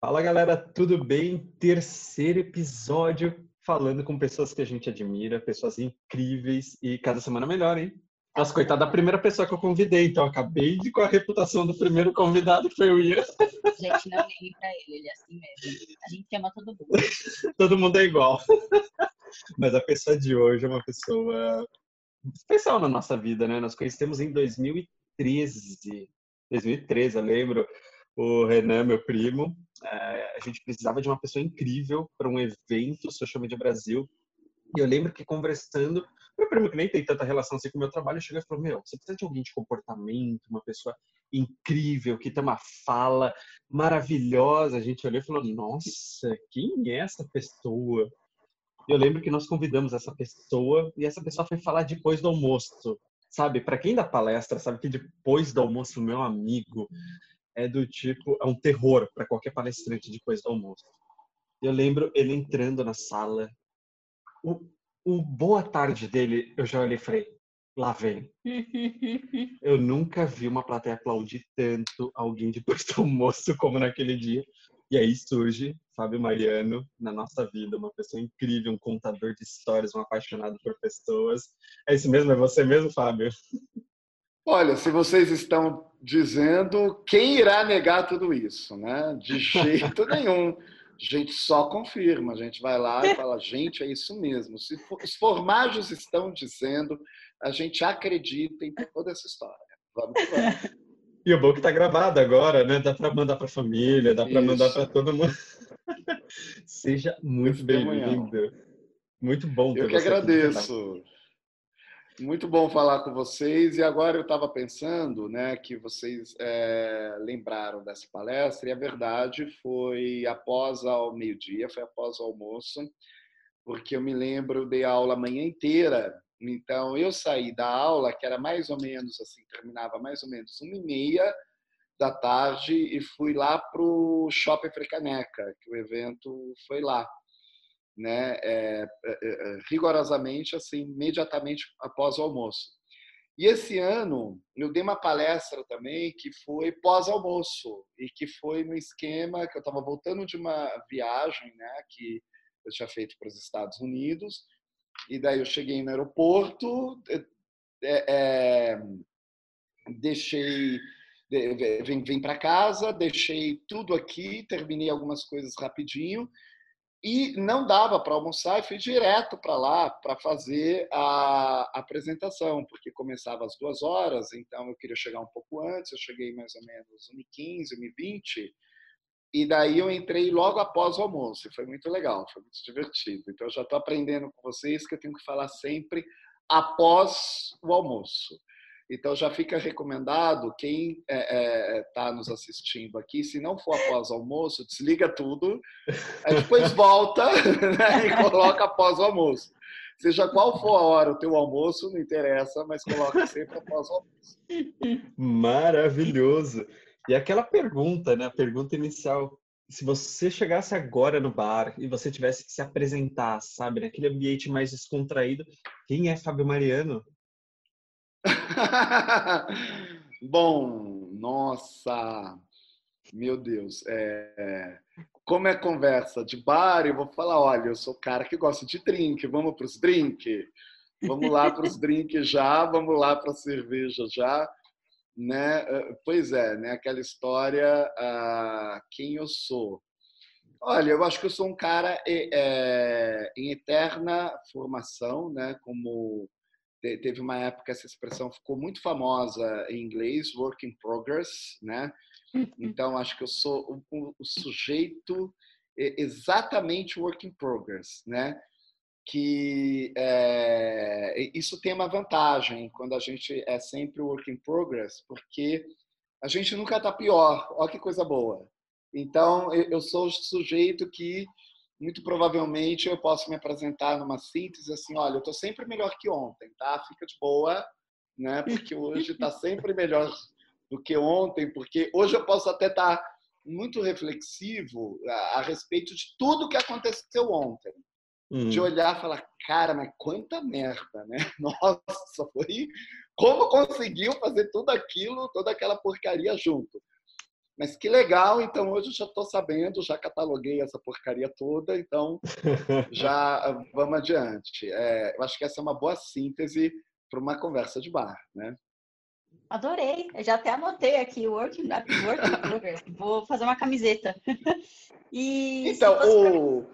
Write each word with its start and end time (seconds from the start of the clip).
Fala 0.00 0.22
galera, 0.22 0.56
tudo 0.56 1.02
bem? 1.02 1.52
Terceiro 1.58 2.38
episódio 2.38 3.34
falando 3.66 4.04
com 4.04 4.16
pessoas 4.16 4.54
que 4.54 4.62
a 4.62 4.64
gente 4.64 4.88
admira, 4.88 5.40
pessoas 5.40 5.76
incríveis 5.76 6.78
e 6.80 6.98
cada 6.98 7.20
semana 7.20 7.44
melhor, 7.44 7.76
hein? 7.76 7.92
Nossa, 8.36 8.54
coitada 8.54 8.84
da 8.84 8.92
primeira 8.92 9.18
pessoa 9.18 9.48
que 9.48 9.52
eu 9.52 9.58
convidei, 9.58 10.06
então 10.06 10.22
eu 10.22 10.30
acabei 10.30 10.78
de 10.78 10.92
com 10.92 11.00
a 11.00 11.08
reputação 11.08 11.66
do 11.66 11.76
primeiro 11.76 12.12
convidado, 12.12 12.68
que 12.68 12.76
foi 12.76 12.90
o 12.92 13.00
Ian. 13.00 13.24
Gente, 13.80 14.08
não 14.08 14.24
ligue 14.28 14.54
pra 14.60 14.68
ele, 14.70 14.98
ele 14.98 15.08
é 15.08 15.12
assim 15.12 15.40
mesmo. 15.40 15.96
A 16.06 16.14
gente 16.14 16.36
ama 16.36 16.52
todo 16.54 16.66
mundo. 16.66 16.88
todo 17.58 17.78
mundo 17.78 17.98
é 17.98 18.04
igual. 18.04 18.40
Mas 19.58 19.74
a 19.74 19.80
pessoa 19.80 20.16
de 20.16 20.36
hoje 20.36 20.64
é 20.64 20.68
uma 20.68 20.84
pessoa 20.84 21.66
especial 22.32 22.78
na 22.78 22.88
nossa 22.88 23.16
vida, 23.16 23.48
né? 23.48 23.58
Nós 23.58 23.74
conhecemos 23.74 24.20
em 24.20 24.30
2013. 24.30 26.08
2013, 26.52 27.16
eu 27.18 27.24
lembro. 27.24 27.66
O 28.20 28.44
Renan, 28.46 28.82
meu 28.82 29.00
primo, 29.04 29.56
é, 29.84 30.36
a 30.36 30.40
gente 30.44 30.60
precisava 30.64 31.00
de 31.00 31.08
uma 31.08 31.20
pessoa 31.20 31.40
incrível 31.40 32.10
para 32.18 32.28
um 32.28 32.36
evento 32.40 33.12
Social 33.12 33.40
Media 33.40 33.56
Brasil. 33.56 34.10
E 34.76 34.80
eu 34.80 34.86
lembro 34.86 35.12
que 35.12 35.24
conversando, 35.24 36.04
meu 36.36 36.48
primo 36.48 36.68
que 36.68 36.76
nem 36.76 36.88
tem 36.88 37.04
tanta 37.04 37.22
relação 37.22 37.56
assim 37.56 37.70
com 37.70 37.78
o 37.78 37.80
meu 37.80 37.92
trabalho, 37.92 38.20
chegou 38.20 38.42
e 38.42 38.44
falou: 38.44 38.64
Meu, 38.64 38.82
você 38.84 38.96
precisa 38.96 39.16
de 39.16 39.24
alguém 39.24 39.44
de 39.44 39.54
comportamento, 39.54 40.42
uma 40.50 40.60
pessoa 40.64 40.96
incrível, 41.32 42.18
que 42.18 42.28
tem 42.28 42.42
uma 42.42 42.58
fala 42.84 43.32
maravilhosa. 43.70 44.78
A 44.78 44.80
gente 44.80 45.06
olhou 45.06 45.20
e 45.20 45.24
falou: 45.24 45.44
Nossa, 45.44 46.36
quem 46.50 46.72
é 46.88 46.96
essa 46.96 47.24
pessoa? 47.32 48.10
Eu 48.88 48.96
lembro 48.96 49.22
que 49.22 49.30
nós 49.30 49.46
convidamos 49.46 49.92
essa 49.92 50.12
pessoa 50.12 50.92
e 50.96 51.06
essa 51.06 51.22
pessoa 51.22 51.46
foi 51.46 51.58
falar 51.58 51.84
depois 51.84 52.20
do 52.20 52.26
almoço. 52.26 52.98
Sabe, 53.30 53.60
para 53.60 53.78
quem 53.78 53.94
dá 53.94 54.02
palestra, 54.02 54.58
sabe 54.58 54.80
que 54.80 54.88
depois 54.88 55.52
do 55.52 55.60
almoço, 55.60 56.00
meu 56.00 56.20
amigo, 56.20 56.88
é 57.58 57.66
do 57.66 57.84
tipo, 57.84 58.38
é 58.40 58.46
um 58.46 58.54
terror 58.54 59.08
para 59.12 59.26
qualquer 59.26 59.52
palestrante 59.52 60.12
depois 60.12 60.40
do 60.40 60.50
almoço. 60.50 60.84
Eu 61.60 61.72
lembro 61.72 62.12
ele 62.14 62.32
entrando 62.32 62.84
na 62.84 62.94
sala, 62.94 63.50
o, 64.44 64.60
o 65.04 65.20
boa 65.20 65.60
tarde 65.60 66.06
dele, 66.06 66.54
eu 66.56 66.64
já 66.64 66.80
olhei 66.80 66.96
e 66.96 67.00
falei, 67.00 67.26
lá 67.76 67.92
vem. 67.92 68.30
eu 69.60 69.76
nunca 69.76 70.24
vi 70.24 70.46
uma 70.46 70.64
plateia 70.64 70.94
aplaudir 70.94 71.44
tanto 71.56 72.12
alguém 72.14 72.52
depois 72.52 72.84
do 72.84 73.02
almoço 73.02 73.56
como 73.56 73.80
naquele 73.80 74.16
dia. 74.16 74.44
E 74.88 74.96
aí 74.96 75.14
surge 75.16 75.76
Fábio 75.96 76.20
Mariano 76.20 76.86
na 76.98 77.12
nossa 77.12 77.44
vida, 77.52 77.76
uma 77.76 77.92
pessoa 77.92 78.22
incrível, 78.22 78.72
um 78.72 78.78
contador 78.78 79.34
de 79.34 79.42
histórias, 79.42 79.94
um 79.96 80.00
apaixonado 80.00 80.56
por 80.62 80.78
pessoas. 80.80 81.48
É 81.88 81.94
isso 81.94 82.08
mesmo? 82.08 82.30
É 82.30 82.36
você 82.36 82.64
mesmo, 82.64 82.90
Fábio? 82.92 83.28
Olha, 84.50 84.76
se 84.76 84.90
vocês 84.90 85.30
estão 85.30 85.84
dizendo, 86.02 86.94
quem 87.06 87.36
irá 87.36 87.66
negar 87.66 88.06
tudo 88.06 88.32
isso, 88.32 88.78
né? 88.78 89.14
De 89.20 89.36
jeito 89.38 90.06
nenhum. 90.06 90.56
A 90.56 90.96
gente 90.98 91.34
só 91.34 91.68
confirma, 91.68 92.32
a 92.32 92.36
gente 92.36 92.62
vai 92.62 92.78
lá 92.78 93.06
e 93.06 93.14
fala, 93.14 93.38
gente, 93.38 93.82
é 93.82 93.92
isso 93.92 94.18
mesmo. 94.18 94.58
Se 94.58 94.74
os 95.02 95.14
formagens 95.16 95.90
estão 95.90 96.32
dizendo, 96.32 96.98
a 97.42 97.50
gente 97.50 97.84
acredita 97.84 98.64
em 98.64 98.72
toda 98.94 99.10
essa 99.10 99.26
história. 99.26 99.54
Vamos, 99.94 100.14
vamos. 100.30 100.78
E 101.26 101.34
o 101.34 101.38
bom 101.38 101.52
que 101.52 101.60
tá 101.60 101.70
gravado 101.70 102.18
agora, 102.18 102.64
né? 102.64 102.78
Dá 102.78 102.94
para 102.94 103.12
mandar 103.12 103.36
para 103.36 103.44
a 103.44 103.50
família, 103.50 104.14
dá 104.14 104.24
para 104.24 104.40
mandar 104.40 104.72
para 104.72 104.86
todo 104.86 105.12
mundo. 105.12 105.36
Seja 106.64 107.14
muito 107.22 107.62
bem-vindo. 107.62 108.50
Muito 109.20 109.46
bom 109.46 109.74
ter 109.74 109.82
Eu 109.82 109.88
que 109.88 109.96
agradeço. 109.96 111.04
Muito 112.20 112.48
bom 112.48 112.68
falar 112.68 113.04
com 113.04 113.12
vocês. 113.12 113.78
E 113.78 113.82
agora 113.82 114.16
eu 114.16 114.22
estava 114.22 114.48
pensando, 114.48 115.28
né, 115.28 115.56
que 115.56 115.76
vocês 115.76 116.34
é, 116.40 117.16
lembraram 117.20 117.84
dessa 117.84 118.06
palestra. 118.12 118.68
E 118.68 118.72
a 118.72 118.76
verdade 118.76 119.46
foi 119.62 120.26
após 120.26 120.84
ao 120.84 121.14
meio-dia, 121.14 121.68
foi 121.68 121.82
após 121.82 122.18
o 122.18 122.24
almoço, 122.24 122.80
porque 123.64 123.96
eu 123.96 124.00
me 124.00 124.14
lembro 124.14 124.66
de 124.66 124.84
aula 124.84 125.14
a 125.14 125.16
manhã 125.18 125.42
inteira 125.42 126.12
então, 126.40 126.96
eu 126.96 127.10
saí 127.10 127.54
da 127.54 127.66
aula, 127.66 128.12
que 128.12 128.24
era 128.24 128.38
mais 128.38 128.70
ou 128.70 128.80
menos 128.80 129.20
assim, 129.20 129.42
terminava 129.50 129.98
mais 129.98 130.22
ou 130.22 130.30
menos 130.30 130.60
uma 130.60 130.76
e 130.76 130.82
meia 130.82 131.34
da 131.98 132.12
tarde, 132.12 132.74
e 132.74 133.00
fui 133.00 133.32
lá 133.32 133.58
para 133.58 133.82
o 133.82 134.28
Shopping 134.30 134.70
Frecaneca, 134.70 135.52
que 135.60 135.70
o 135.70 135.76
evento 135.76 136.54
foi 136.68 136.80
lá. 136.80 137.08
Né? 137.98 138.38
É, 138.44 138.86
é, 139.04 139.18
é, 139.22 139.58
rigorosamente, 139.68 140.54
assim, 140.54 140.82
imediatamente 140.82 141.64
após 141.80 142.16
o 142.16 142.22
almoço. 142.22 142.78
E 143.36 143.46
esse 143.46 143.78
ano 143.78 144.40
eu 144.56 144.72
dei 144.72 144.82
uma 144.82 144.96
palestra 144.96 145.64
também 145.68 146.12
que 146.18 146.30
foi 146.44 146.72
pós-almoço 146.72 147.84
e 147.98 148.08
que 148.08 148.26
foi 148.26 148.64
no 148.64 148.74
esquema 148.74 149.46
que 149.46 149.56
eu 149.56 149.60
estava 149.60 149.80
voltando 149.80 150.26
de 150.26 150.36
uma 150.36 150.68
viagem, 150.90 151.54
né, 151.56 151.82
que 151.88 152.20
eu 152.66 152.72
tinha 152.72 152.88
feito 152.88 153.14
para 153.16 153.28
os 153.28 153.36
Estados 153.36 153.80
Unidos 153.80 154.44
e 155.08 155.20
daí 155.20 155.38
eu 155.38 155.44
cheguei 155.44 155.82
no 155.84 155.90
aeroporto, 155.90 157.00
é, 157.82 158.72
é, 158.72 158.82
deixei, 160.00 160.80
vim, 161.84 162.02
vim 162.02 162.20
para 162.20 162.36
casa, 162.36 162.92
deixei 162.92 163.62
tudo 163.68 163.94
aqui, 163.94 164.44
terminei 164.48 164.90
algumas 164.90 165.24
coisas 165.24 165.54
rapidinho 165.58 166.28
e 167.02 167.32
não 167.36 167.66
dava 167.66 168.00
para 168.00 168.14
almoçar 168.14 168.58
e 168.58 168.62
fui 168.62 168.76
direto 168.76 169.38
para 169.38 169.56
lá 169.56 169.90
para 169.90 170.16
fazer 170.16 170.88
a 170.92 171.70
apresentação, 171.78 172.64
porque 172.64 172.90
começava 172.90 173.44
às 173.44 173.56
duas 173.60 173.82
horas, 173.82 174.32
então 174.32 174.68
eu 174.68 174.76
queria 174.76 174.96
chegar 174.96 175.20
um 175.20 175.26
pouco 175.32 175.60
antes, 175.60 175.92
eu 175.92 175.98
cheguei 175.98 176.34
mais 176.34 176.54
ou 176.56 176.64
menos 176.64 177.10
1h15, 177.14 177.78
1h20, 177.78 178.50
e 179.32 179.46
daí 179.46 179.78
eu 179.78 179.90
entrei 179.90 180.30
logo 180.30 180.58
após 180.58 180.98
o 180.98 181.02
almoço, 181.02 181.48
e 181.48 181.54
foi 181.54 181.66
muito 181.66 181.88
legal, 181.88 182.26
foi 182.32 182.42
muito 182.42 182.58
divertido. 182.64 183.22
Então 183.28 183.46
eu 183.46 183.52
já 183.52 183.62
estou 183.62 183.78
aprendendo 183.78 184.32
com 184.34 184.50
vocês 184.50 184.86
que 184.86 184.94
eu 184.94 185.00
tenho 185.00 185.14
que 185.14 185.24
falar 185.24 185.48
sempre 185.48 186.04
após 186.50 187.50
o 187.62 187.72
almoço. 187.72 188.34
Então 188.90 189.14
já 189.14 189.30
fica 189.30 189.58
recomendado 189.58 190.54
quem 190.56 190.92
está 190.92 191.14
é, 191.14 191.78
é, 191.78 191.82
tá 191.94 192.12
nos 192.12 192.28
assistindo 192.28 192.98
aqui, 192.98 193.22
se 193.22 193.38
não 193.38 193.58
for 193.58 193.74
após 193.74 194.10
o 194.10 194.14
almoço, 194.14 194.66
desliga 194.66 195.08
tudo, 195.08 195.60
depois 196.26 196.72
volta 196.72 197.24
né, 197.76 198.06
e 198.06 198.16
coloca 198.16 198.64
após 198.64 198.98
o 198.98 199.02
almoço. 199.02 199.52
Seja 199.98 200.28
qual 200.28 200.60
for 200.60 200.76
a 200.76 200.82
hora 200.82 201.10
o 201.10 201.18
teu 201.18 201.34
almoço, 201.34 201.90
não 201.90 202.00
interessa, 202.00 202.64
mas 202.64 202.84
coloca 202.84 203.26
sempre 203.26 203.58
após 203.58 203.88
o 203.90 203.94
almoço. 203.94 204.38
Maravilhoso. 205.16 206.64
E 207.08 207.14
aquela 207.14 207.42
pergunta, 207.42 208.14
né? 208.14 208.26
A 208.26 208.30
pergunta 208.30 208.76
inicial. 208.76 209.38
Se 209.68 209.84
você 209.84 210.30
chegasse 210.30 210.74
agora 210.74 211.18
no 211.18 211.34
bar 211.34 211.74
e 211.76 211.88
você 211.88 212.10
tivesse 212.10 212.44
que 212.44 212.52
se 212.52 212.62
apresentar, 212.62 213.40
sabe, 213.40 213.80
naquele 213.80 214.06
ambiente 214.06 214.48
mais 214.48 214.70
descontraído, 214.70 215.44
quem 215.86 216.08
é 216.08 216.16
Fábio 216.16 216.46
Mariano? 216.46 217.04
Bom, 220.22 221.08
nossa, 221.12 222.38
meu 223.12 223.36
Deus, 223.36 223.84
é, 223.86 224.78
como 225.24 225.48
é 225.48 225.54
conversa 225.54 226.24
de 226.24 226.36
bar, 226.36 226.86
eu 226.86 226.94
vou 226.94 227.06
falar, 227.08 227.40
olha, 227.40 227.68
eu 227.68 227.74
sou 227.74 227.94
cara 227.94 228.24
que 228.24 228.36
gosta 228.36 228.66
de 228.66 228.78
drink, 228.84 229.26
vamos 229.26 229.54
para 229.54 229.66
os 229.66 229.78
drink, 229.78 230.46
vamos 231.02 231.30
lá 231.30 231.50
para 231.50 231.66
os 231.66 231.76
drinks 231.80 232.28
já, 232.28 232.64
vamos 232.64 232.98
lá 232.98 233.14
para 233.16 233.32
a 233.32 233.36
cerveja 233.36 234.04
já 234.10 234.48
né? 235.18 235.66
Pois 236.04 236.32
é, 236.32 236.56
né? 236.56 236.70
Aquela 236.70 237.00
história, 237.00 237.92
ah, 237.98 238.80
quem 238.92 239.16
eu 239.16 239.26
sou. 239.26 239.82
Olha, 240.60 240.92
eu 240.92 241.02
acho 241.02 241.18
que 241.18 241.26
eu 241.26 241.30
sou 241.30 241.48
um 241.48 241.56
cara 241.56 242.00
é, 242.06 243.32
em 243.36 243.50
eterna 243.50 244.32
formação, 244.52 245.30
né? 245.30 245.56
Como 245.62 246.28
teve 246.80 247.20
uma 247.20 247.36
época 247.36 247.72
essa 247.72 247.86
expressão 247.86 248.30
ficou 248.30 248.56
muito 248.56 248.80
famosa 248.80 249.66
em 249.68 249.82
inglês, 249.82 250.34
work 250.34 250.66
in 250.66 250.76
progress, 250.80 251.58
né? 251.62 251.92
Então 252.58 252.96
acho 252.98 253.16
que 253.16 253.24
eu 253.24 253.28
sou 253.28 253.82
o, 253.90 254.14
o 254.18 254.24
sujeito 254.24 255.34
exatamente 255.76 256.98
work 257.00 257.26
in 257.26 257.32
progress, 257.32 258.02
né? 258.06 258.38
que 259.10 259.92
é, 259.96 261.30
isso 261.34 261.58
tem 261.60 261.72
uma 261.72 261.88
vantagem 261.88 262.68
quando 262.70 262.94
a 262.94 263.00
gente 263.00 263.42
é 263.46 263.58
sempre 263.58 264.02
work 264.02 264.30
in 264.30 264.36
progress, 264.36 265.02
porque 265.08 265.64
a 266.22 266.28
gente 266.28 266.54
nunca 266.54 266.76
está 266.76 266.92
pior. 266.92 267.48
Olha 267.52 267.70
que 267.70 267.78
coisa 267.78 268.04
boa. 268.04 268.46
Então, 268.92 269.52
eu 269.54 269.80
sou 269.80 270.06
o 270.06 270.10
sujeito 270.10 270.88
que, 270.90 271.26
muito 271.80 272.02
provavelmente, 272.02 272.88
eu 272.88 272.98
posso 272.98 273.30
me 273.30 273.36
apresentar 273.36 273.98
numa 273.98 274.18
síntese 274.18 274.72
assim: 274.72 274.96
olha, 274.96 275.14
eu 275.14 275.18
estou 275.18 275.34
sempre 275.34 275.66
melhor 275.66 275.94
que 275.98 276.08
ontem, 276.08 276.50
tá? 276.58 276.82
Fica 276.88 277.06
de 277.06 277.14
boa, 277.20 277.64
né? 278.16 278.42
Porque 278.42 278.74
hoje 278.74 279.12
está 279.12 279.30
sempre 279.30 279.72
melhor 279.72 280.12
do 280.70 280.82
que 280.82 280.96
ontem, 280.96 281.52
porque 281.52 281.90
hoje 281.94 282.14
eu 282.14 282.26
posso 282.26 282.50
até 282.50 282.66
estar 282.66 282.96
tá 282.96 283.10
muito 283.44 283.80
reflexivo 283.80 284.98
a, 285.08 285.38
a 285.38 285.42
respeito 285.42 285.94
de 285.94 286.04
tudo 286.18 286.48
que 286.48 286.56
aconteceu 286.56 287.30
ontem 287.32 287.72
uhum. 288.30 288.48
de 288.48 288.60
olhar 288.60 288.96
e 288.96 289.00
falar, 289.00 289.26
cara, 289.46 289.74
mas 289.74 289.90
quanta 289.96 290.42
merda, 290.42 291.04
né? 291.06 291.18
Nossa, 291.38 292.30
foi 292.32 292.68
como 293.16 293.48
conseguiu 293.48 294.12
fazer 294.20 294.48
tudo 294.50 294.70
aquilo, 294.70 295.28
toda 295.32 295.50
aquela 295.50 295.76
porcaria 295.76 296.36
junto. 296.36 296.80
Mas 297.58 297.76
que 297.76 297.88
legal, 297.88 298.40
então 298.40 298.70
hoje 298.70 298.88
eu 298.88 298.92
já 298.92 299.04
estou 299.04 299.24
sabendo, 299.24 299.82
já 299.82 299.98
cataloguei 299.98 300.62
essa 300.62 300.78
porcaria 300.78 301.28
toda, 301.36 301.76
então 301.76 302.20
já 302.92 303.60
vamos 303.74 303.98
adiante. 303.98 304.70
É, 304.70 305.16
eu 305.16 305.22
acho 305.24 305.36
que 305.36 305.44
essa 305.44 305.60
é 305.60 305.62
uma 305.62 305.78
boa 305.78 305.96
síntese 305.96 306.72
para 307.10 307.18
uma 307.18 307.38
conversa 307.38 307.80
de 307.80 307.90
bar, 307.90 308.16
né? 308.32 308.54
Adorei, 309.50 310.08
eu 310.14 310.22
já 310.22 310.34
até 310.34 310.50
anotei 310.50 310.96
aqui 310.96 311.26
o 311.26 311.32
Work, 311.32 311.60
work 311.62 312.36
Progress. 312.42 312.84
Vou 312.96 313.26
fazer 313.26 313.44
uma 313.44 313.56
camiseta. 313.56 314.14
E 315.10 315.66
então, 315.70 315.96
o... 316.06 316.66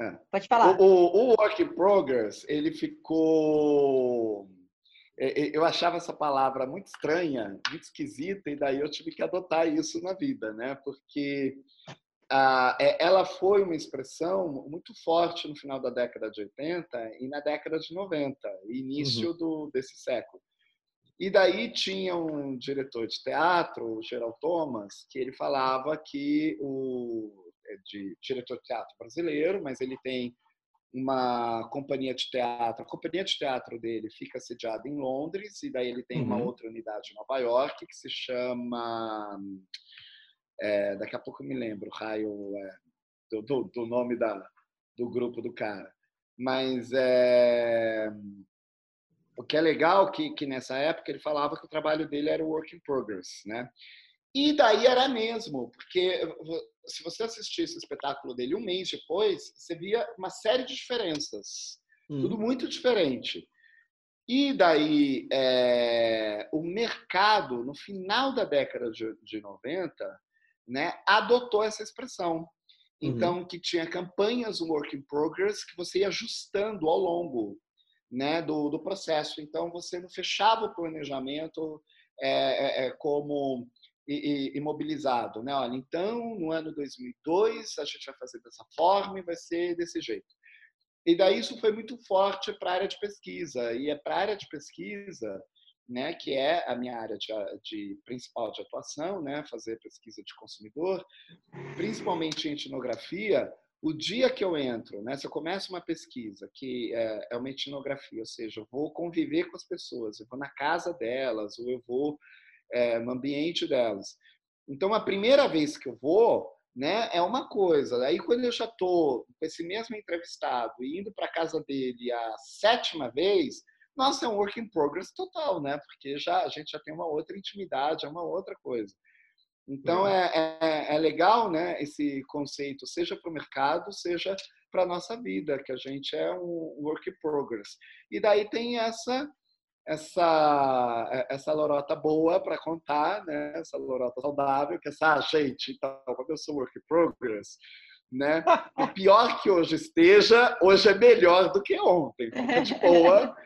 É. 0.00 0.18
Pode 0.30 0.48
falar. 0.48 0.80
O, 0.80 0.82
o, 0.82 1.34
o 1.34 1.34
Work 1.38 1.62
Progress, 1.74 2.42
ele 2.48 2.72
ficou 2.72 4.48
eu 5.18 5.64
achava 5.64 5.96
essa 5.96 6.12
palavra 6.12 6.66
muito 6.66 6.86
estranha, 6.86 7.58
muito 7.70 7.82
esquisita, 7.82 8.50
e 8.50 8.56
daí 8.56 8.80
eu 8.80 8.90
tive 8.90 9.10
que 9.10 9.22
adotar 9.22 9.66
isso 9.66 10.00
na 10.02 10.12
vida, 10.12 10.52
né? 10.52 10.74
Porque 10.84 11.56
ah, 12.30 12.76
ela 12.78 13.24
foi 13.24 13.62
uma 13.62 13.74
expressão 13.74 14.66
muito 14.68 14.92
forte 15.02 15.48
no 15.48 15.56
final 15.56 15.80
da 15.80 15.90
década 15.90 16.30
de 16.30 16.42
80 16.42 17.18
e 17.20 17.28
na 17.28 17.40
década 17.40 17.78
de 17.78 17.94
90, 17.94 18.36
início 18.68 19.30
uhum. 19.30 19.36
do, 19.36 19.70
desse 19.72 19.96
século. 19.96 20.42
E 21.18 21.30
daí 21.30 21.72
tinha 21.72 22.14
um 22.14 22.58
diretor 22.58 23.06
de 23.06 23.22
teatro, 23.22 23.98
o 23.98 24.02
Gerald 24.02 24.36
Thomas, 24.38 25.06
que 25.10 25.18
ele 25.18 25.32
falava 25.32 25.96
que 25.96 26.58
o 26.60 27.32
de 27.84 28.16
diretor 28.22 28.56
de 28.58 28.62
teatro 28.62 28.94
brasileiro, 28.98 29.62
mas 29.62 29.80
ele 29.80 29.96
tem 30.02 30.36
uma 30.96 31.68
companhia 31.68 32.14
de 32.14 32.30
teatro. 32.30 32.82
A 32.82 32.88
companhia 32.88 33.24
de 33.24 33.36
teatro 33.36 33.78
dele 33.78 34.08
fica 34.10 34.40
sediada 34.40 34.88
em 34.88 34.96
Londres 34.96 35.62
e 35.62 35.70
daí 35.70 35.88
ele 35.88 36.02
tem 36.02 36.20
uhum. 36.20 36.26
uma 36.26 36.42
outra 36.42 36.68
unidade 36.68 37.10
em 37.12 37.14
Nova 37.14 37.38
York 37.38 37.86
que 37.86 37.94
se 37.94 38.08
chama 38.08 39.38
é, 40.60 40.96
daqui 40.96 41.14
a 41.14 41.18
pouco 41.18 41.42
eu 41.42 41.48
me 41.48 41.54
lembro 41.54 41.90
raio 41.92 42.56
é, 42.56 42.76
do, 43.30 43.42
do, 43.42 43.70
do, 43.74 43.86
nome 43.86 44.16
da, 44.16 44.48
do 44.96 45.08
grupo 45.08 45.42
do 45.42 45.52
cara. 45.52 45.90
Mas 46.38 46.90
é, 46.92 48.10
o 49.36 49.42
que 49.42 49.56
é 49.56 49.60
legal 49.60 50.10
que, 50.10 50.30
que 50.34 50.46
nessa 50.46 50.76
época 50.76 51.10
ele 51.10 51.20
falava 51.20 51.56
que 51.56 51.66
o 51.66 51.68
trabalho 51.68 52.08
dele 52.08 52.30
era 52.30 52.44
work 52.44 52.74
in 52.74 52.80
progress, 52.80 53.42
né? 53.46 53.68
E 54.36 54.52
daí 54.52 54.84
era 54.84 55.08
mesmo, 55.08 55.70
porque 55.70 56.20
se 56.84 57.02
você 57.02 57.22
assistisse 57.22 57.74
o 57.74 57.78
espetáculo 57.78 58.34
dele 58.34 58.54
um 58.54 58.60
mês 58.60 58.90
depois, 58.90 59.50
você 59.56 59.74
via 59.74 60.06
uma 60.18 60.28
série 60.28 60.62
de 60.62 60.74
diferenças. 60.74 61.78
Hum. 62.10 62.20
Tudo 62.20 62.36
muito 62.36 62.68
diferente. 62.68 63.48
E 64.28 64.52
daí, 64.52 65.26
é, 65.32 66.50
o 66.52 66.62
mercado, 66.62 67.64
no 67.64 67.74
final 67.74 68.34
da 68.34 68.44
década 68.44 68.90
de, 68.90 69.06
de 69.22 69.40
90, 69.40 70.20
né, 70.68 70.92
adotou 71.08 71.62
essa 71.62 71.82
expressão. 71.82 72.40
Uhum. 72.40 72.46
Então, 73.00 73.38
uhum. 73.38 73.46
que 73.46 73.58
tinha 73.58 73.88
campanhas 73.88 74.60
work 74.60 74.94
in 74.94 75.00
progress 75.08 75.64
que 75.64 75.74
você 75.78 76.00
ia 76.00 76.08
ajustando 76.08 76.86
ao 76.90 76.98
longo 76.98 77.58
né, 78.12 78.42
do, 78.42 78.68
do 78.68 78.82
processo. 78.82 79.40
Então, 79.40 79.70
você 79.70 79.98
não 79.98 80.10
fechava 80.10 80.66
o 80.66 80.74
planejamento 80.74 81.82
é, 82.20 82.28
é, 82.28 82.90
é 84.08 84.14
como 84.14 84.56
imobilizado, 84.56 85.42
né? 85.42 85.54
Olha, 85.54 85.74
então 85.74 86.36
no 86.36 86.52
ano 86.52 86.74
2002 86.74 87.78
a 87.78 87.84
gente 87.84 88.06
vai 88.06 88.14
fazer 88.16 88.40
dessa 88.40 88.64
forma 88.76 89.18
e 89.18 89.22
vai 89.22 89.36
ser 89.36 89.74
desse 89.76 90.00
jeito. 90.00 90.26
E 91.06 91.16
daí 91.16 91.38
isso 91.38 91.58
foi 91.60 91.72
muito 91.72 91.96
forte 92.06 92.52
para 92.58 92.70
a 92.70 92.74
área 92.74 92.88
de 92.88 92.98
pesquisa 92.98 93.72
e 93.72 93.88
é 93.90 93.94
para 93.94 94.16
a 94.16 94.18
área 94.18 94.36
de 94.36 94.48
pesquisa, 94.48 95.40
né, 95.88 96.14
que 96.14 96.32
é 96.32 96.68
a 96.68 96.74
minha 96.74 96.98
área 96.98 97.16
de, 97.16 97.32
de, 97.62 97.98
principal 98.04 98.50
de 98.50 98.60
atuação, 98.60 99.22
né, 99.22 99.44
fazer 99.48 99.78
pesquisa 99.78 100.20
de 100.22 100.34
consumidor, 100.34 101.04
principalmente 101.76 102.48
em 102.48 102.52
etnografia. 102.54 103.48
O 103.80 103.92
dia 103.92 104.28
que 104.28 104.42
eu 104.42 104.56
entro, 104.56 105.00
né, 105.02 105.16
se 105.16 105.24
eu 105.24 105.30
começo 105.30 105.72
uma 105.72 105.80
pesquisa 105.80 106.50
que 106.52 106.92
é, 106.92 107.28
é 107.30 107.36
uma 107.36 107.50
etnografia, 107.50 108.18
ou 108.18 108.26
seja, 108.26 108.60
eu 108.60 108.68
vou 108.68 108.92
conviver 108.92 109.44
com 109.44 109.56
as 109.56 109.64
pessoas, 109.64 110.18
eu 110.18 110.26
vou 110.28 110.38
na 110.38 110.48
casa 110.50 110.92
delas, 110.92 111.56
ou 111.60 111.70
eu 111.70 111.80
vou 111.86 112.18
é, 112.72 112.98
no 112.98 113.12
ambiente 113.12 113.66
delas. 113.66 114.16
Então, 114.68 114.92
a 114.92 115.00
primeira 115.00 115.48
vez 115.48 115.76
que 115.76 115.88
eu 115.88 115.96
vou, 116.00 116.50
né, 116.74 117.08
é 117.12 117.22
uma 117.22 117.48
coisa. 117.48 118.04
Aí, 118.04 118.18
quando 118.18 118.44
eu 118.44 118.52
já 118.52 118.66
estou 118.66 119.24
com 119.24 119.46
esse 119.46 119.66
mesmo 119.66 119.96
entrevistado 119.96 120.72
e 120.80 121.00
indo 121.00 121.12
para 121.14 121.32
casa 121.32 121.62
dele 121.66 122.12
a 122.12 122.34
sétima 122.38 123.10
vez, 123.10 123.62
nossa, 123.96 124.26
é 124.26 124.28
um 124.28 124.36
work 124.36 124.60
in 124.60 124.68
progress 124.68 125.12
total, 125.14 125.62
né? 125.62 125.78
Porque 125.78 126.18
já 126.18 126.42
a 126.42 126.48
gente 126.48 126.70
já 126.70 126.78
tem 126.80 126.92
uma 126.92 127.06
outra 127.06 127.36
intimidade, 127.36 128.04
é 128.04 128.08
uma 128.08 128.22
outra 128.22 128.54
coisa. 128.62 128.94
Então 129.66 130.06
é, 130.06 130.58
é, 130.60 130.94
é 130.94 130.98
legal, 130.98 131.50
né? 131.50 131.80
Esse 131.82 132.22
conceito, 132.28 132.86
seja 132.86 133.16
para 133.16 133.30
o 133.30 133.34
mercado, 133.34 133.90
seja 133.92 134.36
para 134.70 134.82
a 134.82 134.86
nossa 134.86 135.20
vida, 135.20 135.62
que 135.64 135.72
a 135.72 135.76
gente 135.76 136.14
é 136.14 136.30
um 136.34 136.76
work 136.82 137.08
in 137.08 137.14
progress. 137.22 137.76
E 138.10 138.20
daí 138.20 138.48
tem 138.50 138.78
essa 138.78 139.26
essa, 139.86 141.08
é, 141.12 141.34
essa 141.34 141.52
lorota 141.52 141.94
boa 141.94 142.40
para 142.40 142.58
contar, 142.58 143.24
né? 143.24 143.52
essa 143.54 143.76
lorota 143.76 144.20
saudável, 144.20 144.78
que 144.80 144.88
essa, 144.88 145.14
ah, 145.14 145.20
gente, 145.20 145.72
então, 145.72 145.96
quando 146.04 146.30
eu 146.30 146.36
sou 146.36 146.56
work 146.56 146.76
in 146.76 146.82
progress, 146.88 147.56
né? 148.10 148.44
o 148.76 148.88
pior 148.88 149.40
que 149.40 149.48
hoje 149.48 149.76
esteja, 149.76 150.58
hoje 150.60 150.88
é 150.88 150.94
melhor 150.94 151.52
do 151.52 151.62
que 151.62 151.78
ontem. 151.80 152.30
Fica 152.32 152.60
de 152.62 152.74
boa, 152.80 153.36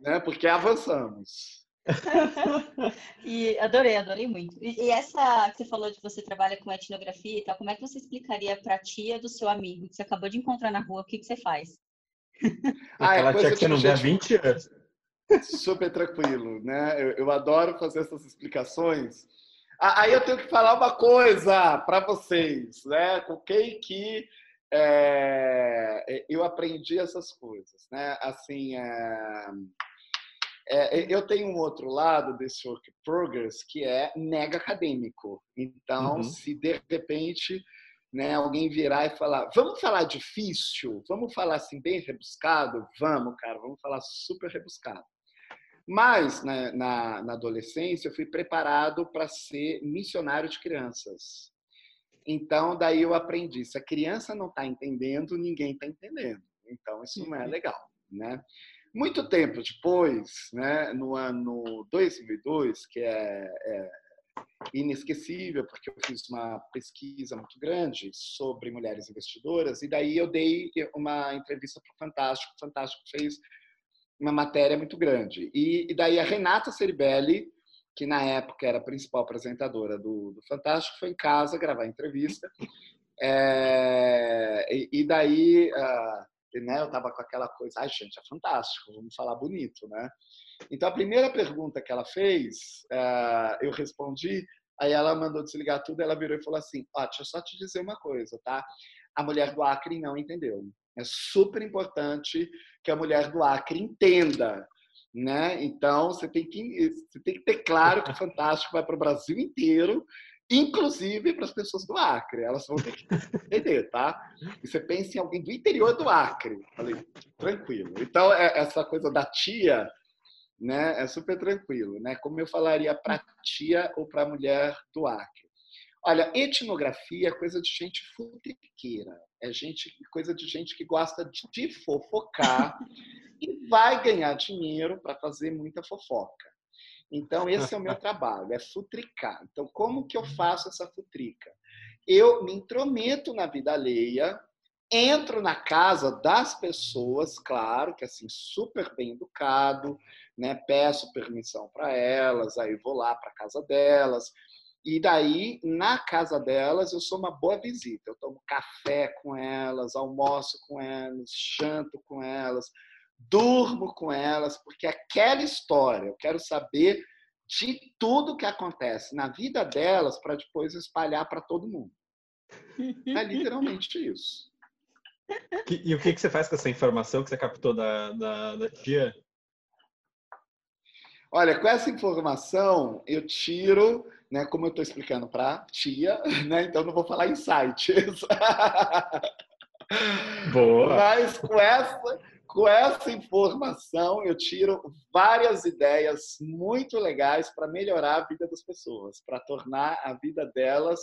né? 0.00 0.20
porque 0.20 0.46
avançamos. 0.46 1.58
e 3.24 3.58
adorei, 3.58 3.96
adorei 3.96 4.28
muito. 4.28 4.56
E, 4.62 4.84
e, 4.84 4.90
essa 4.90 5.50
que 5.50 5.56
você 5.56 5.64
falou 5.64 5.90
de 5.90 5.98
você 6.00 6.22
trabalha 6.22 6.56
com 6.58 6.70
etnografia 6.70 7.38
e 7.38 7.42
tal, 7.42 7.56
como 7.56 7.70
é 7.70 7.74
que 7.74 7.80
você 7.80 7.98
explicaria 7.98 8.56
para 8.56 8.76
a 8.76 8.78
tia 8.78 9.18
do 9.18 9.28
seu 9.28 9.48
amigo 9.48 9.88
que 9.88 9.96
você 9.96 10.02
acabou 10.02 10.28
de 10.28 10.38
encontrar 10.38 10.70
na 10.70 10.80
rua, 10.80 11.00
o 11.00 11.04
que, 11.04 11.18
que 11.18 11.24
você 11.24 11.36
faz? 11.36 11.78
Ah, 13.00 13.12
Aquela 13.12 13.34
tia 13.34 13.50
que 13.50 13.56
você 13.56 13.68
não 13.68 13.76
há 13.76 13.94
20 13.94 14.34
anos 14.36 14.79
super 15.42 15.92
tranquilo, 15.92 16.62
né? 16.62 17.00
Eu, 17.00 17.10
eu, 17.12 17.30
adoro 17.30 17.78
fazer 17.78 18.00
essas 18.00 18.24
explicações. 18.24 19.26
Aí 19.78 20.12
eu 20.12 20.20
tenho 20.20 20.38
que 20.38 20.48
falar 20.48 20.74
uma 20.74 20.94
coisa 20.94 21.78
para 21.78 22.00
vocês, 22.00 22.84
né? 22.84 23.20
Com 23.20 23.36
quem 23.38 23.80
que 23.80 24.28
é, 24.72 26.24
eu 26.28 26.44
aprendi 26.44 26.98
essas 26.98 27.32
coisas, 27.32 27.86
né? 27.90 28.16
Assim, 28.20 28.76
é, 28.76 29.46
é, 30.68 31.12
eu 31.12 31.26
tenho 31.26 31.48
um 31.48 31.56
outro 31.56 31.88
lado 31.88 32.36
desse 32.36 32.68
work 32.68 32.92
progress 33.04 33.64
que 33.68 33.84
é 33.84 34.12
mega 34.16 34.58
acadêmico. 34.58 35.42
Então, 35.56 36.16
uhum. 36.16 36.22
se 36.22 36.54
de 36.54 36.80
repente 36.88 37.62
né, 38.12 38.34
alguém 38.34 38.68
virar 38.68 39.06
e 39.06 39.16
falar, 39.16 39.48
vamos 39.54 39.80
falar 39.80 40.04
difícil, 40.04 41.02
vamos 41.08 41.32
falar 41.32 41.56
assim 41.56 41.80
bem 41.80 42.00
rebuscado, 42.00 42.86
vamos, 42.98 43.34
cara, 43.38 43.58
vamos 43.58 43.80
falar 43.80 44.00
super 44.00 44.50
rebuscado. 44.50 45.04
Mas, 45.86 46.44
né, 46.44 46.70
na, 46.72 47.22
na 47.22 47.32
adolescência, 47.32 48.08
eu 48.08 48.14
fui 48.14 48.26
preparado 48.26 49.06
para 49.06 49.28
ser 49.28 49.80
missionário 49.82 50.48
de 50.48 50.60
crianças. 50.60 51.52
Então, 52.26 52.76
daí 52.76 53.02
eu 53.02 53.14
aprendi: 53.14 53.64
se 53.64 53.76
a 53.78 53.84
criança 53.84 54.34
não 54.34 54.48
está 54.48 54.64
entendendo, 54.64 55.36
ninguém 55.36 55.72
está 55.72 55.86
entendendo. 55.86 56.42
Então, 56.66 57.02
isso 57.02 57.28
não 57.28 57.36
é 57.36 57.44
uhum. 57.44 57.50
legal. 57.50 57.90
Né? 58.10 58.42
Muito 58.94 59.28
tempo 59.28 59.62
depois, 59.62 60.48
né, 60.52 60.92
no 60.92 61.16
ano 61.16 61.86
2002, 61.92 62.86
que 62.86 63.00
é, 63.00 63.44
é 63.44 63.90
inesquecível, 64.74 65.64
porque 65.66 65.90
eu 65.90 65.94
fiz 66.04 66.28
uma 66.28 66.58
pesquisa 66.72 67.36
muito 67.36 67.58
grande 67.58 68.10
sobre 68.12 68.70
mulheres 68.70 69.08
investidoras, 69.08 69.82
e 69.82 69.88
daí 69.88 70.16
eu 70.16 70.26
dei 70.26 70.70
uma 70.94 71.34
entrevista 71.34 71.80
para 71.80 71.94
o 71.94 71.98
Fantástico. 71.98 72.52
O 72.56 72.58
Fantástico 72.58 73.02
fez 73.10 73.38
uma 74.20 74.32
matéria 74.32 74.76
muito 74.76 74.96
grande. 74.96 75.50
E, 75.54 75.90
e, 75.90 75.94
daí 75.94 76.18
a 76.20 76.24
Renata 76.24 76.70
Ceribelli, 76.70 77.48
que 77.96 78.06
na 78.06 78.22
época 78.22 78.66
era 78.66 78.78
a 78.78 78.82
principal 78.82 79.22
apresentadora 79.22 79.98
do, 79.98 80.32
do 80.32 80.42
Fantástico, 80.46 80.98
foi 80.98 81.10
em 81.10 81.16
casa 81.16 81.58
gravar 81.58 81.86
entrevista. 81.86 82.50
É, 83.22 84.66
e, 84.70 84.88
e, 84.92 85.06
daí 85.06 85.70
uh, 85.72 86.30
né, 86.58 86.80
eu 86.80 86.86
estava 86.86 87.12
com 87.12 87.22
aquela 87.22 87.48
coisa, 87.48 87.80
ai 87.80 87.88
gente, 87.88 88.18
é 88.18 88.22
fantástico, 88.28 88.92
vamos 88.94 89.14
falar 89.14 89.34
bonito, 89.36 89.86
né? 89.88 90.08
Então 90.70 90.88
a 90.88 90.92
primeira 90.92 91.30
pergunta 91.30 91.80
que 91.80 91.92
ela 91.92 92.04
fez, 92.04 92.56
uh, 92.92 93.56
eu 93.62 93.70
respondi, 93.70 94.44
aí 94.80 94.92
ela 94.92 95.14
mandou 95.14 95.44
desligar 95.44 95.82
tudo, 95.82 96.00
ela 96.00 96.18
virou 96.18 96.38
e 96.38 96.42
falou 96.42 96.58
assim, 96.58 96.86
ó, 96.96 97.04
deixa 97.04 97.22
eu 97.22 97.26
só 97.26 97.42
te 97.42 97.56
dizer 97.58 97.80
uma 97.80 97.96
coisa, 97.96 98.40
tá? 98.44 98.64
A 99.14 99.22
mulher 99.22 99.54
do 99.54 99.62
Acre 99.62 100.00
não 100.00 100.16
entendeu. 100.16 100.64
É 100.98 101.02
super 101.04 101.62
importante 101.62 102.50
que 102.82 102.90
a 102.90 102.96
mulher 102.96 103.30
do 103.30 103.42
Acre 103.42 103.80
entenda. 103.80 104.66
Né? 105.12 105.62
Então, 105.64 106.08
você 106.08 106.28
tem, 106.28 106.48
que, 106.48 106.94
você 107.08 107.20
tem 107.20 107.34
que 107.34 107.44
ter 107.44 107.64
claro 107.64 108.02
que 108.02 108.12
o 108.12 108.16
Fantástico 108.16 108.72
vai 108.72 108.84
para 108.84 108.94
o 108.94 108.98
Brasil 108.98 109.38
inteiro, 109.38 110.06
inclusive 110.48 111.32
para 111.32 111.44
as 111.44 111.52
pessoas 111.52 111.84
do 111.86 111.96
Acre. 111.96 112.44
Elas 112.44 112.66
vão 112.66 112.76
ter 112.76 112.94
que 112.94 113.06
entender, 113.46 113.90
tá? 113.90 114.20
E 114.62 114.68
você 114.68 114.78
pensa 114.78 115.16
em 115.16 115.20
alguém 115.20 115.42
do 115.42 115.50
interior 115.50 115.96
do 115.96 116.08
Acre. 116.08 116.58
Falei, 116.76 117.04
tranquilo. 117.36 117.94
Então, 117.98 118.32
é, 118.32 118.58
essa 118.58 118.84
coisa 118.84 119.10
da 119.10 119.24
tia 119.24 119.88
né, 120.60 121.00
é 121.00 121.06
super 121.06 121.38
tranquilo. 121.38 121.98
Né? 122.00 122.14
Como 122.16 122.38
eu 122.40 122.46
falaria 122.46 122.94
para 122.94 123.24
tia 123.42 123.92
ou 123.96 124.06
para 124.06 124.28
mulher 124.28 124.76
do 124.94 125.06
Acre. 125.06 125.50
Olha, 126.04 126.30
etnografia 126.34 127.28
é 127.28 127.38
coisa 127.38 127.60
de 127.60 127.68
gente 127.68 128.02
futriqueira, 128.16 129.20
é 129.42 129.52
gente, 129.52 129.94
coisa 130.10 130.34
de 130.34 130.46
gente 130.46 130.76
que 130.76 130.84
gosta 130.84 131.24
de 131.52 131.72
fofocar 131.84 132.78
e 133.40 133.66
vai 133.68 134.02
ganhar 134.02 134.34
dinheiro 134.34 135.00
para 135.00 135.14
fazer 135.14 135.50
muita 135.50 135.82
fofoca. 135.82 136.50
Então, 137.10 137.48
esse 137.48 137.74
é 137.74 137.76
o 137.76 137.80
meu 137.80 137.94
trabalho, 137.98 138.52
é 138.52 138.58
futricar. 138.58 139.40
Então, 139.50 139.66
como 139.72 140.06
que 140.06 140.16
eu 140.16 140.24
faço 140.24 140.68
essa 140.68 140.86
futrica? 140.88 141.50
Eu 142.06 142.44
me 142.44 142.52
intrometo 142.52 143.34
na 143.34 143.46
vida 143.46 143.72
alheia, 143.72 144.38
entro 144.90 145.40
na 145.40 145.54
casa 145.54 146.20
das 146.20 146.58
pessoas, 146.58 147.38
claro, 147.38 147.94
que 147.94 148.04
assim, 148.04 148.26
super 148.28 148.94
bem 148.96 149.12
educado, 149.12 149.98
né? 150.36 150.54
Peço 150.54 151.12
permissão 151.12 151.68
para 151.72 151.92
elas, 151.92 152.58
aí 152.58 152.76
vou 152.76 152.94
lá 152.94 153.14
para 153.14 153.32
casa 153.32 153.62
delas, 153.62 154.32
e 154.84 155.00
daí, 155.00 155.60
na 155.62 155.98
casa 155.98 156.40
delas, 156.40 156.92
eu 156.92 157.00
sou 157.00 157.18
uma 157.18 157.30
boa 157.30 157.60
visita. 157.60 158.02
Eu 158.06 158.16
tomo 158.16 158.42
café 158.46 159.08
com 159.22 159.36
elas, 159.36 159.94
almoço 159.94 160.58
com 160.66 160.80
elas, 160.80 161.30
janto 161.58 162.02
com 162.06 162.22
elas, 162.22 162.70
durmo 163.18 163.92
com 163.94 164.10
elas, 164.10 164.56
porque 164.64 164.86
aquela 164.86 165.42
história, 165.42 166.06
eu 166.06 166.16
quero 166.16 166.38
saber 166.38 167.04
de 167.46 167.78
tudo 167.98 168.36
que 168.36 168.46
acontece 168.46 169.14
na 169.14 169.28
vida 169.28 169.64
delas 169.64 170.18
para 170.20 170.36
depois 170.36 170.74
espalhar 170.74 171.28
para 171.28 171.40
todo 171.40 171.68
mundo. 171.68 171.92
É 173.06 173.22
literalmente 173.24 173.98
isso. 173.98 174.50
E, 175.68 175.94
o 175.94 176.00
que, 176.00 176.12
que 176.12 176.20
você 176.20 176.30
faz 176.30 176.48
com 176.48 176.54
essa 176.56 176.70
informação 176.70 177.22
que 177.22 177.30
você 177.30 177.36
captou 177.36 177.74
da, 177.74 178.12
da, 178.12 178.56
da 178.56 178.70
tia? 178.70 179.14
Olha, 181.32 181.58
com 181.58 181.68
essa 181.68 181.90
informação 181.90 183.02
eu 183.06 183.26
tiro 183.26 184.04
né? 184.30 184.46
Como 184.46 184.66
eu 184.66 184.70
estou 184.70 184.82
explicando 184.82 185.28
para 185.28 185.66
tia, 185.72 186.22
né? 186.46 186.64
Então 186.64 186.84
não 186.84 186.92
vou 186.92 187.04
falar 187.04 187.26
insights. 187.26 188.24
Boa. 190.52 190.94
Mas 190.94 191.38
com 191.38 191.58
essa, 191.58 192.18
com 192.46 192.68
essa 192.68 193.10
informação 193.10 194.24
eu 194.24 194.36
tiro 194.36 194.94
várias 195.12 195.64
ideias 195.64 196.36
muito 196.40 196.98
legais 196.98 197.50
para 197.50 197.66
melhorar 197.66 198.16
a 198.16 198.26
vida 198.26 198.46
das 198.46 198.62
pessoas, 198.62 199.20
para 199.26 199.40
tornar 199.40 199.98
a 200.04 200.12
vida 200.14 200.46
delas 200.54 201.00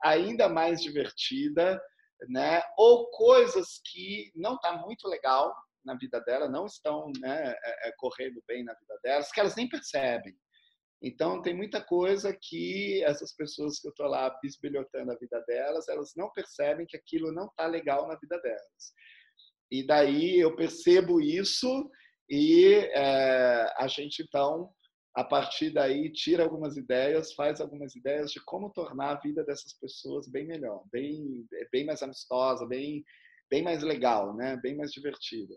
ainda 0.00 0.48
mais 0.48 0.80
divertida, 0.80 1.82
né? 2.28 2.62
Ou 2.76 3.10
coisas 3.10 3.80
que 3.84 4.30
não 4.36 4.56
tá 4.56 4.76
muito 4.76 5.08
legal 5.08 5.52
na 5.88 5.96
vida 5.96 6.20
dela, 6.20 6.48
não 6.48 6.66
estão 6.66 7.10
né, 7.20 7.54
é, 7.64 7.88
é, 7.88 7.92
correndo 7.96 8.42
bem 8.46 8.62
na 8.62 8.74
vida 8.74 8.98
delas, 9.02 9.32
que 9.32 9.40
elas 9.40 9.56
nem 9.56 9.68
percebem. 9.68 10.36
Então, 11.02 11.40
tem 11.40 11.54
muita 11.54 11.80
coisa 11.80 12.36
que 12.40 13.02
essas 13.04 13.34
pessoas 13.34 13.80
que 13.80 13.88
eu 13.88 13.90
estou 13.90 14.06
lá 14.06 14.36
bisbilhotando 14.42 15.12
a 15.12 15.16
vida 15.16 15.42
delas, 15.46 15.88
elas 15.88 16.12
não 16.16 16.30
percebem 16.32 16.86
que 16.86 16.96
aquilo 16.96 17.32
não 17.32 17.46
está 17.46 17.66
legal 17.66 18.06
na 18.06 18.16
vida 18.16 18.38
delas. 18.40 18.92
E 19.70 19.86
daí 19.86 20.38
eu 20.38 20.56
percebo 20.56 21.20
isso 21.20 21.90
e 22.28 22.74
é, 22.92 23.72
a 23.76 23.86
gente, 23.86 24.22
então, 24.22 24.70
a 25.14 25.24
partir 25.24 25.70
daí, 25.70 26.12
tira 26.12 26.42
algumas 26.42 26.76
ideias, 26.76 27.32
faz 27.32 27.60
algumas 27.60 27.96
ideias 27.96 28.30
de 28.30 28.40
como 28.44 28.70
tornar 28.70 29.16
a 29.16 29.20
vida 29.20 29.42
dessas 29.44 29.72
pessoas 29.80 30.28
bem 30.28 30.46
melhor, 30.46 30.84
bem, 30.92 31.46
bem 31.72 31.84
mais 31.84 32.02
amistosa, 32.02 32.66
bem, 32.66 33.02
bem 33.50 33.62
mais 33.62 33.82
legal, 33.82 34.36
né? 34.36 34.56
bem 34.62 34.76
mais 34.76 34.92
divertida. 34.92 35.54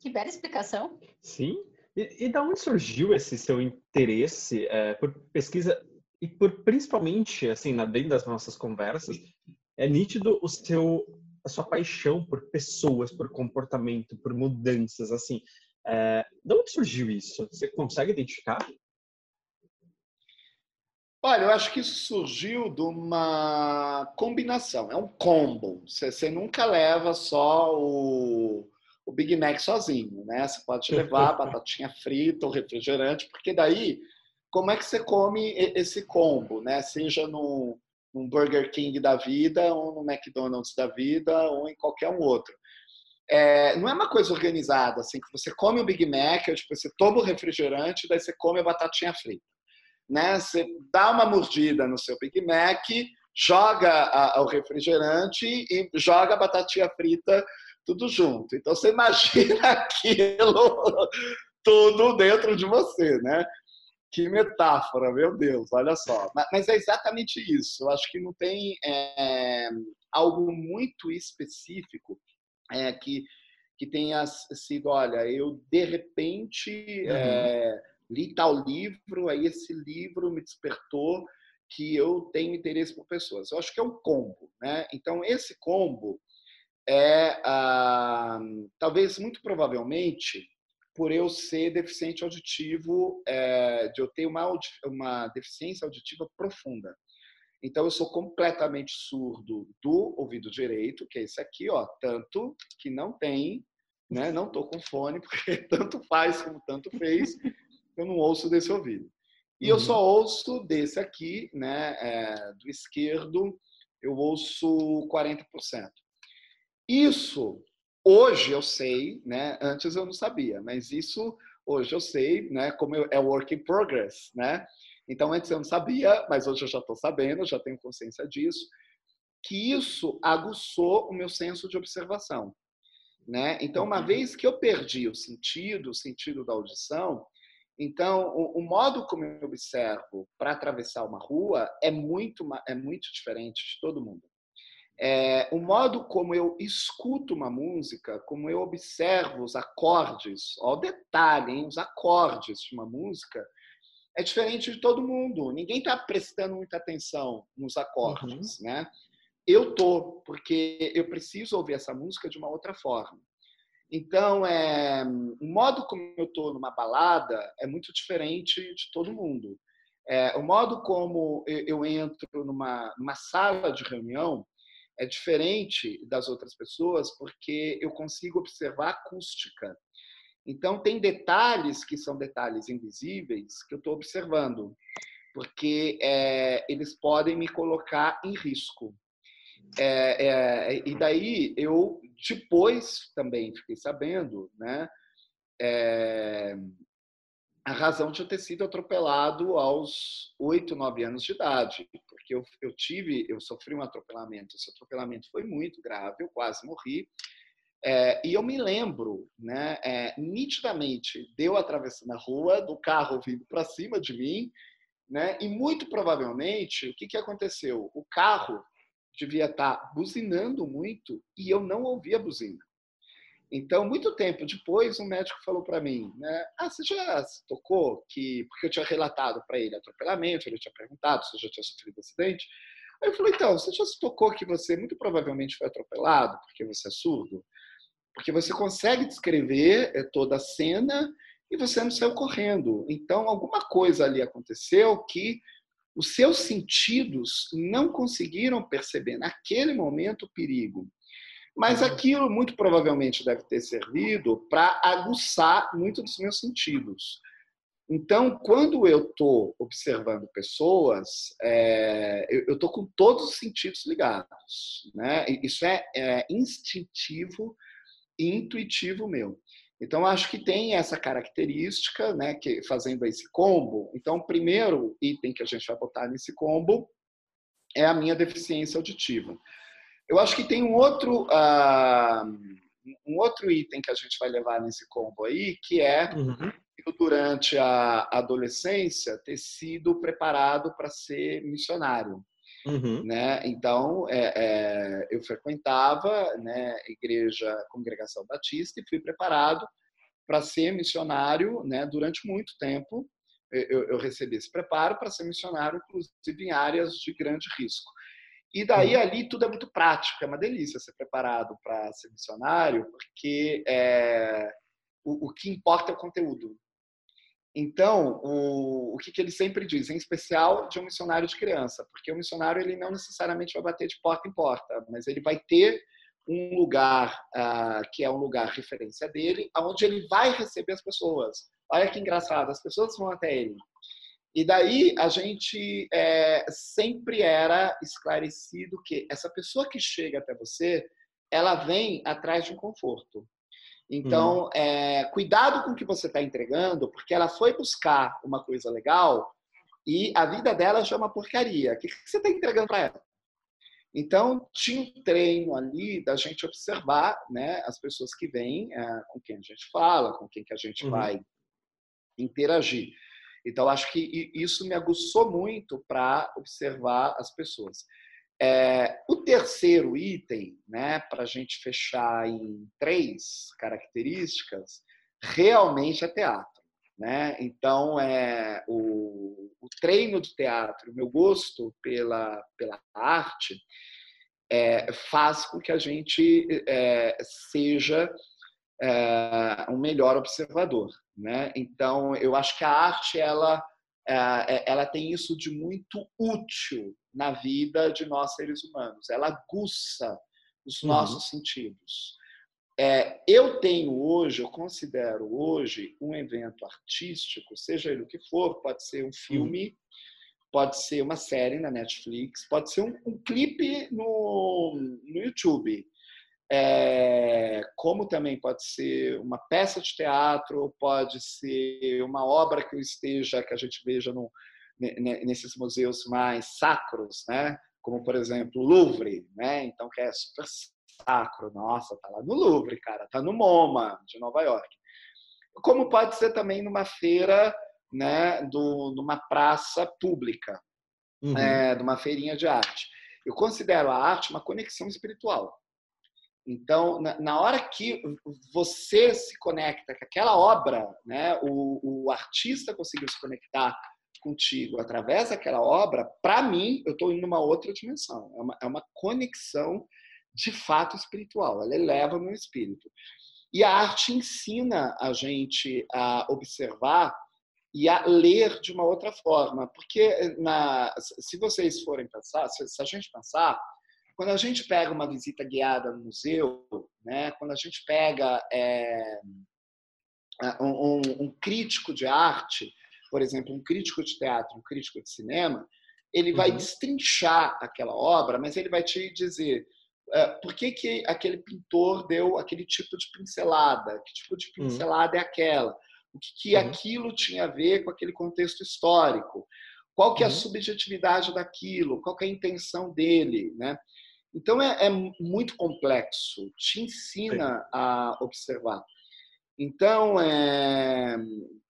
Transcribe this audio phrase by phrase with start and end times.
[0.00, 0.98] Que bela explicação.
[1.22, 1.56] Sim,
[1.96, 5.84] e, e da onde surgiu esse seu interesse é, por pesquisa
[6.20, 9.16] e por principalmente, assim, na, dentro das nossas conversas,
[9.76, 11.04] é nítido o seu,
[11.44, 15.42] a sua paixão por pessoas, por comportamento, por mudanças, assim.
[15.86, 17.48] É, de onde surgiu isso?
[17.50, 18.58] Você consegue identificar?
[21.20, 25.82] Olha, eu acho que isso surgiu de uma combinação, é um combo.
[25.84, 28.70] Você, você nunca leva só o,
[29.08, 30.46] o Big Mac sozinho, né?
[30.46, 33.98] Você pode levar batatinha frita ou refrigerante, porque daí,
[34.50, 36.82] como é que você come esse combo, né?
[36.82, 37.80] Seja no,
[38.12, 42.54] num Burger King da vida, ou no McDonald's da vida, ou em qualquer um outro.
[43.30, 46.90] É, não é uma coisa organizada, assim, que você come o Big Mac, tipo, você
[46.98, 49.42] toma o refrigerante, daí você come a batatinha frita.
[50.08, 50.38] Né?
[50.38, 52.84] Você dá uma mordida no seu Big Mac,
[53.34, 57.44] joga a, o refrigerante e joga a batatinha frita
[57.88, 58.54] tudo junto.
[58.54, 61.08] Então você imagina aquilo
[61.64, 63.46] tudo dentro de você, né?
[64.12, 66.30] Que metáfora, meu Deus, olha só.
[66.52, 67.84] Mas é exatamente isso.
[67.84, 69.70] Eu acho que não tem é,
[70.12, 72.20] algo muito específico
[72.70, 73.24] é, que,
[73.78, 77.16] que tenha sido, olha, eu de repente uhum.
[77.16, 81.24] é, li tal livro, aí esse livro me despertou
[81.70, 83.50] que eu tenho interesse por pessoas.
[83.50, 84.86] Eu acho que é um combo, né?
[84.92, 86.18] Então esse combo
[86.88, 88.38] é, ah,
[88.78, 90.48] talvez, muito provavelmente,
[90.94, 96.96] por eu ser deficiente auditivo, é, de eu ter uma, uma deficiência auditiva profunda.
[97.62, 102.88] Então, eu sou completamente surdo do ouvido direito, que é esse aqui, ó, tanto que
[102.88, 103.64] não tem,
[104.10, 104.32] né?
[104.32, 107.36] Não tô com fone, porque tanto faz como tanto fez,
[107.96, 109.10] eu não ouço desse ouvido.
[109.60, 109.76] E uhum.
[109.76, 111.96] eu só ouço desse aqui, né?
[112.00, 113.60] É, do esquerdo,
[114.00, 115.44] eu ouço 40%.
[116.88, 117.62] Isso
[118.02, 119.58] hoje eu sei, né?
[119.60, 122.72] Antes eu não sabia, mas isso hoje eu sei, né?
[122.72, 124.66] Como é work in progress, né?
[125.06, 128.66] Então antes eu não sabia, mas hoje eu já estou sabendo, já tenho consciência disso,
[129.44, 132.54] que isso aguçou o meu senso de observação,
[133.26, 133.58] né?
[133.60, 137.26] Então uma vez que eu perdi o sentido, o sentido da audição,
[137.78, 143.12] então o, o modo como eu observo para atravessar uma rua é muito é muito
[143.12, 144.22] diferente de todo mundo.
[145.00, 150.76] É, o modo como eu escuto uma música, como eu observo os acordes, ó, o
[150.76, 153.46] detalhe, hein, os acordes de uma música,
[154.16, 155.52] é diferente de todo mundo.
[155.52, 158.66] Ninguém está prestando muita atenção nos acordes, uhum.
[158.66, 158.86] né?
[159.46, 163.18] Eu tô, porque eu preciso ouvir essa música de uma outra forma.
[163.90, 165.04] Então, é,
[165.40, 169.56] o modo como eu estou numa balada é muito diferente de todo mundo.
[170.08, 174.44] É, o modo como eu entro numa, numa sala de reunião
[174.98, 179.76] é diferente das outras pessoas porque eu consigo observar a acústica.
[180.46, 184.76] Então, tem detalhes que são detalhes invisíveis que eu estou observando.
[185.34, 188.92] porque é, eles podem me colocar em risco.
[189.78, 194.88] É, é, e daí eu depois também fiquei sabendo, né,
[195.60, 196.56] é,
[197.68, 202.42] a razão de eu ter sido atropelado aos oito, nove anos de idade, porque eu,
[202.62, 204.56] eu tive, eu sofri um atropelamento.
[204.56, 207.06] Esse atropelamento foi muito grave, eu quase morri.
[207.84, 213.44] É, e eu me lembro, né, é, nitidamente, deu atravessando a rua, do carro vindo
[213.44, 214.50] para cima de mim,
[215.08, 217.90] né, e muito provavelmente, o que, que aconteceu?
[217.94, 218.64] O carro
[219.18, 222.58] devia estar tá buzinando muito e eu não ouvia a buzina.
[223.50, 228.04] Então, muito tempo depois, um médico falou para mim, né, ah, você já se tocou
[228.08, 228.44] que...
[228.48, 231.98] Porque eu tinha relatado para ele atropelamento, ele tinha perguntado se eu já tinha sofrido
[231.98, 232.46] acidente.
[233.02, 236.64] Aí eu falei, então, você já se tocou que você muito provavelmente foi atropelado porque
[236.66, 237.42] você é surdo?
[238.14, 241.08] Porque você consegue descrever eh, toda a cena
[241.50, 242.84] e você não saiu correndo.
[242.88, 245.40] Então, alguma coisa ali aconteceu que
[245.96, 250.86] os seus sentidos não conseguiram perceber naquele momento o perigo.
[251.58, 251.88] Mas uhum.
[251.88, 257.20] aquilo muito provavelmente deve ter servido para aguçar muito dos meus sentidos.
[257.90, 264.88] Então, quando eu estou observando pessoas, é, eu estou com todos os sentidos ligados.
[264.94, 265.26] Né?
[265.42, 267.56] Isso é, é instintivo
[268.16, 269.40] e intuitivo meu.
[269.80, 273.90] Então, acho que tem essa característica, né, que fazendo esse combo.
[273.94, 276.88] Então, o primeiro item que a gente vai botar nesse combo
[277.76, 279.36] é a minha deficiência auditiva.
[280.08, 282.24] Eu acho que tem um outro, uh,
[283.06, 286.50] um outro item que a gente vai levar nesse combo aí, que é uhum.
[286.98, 292.24] durante a adolescência ter sido preparado para ser missionário.
[292.66, 293.04] Uhum.
[293.04, 293.46] Né?
[293.46, 299.66] Então, é, é, eu frequentava né, igreja, congregação batista e fui preparado
[300.26, 303.08] para ser missionário né, durante muito tempo.
[303.50, 307.90] Eu, eu recebi esse preparo para ser missionário, inclusive em áreas de grande risco.
[308.54, 309.02] E daí uhum.
[309.02, 314.50] ali tudo é muito prático, é uma delícia ser preparado para ser missionário, porque é,
[315.04, 316.56] o, o que importa é o conteúdo.
[317.54, 321.86] Então, o, o que, que ele sempre diz, em especial de um missionário de criança,
[321.90, 325.40] porque o missionário ele não necessariamente vai bater de porta em porta, mas ele vai
[325.48, 325.82] ter
[326.28, 331.50] um lugar uh, que é um lugar referência dele, aonde ele vai receber as pessoas.
[331.70, 333.56] Olha que engraçado, as pessoas vão até ele.
[334.34, 340.86] E daí a gente é, sempre era esclarecido que essa pessoa que chega até você,
[341.30, 343.26] ela vem atrás de um conforto.
[343.90, 344.50] Então, uhum.
[344.54, 349.34] é, cuidado com o que você está entregando, porque ela foi buscar uma coisa legal
[349.86, 351.72] e a vida dela já é uma porcaria.
[351.72, 353.02] O que, que você está entregando para ela?
[353.94, 359.20] Então, tinha um treino ali da gente observar né, as pessoas que vêm, é, com
[359.20, 360.90] quem a gente fala, com quem que a gente uhum.
[360.90, 361.18] vai
[362.18, 362.92] interagir.
[363.48, 367.84] Então, acho que isso me aguçou muito para observar as pessoas.
[368.40, 374.82] É, o terceiro item, né, para a gente fechar em três características,
[375.22, 376.62] realmente é teatro.
[376.98, 377.36] Né?
[377.40, 383.60] Então, é, o, o treino do teatro, o meu gosto pela, pela arte,
[384.50, 387.16] é, faz com que a gente é,
[387.50, 388.12] seja
[388.82, 390.90] é, um melhor observador.
[391.18, 391.52] Né?
[391.56, 393.60] Então, eu acho que a arte ela,
[394.08, 399.10] é, ela tem isso de muito útil na vida de nós seres humanos.
[399.10, 400.16] Ela aguça
[400.64, 400.88] os uhum.
[400.88, 401.38] nossos uhum.
[401.38, 402.16] sentidos.
[402.78, 408.62] É, eu tenho hoje, eu considero hoje um evento artístico, seja ele o que for,
[408.62, 409.76] pode ser um filme, uhum.
[410.52, 415.84] pode ser uma série na Netflix, pode ser um, um clipe no, no YouTube,
[416.50, 422.80] é, como também pode ser uma peça de teatro, pode ser uma obra que eu
[422.80, 424.30] esteja, que a gente veja no,
[424.80, 427.58] nesses museus mais sacros, né?
[427.82, 429.64] Como por exemplo o Louvre, né?
[429.64, 430.46] Então que é super
[431.04, 434.68] sacro, nossa, tá lá no Louvre, cara, tá no MoMA de Nova York.
[435.62, 437.54] Como pode ser também numa feira,
[437.92, 438.42] né?
[438.44, 440.58] Do, numa praça pública,
[441.22, 441.36] uhum.
[441.36, 442.88] é, numa feirinha de arte.
[443.26, 445.54] Eu considero a arte uma conexão espiritual.
[446.48, 448.00] Então, na, na, hora que
[448.54, 453.78] você se conecta com aquela obra, né, o, o artista conseguiu se conectar
[454.22, 458.32] contigo através daquela obra, para mim, eu estou em uma outra dimensão.
[458.34, 459.86] É uma, é uma conexão
[460.34, 461.62] de fato espiritual.
[461.62, 462.90] Ela eleva meu espírito.
[463.52, 467.14] E a arte ensina a gente a observar
[467.74, 469.68] e a ler de uma outra forma.
[469.68, 473.60] Porque na, se vocês forem pensar, se a gente pensar,
[474.18, 476.66] quando a gente pega uma visita guiada no museu,
[477.04, 479.20] né, quando a gente pega é,
[480.60, 482.74] um, um, crítico de arte,
[483.12, 485.64] por exemplo, um crítico de teatro, um crítico de cinema,
[486.12, 486.56] ele vai uhum.
[486.56, 489.64] destrinchar aquela obra, mas ele vai te dizer
[490.08, 494.66] uh, por que, que aquele pintor deu aquele tipo de pincelada, que tipo de uhum.
[494.66, 495.20] pincelada uhum.
[495.20, 495.70] é aquela,
[496.12, 496.68] o que, que uhum.
[496.68, 499.46] aquilo tinha a ver com aquele contexto histórico,
[499.94, 500.34] qual que é a uhum.
[500.34, 503.78] subjetividade daquilo, qual que é a intenção dele, né?
[504.34, 507.64] Então é, é muito complexo, te ensina Sim.
[507.72, 508.82] a observar.
[509.58, 511.16] Então, é,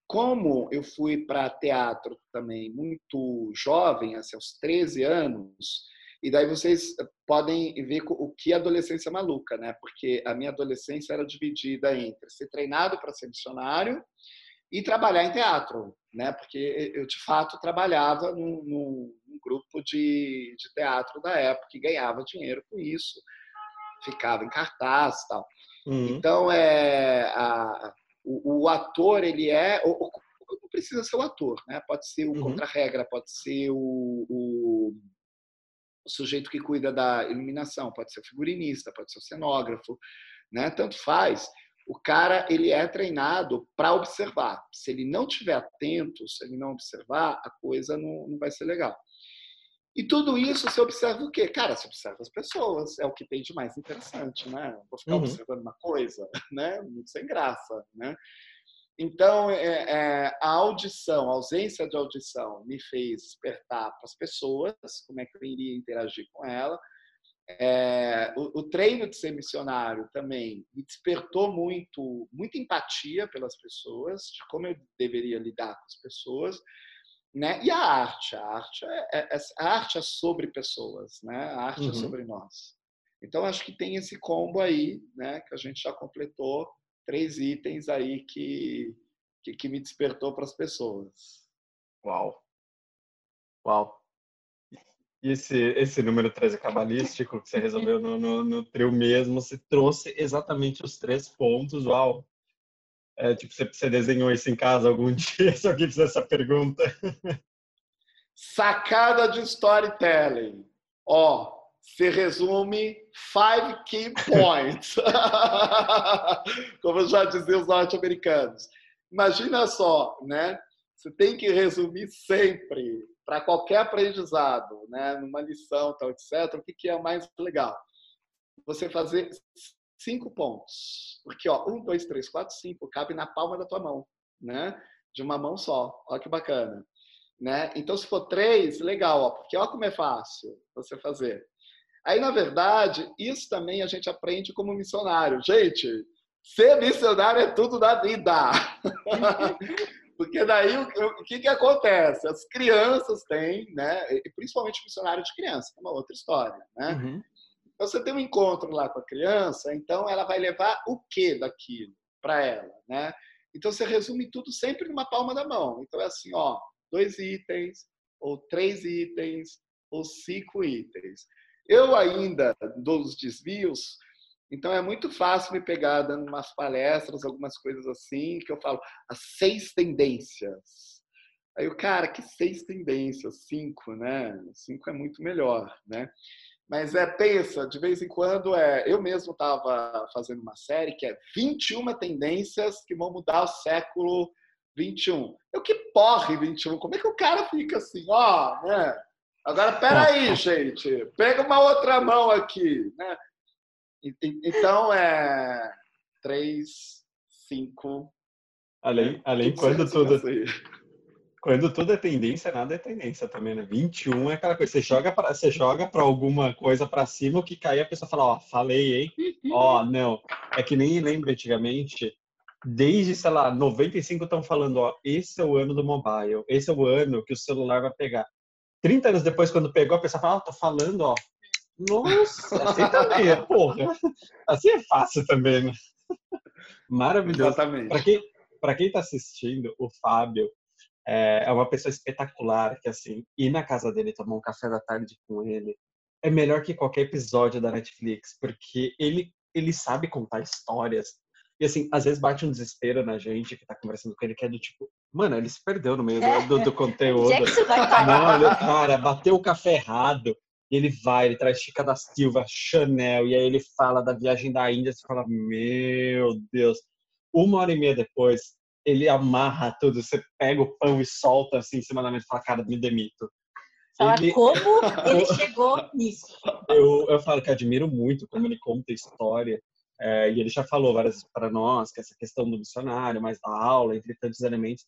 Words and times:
como 0.06 0.68
eu 0.70 0.82
fui 0.82 1.24
para 1.24 1.48
teatro 1.48 2.18
também 2.32 2.70
muito 2.70 3.50
jovem, 3.54 4.16
assim, 4.16 4.36
aos 4.36 4.58
13 4.60 5.04
anos, 5.04 5.86
e 6.22 6.30
daí 6.30 6.46
vocês 6.46 6.94
podem 7.26 7.72
ver 7.86 8.02
o 8.08 8.34
que 8.36 8.52
é 8.52 8.56
adolescência 8.56 9.10
maluca, 9.10 9.56
né? 9.56 9.74
Porque 9.80 10.22
a 10.26 10.34
minha 10.34 10.50
adolescência 10.50 11.12
era 11.12 11.24
dividida 11.24 11.96
entre 11.96 12.28
ser 12.28 12.48
treinado 12.48 12.98
para 12.98 13.12
ser 13.12 13.28
missionário 13.28 14.02
e 14.70 14.82
trabalhar 14.82 15.24
em 15.24 15.32
teatro, 15.32 15.94
né? 16.12 16.32
Porque 16.32 16.92
eu 16.94 17.06
de 17.06 17.22
fato 17.24 17.58
trabalhava 17.60 18.32
num, 18.32 18.62
num, 18.64 19.14
grupo 19.42 19.82
de, 19.82 20.54
de 20.58 20.74
teatro 20.74 21.22
da 21.22 21.30
época 21.30 21.68
e 21.74 21.80
ganhava 21.80 22.24
dinheiro 22.24 22.62
com 22.68 22.78
isso, 22.78 23.20
ficava 24.04 24.44
em 24.44 24.50
cartaz, 24.50 25.16
tal. 25.28 25.46
Uhum. 25.86 26.08
Então 26.08 26.52
é 26.52 27.22
a, 27.34 27.94
o, 28.24 28.64
o, 28.64 28.68
ator 28.68 29.24
ele 29.24 29.48
é 29.48 29.80
ou, 29.84 30.10
não 30.50 30.68
precisa 30.70 31.02
ser 31.02 31.16
o 31.16 31.22
ator, 31.22 31.62
né? 31.66 31.80
Pode 31.86 32.08
ser 32.10 32.26
o 32.26 32.32
uhum. 32.32 32.42
contra-regra, 32.42 33.06
pode 33.08 33.30
ser 33.30 33.70
o, 33.70 34.26
o, 34.28 34.92
o 36.04 36.10
sujeito 36.10 36.50
que 36.50 36.60
cuida 36.60 36.92
da 36.92 37.24
iluminação, 37.24 37.92
pode 37.92 38.12
ser 38.12 38.20
o 38.20 38.26
figurinista, 38.26 38.92
pode 38.94 39.10
ser 39.10 39.18
o 39.18 39.22
cenógrafo, 39.22 39.98
né? 40.52 40.70
Tanto 40.70 40.98
faz 40.98 41.48
o 41.88 41.98
cara 41.98 42.46
ele 42.50 42.70
é 42.70 42.86
treinado 42.86 43.66
para 43.74 43.94
observar. 43.94 44.62
Se 44.72 44.90
ele 44.90 45.10
não 45.10 45.26
tiver 45.26 45.54
atento, 45.54 46.28
se 46.28 46.44
ele 46.44 46.58
não 46.58 46.72
observar, 46.72 47.40
a 47.42 47.50
coisa 47.62 47.96
não, 47.96 48.28
não 48.28 48.38
vai 48.38 48.50
ser 48.50 48.66
legal. 48.66 48.94
E 49.96 50.06
tudo 50.06 50.36
isso 50.36 50.68
você 50.68 50.80
observa 50.82 51.24
o 51.24 51.30
quê? 51.30 51.48
Cara, 51.48 51.74
você 51.74 51.88
observa 51.88 52.18
as 52.20 52.28
pessoas, 52.28 52.98
é 52.98 53.06
o 53.06 53.12
que 53.12 53.26
tem 53.26 53.40
de 53.40 53.54
mais 53.54 53.76
interessante, 53.78 54.48
né? 54.50 54.78
Vou 54.90 54.98
ficar 54.98 55.14
uhum. 55.14 55.20
observando 55.20 55.60
uma 55.62 55.74
coisa, 55.80 56.28
né? 56.52 56.80
Muito 56.82 57.08
sem 57.08 57.26
graça, 57.26 57.82
né? 57.94 58.14
Então, 58.98 59.50
é, 59.50 60.26
é, 60.26 60.38
a 60.42 60.50
audição, 60.50 61.30
a 61.30 61.34
ausência 61.34 61.88
de 61.88 61.96
audição 61.96 62.64
me 62.66 62.78
fez 62.82 63.22
despertar 63.22 63.90
para 63.90 64.04
as 64.04 64.14
pessoas, 64.14 64.74
como 65.06 65.20
é 65.20 65.24
que 65.24 65.38
eu 65.38 65.44
iria 65.44 65.76
interagir 65.76 66.26
com 66.32 66.44
ela, 66.44 66.78
é, 67.48 68.34
o, 68.36 68.60
o, 68.60 68.68
treino 68.68 69.08
de 69.08 69.16
ser 69.16 69.30
missionário 69.30 70.08
também 70.12 70.66
me 70.74 70.82
despertou 70.84 71.50
muito, 71.52 72.28
muita 72.30 72.58
empatia 72.58 73.26
pelas 73.28 73.56
pessoas, 73.58 74.24
de 74.24 74.46
como 74.50 74.66
eu 74.66 74.76
deveria 74.98 75.38
lidar 75.38 75.74
com 75.74 75.84
as 75.84 75.96
pessoas, 76.02 76.60
né? 77.34 77.62
E 77.64 77.70
a 77.70 77.78
arte, 77.78 78.36
a 78.36 78.44
arte 78.44 78.84
é, 78.84 79.08
é, 79.14 79.28
é 79.34 79.38
a 79.58 79.78
arte 79.78 79.98
é 79.98 80.02
sobre 80.02 80.48
pessoas, 80.48 81.20
né? 81.22 81.36
A 81.36 81.62
arte 81.62 81.80
é 81.80 81.84
uhum. 81.84 81.90
é 81.90 81.94
sobre 81.94 82.24
nós. 82.24 82.76
Então 83.22 83.44
acho 83.44 83.64
que 83.64 83.76
tem 83.76 83.96
esse 83.96 84.18
combo 84.18 84.60
aí, 84.60 85.00
né? 85.16 85.40
Que 85.40 85.54
a 85.54 85.58
gente 85.58 85.80
já 85.80 85.92
completou 85.92 86.68
três 87.06 87.38
itens 87.38 87.88
aí 87.88 88.24
que 88.26 88.94
que, 89.44 89.54
que 89.54 89.68
me 89.68 89.80
despertou 89.80 90.34
para 90.34 90.44
as 90.44 90.54
pessoas. 90.54 91.46
Uau, 92.04 92.42
uau. 93.66 93.97
E 95.22 95.32
esse, 95.32 95.56
esse 95.56 96.02
número 96.02 96.30
13 96.30 96.58
cabalístico 96.58 97.40
que 97.40 97.48
você 97.48 97.58
resolveu 97.58 97.98
no, 97.98 98.18
no, 98.18 98.44
no, 98.44 98.64
trio 98.64 98.92
mesmo, 98.92 99.40
você 99.40 99.58
trouxe 99.68 100.14
exatamente 100.16 100.84
os 100.84 100.96
três 100.96 101.28
pontos. 101.28 101.86
Uau! 101.86 102.24
É, 103.16 103.34
tipo, 103.34 103.52
você, 103.52 103.64
você 103.64 103.90
desenhou 103.90 104.30
isso 104.30 104.48
em 104.48 104.54
casa 104.54 104.88
algum 104.88 105.10
dia? 105.12 105.56
Se 105.56 105.66
alguém 105.66 105.88
fizer 105.88 106.04
essa 106.04 106.22
pergunta. 106.22 106.84
Sacada 108.32 109.26
de 109.26 109.40
storytelling. 109.40 110.64
Ó, 111.04 111.52
se 111.80 112.08
resume 112.10 112.96
five 113.32 113.82
key 113.86 114.14
points. 114.24 114.94
Como 116.80 117.08
já 117.08 117.24
diziam 117.24 117.62
os 117.62 117.66
norte-americanos. 117.66 118.68
Imagina 119.10 119.66
só, 119.66 120.16
né? 120.22 120.56
Você 120.94 121.10
tem 121.10 121.36
que 121.36 121.48
resumir 121.48 122.08
sempre 122.08 123.04
para 123.28 123.42
qualquer 123.42 123.76
aprendizado, 123.76 124.86
né, 124.88 125.18
numa 125.18 125.42
lição, 125.42 125.94
tal, 125.98 126.08
etc., 126.08 126.54
o 126.54 126.62
que, 126.62 126.72
que 126.72 126.88
é 126.88 126.98
mais 126.98 127.28
legal? 127.38 127.78
Você 128.64 128.88
fazer 128.88 129.28
cinco 130.00 130.30
pontos. 130.30 131.20
Porque, 131.24 131.46
ó, 131.46 131.68
um, 131.68 131.84
dois, 131.84 132.06
três, 132.06 132.26
quatro, 132.30 132.56
cinco, 132.56 132.88
cabe 132.88 133.12
na 133.12 133.26
palma 133.26 133.58
da 133.58 133.66
tua 133.66 133.80
mão, 133.80 134.06
né? 134.40 134.82
De 135.14 135.20
uma 135.20 135.36
mão 135.36 135.58
só. 135.58 135.94
Olha 136.08 136.22
que 136.22 136.28
bacana. 136.28 136.82
Né? 137.38 137.70
Então, 137.76 137.98
se 137.98 138.06
for 138.06 138.28
três, 138.28 138.80
legal, 138.80 139.20
ó, 139.20 139.30
porque 139.32 139.58
olha 139.58 139.68
como 139.68 139.84
é 139.84 139.90
fácil 139.90 140.58
você 140.74 140.96
fazer. 140.96 141.44
Aí, 142.06 142.18
na 142.18 142.30
verdade, 142.30 143.12
isso 143.18 143.46
também 143.50 143.82
a 143.82 143.86
gente 143.86 144.08
aprende 144.08 144.54
como 144.54 144.72
missionário. 144.72 145.42
Gente, 145.44 145.86
ser 146.42 146.76
missionário 146.76 147.42
é 147.42 147.50
tudo 147.50 147.78
na 147.78 148.00
vida. 148.00 148.52
Porque 150.18 150.44
daí 150.44 150.76
o, 150.76 151.22
que, 151.22 151.38
que 151.38 151.46
acontece? 151.46 152.26
As 152.26 152.44
crianças 152.48 153.22
têm, 153.22 153.72
né? 153.72 154.04
E 154.12 154.28
principalmente 154.34 154.82
missionário 154.84 155.22
de 155.22 155.32
criança, 155.32 155.72
é 155.78 155.80
uma 155.80 155.92
outra 155.92 156.12
história, 156.12 156.60
né? 156.76 156.94
Uhum. 156.94 157.22
Então 157.72 157.86
você 157.86 158.02
tem 158.02 158.12
um 158.12 158.18
encontro 158.18 158.68
lá 158.72 158.88
com 158.88 158.98
a 158.98 159.04
criança, 159.04 159.72
então 159.72 160.10
ela 160.10 160.24
vai 160.24 160.40
levar 160.40 160.82
o 160.88 160.98
que 161.08 161.38
daquilo 161.38 161.94
para 162.20 162.44
ela, 162.44 162.74
né? 162.88 163.12
Então 163.54 163.70
você 163.70 163.84
resume 163.84 164.28
tudo 164.28 164.50
sempre 164.50 164.88
numa 164.88 165.08
palma 165.08 165.32
da 165.32 165.46
mão. 165.46 165.84
Então 165.86 166.00
é 166.00 166.06
assim, 166.06 166.34
ó, 166.34 166.58
dois 166.90 167.20
itens, 167.20 167.86
ou 168.20 168.38
três 168.48 168.84
itens, 168.84 169.60
ou 169.88 170.04
cinco 170.04 170.64
itens. 170.64 171.28
Eu 171.68 171.94
ainda 171.94 172.56
dou 172.78 173.02
os 173.02 173.16
desvios 173.16 173.96
então 174.50 174.72
é 174.72 174.80
muito 174.80 175.10
fácil 175.10 175.52
me 175.52 175.60
pegar 175.60 176.02
dando 176.02 176.28
umas 176.28 176.54
palestras, 176.54 177.24
algumas 177.24 177.56
coisas 177.58 177.86
assim, 177.86 178.38
que 178.40 178.50
eu 178.50 178.60
falo 178.60 178.80
as 179.10 179.18
seis 179.36 179.72
tendências. 179.72 180.98
Aí 181.58 181.66
o 181.66 181.76
cara, 181.76 182.08
que 182.08 182.22
seis 182.22 182.62
tendências? 182.62 183.46
Cinco, 183.46 183.94
né? 183.94 184.40
Cinco 184.54 184.88
é 184.88 184.92
muito 184.92 185.22
melhor, 185.22 185.74
né? 185.86 186.08
Mas 186.68 186.94
é, 186.94 187.06
pensa, 187.06 187.66
de 187.66 187.78
vez 187.78 188.02
em 188.02 188.08
quando, 188.08 188.54
é, 188.54 188.84
eu 188.86 189.00
mesmo 189.00 189.32
estava 189.32 190.06
fazendo 190.12 190.40
uma 190.40 190.54
série 190.54 190.94
que 190.94 191.06
é 191.06 191.18
21 191.34 191.94
tendências 191.94 192.84
que 192.86 192.94
vão 192.94 193.10
mudar 193.10 193.42
o 193.42 193.48
século 193.48 194.30
21. 194.76 195.34
Eu 195.52 195.62
que 195.62 195.74
porre 195.92 196.36
21, 196.36 196.78
como 196.78 196.94
é 196.94 196.98
que 196.98 197.08
o 197.08 197.16
cara 197.16 197.44
fica 197.46 197.78
assim, 197.78 198.04
ó, 198.08 198.62
né? 198.62 198.96
Agora, 199.44 199.72
peraí, 199.80 200.36
gente, 200.36 201.06
pega 201.16 201.42
uma 201.42 201.58
outra 201.58 202.00
mão 202.00 202.30
aqui, 202.30 202.92
né? 202.98 203.16
Então, 204.02 204.92
é 204.92 205.72
três, 206.22 207.04
cinco. 207.28 208.12
Além, 208.82 209.20
além 209.24 209.54
quando 209.54 209.90
tudo. 209.90 210.20
Quando 211.40 211.72
tudo 211.72 211.92
é 211.92 211.96
tendência, 211.96 212.50
nada 212.50 212.74
é 212.74 212.78
tendência 212.78 213.28
também, 213.28 213.54
né? 213.54 213.62
21 213.62 214.30
é 214.30 214.34
aquela 214.34 214.56
coisa, 214.56 214.72
você 214.72 214.80
joga 214.80 215.12
para 215.12 215.32
você 215.32 215.52
joga 215.52 215.86
para 215.86 216.02
alguma 216.02 216.52
coisa 216.52 216.86
para 216.86 217.06
cima, 217.06 217.38
o 217.38 217.44
que 217.44 217.54
cair 217.54 217.80
a 217.80 217.84
pessoa 217.84 218.08
fala, 218.08 218.24
ó, 218.24 218.40
falei, 218.40 219.02
hein? 219.02 219.12
Ó, 219.52 219.84
não. 219.84 220.20
É 220.56 220.64
que 220.64 220.76
nem 220.76 220.98
lembra 220.98 221.30
antigamente, 221.30 222.12
desde, 222.64 223.14
sei 223.14 223.30
lá, 223.30 223.54
95 223.54 224.24
estão 224.24 224.42
falando, 224.42 224.78
ó, 224.78 224.94
esse 225.04 225.40
é 225.40 225.44
o 225.44 225.56
ano 225.56 225.74
do 225.74 225.84
mobile, 225.84 226.44
esse 226.48 226.70
é 226.70 226.72
o 226.72 226.84
ano 226.86 227.24
que 227.24 227.32
o 227.32 227.36
celular 227.36 227.82
vai 227.82 227.92
pegar. 227.92 228.26
30 228.82 229.08
anos 229.08 229.22
depois, 229.22 229.50
quando 229.50 229.72
pegou, 229.72 229.96
a 229.96 230.00
pessoa 230.00 230.20
fala, 230.20 230.34
ó, 230.34 230.38
oh, 230.38 230.40
tô 230.40 230.52
falando, 230.52 231.02
ó, 231.02 231.14
nossa, 231.78 232.62
assim 232.64 232.90
também 232.90 233.28
é, 233.28 233.36
porra. 233.36 233.94
Assim 234.48 234.70
é 234.70 234.82
fácil 234.84 235.24
também, 235.26 235.64
né? 235.64 235.72
Maravilhoso. 236.88 237.50
Exatamente. 237.50 237.88
Para 237.88 238.02
quem, 238.02 238.22
pra 238.60 238.74
quem 238.74 238.90
tá 238.90 239.00
assistindo, 239.00 239.74
o 239.78 239.88
Fábio 240.00 240.48
é, 241.06 241.44
é 241.46 241.52
uma 241.52 241.68
pessoa 241.68 241.90
espetacular, 241.90 242.78
que 242.80 242.88
assim, 242.88 243.24
ir 243.36 243.50
na 243.50 243.62
casa 243.62 243.92
dele 243.92 244.12
tomar 244.12 244.36
um 244.36 244.40
café 244.40 244.68
da 244.68 244.80
tarde 244.80 245.16
com 245.26 245.42
ele 245.42 245.76
é 246.22 246.30
melhor 246.30 246.62
que 246.62 246.74
qualquer 246.74 247.02
episódio 247.02 247.60
da 247.60 247.70
Netflix, 247.70 248.36
porque 248.40 248.92
ele, 248.98 249.32
ele 249.54 249.72
sabe 249.72 250.08
contar 250.08 250.40
histórias. 250.40 251.14
E 251.60 251.64
assim, 251.64 251.88
às 251.92 252.04
vezes 252.04 252.20
bate 252.20 252.44
um 252.44 252.50
desespero 252.50 253.04
na 253.04 253.18
gente 253.18 253.56
que 253.56 253.66
tá 253.66 253.74
conversando 253.74 254.14
com 254.16 254.24
ele, 254.24 254.34
que 254.34 254.44
é 254.44 254.48
do 254.48 254.58
tipo, 254.58 254.88
mano, 255.12 255.36
ele 255.36 255.48
se 255.48 255.62
perdeu 255.64 255.96
no 255.96 256.04
meio 256.04 256.20
do, 256.20 256.48
do, 256.48 256.64
do 256.64 256.72
conteúdo. 256.74 257.30
Não, 257.30 258.36
ele, 258.36 258.56
cara, 258.56 258.98
bateu 258.98 259.34
o 259.34 259.42
café 259.42 259.74
errado. 259.74 260.36
Ele 260.70 260.90
vai, 261.02 261.26
ele 261.26 261.38
traz 261.38 261.60
Chica 261.60 261.82
da 261.82 261.96
Silva, 261.96 262.44
Chanel, 262.46 263.26
e 263.26 263.34
aí 263.34 263.42
ele 263.42 263.60
fala 263.76 264.02
da 264.02 264.12
viagem 264.12 264.52
da 264.52 264.70
Índia, 264.70 264.92
você 264.92 265.00
fala, 265.06 265.24
meu 265.26 266.34
Deus. 266.52 266.78
Uma 267.32 267.58
hora 267.58 267.72
e 267.72 267.78
meia 267.78 267.94
depois, 267.94 268.54
ele 268.84 269.08
amarra 269.08 269.76
tudo. 269.80 270.02
Você 270.02 270.22
pega 270.38 270.62
o 270.62 270.76
pão 270.78 271.00
e 271.00 271.06
solta 271.06 271.58
assim 271.58 271.78
em 271.78 271.82
cima 271.82 272.02
da 272.02 272.10
mesa 272.10 272.24
e 272.24 272.28
fala, 272.28 272.42
cara, 272.42 272.64
me 272.64 272.78
demito. 272.78 273.30
Fala 273.96 274.14
ele... 274.14 274.32
como 274.32 274.54
ele 275.10 275.26
chegou 275.26 275.90
nisso. 275.94 276.26
Eu, 276.68 277.06
eu 277.08 277.20
falo 277.20 277.42
que 277.42 277.50
admiro 277.50 277.88
muito 277.88 278.28
como 278.28 278.46
ele 278.46 278.58
conta 278.58 278.84
a 278.90 278.94
história. 278.94 279.60
É, 280.00 280.30
e 280.30 280.40
ele 280.40 280.48
já 280.48 280.62
falou 280.62 280.94
várias 280.94 281.24
para 281.34 281.50
nós 281.50 281.90
que 281.90 282.00
essa 282.00 282.14
questão 282.16 282.48
do 282.48 282.56
missionário, 282.56 283.20
mais 283.20 283.38
da 283.40 283.50
aula, 283.50 283.96
entre 283.96 284.14
tantos 284.14 284.40
elementos, 284.40 284.84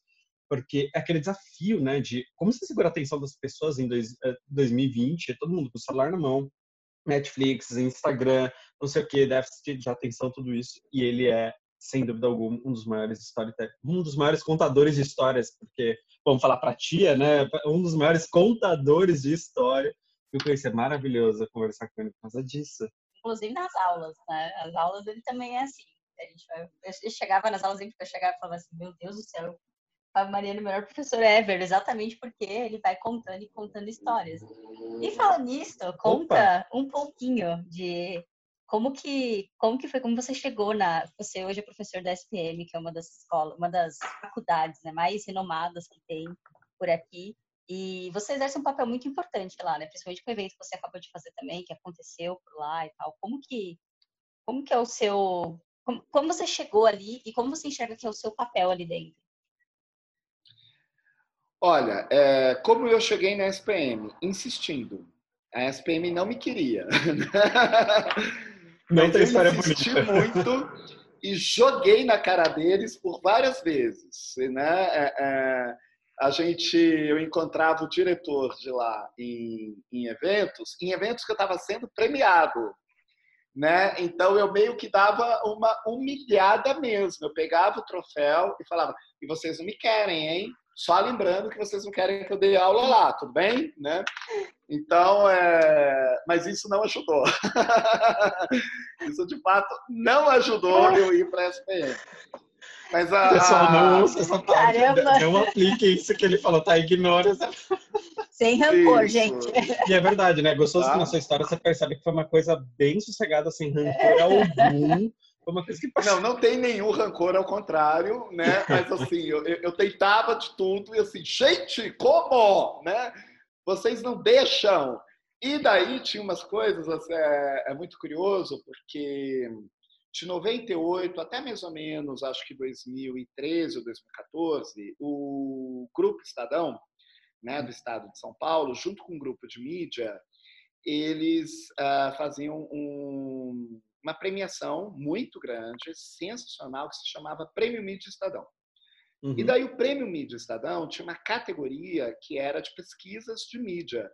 porque 0.51 0.91
é 0.93 0.99
aquele 0.99 1.21
desafio, 1.21 1.81
né, 1.81 2.01
de 2.01 2.27
como 2.35 2.53
você 2.53 2.67
segura 2.67 2.89
a 2.89 2.91
atenção 2.91 3.21
das 3.21 3.37
pessoas 3.39 3.79
em 3.79 3.87
dois, 3.87 4.17
2020, 4.49 5.31
é, 5.31 5.37
todo 5.39 5.55
mundo 5.55 5.71
com 5.71 5.79
o 5.79 5.81
celular 5.81 6.11
na 6.11 6.19
mão, 6.19 6.51
Netflix, 7.07 7.71
Instagram, 7.71 8.51
não 8.83 8.89
sei 8.89 9.03
o 9.03 9.07
que, 9.07 9.27
déficit 9.27 9.79
de 9.79 9.89
atenção, 9.89 10.31
tudo 10.31 10.53
isso, 10.53 10.81
e 10.93 11.05
ele 11.05 11.29
é 11.29 11.55
sem 11.79 12.05
dúvida 12.05 12.27
alguma, 12.27 12.61
um 12.65 12.73
dos 12.73 12.85
maiores 12.85 13.21
storytellers, 13.21 13.75
um 13.83 14.03
dos 14.03 14.17
maiores 14.17 14.43
contadores 14.43 14.97
de 14.97 15.03
histórias, 15.03 15.57
porque, 15.57 15.97
vamos 16.27 16.43
falar 16.43 16.59
para 16.59 16.75
tia, 16.75 17.17
né? 17.17 17.49
Um 17.65 17.81
dos 17.81 17.95
maiores 17.95 18.29
contadores 18.29 19.23
de 19.23 19.33
história. 19.33 19.95
Eu 20.31 20.41
conheci, 20.45 20.69
é 20.69 20.73
maravilhoso 20.73 21.49
conversar 21.53 21.89
com 21.89 22.03
ele 22.03 22.11
por 22.11 22.21
causa 22.23 22.45
disso. 22.45 22.87
Inclusive 23.17 23.55
nas 23.55 23.75
aulas, 23.77 24.15
né? 24.29 24.53
As 24.59 24.75
aulas 24.75 25.07
ele 25.07 25.23
também 25.23 25.57
é 25.57 25.63
assim. 25.63 25.83
A 26.21 26.25
gente 26.25 27.03
eu 27.03 27.11
chegava 27.11 27.51
nas 27.51 27.65
aulas 27.65 27.79
sempre 27.79 27.97
que 27.97 28.03
eu 28.03 28.07
chegava 28.07 28.35
e 28.37 28.39
falava 28.39 28.57
assim, 28.57 28.77
meu 28.77 28.93
Deus 29.01 29.17
do 29.17 29.23
céu, 29.23 29.59
a 30.15 30.25
Mariana 30.25 30.59
é 30.59 30.63
o 30.63 30.65
melhor 30.65 30.85
professor 30.85 31.23
ever, 31.23 31.61
exatamente 31.61 32.17
porque 32.17 32.45
ele 32.45 32.79
vai 32.79 32.97
contando 32.97 33.43
e 33.43 33.49
contando 33.49 33.89
histórias. 33.89 34.43
E 35.01 35.11
falando 35.13 35.45
nisso, 35.45 35.79
conta 35.99 36.67
Opa. 36.67 36.69
um 36.73 36.89
pouquinho 36.89 37.65
de 37.69 38.25
como 38.67 38.93
que, 38.93 39.51
como 39.59 39.79
que 39.79 39.89
foi, 39.89 40.01
como 40.01 40.15
você 40.15 40.35
chegou 40.35 40.75
na, 40.75 41.05
você 41.19 41.45
hoje 41.45 41.61
é 41.61 41.63
professor 41.63 42.03
da 42.03 42.13
SPM, 42.13 42.65
que 42.67 42.77
é 42.77 42.81
uma 42.81 42.93
das 42.93 43.19
escolas, 43.19 43.57
uma 43.57 43.69
das 43.69 43.99
faculdades 44.21 44.81
né, 44.85 44.93
mais 44.93 45.27
renomadas 45.27 45.89
que 45.89 46.01
tem 46.07 46.25
por 46.79 46.89
aqui, 46.89 47.37
e 47.69 48.11
você 48.13 48.33
exerce 48.33 48.59
um 48.59 48.63
papel 48.63 48.87
muito 48.87 49.07
importante 49.07 49.57
lá, 49.63 49.79
né, 49.79 49.87
principalmente 49.87 50.25
com 50.25 50.31
o 50.31 50.35
evento 50.35 50.53
que 50.53 50.65
você 50.65 50.77
acabou 50.77 51.01
de 51.01 51.11
fazer 51.11 51.33
também, 51.37 51.65
que 51.65 51.73
aconteceu 51.73 52.41
por 52.45 52.61
lá 52.61 52.87
e 52.87 52.91
tal, 52.97 53.17
como 53.21 53.41
que, 53.41 53.79
como 54.47 54.65
que 54.65 54.73
é 54.73 54.79
o 54.79 54.87
seu, 54.87 55.61
como, 55.85 56.03
como 56.11 56.33
você 56.33 56.47
chegou 56.47 56.87
ali 56.87 57.21
e 57.25 57.33
como 57.33 57.51
você 57.51 57.69
enxerga 57.69 57.97
que 57.97 58.07
é 58.07 58.11
o 58.11 58.13
seu 58.13 58.33
papel 58.33 58.71
ali 58.71 58.87
dentro? 58.87 59.20
Olha, 61.61 62.07
é, 62.11 62.55
como 62.57 62.87
eu 62.87 63.01
cheguei 63.01 63.37
na 63.37 63.47
SPM? 63.47 64.11
Insistindo. 64.23 65.07
A 65.55 65.65
SPM 65.65 66.11
não 66.11 66.27
me 66.27 66.37
queria. 66.37 66.87
Não 68.91 69.09
tem 69.09 69.23
história 69.23 69.51
insisti 69.51 69.91
bonita. 69.91 70.13
muito 70.13 70.73
e 71.23 71.35
joguei 71.35 72.05
na 72.05 72.19
cara 72.19 72.45
deles 72.49 72.97
por 72.97 73.21
várias 73.23 73.63
vezes. 73.63 74.35
Né? 74.37 74.89
É, 74.93 75.15
é, 75.19 75.77
a 76.21 76.31
gente, 76.31 76.77
eu 76.77 77.19
encontrava 77.21 77.85
o 77.85 77.89
diretor 77.89 78.55
de 78.57 78.71
lá 78.71 79.09
em, 79.19 79.77
em 79.93 80.07
eventos, 80.07 80.77
em 80.83 80.91
eventos 80.91 81.25
que 81.25 81.31
eu 81.31 81.35
estava 81.35 81.57
sendo 81.59 81.89
premiado. 81.95 82.75
Né? 83.55 83.95
Então 83.99 84.39
eu 84.39 84.53
meio 84.53 84.77
que 84.77 84.91
dava 84.91 85.41
uma 85.45 85.77
humilhada 85.87 86.79
mesmo. 86.81 87.27
Eu 87.27 87.33
pegava 87.33 87.81
o 87.81 87.85
troféu 87.85 88.57
e 88.61 88.67
falava: 88.67 88.95
e 89.23 89.27
vocês 89.27 89.59
não 89.59 89.67
me 89.67 89.77
querem, 89.77 90.29
hein? 90.29 90.53
Só 90.81 90.99
lembrando 90.99 91.51
que 91.51 91.59
vocês 91.59 91.85
não 91.85 91.93
querem 91.93 92.25
que 92.25 92.33
eu 92.33 92.39
dê 92.39 92.57
aula 92.57 92.89
lá, 92.89 93.13
tudo 93.13 93.35
bem? 93.35 93.71
Né? 93.79 94.03
Então, 94.67 95.29
é... 95.29 96.17
mas 96.27 96.47
isso 96.47 96.71
não 96.71 96.83
ajudou. 96.83 97.23
isso 99.07 99.27
de 99.27 99.39
fato 99.43 99.69
não 99.91 100.31
ajudou 100.31 100.91
eu 100.93 101.13
ir 101.13 101.31
para 101.31 101.43
a 101.43 101.49
SPM. 101.51 101.95
Mas 102.91 103.13
a... 103.13 103.29
Pessoal, 103.29 103.73
não 103.73 104.01
ouça 104.01 104.21
essa 104.21 104.39
parte. 104.39 104.79
Caramba. 104.79 105.19
Não 105.21 105.37
aplique 105.37 105.87
isso 105.97 106.15
que 106.15 106.25
ele 106.25 106.39
falou, 106.39 106.63
tá? 106.63 106.79
Ignora 106.79 107.29
essa. 107.29 107.51
Sem 108.31 108.59
rancor, 108.59 109.05
isso. 109.05 109.13
gente. 109.13 109.49
E 109.87 109.93
é 109.93 110.01
verdade, 110.01 110.41
né? 110.41 110.55
Gostoso 110.55 110.87
tá. 110.87 110.93
que 110.95 110.99
na 110.99 111.05
sua 111.05 111.19
história 111.19 111.45
você 111.45 111.59
percebe 111.59 111.97
que 111.97 112.03
foi 112.03 112.15
uma 112.15 112.25
coisa 112.25 112.57
bem 112.79 112.99
sossegada, 113.01 113.51
sem 113.51 113.71
rancor 113.71 114.23
algum. 114.23 115.11
Foi 115.45 115.53
uma 115.53 115.65
coisa 115.65 115.81
que 115.81 115.91
Não, 116.05 116.21
não 116.21 116.39
tem 116.39 116.59
nenhum 116.59 116.91
rancor, 116.91 117.35
ao 117.35 117.45
contrário, 117.45 118.29
né? 118.31 118.45
Mas 118.69 118.93
assim, 118.93 119.23
eu, 119.23 119.45
eu 119.45 119.73
tentava 119.73 120.35
de 120.35 120.55
tudo 120.57 120.95
e 120.95 120.99
assim, 120.99 121.25
gente, 121.25 121.91
como? 121.93 122.83
Né? 122.83 123.13
Vocês 123.65 124.03
não 124.03 124.21
deixam. 124.21 125.01
E 125.43 125.59
daí 125.59 126.01
tinha 126.01 126.23
umas 126.23 126.45
coisas, 126.45 126.87
assim, 126.89 127.15
é, 127.15 127.65
é 127.69 127.75
muito 127.75 127.99
curioso, 127.99 128.63
porque 128.65 129.51
de 130.13 130.27
98 130.27 131.21
até 131.21 131.41
mais 131.41 131.63
ou 131.63 131.71
menos, 131.71 132.23
acho 132.23 132.47
que 132.47 132.55
2013 132.55 133.79
ou 133.79 133.85
2014, 133.85 134.97
o 134.99 135.89
Grupo 135.97 136.21
Estadão, 136.23 136.79
né, 137.43 137.63
do 137.63 137.71
Estado 137.71 138.11
de 138.11 138.19
São 138.19 138.35
Paulo, 138.39 138.75
junto 138.75 139.03
com 139.05 139.15
um 139.15 139.19
grupo 139.19 139.47
de 139.47 139.63
mídia, 139.63 140.21
eles 140.85 141.51
uh, 141.79 142.17
faziam 142.17 142.69
um, 142.73 143.81
uma 144.03 144.15
premiação 144.15 144.91
muito 144.97 145.39
grande, 145.39 145.93
sensacional, 145.95 146.89
que 146.89 146.97
se 146.97 147.11
chamava 147.11 147.51
Prêmio 147.55 147.83
Mídia 147.83 148.09
Estadão. 148.09 148.47
Uhum. 149.23 149.35
E 149.39 149.45
daí 149.45 149.65
o 149.65 149.77
Prêmio 149.77 150.07
Mídia 150.07 150.37
Estadão 150.37 150.89
tinha 150.89 151.05
uma 151.05 151.17
categoria 151.17 152.17
que 152.23 152.39
era 152.39 152.61
de 152.61 152.75
pesquisas 152.75 153.43
de 153.43 153.59
mídia. 153.59 154.11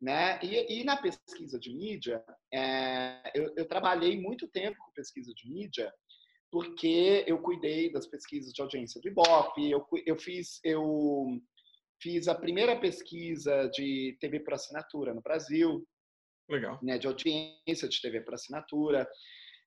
Né? 0.00 0.38
E, 0.42 0.80
e 0.80 0.84
na 0.84 0.96
pesquisa 0.96 1.58
de 1.58 1.72
mídia, 1.72 2.22
é, 2.52 3.30
eu, 3.34 3.54
eu, 3.56 3.66
trabalhei 3.66 4.20
muito 4.20 4.48
tempo 4.48 4.76
com 4.78 4.92
pesquisa 4.92 5.32
de 5.32 5.48
mídia, 5.48 5.92
porque 6.50 7.24
eu 7.26 7.40
cuidei 7.40 7.90
das 7.90 8.06
pesquisas 8.06 8.52
de 8.52 8.60
audiência 8.60 9.00
do 9.00 9.08
Ibope, 9.08 9.70
eu, 9.70 9.86
eu, 10.04 10.18
fiz, 10.18 10.60
eu 10.62 11.40
fiz 12.02 12.28
a 12.28 12.34
primeira 12.34 12.78
pesquisa 12.78 13.68
de 13.72 14.16
TV 14.20 14.40
por 14.40 14.54
assinatura 14.54 15.14
no 15.14 15.22
Brasil, 15.22 15.86
Legal. 16.48 16.78
Né, 16.82 16.98
de 16.98 17.06
audiência 17.06 17.88
de 17.88 18.00
TV 18.00 18.20
para 18.20 18.34
assinatura. 18.34 19.08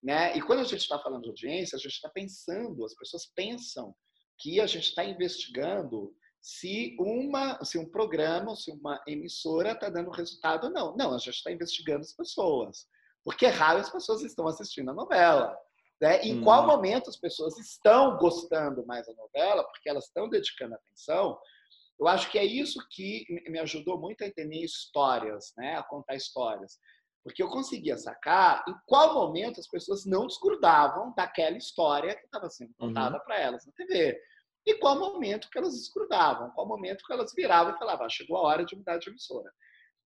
Né? 0.03 0.37
E 0.37 0.41
quando 0.41 0.59
a 0.59 0.63
gente 0.63 0.81
está 0.81 0.99
falando 0.99 1.23
de 1.23 1.29
audiência, 1.29 1.75
a 1.75 1.79
gente 1.79 1.93
está 1.93 2.09
pensando, 2.09 2.85
as 2.85 2.95
pessoas 2.95 3.25
pensam 3.35 3.95
que 4.39 4.59
a 4.59 4.67
gente 4.67 4.89
está 4.89 5.03
investigando 5.03 6.13
se 6.39 6.95
uma, 6.99 7.63
se 7.63 7.77
um 7.77 7.89
programa, 7.89 8.55
se 8.55 8.71
uma 8.71 9.01
emissora 9.07 9.71
está 9.71 9.89
dando 9.89 10.11
resultado 10.11 10.65
ou 10.65 10.69
não. 10.69 10.95
Não, 10.95 11.13
a 11.13 11.17
gente 11.17 11.35
está 11.35 11.51
investigando 11.51 12.01
as 12.01 12.13
pessoas, 12.13 12.87
porque 13.23 13.45
é 13.45 13.49
raro 13.49 13.79
as 13.79 13.89
pessoas 13.89 14.21
estão 14.21 14.47
assistindo 14.47 14.91
a 14.91 14.93
novela. 14.93 15.57
Né? 15.99 16.21
Em 16.21 16.39
hum. 16.39 16.43
qual 16.43 16.67
momento 16.67 17.09
as 17.09 17.17
pessoas 17.17 17.57
estão 17.57 18.17
gostando 18.17 18.85
mais 18.85 19.07
da 19.07 19.13
novela, 19.13 19.63
porque 19.63 19.89
elas 19.89 20.05
estão 20.05 20.29
dedicando 20.29 20.75
atenção 20.75 21.37
eu 21.99 22.07
acho 22.07 22.31
que 22.31 22.37
é 22.37 22.45
isso 22.45 22.79
que 22.91 23.25
me 23.49 23.59
ajudou 23.59 23.99
muito 23.99 24.23
a 24.23 24.27
entender 24.27 24.63
histórias, 24.63 25.53
né? 25.57 25.75
a 25.75 25.83
contar 25.83 26.15
histórias. 26.15 26.79
Porque 27.23 27.41
eu 27.41 27.49
conseguia 27.49 27.97
sacar 27.97 28.63
em 28.67 28.75
qual 28.85 29.13
momento 29.13 29.59
as 29.59 29.67
pessoas 29.67 30.05
não 30.05 30.27
desgrudavam 30.27 31.13
daquela 31.15 31.57
história 31.57 32.15
que 32.15 32.25
estava 32.25 32.49
sendo 32.49 32.73
contada 32.75 33.17
uhum. 33.17 33.23
para 33.23 33.39
elas 33.39 33.65
na 33.65 33.73
TV. 33.73 34.17
E 34.65 34.75
qual 34.75 34.99
momento 34.99 35.49
que 35.49 35.57
elas 35.57 35.73
desgrudavam, 35.73 36.51
qual 36.51 36.67
momento 36.67 37.03
que 37.05 37.13
elas 37.13 37.33
viravam 37.33 37.73
e 37.73 37.79
falavam, 37.79 38.05
ah, 38.05 38.09
chegou 38.09 38.37
a 38.37 38.41
hora 38.41 38.65
de 38.65 38.75
mudar 38.75 38.97
de 38.97 39.09
emissora. 39.09 39.51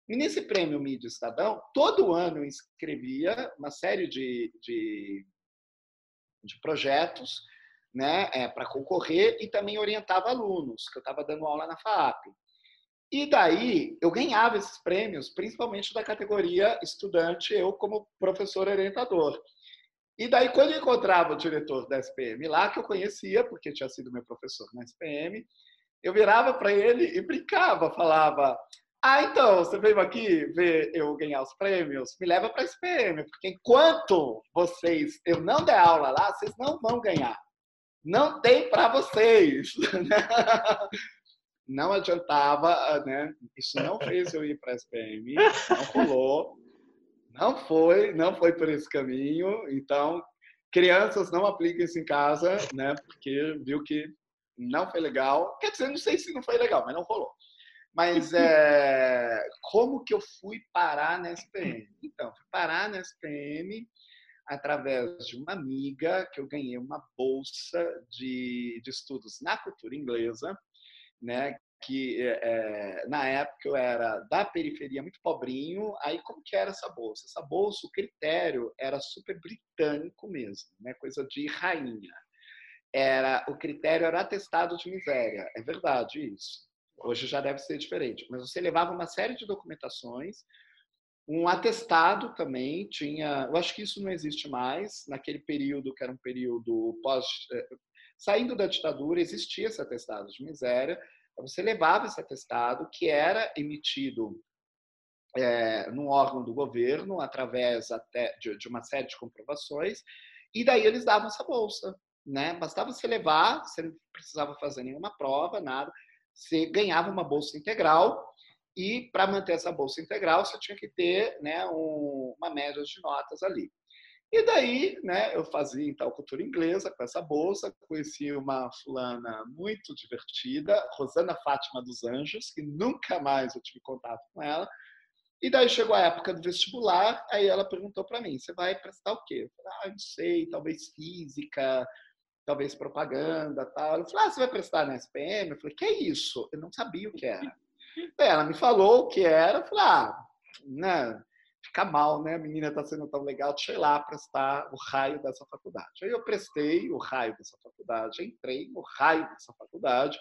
E 0.09 0.16
nesse 0.16 0.42
prêmio 0.42 0.81
Mídia 0.81 1.07
Estadão, 1.07 1.62
todo 1.74 2.12
ano 2.12 2.38
eu 2.38 2.44
inscrevia 2.44 3.53
uma 3.59 3.70
série 3.70 4.07
de, 4.07 4.53
de, 4.62 5.27
de 6.44 6.61
projetos 6.61 7.40
né, 7.94 8.31
é, 8.33 8.48
para 8.48 8.66
concorrer 8.66 9.37
e 9.40 9.48
também 9.48 9.79
orientava 9.79 10.31
alunos, 10.31 10.88
que 10.92 10.98
eu 10.98 11.01
estava 11.01 11.24
dando 11.24 11.46
aula 11.46 11.66
na 11.66 11.77
FAP. 11.79 12.22
E 13.11 13.27
daí 13.29 13.96
eu 14.03 14.11
ganhava 14.11 14.59
esses 14.59 14.83
prêmios, 14.83 15.31
principalmente 15.31 15.94
da 15.94 16.05
categoria 16.05 16.79
estudante, 16.83 17.55
eu 17.55 17.72
como 17.72 18.07
professor 18.18 18.68
orientador. 18.68 19.40
E 20.18 20.29
daí, 20.29 20.51
quando 20.51 20.72
eu 20.72 20.79
encontrava 20.79 21.33
o 21.33 21.37
diretor 21.37 21.88
da 21.88 21.98
SPM 21.98 22.46
lá, 22.48 22.68
que 22.68 22.79
eu 22.79 22.83
conhecia, 22.83 23.44
porque 23.44 23.72
tinha 23.72 23.88
sido 23.88 24.12
meu 24.12 24.24
professor 24.24 24.66
na 24.74 24.83
SPM, 24.83 25.46
eu 26.03 26.12
virava 26.12 26.53
para 26.55 26.72
ele 26.72 27.16
e 27.16 27.22
brincava, 27.22 27.94
falava: 27.94 28.59
Ah, 29.03 29.22
então, 29.22 29.59
você 29.59 29.79
veio 29.79 29.98
aqui 30.01 30.44
ver 30.53 30.90
eu 30.92 31.16
ganhar 31.16 31.40
os 31.40 31.55
prêmios? 31.57 32.16
Me 32.20 32.27
leva 32.27 32.51
para 32.51 32.62
a 32.62 32.64
SPM, 32.64 33.24
porque 33.24 33.48
enquanto 33.48 34.42
vocês 34.53 35.18
eu 35.24 35.40
não 35.40 35.64
der 35.64 35.79
aula 35.79 36.11
lá, 36.11 36.33
vocês 36.35 36.53
não 36.59 36.79
vão 36.81 37.01
ganhar 37.01 37.38
não 38.09 38.40
tem 38.40 38.71
para 38.71 38.88
vocês. 38.88 39.75
Não 41.71 41.92
adiantava, 41.92 43.05
né? 43.05 43.31
Isso 43.55 43.79
não 43.83 43.99
fez 43.99 44.33
eu 44.33 44.42
ir 44.42 44.59
para 44.59 44.73
a 44.73 44.77
SPM, 44.77 45.35
não 45.35 45.85
rolou, 45.92 46.57
não 47.35 47.59
foi, 47.66 48.14
não 48.14 48.35
foi 48.35 48.55
por 48.55 48.71
esse 48.71 48.88
caminho. 48.88 49.68
Então, 49.68 50.23
crianças 50.73 51.31
não 51.31 51.44
apliquem 51.44 51.85
isso 51.85 51.99
em 51.99 52.07
casa, 52.07 52.57
né? 52.73 52.94
Porque 53.05 53.61
viu 53.66 53.85
que 53.85 54.07
não 54.57 54.90
foi 54.90 55.01
legal. 55.01 55.59
Quer 55.59 55.73
dizer, 55.73 55.88
não 55.88 55.99
sei 55.99 56.16
se 56.16 56.33
não 56.33 56.42
foi 56.42 56.57
legal, 56.57 56.87
mas 56.87 56.94
não 56.94 57.03
rolou. 57.03 57.31
Mas 57.94 58.33
é, 58.33 59.38
como 59.71 60.03
que 60.05 60.14
eu 60.14 60.23
fui 60.40 60.62
parar 60.73 61.21
na 61.21 61.33
SPM? 61.33 61.87
Então, 62.03 62.35
fui 62.35 62.47
parar 62.51 62.88
na 62.88 62.99
SPM 63.01 63.87
através 64.49 65.27
de 65.27 65.37
uma 65.37 65.53
amiga 65.53 66.27
que 66.33 66.41
eu 66.41 66.47
ganhei 66.49 66.79
uma 66.79 67.03
bolsa 67.17 67.85
de, 68.11 68.81
de 68.83 68.91
estudos 68.91 69.41
na 69.43 69.57
cultura 69.59 69.95
inglesa, 69.95 70.57
né? 71.21 71.57
Que 71.85 72.21
é, 72.23 73.07
na 73.09 73.25
época 73.29 73.69
eu 73.69 73.77
era 73.77 74.19
da 74.31 74.45
periferia, 74.45 75.03
muito 75.03 75.21
pobrinho. 75.23 75.95
Aí 76.03 76.21
como 76.23 76.43
que 76.45 76.57
era 76.57 76.71
essa 76.71 76.89
bolsa? 76.89 77.27
Essa 77.27 77.47
bolsa, 77.47 77.87
o 77.87 77.91
critério 77.91 78.73
era 78.79 78.99
super 78.99 79.39
britânico 79.39 80.29
mesmo, 80.29 80.71
né? 80.81 80.95
Coisa 80.95 81.25
de 81.27 81.47
rainha. 81.47 82.15
Era 82.93 83.45
o 83.49 83.57
critério 83.57 84.07
era 84.07 84.23
atestado 84.23 84.77
de 84.79 84.91
miséria. 84.91 85.49
É 85.57 85.63
verdade 85.63 86.21
isso. 86.35 86.67
Hoje 87.01 87.27
já 87.27 87.41
deve 87.41 87.59
ser 87.59 87.79
diferente. 87.79 88.27
Mas 88.31 88.51
você 88.51 88.61
levava 88.61 88.93
uma 88.93 89.07
série 89.07 89.37
de 89.37 89.47
documentações 89.47 90.39
um 91.29 91.47
atestado 91.47 92.35
também 92.35 92.88
tinha, 92.88 93.47
eu 93.51 93.57
acho 93.57 93.75
que 93.75 93.83
isso 93.83 94.03
não 94.03 94.11
existe 94.11 94.49
mais, 94.49 95.05
naquele 95.07 95.41
período 95.41 95.93
que 95.95 96.03
era 96.03 96.12
um 96.12 96.17
período 96.17 96.99
pós 97.03 97.27
eh, 97.53 97.69
saindo 98.17 98.57
da 98.57 98.67
ditadura, 98.67 99.21
existia 99.21 99.69
esse 99.69 99.81
atestado 99.81 100.27
de 100.29 100.43
miséria, 100.43 100.99
você 101.37 101.61
levava 101.62 102.07
esse 102.07 102.21
atestado 102.21 102.88
que 102.93 103.09
era 103.09 103.53
emitido 103.57 104.41
é, 105.37 105.91
num 105.91 106.09
órgão 106.09 106.43
do 106.43 106.55
governo 106.55 107.21
através 107.21 107.91
até 107.91 108.35
de, 108.41 108.57
de 108.57 108.67
uma 108.67 108.83
série 108.83 109.07
de 109.07 109.19
comprovações 109.19 110.03
e 110.55 110.64
daí 110.64 110.85
eles 110.85 111.05
davam 111.05 111.29
essa 111.29 111.45
bolsa, 111.45 111.95
né? 112.27 112.55
Bastava 112.55 112.91
você 112.91 113.07
levar, 113.07 113.62
você 113.62 113.83
não 113.83 113.93
precisava 114.12 114.55
fazer 114.59 114.83
nenhuma 114.83 115.14
prova, 115.17 115.61
nada, 115.61 115.93
você 116.35 116.67
ganhava 116.67 117.11
uma 117.11 117.23
bolsa 117.23 117.57
integral 117.59 118.28
e 118.79 119.11
para 119.11 119.27
manter 119.27 119.55
essa 119.55 119.73
bolsa 119.73 120.01
integral, 120.01 120.45
você 120.45 120.57
tinha 120.61 120.79
que 120.79 120.88
ter 120.88 121.37
né, 121.43 121.67
um, 121.67 122.33
uma 122.38 122.49
média 122.55 122.81
de 122.81 123.03
notas 123.03 123.43
ali. 123.43 123.69
E 124.31 124.45
daí, 124.45 124.97
né, 125.03 125.35
eu 125.35 125.45
fazia 125.45 125.91
então 125.91 126.11
cultura 126.12 126.43
inglesa 126.43 126.95
com 126.97 127.03
essa 127.03 127.21
bolsa, 127.21 127.75
conheci 127.88 128.31
uma 128.31 128.71
fulana 128.85 129.45
muito 129.49 129.93
divertida, 129.97 130.81
Rosana 130.97 131.35
Fátima 131.43 131.83
dos 131.83 132.05
Anjos, 132.05 132.53
que 132.55 132.62
nunca 132.62 133.19
mais 133.19 133.57
eu 133.57 133.62
tive 133.62 133.81
contato 133.83 134.21
com 134.33 134.43
ela. 134.43 134.69
E 135.43 135.51
daí 135.51 135.69
chegou 135.69 135.97
a 135.97 136.01
época 136.01 136.35
do 136.35 136.43
vestibular, 136.43 137.27
aí 137.33 137.47
ela 137.47 137.69
perguntou 137.69 138.05
para 138.05 138.21
mim: 138.21 138.38
"Você 138.38 138.53
vai 138.53 138.79
prestar 138.79 139.12
o 139.12 139.25
quê?" 139.25 139.45
Eu 139.45 139.51
falei: 139.57 139.79
"Ah, 139.83 139.88
não 139.88 139.99
sei, 139.99 140.49
talvez 140.49 140.93
física, 140.95 141.87
talvez 142.47 142.75
propaganda, 142.75 143.67
tal". 143.67 143.95
Ela 143.95 144.05
falou: 144.05 144.21
"Ah, 144.27 144.31
você 144.31 144.41
vai 144.41 144.51
prestar 144.51 144.87
na 144.87 144.97
SPM?" 144.97 145.51
Eu 145.51 145.61
falei: 145.61 145.77
"Que 145.77 145.85
é 145.85 146.03
isso?" 146.03 146.49
Eu 146.53 146.61
não 146.61 146.73
sabia 146.73 147.09
o 147.09 147.14
que 147.14 147.27
era. 147.27 147.57
Ela 148.18 148.44
me 148.44 148.55
falou 148.55 149.05
o 149.05 149.09
que 149.09 149.24
era, 149.24 149.66
falei, 149.66 149.85
ah, 149.85 150.18
né, 150.66 151.22
fica 151.64 151.85
mal, 151.85 152.22
né? 152.22 152.35
A 152.35 152.38
menina 152.38 152.68
está 152.68 152.85
sendo 152.85 153.07
tão 153.09 153.22
legal, 153.22 153.55
deixa 153.55 153.72
eu 153.72 153.77
ir 153.77 153.79
lá 153.79 154.01
prestar 154.01 154.68
o 154.72 154.77
raio 154.90 155.22
dessa 155.22 155.44
faculdade. 155.51 156.05
Aí 156.05 156.11
eu 156.11 156.24
prestei 156.24 156.90
o 156.90 156.98
raio 156.98 157.37
dessa 157.37 157.57
faculdade, 157.62 158.24
entrei 158.24 158.68
no 158.70 158.83
raio 158.96 159.29
dessa 159.29 159.53
faculdade, 159.59 160.18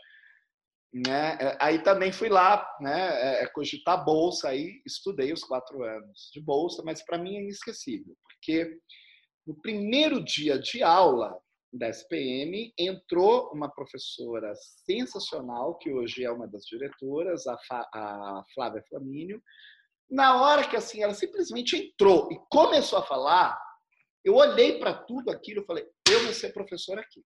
né? 0.93 1.37
É, 1.39 1.57
aí 1.59 1.81
também 1.81 2.11
fui 2.11 2.29
lá, 2.29 2.67
né? 2.79 3.09
É, 3.21 3.43
é, 3.43 3.47
cogitar 3.47 4.03
bolsa, 4.03 4.49
aí 4.49 4.81
estudei 4.85 5.31
os 5.33 5.43
quatro 5.43 5.83
anos 5.83 6.29
de 6.33 6.41
bolsa, 6.41 6.81
mas 6.85 7.03
para 7.03 7.17
mim 7.17 7.35
é 7.35 7.41
inesquecível, 7.41 8.15
porque 8.23 8.77
no 9.45 9.59
primeiro 9.61 10.23
dia 10.23 10.59
de 10.59 10.83
aula 10.83 11.37
da 11.71 11.89
SPM, 11.89 12.73
entrou 12.77 13.51
uma 13.53 13.69
professora 13.69 14.53
sensacional, 14.55 15.77
que 15.77 15.91
hoje 15.91 16.23
é 16.23 16.31
uma 16.31 16.47
das 16.47 16.63
diretoras, 16.65 17.45
a, 17.47 17.57
a 17.71 18.43
Flávia 18.53 18.83
Flamínio. 18.89 19.41
Na 20.09 20.41
hora 20.41 20.67
que 20.67 20.77
assim, 20.77 21.03
ela 21.03 21.13
simplesmente 21.13 21.75
entrou 21.75 22.29
e 22.31 22.39
começou 22.49 22.99
a 22.99 23.03
falar, 23.03 23.59
eu 24.23 24.35
olhei 24.35 24.79
para 24.79 24.93
tudo 24.93 25.29
aquilo 25.29 25.61
e 25.61 25.65
falei: 25.65 25.85
eu 26.09 26.23
vou 26.23 26.33
ser 26.33 26.53
professora 26.53 27.01
aqui. 27.01 27.23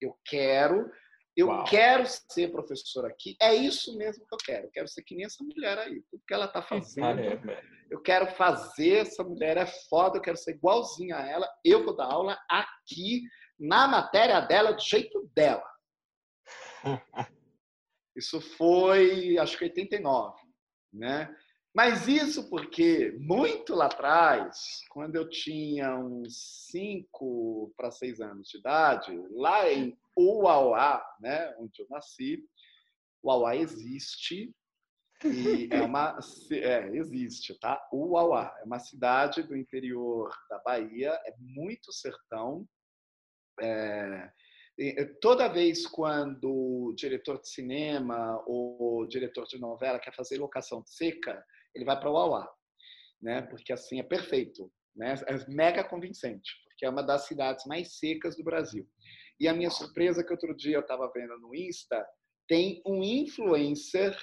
Eu 0.00 0.16
quero, 0.24 0.90
eu 1.36 1.48
Uau. 1.48 1.64
quero 1.64 2.04
ser 2.06 2.50
professora 2.50 3.08
aqui. 3.08 3.36
É 3.40 3.54
isso 3.54 3.96
mesmo 3.96 4.26
que 4.26 4.34
eu 4.34 4.38
quero. 4.38 4.66
Eu 4.66 4.70
quero 4.70 4.88
ser 4.88 5.02
que 5.02 5.14
nem 5.14 5.26
essa 5.26 5.42
mulher 5.44 5.78
aí. 5.78 6.02
Tudo 6.10 6.22
que 6.26 6.34
ela 6.34 6.46
está 6.46 6.62
fazendo, 6.62 7.20
eu 7.90 8.00
quero 8.00 8.26
fazer. 8.34 8.98
Essa 8.98 9.24
mulher 9.24 9.56
é 9.56 9.66
foda, 9.66 10.18
eu 10.18 10.22
quero 10.22 10.36
ser 10.36 10.52
igualzinha 10.52 11.16
a 11.16 11.28
ela. 11.28 11.48
Eu 11.64 11.84
vou 11.84 11.96
dar 11.96 12.06
aula 12.06 12.38
aqui 12.48 13.22
na 13.60 13.86
matéria 13.86 14.40
dela, 14.40 14.72
do 14.72 14.80
jeito 14.80 15.30
dela. 15.34 15.68
Isso 18.16 18.40
foi, 18.40 19.38
acho 19.38 19.56
que 19.56 19.64
89, 19.64 20.40
né? 20.92 21.34
Mas 21.72 22.08
isso 22.08 22.50
porque 22.50 23.16
muito 23.20 23.76
lá 23.76 23.86
atrás, 23.86 24.80
quando 24.90 25.14
eu 25.14 25.28
tinha 25.28 25.96
uns 25.96 26.66
5 26.68 27.72
para 27.76 27.92
6 27.92 28.20
anos 28.20 28.48
de 28.48 28.58
idade, 28.58 29.16
lá 29.30 29.70
em 29.70 29.96
Uauá, 30.18 31.00
né, 31.20 31.54
onde 31.58 31.80
eu 31.80 31.86
nasci, 31.88 32.44
Uauá 33.24 33.54
existe 33.54 34.52
e 35.24 35.68
é 35.70 35.82
uma 35.82 36.18
é, 36.50 36.88
existe, 36.96 37.56
tá? 37.60 37.80
Uauá 37.92 38.52
é 38.60 38.64
uma 38.64 38.80
cidade 38.80 39.42
do 39.44 39.56
interior 39.56 40.28
da 40.48 40.58
Bahia, 40.58 41.10
é 41.24 41.34
muito 41.38 41.92
sertão, 41.92 42.66
é, 43.60 45.04
toda 45.20 45.48
vez 45.48 45.86
quando 45.86 46.50
o 46.50 46.94
diretor 46.94 47.40
de 47.40 47.48
cinema 47.48 48.42
ou 48.46 49.06
diretor 49.06 49.44
de 49.46 49.58
novela 49.58 49.98
quer 49.98 50.14
fazer 50.14 50.38
locação 50.38 50.82
seca, 50.86 51.44
ele 51.74 51.84
vai 51.84 51.98
para 51.98 52.10
o 52.10 52.14
Uauá, 52.14 52.48
né? 53.20 53.42
Porque 53.42 53.72
assim 53.72 54.00
é 54.00 54.02
perfeito, 54.02 54.72
né? 54.96 55.14
É 55.26 55.50
mega 55.50 55.84
convincente, 55.84 56.50
porque 56.64 56.86
é 56.86 56.90
uma 56.90 57.02
das 57.02 57.26
cidades 57.26 57.66
mais 57.66 57.98
secas 57.98 58.36
do 58.36 58.44
Brasil. 58.44 58.88
E 59.38 59.46
a 59.46 59.54
minha 59.54 59.70
surpresa 59.70 60.20
é 60.20 60.24
que 60.24 60.32
outro 60.32 60.54
dia 60.56 60.76
eu 60.76 60.80
estava 60.80 61.10
vendo 61.14 61.38
no 61.38 61.54
Insta, 61.54 62.06
tem 62.48 62.82
um 62.86 63.02
influencer, 63.02 64.16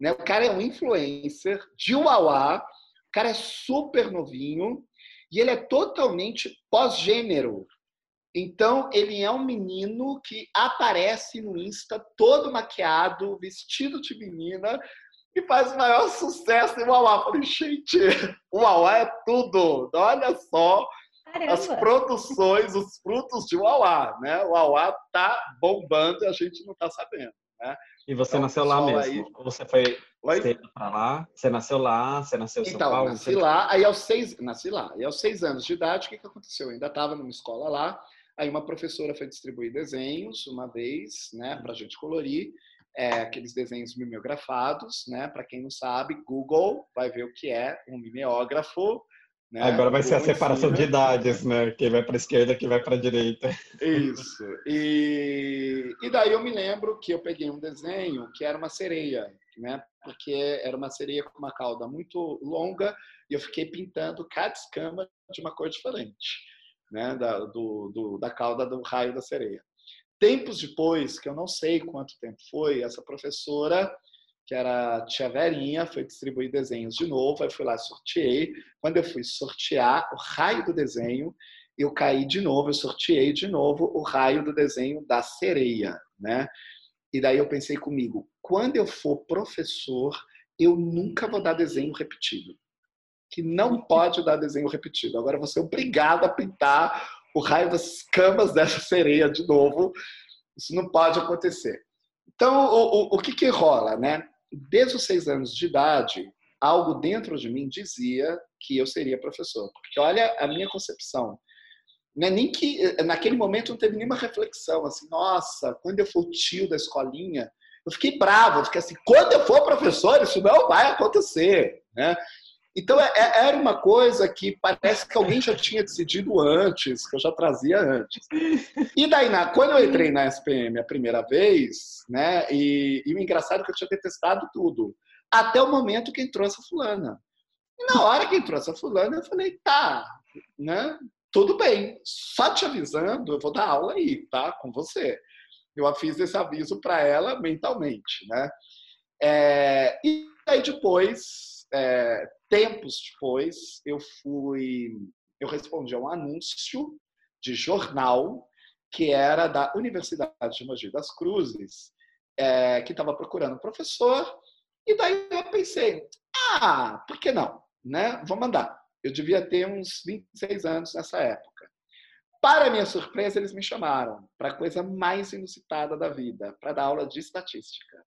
né? 0.00 0.12
O 0.12 0.24
cara 0.24 0.44
é 0.44 0.50
um 0.50 0.60
influencer 0.60 1.64
de 1.78 1.94
Uauá, 1.94 2.58
o 2.58 3.10
cara 3.12 3.30
é 3.30 3.34
super 3.34 4.10
novinho 4.10 4.84
e 5.30 5.40
ele 5.40 5.50
é 5.50 5.56
totalmente 5.56 6.52
pós-gênero. 6.70 7.66
Então, 8.34 8.90
ele 8.92 9.22
é 9.22 9.30
um 9.30 9.44
menino 9.44 10.20
que 10.24 10.48
aparece 10.54 11.40
no 11.40 11.56
Insta 11.56 12.04
todo 12.16 12.50
maquiado, 12.50 13.38
vestido 13.38 14.00
de 14.00 14.18
menina, 14.18 14.78
e 15.36 15.42
faz 15.42 15.72
o 15.72 15.76
maior 15.76 16.08
sucesso 16.08 16.78
em 16.80 16.84
Uauá. 16.84 17.24
Falei, 17.24 17.42
gente, 17.42 17.98
o 18.50 18.60
Uauá 18.60 18.98
é 18.98 19.12
tudo. 19.24 19.90
Olha 19.94 20.34
só 20.36 20.88
Caramba. 21.26 21.52
as 21.52 21.66
produções, 21.66 22.74
os 22.74 22.98
frutos 22.98 23.44
de 23.46 23.56
Uauá. 23.56 24.18
Né? 24.20 24.44
O 24.44 24.50
Uauá 24.50 24.96
tá 25.12 25.40
bombando 25.60 26.24
e 26.24 26.26
a 26.26 26.32
gente 26.32 26.64
não 26.64 26.72
está 26.72 26.90
sabendo. 26.90 27.32
Né? 27.60 27.76
E 28.08 28.14
você 28.14 28.32
então, 28.32 28.42
nasceu 28.42 28.64
lá 28.64 28.80
mesmo? 28.80 29.00
Aí... 29.00 29.24
Você 29.44 29.64
foi 29.64 29.98
para 30.72 30.90
lá? 30.90 31.28
Você 31.34 31.50
nasceu 31.50 31.78
lá? 31.78 32.22
Você 32.22 32.36
nasceu 32.36 32.62
em 32.62 32.66
São 32.66 32.74
então, 32.74 32.90
Paulo? 32.90 33.10
nasci 33.10 33.34
lá. 33.34 33.70
Aí 33.70 33.84
aos 33.84 33.98
seis, 33.98 34.36
nasci 34.40 34.70
lá. 34.70 34.92
E 34.96 35.04
aos 35.04 35.20
seis 35.20 35.42
anos 35.42 35.64
de 35.64 35.72
idade, 35.72 36.06
o 36.06 36.10
que, 36.10 36.18
que 36.18 36.26
aconteceu? 36.26 36.68
Eu 36.68 36.72
ainda 36.72 36.86
estava 36.86 37.14
numa 37.14 37.28
escola 37.28 37.68
lá. 37.68 38.00
Aí 38.38 38.48
uma 38.48 38.64
professora 38.64 39.14
foi 39.14 39.28
distribuir 39.28 39.72
desenhos 39.72 40.46
uma 40.48 40.66
vez, 40.66 41.30
né, 41.34 41.56
para 41.62 41.72
a 41.72 41.74
gente 41.74 41.96
colorir, 41.98 42.52
é, 42.96 43.22
aqueles 43.22 43.52
desenhos 43.52 43.96
mimeografados, 43.96 45.04
né? 45.08 45.26
Para 45.28 45.44
quem 45.44 45.62
não 45.62 45.70
sabe, 45.70 46.22
Google 46.24 46.86
vai 46.94 47.10
ver 47.10 47.24
o 47.24 47.32
que 47.32 47.50
é 47.50 47.76
um 47.88 47.98
mimeógrafo. 47.98 49.02
Né? 49.50 49.62
Agora 49.62 49.90
vai 49.90 50.02
ser 50.02 50.14
a 50.14 50.20
separação 50.20 50.72
de 50.72 50.82
idades, 50.82 51.44
né? 51.44 51.72
Quem 51.72 51.90
vai 51.90 52.02
para 52.04 52.14
a 52.14 52.16
esquerda, 52.16 52.54
quem 52.54 52.68
vai 52.68 52.82
para 52.82 52.94
a 52.94 53.00
direita. 53.00 53.50
Isso. 53.80 54.44
E, 54.66 55.92
e 56.02 56.10
daí 56.10 56.32
eu 56.32 56.42
me 56.42 56.52
lembro 56.52 56.98
que 57.00 57.12
eu 57.12 57.20
peguei 57.20 57.50
um 57.50 57.58
desenho 57.58 58.30
que 58.34 58.44
era 58.44 58.56
uma 58.56 58.68
sereia, 58.68 59.26
né? 59.58 59.82
Porque 60.02 60.60
era 60.62 60.76
uma 60.76 60.90
sereia 60.90 61.24
com 61.24 61.38
uma 61.38 61.52
cauda 61.52 61.88
muito 61.88 62.38
longa 62.42 62.96
e 63.28 63.34
eu 63.34 63.40
fiquei 63.40 63.66
pintando 63.66 64.26
cada 64.28 64.52
escama 64.52 65.08
de 65.32 65.40
uma 65.40 65.54
cor 65.54 65.68
diferente 65.68 66.53
né, 66.94 67.16
da, 67.16 67.40
do, 67.40 67.90
do, 67.92 68.18
da 68.18 68.30
cauda 68.30 68.64
do 68.64 68.80
raio 68.80 69.12
da 69.12 69.20
sereia. 69.20 69.60
Tempos 70.20 70.60
depois, 70.60 71.18
que 71.18 71.28
eu 71.28 71.34
não 71.34 71.48
sei 71.48 71.80
quanto 71.80 72.14
tempo 72.20 72.36
foi, 72.48 72.82
essa 72.82 73.02
professora, 73.02 73.92
que 74.46 74.54
era 74.54 75.04
tia 75.04 75.28
Verinha, 75.28 75.86
foi 75.86 76.04
distribuir 76.04 76.52
desenhos 76.52 76.94
de 76.94 77.06
novo, 77.08 77.42
aí 77.42 77.50
fui 77.50 77.64
lá, 77.64 77.76
sorteei. 77.76 78.52
Quando 78.80 78.96
eu 78.96 79.02
fui 79.02 79.24
sortear 79.24 80.08
o 80.12 80.16
raio 80.16 80.64
do 80.64 80.72
desenho, 80.72 81.34
eu 81.76 81.92
caí 81.92 82.24
de 82.24 82.40
novo, 82.40 82.68
eu 82.68 82.74
sorteei 82.74 83.32
de 83.32 83.48
novo 83.48 83.90
o 83.92 84.02
raio 84.02 84.44
do 84.44 84.54
desenho 84.54 85.04
da 85.04 85.20
sereia, 85.20 86.00
né? 86.18 86.46
E 87.12 87.20
daí 87.20 87.38
eu 87.38 87.48
pensei 87.48 87.76
comigo, 87.76 88.28
quando 88.40 88.76
eu 88.76 88.86
for 88.86 89.24
professor, 89.26 90.16
eu 90.58 90.76
nunca 90.76 91.26
vou 91.26 91.42
dar 91.42 91.54
desenho 91.54 91.92
repetido 91.92 92.56
que 93.34 93.42
não 93.42 93.82
pode 93.82 94.24
dar 94.24 94.36
desenho 94.36 94.68
repetido. 94.68 95.18
Agora 95.18 95.40
você 95.40 95.58
é 95.58 95.62
obrigado 95.62 96.24
a 96.24 96.28
pintar 96.28 97.10
o 97.34 97.40
raio 97.40 97.68
das 97.68 98.00
camas 98.12 98.54
dessa 98.54 98.78
sereia 98.78 99.28
de 99.28 99.44
novo. 99.44 99.92
Isso 100.56 100.72
não 100.72 100.88
pode 100.88 101.18
acontecer. 101.18 101.82
Então, 102.32 102.66
o, 102.66 102.76
o, 102.76 103.16
o 103.16 103.18
que, 103.18 103.34
que 103.34 103.48
rola? 103.48 103.96
Né? 103.96 104.24
Desde 104.70 104.94
os 104.94 105.02
seis 105.02 105.26
anos 105.26 105.52
de 105.52 105.66
idade, 105.66 106.24
algo 106.60 107.00
dentro 107.00 107.36
de 107.36 107.50
mim 107.50 107.68
dizia 107.68 108.38
que 108.60 108.78
eu 108.78 108.86
seria 108.86 109.20
professor. 109.20 109.68
Porque 109.72 109.98
olha 109.98 110.32
a 110.38 110.46
minha 110.46 110.68
concepção. 110.68 111.36
Né? 112.16 112.30
Nem 112.30 112.52
que 112.52 113.02
naquele 113.02 113.36
momento 113.36 113.70
não 113.70 113.76
teve 113.76 113.96
nenhuma 113.96 114.14
reflexão, 114.14 114.86
assim, 114.86 115.08
nossa, 115.10 115.74
quando 115.82 115.98
eu 115.98 116.06
for 116.06 116.24
tio 116.30 116.68
da 116.68 116.76
escolinha, 116.76 117.50
eu 117.84 117.92
fiquei 117.92 118.16
bravo, 118.16 118.60
eu 118.60 118.64
fiquei 118.64 118.78
assim, 118.78 118.94
quando 119.04 119.32
eu 119.32 119.44
for 119.44 119.64
professor, 119.64 120.22
isso 120.22 120.40
não 120.40 120.68
vai 120.68 120.92
acontecer. 120.92 121.82
Né? 121.96 122.16
Então, 122.76 123.00
é, 123.00 123.12
é, 123.14 123.46
era 123.46 123.56
uma 123.56 123.80
coisa 123.80 124.28
que 124.28 124.58
parece 124.60 125.06
que 125.08 125.16
alguém 125.16 125.40
já 125.40 125.54
tinha 125.54 125.82
decidido 125.82 126.40
antes, 126.40 127.08
que 127.08 127.14
eu 127.14 127.20
já 127.20 127.30
trazia 127.30 127.78
antes. 127.78 128.26
E 128.96 129.06
daí, 129.06 129.28
na, 129.28 129.46
quando 129.46 129.72
eu 129.72 129.84
entrei 129.84 130.10
na 130.10 130.26
SPM 130.26 130.78
a 130.78 130.84
primeira 130.84 131.22
vez, 131.22 132.04
né, 132.08 132.46
e, 132.50 133.02
e 133.06 133.14
o 133.14 133.18
engraçado 133.18 133.60
é 133.60 133.64
que 133.64 133.70
eu 133.70 133.76
tinha 133.76 133.88
detestado 133.88 134.48
tudo, 134.52 134.94
até 135.30 135.62
o 135.62 135.70
momento 135.70 136.12
que 136.12 136.22
entrou 136.22 136.46
essa 136.46 136.60
fulana. 136.68 137.20
E 137.78 137.92
na 137.92 138.02
hora 138.02 138.26
que 138.26 138.36
entrou 138.36 138.58
essa 138.58 138.74
fulana, 138.74 139.16
eu 139.16 139.24
falei, 139.24 139.58
tá, 139.62 140.04
né, 140.58 140.98
tudo 141.30 141.56
bem, 141.56 142.00
só 142.04 142.54
te 142.54 142.64
avisando, 142.64 143.34
eu 143.34 143.38
vou 143.38 143.52
dar 143.52 143.68
aula 143.68 143.94
aí, 143.94 144.26
tá, 144.28 144.50
com 144.52 144.72
você. 144.72 145.18
Eu 145.76 145.92
fiz 145.94 146.18
esse 146.18 146.36
aviso 146.36 146.80
para 146.80 147.00
ela 147.00 147.40
mentalmente, 147.40 148.26
né. 148.28 148.50
É, 149.22 149.98
e 150.04 150.26
aí 150.46 150.62
depois, 150.62 151.66
é, 151.72 152.28
tempos 152.54 153.02
depois, 153.12 153.82
eu 153.84 153.98
fui, 153.98 154.96
eu 155.40 155.48
respondi 155.48 155.92
a 155.92 155.98
um 155.98 156.08
anúncio 156.08 156.96
de 157.42 157.52
jornal 157.52 158.48
que 158.92 159.12
era 159.12 159.48
da 159.48 159.72
Universidade 159.74 160.56
de 160.56 160.64
Mogi 160.64 160.92
das 160.92 161.12
Cruzes, 161.16 161.92
é, 162.38 162.80
que 162.82 162.92
estava 162.92 163.16
procurando 163.16 163.56
um 163.56 163.58
professor, 163.58 164.24
e 164.86 164.96
daí 164.96 165.26
eu 165.32 165.50
pensei, 165.50 166.06
ah, 166.52 167.04
por 167.08 167.18
que 167.18 167.32
não? 167.32 167.60
Né? 167.84 168.22
Vou 168.24 168.38
mandar. 168.38 168.80
Eu 169.02 169.12
devia 169.12 169.44
ter 169.44 169.66
uns 169.66 170.02
26 170.06 170.64
anos 170.64 170.94
nessa 170.94 171.18
época. 171.18 171.68
Para 172.40 172.70
minha 172.70 172.86
surpresa, 172.86 173.40
eles 173.40 173.52
me 173.52 173.62
chamaram 173.64 174.28
para 174.38 174.50
a 174.50 174.54
coisa 174.54 174.80
mais 174.80 175.32
inusitada 175.32 175.96
da 175.96 176.08
vida, 176.08 176.56
para 176.60 176.72
dar 176.72 176.84
aula 176.84 177.06
de 177.06 177.18
estatística. 177.18 178.04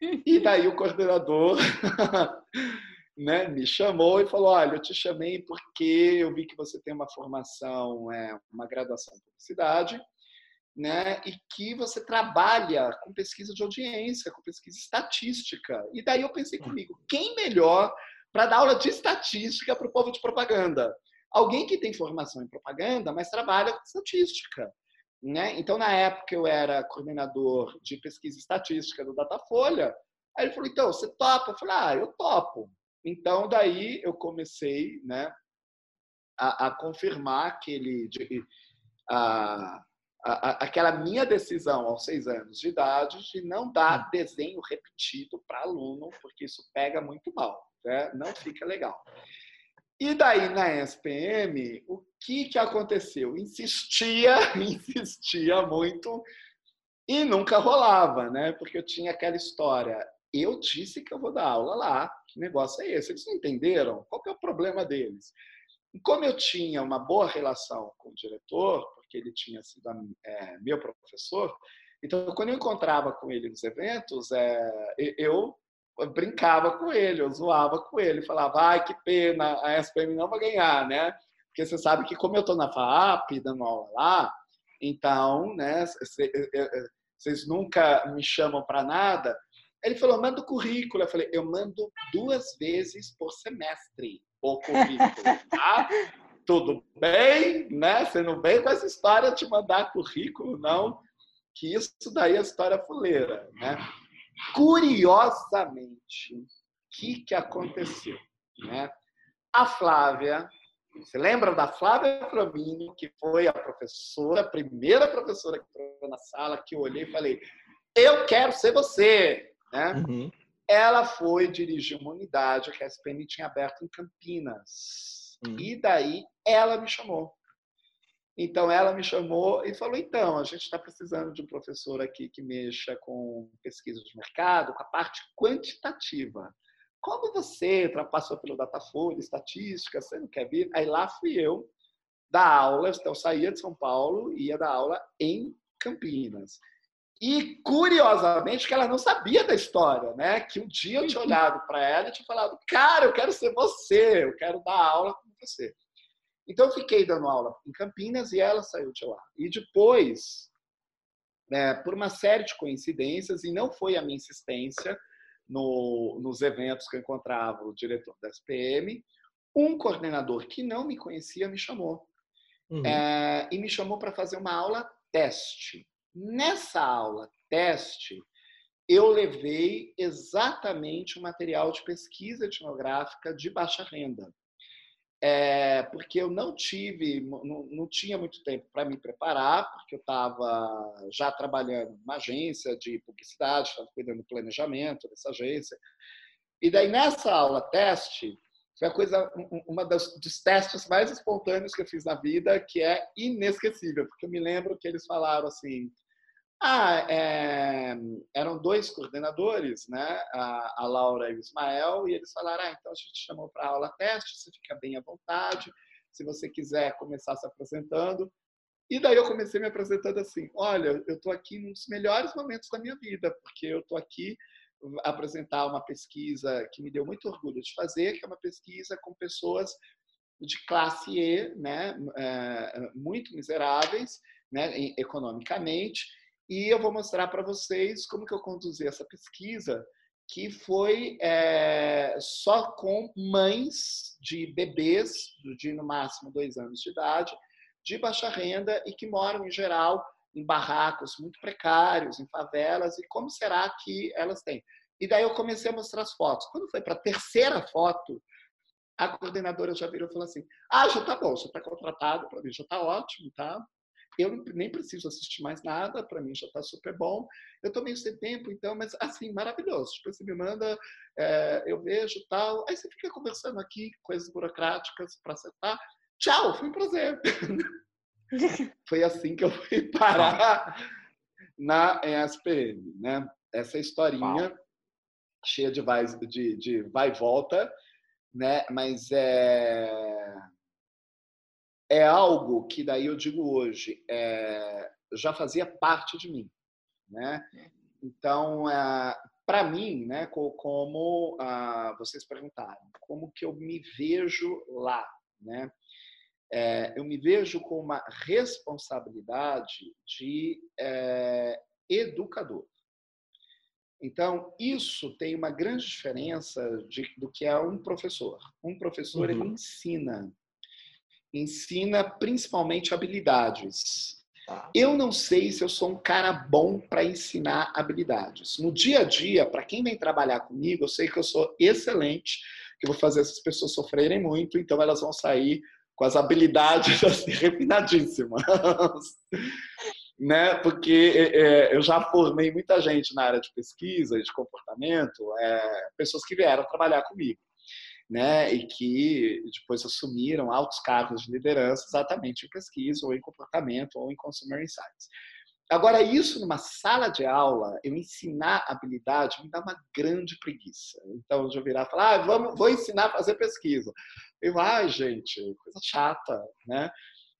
E 0.26 0.40
daí 0.40 0.66
o 0.66 0.74
coordenador 0.74 1.58
né, 3.22 3.48
me 3.48 3.66
chamou 3.66 4.20
e 4.20 4.26
falou: 4.26 4.48
Olha, 4.48 4.74
eu 4.74 4.82
te 4.82 4.94
chamei 4.94 5.42
porque 5.42 6.18
eu 6.18 6.34
vi 6.34 6.46
que 6.46 6.56
você 6.56 6.80
tem 6.82 6.94
uma 6.94 7.08
formação, 7.10 8.10
é, 8.12 8.38
uma 8.52 8.66
graduação 8.66 9.14
em 9.16 9.20
publicidade, 9.20 10.00
né, 10.76 11.20
e 11.26 11.34
que 11.54 11.74
você 11.74 12.04
trabalha 12.04 12.90
com 13.02 13.12
pesquisa 13.12 13.52
de 13.54 13.62
audiência, 13.62 14.32
com 14.32 14.42
pesquisa 14.42 14.78
estatística. 14.78 15.82
E 15.92 16.02
daí 16.02 16.22
eu 16.22 16.32
pensei 16.32 16.58
hum. 16.60 16.64
comigo: 16.64 16.98
quem 17.08 17.34
melhor 17.36 17.94
para 18.32 18.46
dar 18.46 18.58
aula 18.58 18.74
de 18.74 18.88
estatística 18.88 19.76
para 19.76 19.86
o 19.86 19.92
povo 19.92 20.10
de 20.10 20.20
propaganda? 20.20 20.94
Alguém 21.30 21.66
que 21.66 21.78
tem 21.78 21.94
formação 21.94 22.42
em 22.42 22.48
propaganda, 22.48 23.12
mas 23.12 23.30
trabalha 23.30 23.72
com 23.72 23.82
estatística. 23.82 24.70
Né? 25.22 25.58
Então, 25.58 25.78
na 25.78 25.90
época, 25.92 26.34
eu 26.34 26.46
era 26.46 26.82
coordenador 26.84 27.78
de 27.80 27.96
pesquisa 27.98 28.38
estatística 28.38 29.04
do 29.04 29.14
Datafolha. 29.14 29.94
Aí 30.36 30.46
ele 30.46 30.54
falou: 30.54 30.68
então, 30.68 30.86
você 30.88 31.08
topa? 31.16 31.52
Eu 31.52 31.58
falei: 31.58 31.74
ah, 31.74 31.94
eu 31.96 32.12
topo. 32.18 32.70
Então, 33.04 33.48
daí 33.48 34.00
eu 34.02 34.14
comecei 34.14 35.00
né, 35.04 35.32
a, 36.38 36.66
a 36.66 36.70
confirmar 36.70 37.48
aquele, 37.48 38.08
de, 38.08 38.44
a, 39.10 39.84
a, 40.24 40.64
aquela 40.64 40.92
minha 40.92 41.26
decisão 41.26 41.86
aos 41.86 42.04
seis 42.04 42.26
anos 42.26 42.58
de 42.58 42.68
idade 42.68 43.18
de 43.32 43.42
não 43.42 43.72
dar 43.72 44.06
hum. 44.06 44.10
desenho 44.12 44.60
repetido 44.68 45.42
para 45.46 45.62
aluno, 45.62 46.10
porque 46.20 46.44
isso 46.44 46.62
pega 46.72 47.00
muito 47.00 47.32
mal, 47.34 47.60
né? 47.84 48.12
não 48.14 48.28
fica 48.34 48.64
legal. 48.64 49.02
E 50.00 50.14
daí, 50.14 50.48
na 50.48 50.68
SPM, 50.82 51.84
o 51.86 52.02
que, 52.20 52.46
que 52.46 52.58
aconteceu? 52.58 53.36
Insistia, 53.36 54.34
insistia 54.58 55.62
muito 55.62 56.22
e 57.08 57.24
nunca 57.24 57.58
rolava, 57.58 58.28
né? 58.28 58.52
Porque 58.52 58.78
eu 58.78 58.84
tinha 58.84 59.12
aquela 59.12 59.36
história. 59.36 60.04
Eu 60.34 60.58
disse 60.58 61.02
que 61.02 61.14
eu 61.14 61.20
vou 61.20 61.32
dar 61.32 61.46
aula 61.46 61.76
lá, 61.76 62.12
que 62.32 62.40
negócio 62.40 62.82
é 62.82 62.92
esse? 62.92 63.12
Eles 63.12 63.26
não 63.26 63.34
entenderam 63.34 64.06
qual 64.08 64.22
é 64.26 64.30
o 64.30 64.38
problema 64.38 64.84
deles. 64.84 65.32
E 65.94 66.00
como 66.00 66.24
eu 66.24 66.36
tinha 66.36 66.82
uma 66.82 66.98
boa 66.98 67.26
relação 67.26 67.92
com 67.98 68.10
o 68.10 68.14
diretor, 68.14 68.86
porque 68.94 69.18
ele 69.18 69.32
tinha 69.32 69.62
sido 69.62 69.88
é, 70.24 70.58
meu 70.58 70.78
professor, 70.78 71.54
então 72.02 72.34
quando 72.34 72.48
eu 72.48 72.56
encontrava 72.56 73.12
com 73.12 73.30
ele 73.30 73.50
nos 73.50 73.62
eventos, 73.62 74.32
é, 74.32 74.60
eu 75.18 75.54
brincava 76.14 76.78
com 76.78 76.90
ele, 76.90 77.20
eu 77.20 77.30
zoava 77.30 77.78
com 77.78 78.00
ele, 78.00 78.22
falava, 78.22 78.60
ai, 78.60 78.84
que 78.84 78.94
pena, 79.04 79.60
a 79.62 79.78
SPM 79.78 80.14
não 80.14 80.28
vai 80.28 80.40
ganhar, 80.40 80.88
né? 80.88 81.12
Porque 81.48 81.66
você 81.66 81.76
sabe 81.76 82.04
que 82.06 82.16
como 82.16 82.34
eu 82.34 82.40
estou 82.40 82.56
na 82.56 82.72
FAP, 82.72 83.38
dando 83.40 83.62
aula 83.62 83.90
lá, 83.92 84.34
então, 84.80 85.54
né, 85.54 85.84
vocês 87.18 87.46
nunca 87.46 88.04
me 88.14 88.22
chamam 88.22 88.64
para 88.64 88.82
nada, 88.82 89.38
ele 89.84 89.96
falou, 89.96 90.20
manda 90.20 90.40
o 90.40 90.46
currículo. 90.46 91.02
Eu 91.02 91.08
falei, 91.08 91.28
eu 91.32 91.44
mando 91.44 91.92
duas 92.12 92.56
vezes 92.58 93.16
por 93.16 93.30
semestre 93.32 94.22
o 94.40 94.58
currículo, 94.60 95.38
tá? 95.50 95.88
Tudo 96.46 96.84
bem, 96.96 97.68
né? 97.70 98.04
Você 98.04 98.20
não 98.22 98.40
vem 98.40 98.62
com 98.62 98.68
essa 98.68 98.86
história 98.86 99.32
de 99.32 99.48
mandar 99.48 99.92
currículo, 99.92 100.58
não. 100.58 101.00
Que 101.54 101.74
isso 101.74 102.12
daí 102.12 102.36
é 102.36 102.40
história 102.40 102.78
fuleira, 102.78 103.48
né? 103.54 103.76
Curiosamente, 104.54 106.34
o 106.34 106.46
que, 106.90 107.22
que 107.24 107.34
aconteceu? 107.34 108.18
Né? 108.58 108.90
A 109.52 109.66
Flávia, 109.66 110.48
você 110.96 111.16
lembra 111.16 111.54
da 111.54 111.68
Flávia 111.68 112.28
Flamínio, 112.28 112.94
que 112.96 113.12
foi 113.20 113.46
a 113.46 113.52
professora, 113.52 114.40
a 114.40 114.48
primeira 114.48 115.06
professora 115.06 115.58
que 115.58 115.82
entrou 115.82 116.10
na 116.10 116.18
sala, 116.18 116.62
que 116.66 116.74
eu 116.74 116.80
olhei 116.80 117.04
e 117.04 117.12
falei, 117.12 117.40
eu 117.94 118.26
quero 118.26 118.52
ser 118.52 118.72
você. 118.72 119.51
Né? 119.72 119.94
Uhum. 119.94 120.30
Ela 120.68 121.04
foi 121.04 121.48
dirigir 121.48 122.00
uma 122.00 122.12
unidade 122.12 122.70
que 122.72 122.84
a 122.84 122.86
SPN 122.86 123.26
tinha 123.26 123.46
aberto 123.46 123.84
em 123.84 123.88
Campinas. 123.88 125.38
Uhum. 125.46 125.58
E 125.58 125.80
daí 125.80 126.24
ela 126.46 126.80
me 126.80 126.88
chamou. 126.88 127.32
Então 128.36 128.70
ela 128.70 128.94
me 128.94 129.02
chamou 129.02 129.64
e 129.64 129.74
falou: 129.74 129.96
então, 129.96 130.38
a 130.38 130.44
gente 130.44 130.62
está 130.62 130.78
precisando 130.78 131.32
de 131.32 131.42
um 131.42 131.46
professor 131.46 132.00
aqui 132.00 132.28
que 132.28 132.42
mexa 132.42 132.96
com 132.96 133.50
pesquisa 133.62 134.02
de 134.02 134.16
mercado, 134.16 134.72
com 134.72 134.82
a 134.82 134.86
parte 134.86 135.20
quantitativa. 135.36 136.54
Como 137.00 137.32
você 137.32 137.88
passou 138.10 138.38
pelo 138.38 138.56
Datafolha, 138.56 139.18
estatística, 139.18 140.00
você 140.00 140.20
não 140.20 140.28
quer 140.28 140.48
vir? 140.48 140.70
Aí 140.72 140.86
lá 140.86 141.08
fui 141.08 141.32
eu 141.32 141.68
dar 142.30 142.46
aula, 142.46 142.90
então 142.90 143.10
eu 143.10 143.14
saía 143.14 143.52
de 143.52 143.60
São 143.60 143.74
Paulo 143.74 144.32
e 144.32 144.46
ia 144.46 144.56
dar 144.56 144.70
aula 144.70 145.00
em 145.20 145.54
Campinas. 145.78 146.60
E, 147.22 147.54
curiosamente, 147.62 148.66
que 148.66 148.74
ela 148.74 148.88
não 148.88 148.98
sabia 148.98 149.44
da 149.44 149.54
história, 149.54 150.12
né? 150.14 150.40
Que 150.40 150.58
um 150.58 150.66
dia 150.66 150.98
eu 150.98 151.06
tinha 151.06 151.20
uhum. 151.20 151.26
olhado 151.26 151.64
para 151.68 151.80
ela 151.80 152.08
e 152.08 152.10
tinha 152.10 152.26
falado, 152.26 152.58
cara, 152.66 153.04
eu 153.04 153.12
quero 153.12 153.30
ser 153.30 153.54
você, 153.54 154.24
eu 154.24 154.34
quero 154.34 154.60
dar 154.64 154.74
aula 154.74 155.14
com 155.14 155.30
você. 155.40 155.72
Então, 156.48 156.66
eu 156.66 156.72
fiquei 156.72 157.06
dando 157.06 157.28
aula 157.28 157.54
em 157.64 157.70
Campinas 157.70 158.32
e 158.32 158.40
ela 158.40 158.60
saiu 158.64 158.90
de 158.92 159.04
lá. 159.04 159.22
E 159.38 159.48
depois, 159.48 160.50
né, 161.48 161.74
por 161.74 161.94
uma 161.94 162.10
série 162.10 162.42
de 162.42 162.56
coincidências, 162.56 163.44
e 163.44 163.52
não 163.52 163.72
foi 163.72 163.96
a 163.96 164.02
minha 164.02 164.16
insistência 164.16 164.98
no, 165.48 166.18
nos 166.20 166.42
eventos 166.42 166.88
que 166.88 166.96
eu 166.96 167.00
encontrava 167.00 167.62
o 167.62 167.72
diretor 167.72 168.16
da 168.20 168.30
SPM, 168.30 169.00
um 169.54 169.78
coordenador 169.78 170.48
que 170.48 170.64
não 170.64 170.84
me 170.84 170.96
conhecia 170.96 171.46
me 171.46 171.56
chamou. 171.56 172.04
Uhum. 172.68 172.84
É, 172.84 173.48
e 173.52 173.58
me 173.58 173.68
chamou 173.68 173.96
para 173.96 174.10
fazer 174.10 174.38
uma 174.38 174.52
aula 174.52 174.90
teste. 175.12 175.86
Nessa 176.14 176.82
aula 176.82 177.30
teste, 177.48 178.18
eu 178.88 179.08
levei 179.08 179.94
exatamente 179.96 181.18
o 181.18 181.22
material 181.22 181.72
de 181.72 181.82
pesquisa 181.84 182.46
etnográfica 182.46 183.34
de 183.34 183.48
baixa 183.50 183.84
renda. 183.84 184.32
É, 185.24 185.84
porque 185.84 186.20
eu 186.20 186.28
não 186.28 186.52
tive, 186.52 187.20
não, 187.20 187.68
não 187.70 187.88
tinha 187.88 188.18
muito 188.18 188.42
tempo 188.42 188.68
para 188.72 188.84
me 188.84 188.98
preparar, 188.98 189.72
porque 189.72 189.94
eu 189.94 190.00
estava 190.00 190.94
já 191.12 191.30
trabalhando 191.30 191.96
numa 191.96 192.16
agência 192.16 192.76
de 192.76 192.98
publicidade, 193.06 193.68
estava 193.68 193.88
cuidando 193.94 194.18
do 194.18 194.24
planejamento 194.24 195.08
dessa 195.08 195.30
agência. 195.30 195.78
E 196.60 196.70
daí, 196.70 196.88
nessa 196.88 197.32
aula 197.32 197.60
teste, 197.60 198.36
foi 198.82 198.88
a 198.88 198.92
coisa, 198.92 199.32
uma 199.68 199.84
das, 199.84 200.18
dos 200.18 200.42
testes 200.42 200.88
mais 200.88 201.08
espontâneos 201.08 201.72
que 201.72 201.82
eu 201.82 201.86
fiz 201.86 202.04
na 202.04 202.16
vida, 202.16 202.58
que 202.58 202.82
é 202.82 203.00
inesquecível, 203.16 204.08
porque 204.08 204.26
eu 204.26 204.30
me 204.30 204.40
lembro 204.40 204.76
que 204.76 204.88
eles 204.88 205.06
falaram 205.06 205.46
assim, 205.46 205.88
ah, 206.60 207.06
é, 207.08 207.96
eram 208.34 208.60
dois 208.60 208.90
coordenadores, 208.90 209.86
né? 209.88 210.20
A, 210.34 210.82
a, 210.82 210.86
Laura 210.88 211.30
e 211.30 211.36
o 211.36 211.38
Ismael, 211.38 212.08
e 212.08 212.14
eles 212.14 212.32
falaram: 212.32 212.64
ah, 212.64 212.76
então 212.76 212.90
a 212.90 212.94
gente 212.94 213.24
chamou 213.24 213.48
para 213.50 213.66
aula 213.66 213.94
teste, 213.98 214.36
você 214.36 214.50
fica 214.60 214.78
bem 214.80 214.96
à 214.96 215.00
vontade, 215.00 215.72
se 216.10 216.24
você 216.24 216.48
quiser 216.48 216.96
começar 216.98 217.36
se 217.36 217.46
apresentando. 217.46 218.32
E 218.90 219.00
daí 219.00 219.16
eu 219.16 219.26
comecei 219.26 219.60
me 219.60 219.66
apresentando 219.66 220.18
assim: 220.18 220.48
olha, 220.56 221.02
eu 221.08 221.16
estou 221.16 221.32
aqui 221.32 221.58
nos 221.58 221.84
melhores 221.88 222.32
momentos 222.34 222.68
da 222.70 222.78
minha 222.78 222.96
vida, 222.96 223.32
porque 223.42 223.66
eu 223.66 223.80
estou 223.80 223.98
aqui 223.98 224.36
apresentar 225.04 225.66
uma 225.66 225.80
pesquisa 225.80 226.68
que 226.72 226.82
me 226.82 226.90
deu 226.90 227.04
muito 227.04 227.28
orgulho 227.28 227.60
de 227.60 227.74
fazer, 227.74 228.14
que 228.14 228.24
é 228.24 228.26
uma 228.26 228.36
pesquisa 228.36 228.98
com 229.02 229.14
pessoas 229.14 229.72
de 230.40 230.64
classe 230.66 231.18
E, 231.18 231.54
né, 231.54 231.96
é, 232.16 232.90
muito 232.94 233.34
miseráveis, 233.34 234.20
né, 234.50 234.72
economicamente, 234.98 236.04
e 236.48 236.68
eu 236.68 236.80
vou 236.80 236.92
mostrar 236.92 237.28
para 237.28 237.42
vocês 237.42 238.06
como 238.06 238.26
que 238.26 238.34
eu 238.34 238.40
conduzi 238.40 238.86
essa 238.86 239.04
pesquisa, 239.04 239.84
que 240.28 240.50
foi 240.50 241.18
é, 241.20 242.14
só 242.18 242.72
com 242.72 243.12
mães 243.16 244.16
de 244.20 244.52
bebês 244.54 245.12
de 245.58 245.72
no 245.72 245.84
máximo 245.84 246.30
dois 246.32 246.56
anos 246.56 246.80
de 246.80 246.90
idade, 246.90 247.32
de 247.84 247.98
baixa 247.98 248.28
renda 248.28 248.82
e 248.86 248.92
que 248.92 249.06
moram 249.06 249.46
em 249.46 249.50
geral 249.50 250.04
em 250.34 250.44
barracos 250.44 251.16
muito 251.18 251.38
precários, 251.40 252.18
em 252.18 252.26
favelas, 252.28 252.98
e 252.98 253.06
como 253.08 253.30
será 253.30 253.68
que 253.82 254.12
elas 254.14 254.42
têm? 254.42 254.62
E 255.00 255.08
daí 255.08 255.22
eu 255.22 255.34
comecei 255.34 255.70
a 255.70 255.74
mostrar 255.74 256.02
as 256.02 256.12
fotos. 256.12 256.46
Quando 256.46 256.70
foi 256.70 256.80
para 256.80 256.94
a 256.94 256.98
terceira 256.98 257.66
foto, 257.68 258.22
a 258.98 259.08
coordenadora 259.18 259.74
já 259.74 259.88
virou 259.88 260.08
e 260.08 260.12
falou 260.12 260.24
assim: 260.24 260.46
Ah, 260.70 260.88
já 260.88 261.04
tá 261.04 261.16
bom, 261.16 261.34
já 261.36 261.46
está 261.46 261.60
contratado 261.60 262.28
para 262.28 262.40
mim, 262.40 262.52
já 262.52 262.62
está 262.62 262.80
ótimo, 262.80 263.30
tá? 263.36 263.60
Eu 264.18 264.44
nem 264.54 264.70
preciso 264.70 265.08
assistir 265.08 265.42
mais 265.42 265.62
nada, 265.62 266.06
para 266.06 266.20
mim 266.20 266.34
já 266.34 266.46
está 266.46 266.62
super 266.62 266.96
bom. 266.96 267.26
Eu 267.62 267.68
estou 267.68 267.82
meio 267.82 267.96
sem 267.96 268.16
tempo, 268.18 268.50
então, 268.52 268.74
mas 268.74 268.94
assim, 269.00 269.32
maravilhoso. 269.32 269.92
Tipo, 269.94 270.12
você 270.12 270.24
me 270.24 270.34
manda, 270.34 270.78
é, 271.18 271.64
eu 271.66 271.82
vejo 271.82 272.20
tal. 272.28 272.64
Aí 272.68 272.76
você 272.76 272.88
fica 272.90 273.10
conversando 273.10 273.58
aqui, 273.58 273.90
coisas 274.02 274.30
burocráticas 274.30 275.18
para 275.22 275.32
acertar. 275.32 275.78
Tchau, 276.18 276.54
foi 276.54 276.68
um 276.68 276.72
prazer. 276.72 277.20
foi 278.88 279.02
assim 279.02 279.36
que 279.36 279.44
eu 279.44 279.50
fui 279.50 279.90
parar 279.92 280.76
na 281.58 282.00
ESPM, 282.04 282.94
né? 283.00 283.28
Essa 283.52 283.78
historinha 283.78 284.56
cheia 285.44 285.70
de 285.70 285.80
vai, 285.80 286.04
de, 286.04 286.56
de 286.56 286.82
vai 286.84 287.10
e 287.10 287.18
volta, 287.18 287.72
né? 288.34 288.64
Mas 288.70 289.10
é 289.10 289.90
é 291.90 292.04
algo 292.06 292.66
que 292.68 292.82
daí 292.82 293.04
eu 293.04 293.16
digo 293.16 293.54
hoje 293.54 294.02
é, 294.08 294.90
já 295.14 295.34
fazia 295.34 295.66
parte 295.66 296.16
de 296.16 296.32
mim, 296.32 296.50
né? 297.06 297.44
Então, 298.02 298.68
é, 298.68 299.14
para 299.44 299.64
mim, 299.64 300.06
né? 300.06 300.26
Como 300.26 301.36
ah, 301.38 301.94
vocês 301.98 302.26
perguntaram, 302.26 302.80
como 303.02 303.30
que 303.32 303.44
eu 303.44 303.52
me 303.52 303.82
vejo 303.98 304.64
lá, 304.68 305.06
né? 305.40 305.70
É, 306.52 306.92
eu 306.96 307.04
me 307.04 307.16
vejo 307.16 307.60
com 307.60 307.80
uma 307.80 308.04
responsabilidade 308.26 309.94
de 310.06 310.60
é, 310.78 311.58
educador. 311.88 312.66
Então, 314.02 314.52
isso 314.58 315.16
tem 315.16 315.34
uma 315.34 315.50
grande 315.50 315.86
diferença 315.86 316.60
de, 316.88 317.08
do 317.16 317.30
que 317.30 317.44
é 317.44 317.56
um 317.58 317.78
professor. 317.78 318.38
Um 318.62 318.76
professor, 318.76 319.30
uhum. 319.30 319.42
ele 319.42 319.50
ensina. 319.52 320.30
Ensina 321.32 322.02
principalmente 322.04 322.92
habilidades. 322.92 324.20
Tá. 324.46 324.70
Eu 324.74 324.96
não 324.96 325.12
sei 325.12 325.52
se 325.52 325.62
eu 325.62 325.68
sou 325.68 325.92
um 325.92 325.98
cara 325.98 326.32
bom 326.32 326.80
para 326.80 327.04
ensinar 327.04 327.72
habilidades. 327.76 328.58
No 328.58 328.72
dia 328.72 329.00
a 329.00 329.04
dia, 329.04 329.46
para 329.46 329.64
quem 329.64 329.84
vem 329.84 329.96
trabalhar 329.96 330.40
comigo, 330.40 330.84
eu 330.84 330.88
sei 330.88 331.08
que 331.08 331.18
eu 331.18 331.22
sou 331.22 331.54
excelente, 331.58 332.40
que 332.80 332.88
vou 332.88 332.96
fazer 332.96 333.20
essas 333.20 333.38
pessoas 333.38 333.72
sofrerem 333.72 334.20
muito, 334.20 334.58
então 334.58 334.82
elas 334.82 335.00
vão 335.00 335.12
sair 335.12 335.62
com 336.02 336.06
as 336.06 336.16
habilidades 336.16 337.02
assim, 337.04 337.30
refinadíssimas 337.30 338.42
né? 340.18 340.56
Porque 340.56 341.12
é, 341.14 341.36
é, 341.36 341.76
eu 341.76 341.80
já 341.80 342.02
formei 342.10 342.50
muita 342.50 342.80
gente 342.80 343.14
na 343.14 343.24
área 343.24 343.40
de 343.40 343.52
pesquisa 343.54 344.20
de 344.20 344.32
comportamento, 344.32 345.32
é, 345.38 345.88
pessoas 345.96 346.24
que 346.24 346.34
vieram 346.34 346.64
trabalhar 346.66 347.02
comigo, 347.02 347.38
né? 348.10 348.52
E 348.52 348.66
que 348.66 349.42
depois 349.60 349.84
assumiram 349.84 350.52
altos 350.52 350.80
cargos 350.80 351.22
de 351.22 351.32
liderança 351.32 351.84
exatamente 351.88 352.46
em 352.46 352.48
pesquisa, 352.48 353.06
ou 353.06 353.14
em 353.14 353.20
comportamento, 353.20 353.96
ou 353.96 354.10
em 354.10 354.16
consumer 354.16 354.60
insights. 354.60 355.08
Agora, 355.72 356.02
isso 356.02 356.38
numa 356.40 356.58
sala 356.58 357.08
de 357.08 357.24
aula, 357.24 357.78
eu 357.82 357.94
ensinar 357.94 358.64
habilidade, 358.68 359.42
me 359.42 359.50
dá 359.50 359.60
uma 359.60 359.76
grande 359.96 360.38
preguiça. 360.38 361.00
Então, 361.06 361.48
eu 361.52 361.64
virar 361.64 361.84
e 361.84 361.90
falar, 361.90 362.14
ah, 362.14 362.18
vamos, 362.26 362.58
vou 362.58 362.68
ensinar 362.68 363.06
a 363.06 363.12
fazer 363.12 363.34
pesquisa. 363.36 363.92
Eu, 364.40 364.58
ah, 364.58 364.86
gente, 364.86 365.40
coisa 365.56 365.80
chata, 365.82 366.42
né? 366.66 366.90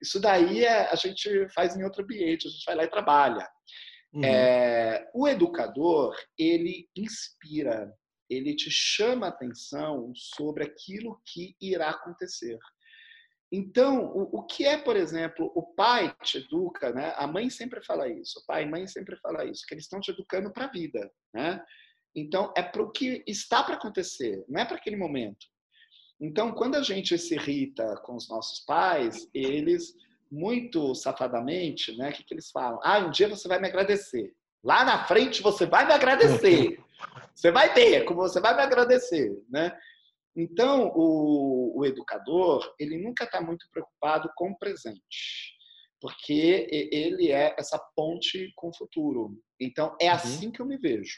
Isso 0.01 0.19
daí 0.19 0.65
é, 0.65 0.89
a 0.89 0.95
gente 0.95 1.47
faz 1.49 1.77
em 1.77 1.83
outro 1.83 2.03
ambiente, 2.03 2.47
a 2.47 2.51
gente 2.51 2.65
vai 2.65 2.75
lá 2.75 2.83
e 2.83 2.89
trabalha. 2.89 3.47
Uhum. 4.13 4.23
É, 4.23 5.09
o 5.13 5.27
educador, 5.27 6.15
ele 6.37 6.89
inspira, 6.95 7.93
ele 8.29 8.55
te 8.55 8.69
chama 8.71 9.27
a 9.27 9.29
atenção 9.29 10.11
sobre 10.15 10.63
aquilo 10.63 11.21
que 11.25 11.55
irá 11.61 11.91
acontecer. 11.91 12.57
Então, 13.55 14.05
o, 14.05 14.39
o, 14.39 14.43
que 14.43 14.65
é, 14.65 14.77
por 14.79 14.95
exemplo, 14.95 15.51
o 15.53 15.61
pai 15.61 16.11
te 16.23 16.39
educa, 16.39 16.91
né? 16.91 17.13
A 17.15 17.27
mãe 17.27 17.51
sempre 17.51 17.83
fala 17.85 18.09
isso, 18.09 18.39
o 18.39 18.45
pai 18.47 18.63
e 18.63 18.65
mãe 18.65 18.87
sempre 18.87 19.15
fala 19.17 19.45
isso, 19.45 19.63
que 19.67 19.75
eles 19.75 19.83
estão 19.83 19.99
te 19.99 20.09
educando 20.09 20.51
para 20.51 20.65
a 20.65 20.71
vida, 20.71 21.11
né? 21.31 21.63
Então, 22.15 22.51
é 22.57 22.63
para 22.63 22.81
o 22.81 22.91
que 22.91 23.23
está 23.27 23.61
para 23.61 23.75
acontecer, 23.75 24.43
não 24.49 24.59
é 24.59 24.65
para 24.65 24.77
aquele 24.77 24.95
momento. 24.95 25.45
Então, 26.19 26.51
quando 26.51 26.75
a 26.75 26.81
gente 26.81 27.15
se 27.15 27.35
irrita 27.35 27.95
com 28.03 28.15
os 28.15 28.27
nossos 28.27 28.65
pais, 28.65 29.29
eles, 29.35 29.93
muito 30.31 30.95
safadamente, 30.95 31.95
né, 31.95 32.09
o 32.09 32.13
que, 32.13 32.23
que 32.23 32.33
eles 32.33 32.49
falam? 32.49 32.79
Ah, 32.81 32.97
um 32.99 33.11
dia 33.11 33.29
você 33.29 33.47
vai 33.47 33.59
me 33.59 33.67
agradecer. 33.67 34.33
Lá 34.63 34.83
na 34.83 35.05
frente 35.05 35.43
você 35.43 35.67
vai 35.67 35.85
me 35.85 35.93
agradecer. 35.93 36.79
Você 37.35 37.51
vai 37.51 37.71
ter, 37.73 38.05
como 38.05 38.21
você 38.21 38.39
vai 38.39 38.55
me 38.55 38.63
agradecer, 38.63 39.31
né? 39.49 39.77
Então, 40.35 40.91
o, 40.95 41.79
o 41.79 41.85
educador, 41.85 42.73
ele 42.79 42.97
nunca 42.97 43.25
está 43.25 43.41
muito 43.41 43.67
preocupado 43.71 44.29
com 44.35 44.51
o 44.51 44.57
presente, 44.57 45.55
porque 46.01 46.67
ele 46.71 47.31
é 47.31 47.55
essa 47.57 47.79
ponte 47.95 48.51
com 48.55 48.69
o 48.69 48.75
futuro. 48.75 49.39
Então, 49.59 49.95
é 50.01 50.07
uhum. 50.07 50.15
assim 50.15 50.51
que 50.51 50.59
eu 50.59 50.65
me 50.65 50.77
vejo 50.77 51.17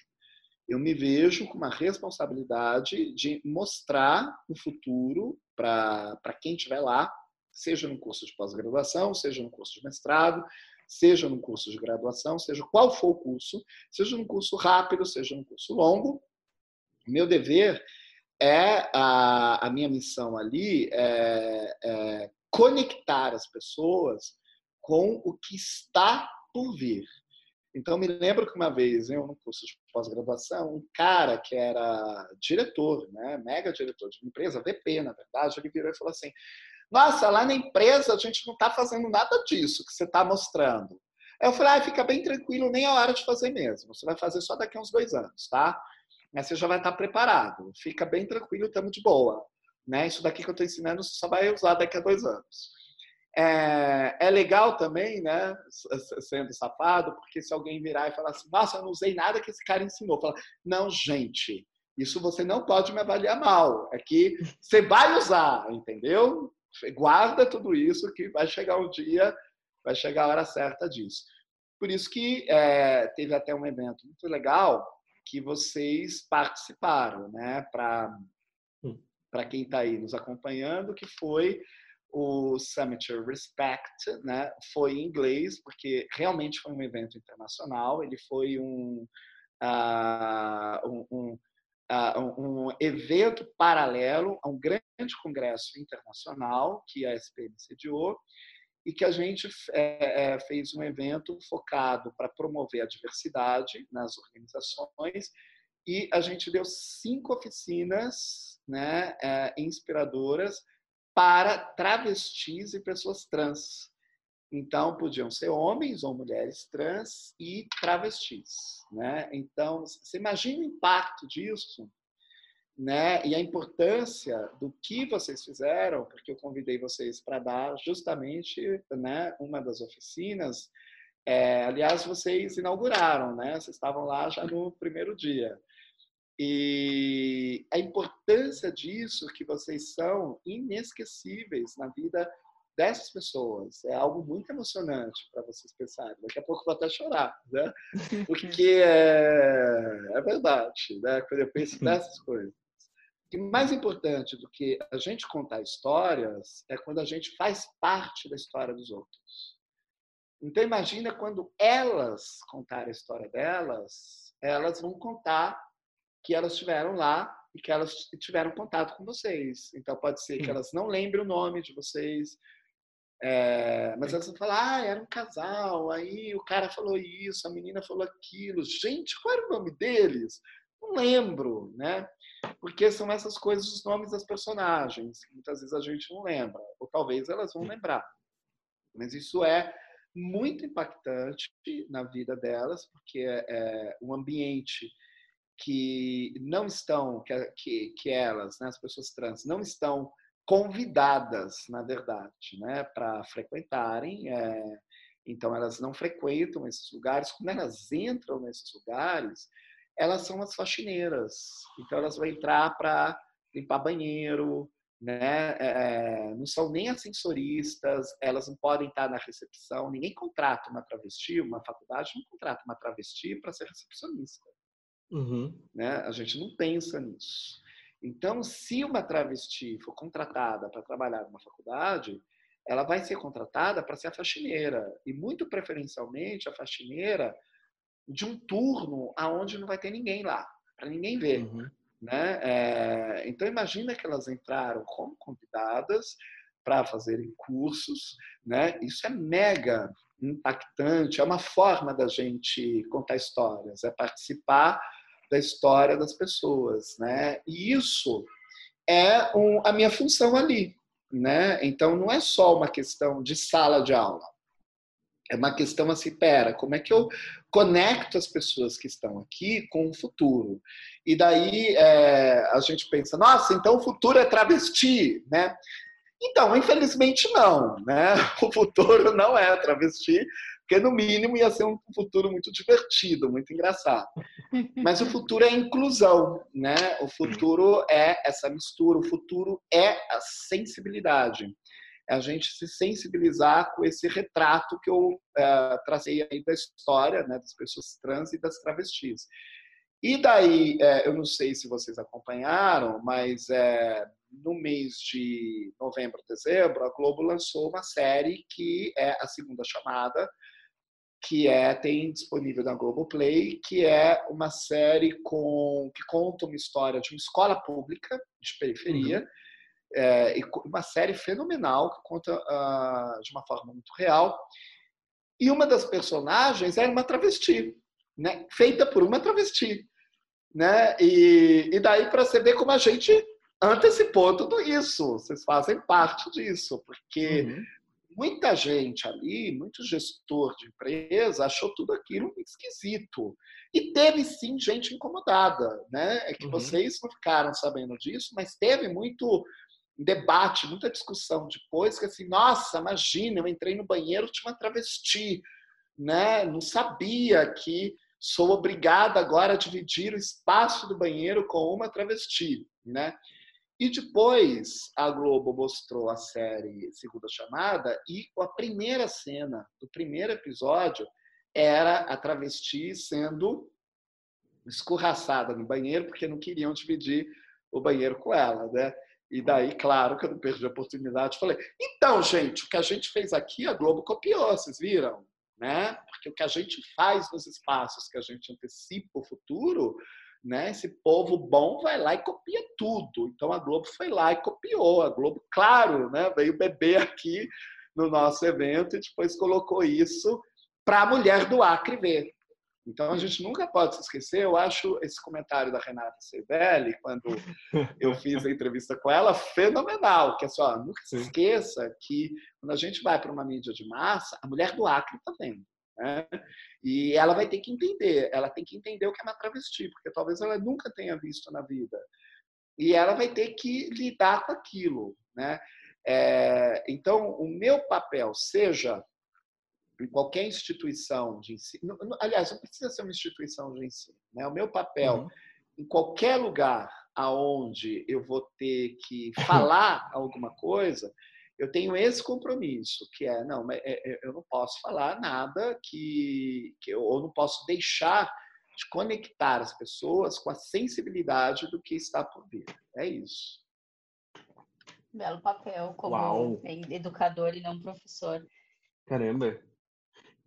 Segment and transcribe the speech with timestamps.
[0.67, 7.11] eu me vejo com uma responsabilidade de mostrar o futuro para quem estiver lá,
[7.51, 10.43] seja no curso de pós-graduação, seja no curso de mestrado,
[10.87, 15.35] seja no curso de graduação, seja qual for o curso, seja no curso rápido, seja
[15.35, 16.21] no curso longo.
[17.07, 17.81] Meu dever
[18.41, 24.33] é a, a minha missão ali é, é conectar as pessoas
[24.81, 27.05] com o que está por vir.
[27.75, 32.29] Então, me lembro que uma vez, eu no curso de pós-graduação, um cara que era
[32.39, 36.31] diretor, né, mega diretor de uma empresa, VP, na verdade, ele virou e falou assim:
[36.89, 41.01] Nossa, lá na empresa a gente não está fazendo nada disso que você está mostrando.
[41.41, 43.93] Eu falei: ah, fica bem tranquilo, nem é hora de fazer mesmo.
[43.93, 45.77] Você vai fazer só daqui a uns dois anos, tá?
[46.35, 47.71] Mas você já vai estar preparado.
[47.77, 49.41] Fica bem tranquilo, estamos de boa.
[49.87, 50.07] Né?
[50.07, 52.75] Isso daqui que eu estou ensinando, você só vai usar daqui a dois anos.
[53.37, 55.53] É, é, legal também, né,
[56.21, 59.51] sendo safado, porque se alguém virar e falar assim, nossa, eu não usei nada que
[59.51, 60.33] esse cara ensinou, fala,
[60.63, 61.67] não, gente,
[61.97, 66.53] isso você não pode me avaliar mal, é que você vai usar, entendeu?
[66.93, 69.35] Guarda tudo isso que vai chegar um dia,
[69.83, 71.25] vai chegar a hora certa disso.
[71.77, 74.85] Por isso que é, teve até um evento muito legal
[75.25, 78.15] que vocês participaram, né, para
[78.83, 79.01] hum.
[79.31, 81.61] para quem está aí nos acompanhando, que foi
[82.09, 88.57] o Summit Respect, né, foi em inglês, porque realmente foi um evento internacional, ele foi
[88.57, 89.05] um,
[89.61, 91.39] uh, um, um,
[91.91, 94.81] uh, um, evento paralelo a um grande
[95.21, 98.17] congresso internacional que a SPM sediou,
[98.85, 104.17] e que a gente é, é, fez um evento focado para promover a diversidade nas
[104.17, 105.31] organizações,
[105.87, 110.61] e a gente deu cinco oficinas né, é, inspiradoras
[111.13, 113.91] para travestis e pessoas trans.
[114.51, 118.55] Então, podiam ser homens ou mulheres trans e travestis.
[118.91, 119.29] Né?
[119.31, 121.89] Então, você imagina o impacto disso
[122.77, 123.25] né?
[123.25, 128.61] E a importância do que vocês fizeram, porque eu convidei vocês para dar justamente,
[128.91, 130.69] né, uma das oficinas.
[131.25, 133.53] É, aliás, vocês inauguraram, né?
[133.53, 135.59] Vocês estavam lá já no primeiro dia.
[136.37, 142.29] E a importância disso que vocês são inesquecíveis na vida
[142.77, 143.83] dessas pessoas.
[143.85, 146.15] É algo muito emocionante para vocês pensarem.
[146.21, 147.73] Daqui a pouco eu vou até chorar, né?
[148.27, 151.21] Porque é, é verdade, né?
[151.21, 152.53] Quando eu penso nessas coisas.
[153.35, 158.29] E mais importante do que a gente contar histórias é quando a gente faz parte
[158.29, 159.57] da história dos outros.
[160.41, 165.61] Então imagina quando elas contarem a história delas, elas vão contar
[166.23, 169.69] que elas estiveram lá e que elas tiveram contato com vocês.
[169.73, 172.37] Então pode ser que elas não lembrem o nome de vocês,
[173.21, 177.51] é, mas elas vão falar, ah, era um casal, aí o cara falou isso, a
[177.51, 178.63] menina falou aquilo.
[178.63, 180.39] Gente, qual era o nome deles?
[180.81, 182.07] Não lembro, né?
[182.59, 186.61] Porque são essas coisas, os nomes das personagens, que muitas vezes a gente não lembra,
[186.79, 188.05] ou talvez elas vão lembrar.
[188.93, 189.73] Mas isso é
[190.15, 191.51] muito impactante
[191.89, 194.89] na vida delas, porque é, é um ambiente
[195.57, 200.11] que não estão, que, que, que elas, né, as pessoas trans, não estão
[200.45, 204.29] convidadas, na verdade, né, para frequentarem.
[204.29, 204.79] É,
[205.25, 207.31] então, elas não frequentam esses lugares.
[207.31, 209.49] Quando elas entram nesses lugares,
[209.97, 211.33] elas são as faxineiras.
[211.79, 213.19] Então, elas vão entrar para
[213.53, 214.69] limpar banheiro,
[215.01, 215.57] né?
[215.59, 219.91] É, é, não são nem ascensoristas, elas não podem estar na recepção.
[219.91, 224.45] Ninguém contrata uma travesti, uma faculdade não contrata uma travesti para ser recepcionista.
[225.11, 225.57] Uhum.
[225.73, 225.97] Né?
[225.97, 227.61] A gente não pensa nisso.
[228.01, 232.21] Então, se uma travesti for contratada para trabalhar numa faculdade,
[232.67, 234.85] ela vai ser contratada para ser a faxineira.
[235.05, 237.35] E, muito preferencialmente, a faxineira
[238.07, 240.47] de um turno aonde não vai ter ninguém lá,
[240.77, 241.43] para ninguém ver.
[241.43, 241.69] Uhum.
[242.01, 242.39] Né?
[242.43, 246.15] É, então, imagina que elas entraram como convidadas
[246.63, 248.15] para fazerem cursos.
[248.45, 248.77] Né?
[248.81, 249.91] Isso é mega
[250.21, 254.79] impactante, é uma forma da gente contar histórias, é participar
[255.29, 256.95] da história das pessoas.
[256.99, 257.39] Né?
[257.47, 258.25] E isso
[258.87, 260.75] é um, a minha função ali.
[261.11, 261.63] Né?
[261.65, 264.34] Então, não é só uma questão de sala de aula.
[265.29, 267.07] É uma questão assim, pera, como é que eu
[267.49, 270.61] conecto as pessoas que estão aqui com o futuro?
[271.05, 275.55] E daí é, a gente pensa, nossa, então o futuro é travesti, né?
[276.21, 278.13] Então, infelizmente não, né?
[278.41, 280.25] O futuro não é travesti,
[280.67, 284.07] porque no mínimo ia ser um futuro muito divertido, muito engraçado.
[284.77, 286.75] Mas o futuro é inclusão, né?
[287.01, 291.55] O futuro é essa mistura, o futuro é a sensibilidade
[292.09, 297.23] é a gente se sensibilizar com esse retrato que eu é, tracei aí da história
[297.23, 299.27] né, das pessoas trans e das travestis.
[300.03, 306.21] E daí, é, eu não sei se vocês acompanharam, mas é, no mês de novembro,
[306.29, 310.29] dezembro, a Globo lançou uma série que é a segunda chamada,
[311.23, 317.01] que é tem disponível na Globoplay, que é uma série com que conta uma história
[317.01, 319.21] de uma escola pública de periferia.
[319.21, 319.25] Uhum
[319.95, 320.35] é,
[320.65, 324.37] uma série fenomenal que conta uh, de uma forma muito real.
[325.39, 327.75] E uma das personagens era uma travesti,
[328.17, 328.45] né?
[328.51, 329.87] feita por uma travesti.
[330.53, 330.95] Né?
[330.99, 333.11] E, e daí para você ver como a gente
[333.61, 335.13] antecipou tudo isso.
[335.13, 337.63] Vocês fazem parte disso, porque uhum.
[338.17, 343.35] muita gente ali, muito gestor de empresa, achou tudo aquilo esquisito.
[343.73, 346.29] E teve sim gente incomodada, né?
[346.29, 346.51] É que uhum.
[346.51, 349.43] vocês não ficaram sabendo disso, mas teve muito
[349.97, 355.41] debate, muita discussão depois, que assim, nossa, imagina, eu entrei no banheiro, tinha uma travesti,
[355.97, 356.45] né?
[356.45, 362.67] Não sabia que sou obrigada agora a dividir o espaço do banheiro com uma travesti,
[362.85, 363.15] né?
[363.79, 370.31] E depois a Globo mostrou a série Segunda Chamada e a primeira cena do primeiro
[370.31, 371.05] episódio
[371.53, 373.69] era a travesti sendo
[374.65, 377.27] escorraçada no banheiro porque não queriam dividir
[377.71, 378.93] o banheiro com ela, né?
[379.31, 382.81] E daí, claro, que eu não perdi a oportunidade, falei: então, gente, o que a
[382.81, 385.25] gente fez aqui, a Globo copiou, vocês viram?
[385.57, 385.93] Né?
[386.09, 389.95] Porque o que a gente faz nos espaços que a gente antecipa o futuro,
[390.43, 390.69] né?
[390.71, 393.31] Esse povo bom vai lá e copia tudo.
[393.33, 395.01] Então a Globo foi lá e copiou.
[395.01, 396.29] A Globo, claro, né?
[396.35, 397.47] Veio beber aqui
[397.95, 400.41] no nosso evento e depois colocou isso
[400.85, 402.34] para a mulher do Acre ver.
[402.87, 404.43] Então a gente nunca pode se esquecer.
[404.43, 407.23] Eu acho esse comentário da Renata Cervelli, quando
[407.99, 410.37] eu fiz a entrevista com ela, fenomenal.
[410.37, 412.31] Que é só, nunca se esqueça que
[412.61, 415.63] quando a gente vai para uma mídia de massa, a mulher do Acre está vendo.
[415.97, 416.27] Né?
[416.83, 419.89] E ela vai ter que entender, ela tem que entender o que é uma travesti,
[419.89, 421.97] porque talvez ela nunca tenha visto na vida.
[422.77, 425.15] E ela vai ter que lidar com aquilo.
[425.35, 425.59] Né?
[426.05, 429.03] É, então, o meu papel, seja
[430.01, 434.47] em qualquer instituição de ensino, aliás, não precisa ser uma instituição de ensino, né?
[434.47, 435.27] o meu papel uhum.
[435.79, 441.11] em qualquer lugar aonde eu vou ter que falar alguma coisa,
[441.57, 446.75] eu tenho esse compromisso, que é, não, é, é, eu não posso falar nada que,
[446.81, 448.25] que eu, ou não posso deixar
[448.77, 452.65] de conectar as pessoas com a sensibilidade do que está por vir.
[452.97, 453.63] É isso.
[455.13, 456.61] Belo papel como Uau.
[456.65, 458.45] educador e não professor.
[459.05, 459.57] Caramba.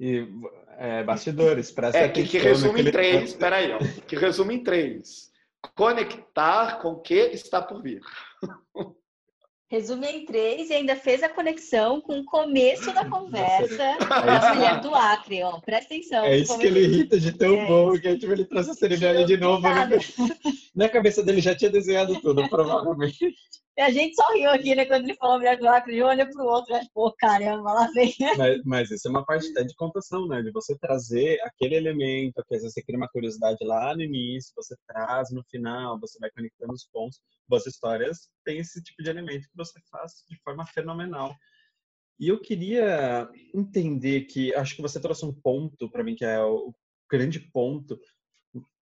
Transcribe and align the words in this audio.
E 0.01 0.29
é, 0.79 1.03
bastidores, 1.03 1.71
presta 1.73 1.99
é, 1.99 2.09
que, 2.09 2.23
que 2.23 2.39
resume 2.39 2.83
em 2.83 2.91
três, 2.91 3.31
espera 3.31 3.57
aí, 3.57 3.73
ó, 3.73 3.79
que 4.07 4.15
resume 4.15 4.55
em 4.55 4.63
três. 4.63 5.29
Conectar 5.75 6.79
com 6.81 6.93
o 6.93 7.01
que 7.01 7.15
está 7.15 7.61
por 7.61 7.83
vir. 7.83 8.01
Resume 9.71 10.07
em 10.07 10.25
três 10.25 10.71
e 10.71 10.73
ainda 10.73 10.97
fez 10.97 11.23
a 11.23 11.29
conexão 11.29 12.01
com 12.01 12.21
o 12.21 12.25
começo 12.25 12.91
da 12.95 13.05
conversa 13.05 13.83
é 13.83 13.99
da 14.25 14.55
mulher 14.55 14.81
do 14.81 14.95
Acre, 14.95 15.43
ó. 15.43 15.61
Presta 15.61 15.93
atenção. 15.93 16.25
É 16.25 16.39
isso 16.39 16.59
que 16.59 16.67
ele 16.67 16.85
irrita 16.85 17.21
de 17.21 17.33
tão 17.33 17.55
é. 17.55 17.67
bom, 17.67 17.93
que 17.93 18.17
tipo, 18.17 18.33
ele 18.33 18.47
trouxe 18.47 18.71
a 18.71 18.75
cerimônia 18.75 19.27
de 19.27 19.37
novo. 19.37 19.69
Né? 19.69 19.99
Na 20.75 20.89
cabeça 20.89 21.23
dele 21.23 21.43
já 21.43 21.55
tinha 21.55 21.71
desenhado 21.71 22.19
tudo, 22.23 22.49
provavelmente. 22.49 23.35
E 23.79 23.81
a 23.81 23.91
gente 23.91 24.17
só 24.17 24.25
riu 24.35 24.51
aqui, 24.51 24.75
né? 24.75 24.85
Quando 24.87 25.05
ele 25.05 25.15
falou 25.15 25.37
mulher 25.37 25.57
do 25.57 25.69
Acre, 25.69 26.03
olha 26.03 26.29
pro 26.29 26.45
outro, 26.45 26.75
e 26.75 26.81
pô, 26.93 27.15
caramba, 27.17 27.73
lá 27.73 27.89
vem. 27.95 28.13
Mas, 28.37 28.61
mas, 28.65 28.91
isso 28.91 29.07
é 29.07 29.11
uma 29.13 29.25
parte 29.25 29.53
de 29.53 29.75
contação, 29.77 30.27
né? 30.27 30.43
De 30.43 30.51
você 30.51 30.77
trazer 30.77 31.41
aquele 31.43 31.77
elemento, 31.77 32.43
que 32.49 32.57
às 32.57 32.63
vezes 32.63 32.75
você 32.75 32.83
cria 32.83 32.99
uma 32.99 33.09
curiosidade 33.09 33.65
lá 33.65 33.95
no 33.95 34.03
início, 34.03 34.53
você 34.57 34.75
traz 34.85 35.31
no 35.31 35.45
final, 35.45 35.97
você 36.01 36.19
vai 36.19 36.29
conectando 36.33 36.73
os 36.73 36.89
pontos. 36.93 37.21
Boas 37.47 37.67
histórias 37.67 38.29
tem 38.45 38.59
esse 38.59 38.83
tipo 38.83 39.01
de 39.01 39.11
elemento 39.11 39.49
que 39.49 39.57
você 39.57 39.79
faz 39.93 40.25
de 40.29 40.37
forma 40.43 40.67
fenomenal. 40.67 41.33
E 42.19 42.27
eu 42.27 42.41
queria 42.41 43.31
entender 43.55 44.23
que, 44.23 44.53
acho 44.57 44.75
que 44.75 44.83
você 44.83 45.01
trouxe 45.01 45.25
um 45.25 45.33
ponto 45.33 45.89
para 45.89 46.03
mim, 46.03 46.17
que 46.17 46.25
é 46.25 46.43
o 46.43 46.75
grande 47.09 47.39
ponto, 47.39 47.97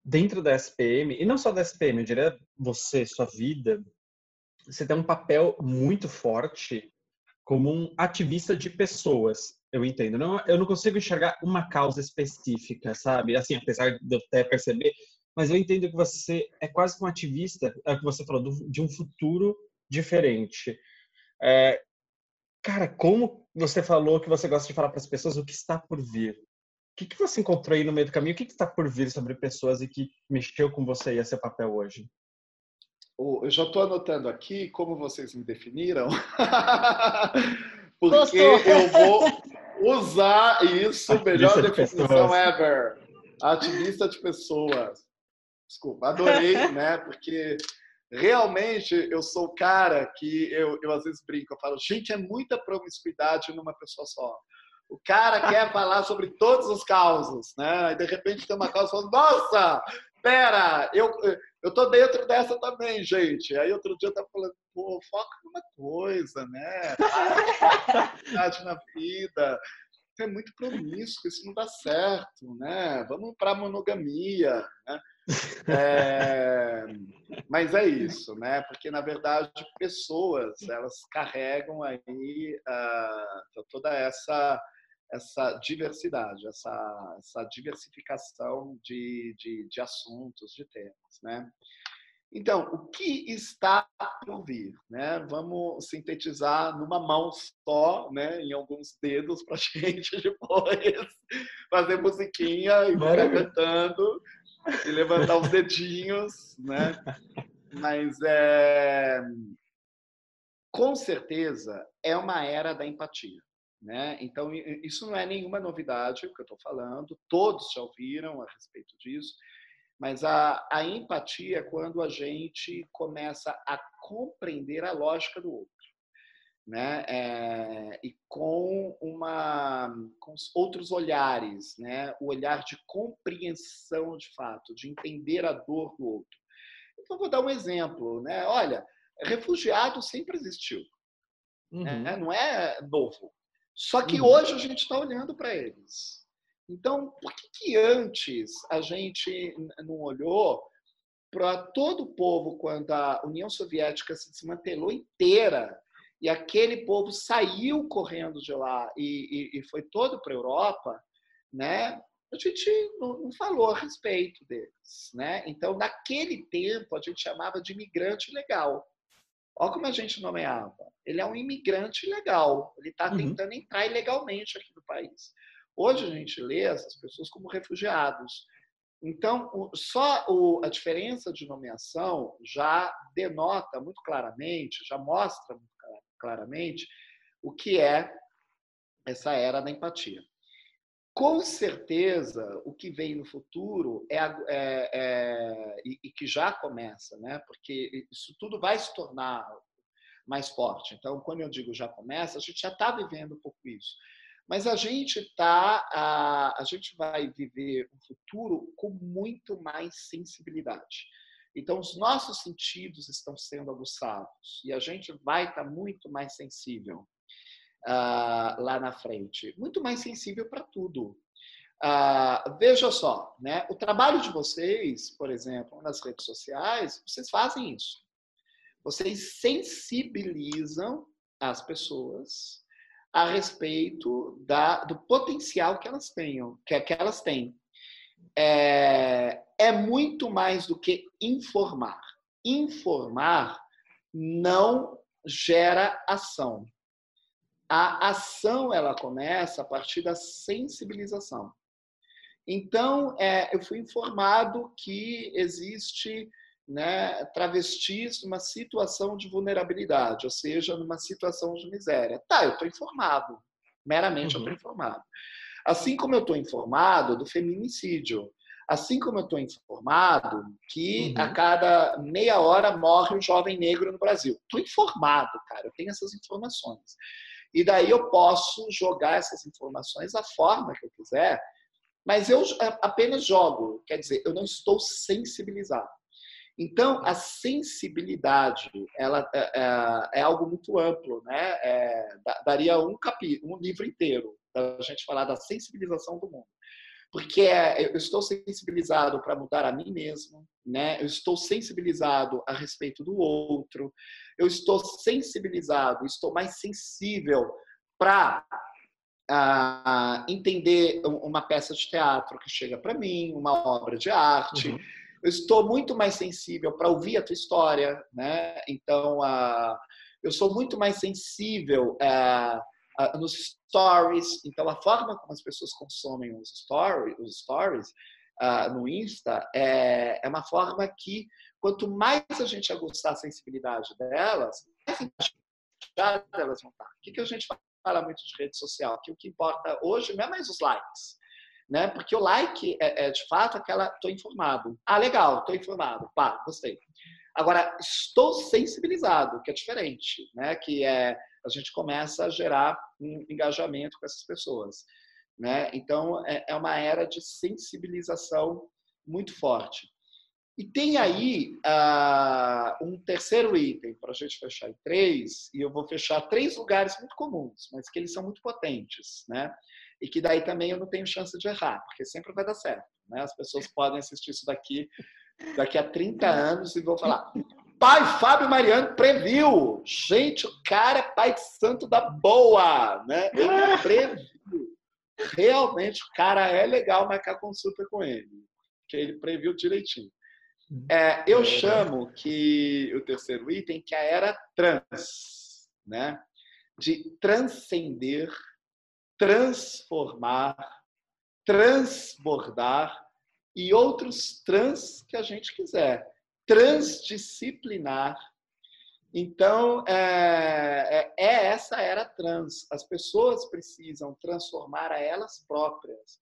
dentro 0.04 0.40
da 0.40 0.54
SPM, 0.54 1.20
e 1.20 1.24
não 1.24 1.36
só 1.36 1.50
da 1.50 1.62
SPM, 1.62 1.98
eu 1.98 2.04
diria 2.04 2.38
você, 2.56 3.04
sua 3.04 3.24
vida, 3.24 3.82
você 4.66 4.86
tem 4.86 4.96
um 4.96 5.02
papel 5.02 5.56
muito 5.60 6.08
forte 6.08 6.92
como 7.44 7.70
um 7.70 7.94
ativista 7.96 8.56
de 8.56 8.70
pessoas. 8.70 9.54
Eu 9.72 9.84
entendo. 9.84 10.16
Não, 10.16 10.40
eu 10.46 10.58
não 10.58 10.66
consigo 10.66 10.96
enxergar 10.96 11.38
uma 11.42 11.68
causa 11.68 12.00
específica, 12.00 12.94
sabe? 12.94 13.36
Assim, 13.36 13.54
apesar 13.54 13.98
de 13.98 14.14
eu 14.14 14.20
até 14.26 14.44
perceber, 14.44 14.92
mas 15.36 15.50
eu 15.50 15.56
entendo 15.56 15.90
que 15.90 15.96
você 15.96 16.48
é 16.60 16.68
quase 16.68 16.96
um 17.02 17.06
ativista, 17.06 17.74
é 17.84 17.92
o 17.92 17.98
que 17.98 18.04
você 18.04 18.24
falou, 18.24 18.42
de 18.68 18.80
um 18.80 18.88
futuro 18.88 19.56
diferente. 19.90 20.78
É, 21.42 21.80
cara, 22.62 22.88
como 22.88 23.46
você 23.54 23.82
falou 23.82 24.20
que 24.20 24.28
você 24.28 24.48
gosta 24.48 24.68
de 24.68 24.74
falar 24.74 24.88
para 24.88 24.98
as 24.98 25.06
pessoas 25.06 25.36
o 25.36 25.44
que 25.44 25.52
está 25.52 25.78
por 25.78 26.00
vir? 26.00 26.32
O 26.32 26.96
que, 26.96 27.06
que 27.06 27.18
você 27.18 27.40
encontrou 27.40 27.76
aí 27.76 27.82
no 27.82 27.92
meio 27.92 28.06
do 28.06 28.12
caminho? 28.12 28.34
O 28.34 28.36
que, 28.36 28.44
está 28.44 28.66
por 28.66 28.88
vir 28.88 29.10
sobre 29.10 29.34
pessoas 29.34 29.80
e 29.82 29.88
que 29.88 30.08
mexeu 30.30 30.70
com 30.70 30.84
você 30.84 31.14
e 31.14 31.18
a 31.18 31.24
seu 31.24 31.38
papel 31.38 31.74
hoje? 31.74 32.08
Eu 33.18 33.50
já 33.50 33.62
estou 33.62 33.82
anotando 33.82 34.28
aqui 34.28 34.68
como 34.70 34.96
vocês 34.96 35.34
me 35.34 35.44
definiram, 35.44 36.08
porque 38.00 38.16
Gostou. 38.16 38.40
eu 38.40 38.88
vou 38.88 39.98
usar 39.98 40.64
isso, 40.64 41.22
melhor 41.24 41.54
de 41.54 41.62
definição 41.62 42.06
pessoas. 42.06 42.32
ever. 42.32 42.98
Ativista 43.42 44.08
de 44.08 44.20
pessoas. 44.20 45.04
Desculpa, 45.68 46.08
adorei, 46.08 46.54
né? 46.72 46.98
Porque 46.98 47.56
realmente 48.10 48.94
eu 49.10 49.22
sou 49.22 49.46
o 49.46 49.54
cara 49.54 50.06
que 50.16 50.52
eu, 50.52 50.78
eu 50.82 50.92
às 50.92 51.04
vezes 51.04 51.22
brinco, 51.26 51.54
eu 51.54 51.58
falo, 51.58 51.76
gente, 51.78 52.12
é 52.12 52.16
muita 52.16 52.58
promiscuidade 52.58 53.54
numa 53.54 53.74
pessoa 53.74 54.06
só. 54.06 54.38
O 54.88 54.98
cara 55.04 55.48
quer 55.48 55.72
falar 55.72 56.04
sobre 56.04 56.30
todos 56.38 56.66
os 56.68 56.84
causos, 56.84 57.54
né? 57.58 57.92
E 57.92 57.96
de 57.96 58.04
repente 58.04 58.46
tem 58.46 58.54
uma 58.54 58.70
causa 58.70 58.90
falando, 58.90 59.10
nossa, 59.10 59.82
pera, 60.24 60.90
eu, 60.94 61.12
eu 61.62 61.74
tô 61.74 61.90
dentro 61.90 62.26
dessa 62.26 62.58
também, 62.58 63.04
gente. 63.04 63.54
Aí 63.58 63.70
outro 63.70 63.94
dia 63.98 64.08
eu 64.08 64.14
tava 64.14 64.26
falando, 64.32 64.54
pô, 64.74 64.98
foca 65.10 65.36
numa 65.44 65.62
coisa, 65.76 66.46
né? 66.46 66.96
na 68.64 68.78
vida. 68.96 69.60
É 70.18 70.26
muito 70.26 70.52
promíscuo, 70.56 71.28
isso 71.28 71.44
não 71.44 71.52
dá 71.52 71.66
certo, 71.66 72.54
né? 72.58 73.04
Vamos 73.08 73.34
para 73.36 73.54
monogamia, 73.54 74.64
né? 74.88 75.00
É... 75.68 76.84
Mas 77.48 77.74
é 77.74 77.84
isso, 77.84 78.34
né? 78.36 78.62
Porque 78.62 78.90
na 78.90 79.00
verdade 79.00 79.50
pessoas 79.78 80.54
elas 80.62 80.94
carregam 81.10 81.82
aí 81.82 82.60
uh, 82.68 83.64
toda 83.70 83.92
essa 83.92 84.62
essa 85.12 85.58
diversidade, 85.58 86.46
essa, 86.46 87.16
essa 87.18 87.44
diversificação 87.44 88.78
de, 88.82 89.34
de, 89.38 89.68
de 89.68 89.80
assuntos, 89.80 90.52
de 90.52 90.64
temas, 90.66 91.20
né? 91.22 91.48
Então, 92.34 92.62
o 92.72 92.88
que 92.88 93.32
está 93.32 93.86
por 94.26 94.44
vir? 94.44 94.74
Né? 94.90 95.24
Vamos 95.30 95.88
sintetizar 95.88 96.76
numa 96.76 96.98
mão 96.98 97.30
só, 97.32 98.10
né? 98.10 98.40
em 98.40 98.52
alguns 98.52 98.98
dedos, 99.00 99.44
para 99.44 99.54
a 99.54 99.58
gente 99.78 100.20
depois 100.20 101.06
fazer 101.70 102.02
musiquinha 102.02 102.88
e 102.88 102.94
ficar 102.94 103.30
cantando 103.30 104.20
e 104.84 104.90
levantar 104.90 105.38
os 105.38 105.48
dedinhos. 105.48 106.56
Né? 106.58 106.92
Mas, 107.72 108.20
é... 108.22 109.22
com 110.72 110.96
certeza, 110.96 111.86
é 112.02 112.16
uma 112.16 112.44
era 112.44 112.72
da 112.72 112.84
empatia. 112.84 113.40
Né? 113.84 114.16
Então, 114.18 114.50
isso 114.82 115.06
não 115.06 115.14
é 115.14 115.26
nenhuma 115.26 115.60
novidade 115.60 116.26
o 116.26 116.32
que 116.32 116.40
eu 116.40 116.44
estou 116.44 116.58
falando, 116.62 117.20
todos 117.28 117.70
já 117.74 117.82
ouviram 117.82 118.40
a 118.40 118.46
respeito 118.50 118.96
disso, 118.96 119.34
mas 120.00 120.24
a, 120.24 120.66
a 120.72 120.82
empatia 120.82 121.58
é 121.58 121.62
quando 121.62 122.00
a 122.00 122.08
gente 122.08 122.88
começa 122.90 123.50
a 123.68 123.78
compreender 124.00 124.84
a 124.84 124.92
lógica 124.92 125.38
do 125.38 125.52
outro. 125.52 125.70
Né? 126.66 127.04
É, 127.06 128.00
e 128.02 128.16
com 128.26 128.96
uma 129.02 129.94
com 130.18 130.34
outros 130.54 130.90
olhares, 130.90 131.74
né? 131.78 132.16
O 132.18 132.30
olhar 132.30 132.64
de 132.64 132.78
compreensão 132.86 134.16
de 134.16 134.32
fato, 134.34 134.74
de 134.74 134.88
entender 134.88 135.44
a 135.44 135.52
dor 135.52 135.94
do 135.98 136.06
outro. 136.06 136.38
Então 136.98 137.18
vou 137.18 137.28
dar 137.28 137.42
um 137.42 137.50
exemplo, 137.50 138.22
né? 138.22 138.46
Olha, 138.46 138.82
refugiado 139.24 140.00
sempre 140.00 140.38
existiu, 140.38 140.80
né? 141.70 141.92
uhum. 141.92 142.02
né? 142.02 142.16
não 142.16 142.32
é 142.32 142.80
novo. 142.80 143.30
Só 143.74 144.02
que 144.02 144.20
uhum. 144.20 144.26
hoje 144.28 144.54
a 144.54 144.58
gente 144.58 144.82
está 144.82 144.98
olhando 144.98 145.34
para 145.34 145.54
eles. 145.54 146.24
Então, 146.68 147.12
por 147.20 147.34
que, 147.34 147.48
que 147.52 147.76
antes 147.76 148.50
a 148.70 148.80
gente 148.80 149.54
não 149.84 150.00
olhou 150.00 150.62
para 151.30 151.58
todo 151.72 152.04
o 152.04 152.14
povo 152.14 152.56
quando 152.56 152.90
a 152.92 153.20
União 153.24 153.50
Soviética 153.50 154.14
se 154.14 154.30
desmantelou 154.30 154.92
inteira 154.92 155.76
e 156.22 156.28
aquele 156.28 156.86
povo 156.86 157.10
saiu 157.10 157.88
correndo 157.88 158.40
de 158.40 158.52
lá 158.54 158.90
e, 158.96 159.50
e, 159.54 159.58
e 159.58 159.68
foi 159.68 159.82
todo 159.82 160.20
para 160.22 160.32
a 160.32 160.36
Europa, 160.36 161.02
né? 161.52 162.00
A 162.32 162.38
gente 162.38 162.70
não, 162.98 163.20
não, 163.20 163.32
falou 163.32 163.70
a 163.70 163.78
respeito 163.78 164.44
deles, 164.46 165.10
né? 165.12 165.44
Então, 165.46 165.76
naquele 165.76 166.46
tempo, 166.46 166.96
a 166.96 167.00
gente 167.00 167.20
chamava 167.20 167.60
de 167.60 167.72
imigrante 167.72 168.32
legal. 168.32 168.86
Olha 169.56 169.72
como 169.72 169.86
a 169.86 169.92
gente 169.92 170.20
nomeava. 170.20 170.74
Ele 171.06 171.20
é 171.20 171.26
um 171.26 171.36
imigrante 171.36 172.08
legal. 172.08 172.74
Ele 172.78 172.90
está 172.90 173.10
uhum. 173.10 173.16
tentando 173.16 173.52
entrar 173.52 173.86
ilegalmente 173.86 174.58
aqui 174.58 174.72
no 174.74 174.82
país. 174.82 175.32
Hoje 175.76 176.04
a 176.04 176.10
gente 176.10 176.40
lê 176.40 176.60
essas 176.60 177.00
pessoas 177.00 177.28
como 177.30 177.48
refugiados. 177.48 178.46
Então, 179.02 179.70
só 179.74 180.24
a 180.64 180.68
diferença 180.68 181.32
de 181.32 181.46
nomeação 181.46 182.36
já 182.42 182.92
denota 183.14 183.80
muito 183.80 184.00
claramente, 184.02 184.84
já 184.88 184.96
mostra 184.96 185.54
muito 185.54 185.68
claramente 186.18 186.86
o 187.42 187.52
que 187.52 187.78
é 187.78 188.10
essa 189.06 189.32
era 189.34 189.60
da 189.60 189.70
empatia. 189.70 190.22
Com 191.14 191.40
certeza, 191.42 192.60
o 192.64 192.74
que 192.74 192.90
vem 192.90 193.14
no 193.14 193.24
futuro 193.24 194.04
é, 194.10 194.18
é, 194.18 194.90
é 194.92 195.76
e, 195.84 196.00
e, 196.02 196.10
que 196.10 196.26
já 196.26 196.52
começa, 196.52 197.16
né? 197.18 197.38
Porque 197.46 198.06
isso 198.10 198.34
tudo 198.40 198.58
vai 198.58 198.76
se 198.76 198.92
tornar 198.94 199.46
mais 200.26 200.48
forte. 200.48 200.94
Então, 200.94 201.20
quando 201.20 201.40
eu 201.40 201.48
digo 201.48 201.72
já 201.72 201.86
começa, 201.86 202.38
a 202.38 202.40
gente 202.40 202.60
já 202.60 202.68
está 202.68 202.90
vivendo 202.90 203.36
um 203.36 203.40
pouco 203.40 203.58
isso. 203.68 203.96
Mas 204.48 204.66
a 204.66 204.74
gente 204.74 205.32
tá, 205.36 205.88
a, 205.92 206.60
a 206.60 206.64
gente 206.64 206.96
vai 206.96 207.30
viver 207.30 207.88
um 207.94 207.98
futuro 208.06 208.72
com 208.76 208.90
muito 208.90 209.62
mais 209.62 210.08
sensibilidade. 210.08 211.06
Então, 211.56 211.78
os 211.78 211.96
nossos 211.96 212.42
sentidos 212.42 213.08
estão 213.08 213.36
sendo 213.36 213.70
aguçados 213.70 214.60
e 214.64 214.72
a 214.72 214.80
gente 214.80 215.12
vai 215.22 215.44
estar 215.44 215.64
tá 215.64 215.70
muito 215.70 216.10
mais 216.10 216.34
sensível 216.34 217.06
uh, 217.86 218.60
lá 218.62 218.78
na 218.80 218.92
frente, 218.92 219.54
muito 219.58 219.82
mais 219.82 220.00
sensível 220.00 220.48
para 220.48 220.62
tudo. 220.62 221.16
Uh, 221.84 222.56
veja 222.58 222.90
só, 222.90 223.34
né? 223.38 223.66
O 223.68 223.74
trabalho 223.74 224.20
de 224.20 224.30
vocês, 224.30 225.10
por 225.10 225.30
exemplo, 225.30 225.82
nas 225.82 226.02
redes 226.04 226.24
sociais, 226.24 227.02
vocês 227.06 227.28
fazem 227.28 227.74
isso. 227.74 228.02
Vocês 228.82 229.40
sensibilizam 229.40 231.06
as 231.40 231.62
pessoas 231.62 232.64
a 233.12 233.30
respeito 233.30 234.42
da, 234.46 234.84
do 234.84 234.98
potencial 234.98 235.78
que 235.78 235.86
elas 235.86 236.10
tenham, 236.10 236.58
que, 236.66 236.78
que 236.80 236.92
elas 236.92 237.20
têm. 237.20 237.56
É, 238.36 239.42
é 239.58 239.70
muito 239.70 240.30
mais 240.30 240.66
do 240.66 240.78
que 240.78 241.06
informar. 241.20 242.00
Informar 242.44 243.60
não 244.12 244.98
gera 245.26 246.02
ação. 246.08 246.68
A 247.68 248.08
ação 248.08 248.72
ela 248.72 248.94
começa 248.94 249.62
a 249.62 249.64
partir 249.64 250.02
da 250.02 250.14
sensibilização. 250.14 251.52
Então, 252.46 253.16
é, 253.18 253.54
eu 253.54 253.62
fui 253.62 253.78
informado 253.78 254.72
que 254.76 255.32
existe 255.34 256.28
né, 256.68 257.24
travestis 257.26 258.22
numa 258.22 258.38
situação 258.38 259.16
de 259.16 259.28
vulnerabilidade, 259.28 260.26
ou 260.26 260.30
seja, 260.30 260.76
numa 260.76 260.98
situação 260.98 261.54
de 261.54 261.70
miséria. 261.70 262.22
Tá, 262.28 262.44
eu 262.44 262.52
estou 262.52 262.66
informado. 262.68 263.38
Meramente 263.84 264.36
uhum. 264.36 264.42
eu 264.42 264.52
estou 264.52 264.70
informado. 264.70 265.02
Assim 265.66 265.96
como 265.96 266.14
eu 266.14 266.20
estou 266.20 266.36
informado 266.36 267.16
do 267.16 267.26
feminicídio. 267.26 268.30
Assim 268.68 268.98
como 268.98 269.18
eu 269.18 269.24
estou 269.24 269.38
informado 269.38 270.42
que 270.70 271.14
uhum. 271.16 271.22
a 271.22 271.28
cada 271.32 271.98
meia 271.98 272.40
hora 272.40 272.76
morre 272.76 273.14
um 273.14 273.20
jovem 273.20 273.58
negro 273.58 273.92
no 273.92 273.98
Brasil. 273.98 274.38
Estou 274.42 274.60
informado, 274.60 275.38
cara. 275.48 275.66
Eu 275.66 275.72
tenho 275.76 275.90
essas 275.90 276.14
informações. 276.14 276.96
E 277.54 277.64
daí 277.64 277.88
eu 277.88 278.10
posso 278.10 278.66
jogar 278.70 279.18
essas 279.18 279.46
informações 279.46 280.12
da 280.12 280.22
forma 280.22 280.72
que 280.72 280.84
eu 280.84 280.90
quiser, 280.96 281.40
mas 282.04 282.28
eu 282.28 282.42
apenas 282.82 283.24
jogo. 283.24 283.82
Quer 283.86 283.98
dizer, 283.98 284.22
eu 284.26 284.34
não 284.34 284.44
estou 284.44 284.80
sensibilizado. 284.80 285.88
Então, 286.58 287.04
a 287.04 287.14
sensibilidade 287.14 288.70
ela 288.96 289.28
é, 289.34 289.38
é, 289.38 290.20
é 290.20 290.22
algo 290.22 290.46
muito 290.46 290.78
amplo, 290.78 291.22
né? 291.24 291.58
É, 291.62 292.08
daria 292.44 292.78
um 292.78 292.96
capítulo, 292.96 293.56
um 293.56 293.58
livro 293.58 293.84
inteiro 293.84 294.36
para 294.52 294.76
a 294.76 294.82
gente 294.82 295.04
falar 295.04 295.24
da 295.24 295.34
sensibilização 295.34 296.18
do 296.18 296.30
mundo, 296.30 296.46
porque 297.14 297.42
é, 297.42 297.92
eu 297.92 297.96
estou 297.96 298.20
sensibilizado 298.20 299.22
para 299.22 299.36
mudar 299.36 299.64
a 299.64 299.70
mim 299.70 299.92
mesmo, 299.92 300.44
né? 300.66 301.00
Eu 301.00 301.06
estou 301.06 301.36
sensibilizado 301.36 302.42
a 302.44 302.52
respeito 302.52 303.04
do 303.04 303.16
outro, 303.16 303.94
eu 304.36 304.48
estou 304.48 304.80
sensibilizado, 304.84 306.04
estou 306.04 306.32
mais 306.32 306.58
sensível 306.58 307.48
para 307.96 308.44
uh, 309.30 310.28
entender 310.28 311.00
uma 311.04 311.40
peça 311.40 311.72
de 311.72 311.88
teatro 311.88 312.36
que 312.40 312.50
chega 312.50 312.76
para 312.76 312.94
mim, 312.94 313.32
uma 313.32 313.64
obra 313.64 313.96
de 313.96 314.10
arte. 314.10 314.70
Uhum 314.70 314.78
eu 315.22 315.30
estou 315.30 315.66
muito 315.66 315.96
mais 315.96 316.16
sensível 316.16 316.72
para 316.72 316.90
ouvir 316.90 317.16
a 317.16 317.22
tua 317.22 317.32
história, 317.32 317.98
né? 318.12 318.56
Então, 318.68 319.20
uh, 319.20 319.74
eu 320.22 320.30
sou 320.30 320.52
muito 320.52 320.78
mais 320.78 320.96
sensível 320.96 321.92
uh, 321.92 322.58
uh, 322.58 322.62
nos 323.18 323.58
stories. 323.68 324.44
Então, 324.44 324.68
a 324.68 324.80
forma 324.80 325.16
como 325.18 325.32
as 325.32 325.42
pessoas 325.42 325.72
consomem 325.72 326.34
os 326.38 326.48
stories, 326.48 327.18
os 327.18 327.38
stories 327.38 327.92
no 328.72 328.88
Insta 328.88 329.48
é, 329.54 330.20
é 330.24 330.28
uma 330.28 330.42
forma 330.42 330.86
que, 330.98 331.26
quanto 331.60 331.90
mais 331.90 332.24
a 332.40 332.44
gente 332.44 332.72
aguçar 332.72 333.12
a 333.12 333.16
sensibilidade 333.16 333.94
delas, 333.96 334.64
mais 334.86 335.00
engajadas 335.00 336.28
elas 336.34 336.62
vão 336.62 336.70
estar. 336.70 336.84
O 336.84 337.00
que, 337.02 337.12
que 337.12 337.20
a 337.20 337.24
gente 337.24 337.46
fala 337.82 338.02
muito 338.02 338.22
de 338.24 338.42
rede 338.42 338.56
social? 338.56 339.00
Que 339.02 339.12
o 339.12 339.16
que 339.16 339.28
importa 339.28 339.78
hoje 339.82 340.16
não 340.16 340.24
é 340.24 340.28
mais 340.28 340.48
os 340.48 340.58
likes 340.60 341.18
né? 341.68 341.88
Porque 341.88 342.14
o 342.14 342.20
like 342.20 342.76
é, 342.80 343.06
é 343.06 343.10
de 343.10 343.26
fato 343.26 343.56
aquela, 343.56 343.86
estou 343.86 344.10
informado. 344.10 344.78
Ah, 344.86 344.98
legal, 344.98 345.40
estou 345.40 345.54
informado. 345.54 346.08
Pá, 346.14 346.42
gostei. 346.44 346.78
Agora, 347.34 347.76
estou 347.80 348.34
sensibilizado, 348.34 349.42
que 349.42 349.50
é 349.50 349.54
diferente, 349.54 350.22
né? 350.34 350.54
Que 350.56 350.84
é 350.84 351.16
a 351.44 351.48
gente 351.50 351.72
começa 351.72 352.24
a 352.24 352.30
gerar 352.30 352.78
um 353.04 353.24
engajamento 353.28 353.96
com 353.98 354.06
essas 354.06 354.24
pessoas, 354.24 354.84
né? 355.38 355.70
Então, 355.72 356.24
é, 356.26 356.44
é 356.48 356.54
uma 356.54 356.76
era 356.78 357.04
de 357.04 357.20
sensibilização 357.20 358.68
muito 359.06 359.38
forte. 359.38 359.88
E 360.56 360.64
tem 360.64 360.96
aí 360.96 361.58
uh, 361.66 362.84
um 362.84 363.02
terceiro 363.04 363.56
item 363.56 363.94
para 364.00 364.12
a 364.12 364.14
gente 364.14 364.38
fechar 364.38 364.70
em 364.70 364.76
três, 364.84 365.50
e 365.52 365.60
eu 365.60 365.70
vou 365.72 365.86
fechar 365.88 366.20
três 366.28 366.56
lugares 366.56 366.96
muito 367.00 367.14
comuns, 367.16 367.68
mas 367.72 367.90
que 367.90 367.98
eles 367.98 368.12
são 368.12 368.22
muito 368.22 368.40
potentes, 368.40 369.24
né? 369.28 369.52
e 370.04 370.08
que 370.08 370.20
daí 370.20 370.44
também 370.44 370.70
eu 370.70 370.78
não 370.78 370.86
tenho 370.86 371.06
chance 371.06 371.36
de 371.38 371.48
errar, 371.48 371.80
porque 371.86 372.04
sempre 372.04 372.32
vai 372.34 372.44
dar 372.44 372.54
certo. 372.54 372.84
Né? 373.08 373.22
As 373.22 373.34
pessoas 373.34 373.66
podem 373.68 373.98
assistir 373.98 374.32
isso 374.32 374.44
daqui 374.44 374.88
daqui 375.56 375.76
a 375.76 375.90
30 375.90 376.28
anos 376.28 376.76
e 376.76 376.82
vão 376.82 376.96
falar: 376.98 377.32
Pai 377.78 378.18
Fábio 378.18 378.48
Mariano 378.48 378.94
previu. 378.94 379.82
Gente, 379.84 380.46
o 380.46 380.50
cara 380.64 381.00
é 381.00 381.14
pai 381.14 381.34
de 381.34 381.40
santo 381.40 381.86
da 381.86 382.08
boa, 382.08 383.04
né? 383.06 383.30
Ele 383.34 383.78
previu. 383.82 384.74
Realmente, 385.36 386.02
o 386.02 386.14
cara 386.14 386.46
é 386.48 386.66
legal 386.66 387.06
marcar 387.08 387.38
consulta 387.38 387.86
com 387.90 388.02
ele, 388.02 388.44
que 388.88 388.96
ele 388.96 389.12
previu 389.14 389.54
direitinho. 389.54 390.10
É, 390.90 391.22
eu 391.26 391.44
chamo 391.44 392.10
que 392.12 392.92
o 392.96 393.00
terceiro 393.02 393.50
item 393.50 393.82
que 393.82 393.94
é 393.94 393.98
a 393.98 394.02
era 394.02 394.38
trans, 394.56 395.68
né? 395.86 396.20
De 396.78 397.16
transcender 397.20 398.30
transformar, 399.18 400.56
transbordar 401.44 402.94
e 403.54 403.72
outros 403.72 404.42
trans 404.44 405.04
que 405.08 405.16
a 405.16 405.22
gente 405.22 405.54
quiser. 405.54 406.06
Transdisciplinar. 406.46 408.16
Então, 409.12 409.84
é, 409.86 411.12
é, 411.16 411.24
é 411.24 411.46
essa 411.46 411.80
era 411.80 412.04
trans. 412.04 412.66
As 412.70 412.82
pessoas 412.82 413.48
precisam 413.48 414.14
transformar 414.20 414.90
a 414.90 414.98
elas 414.98 415.44
próprias. 415.46 416.20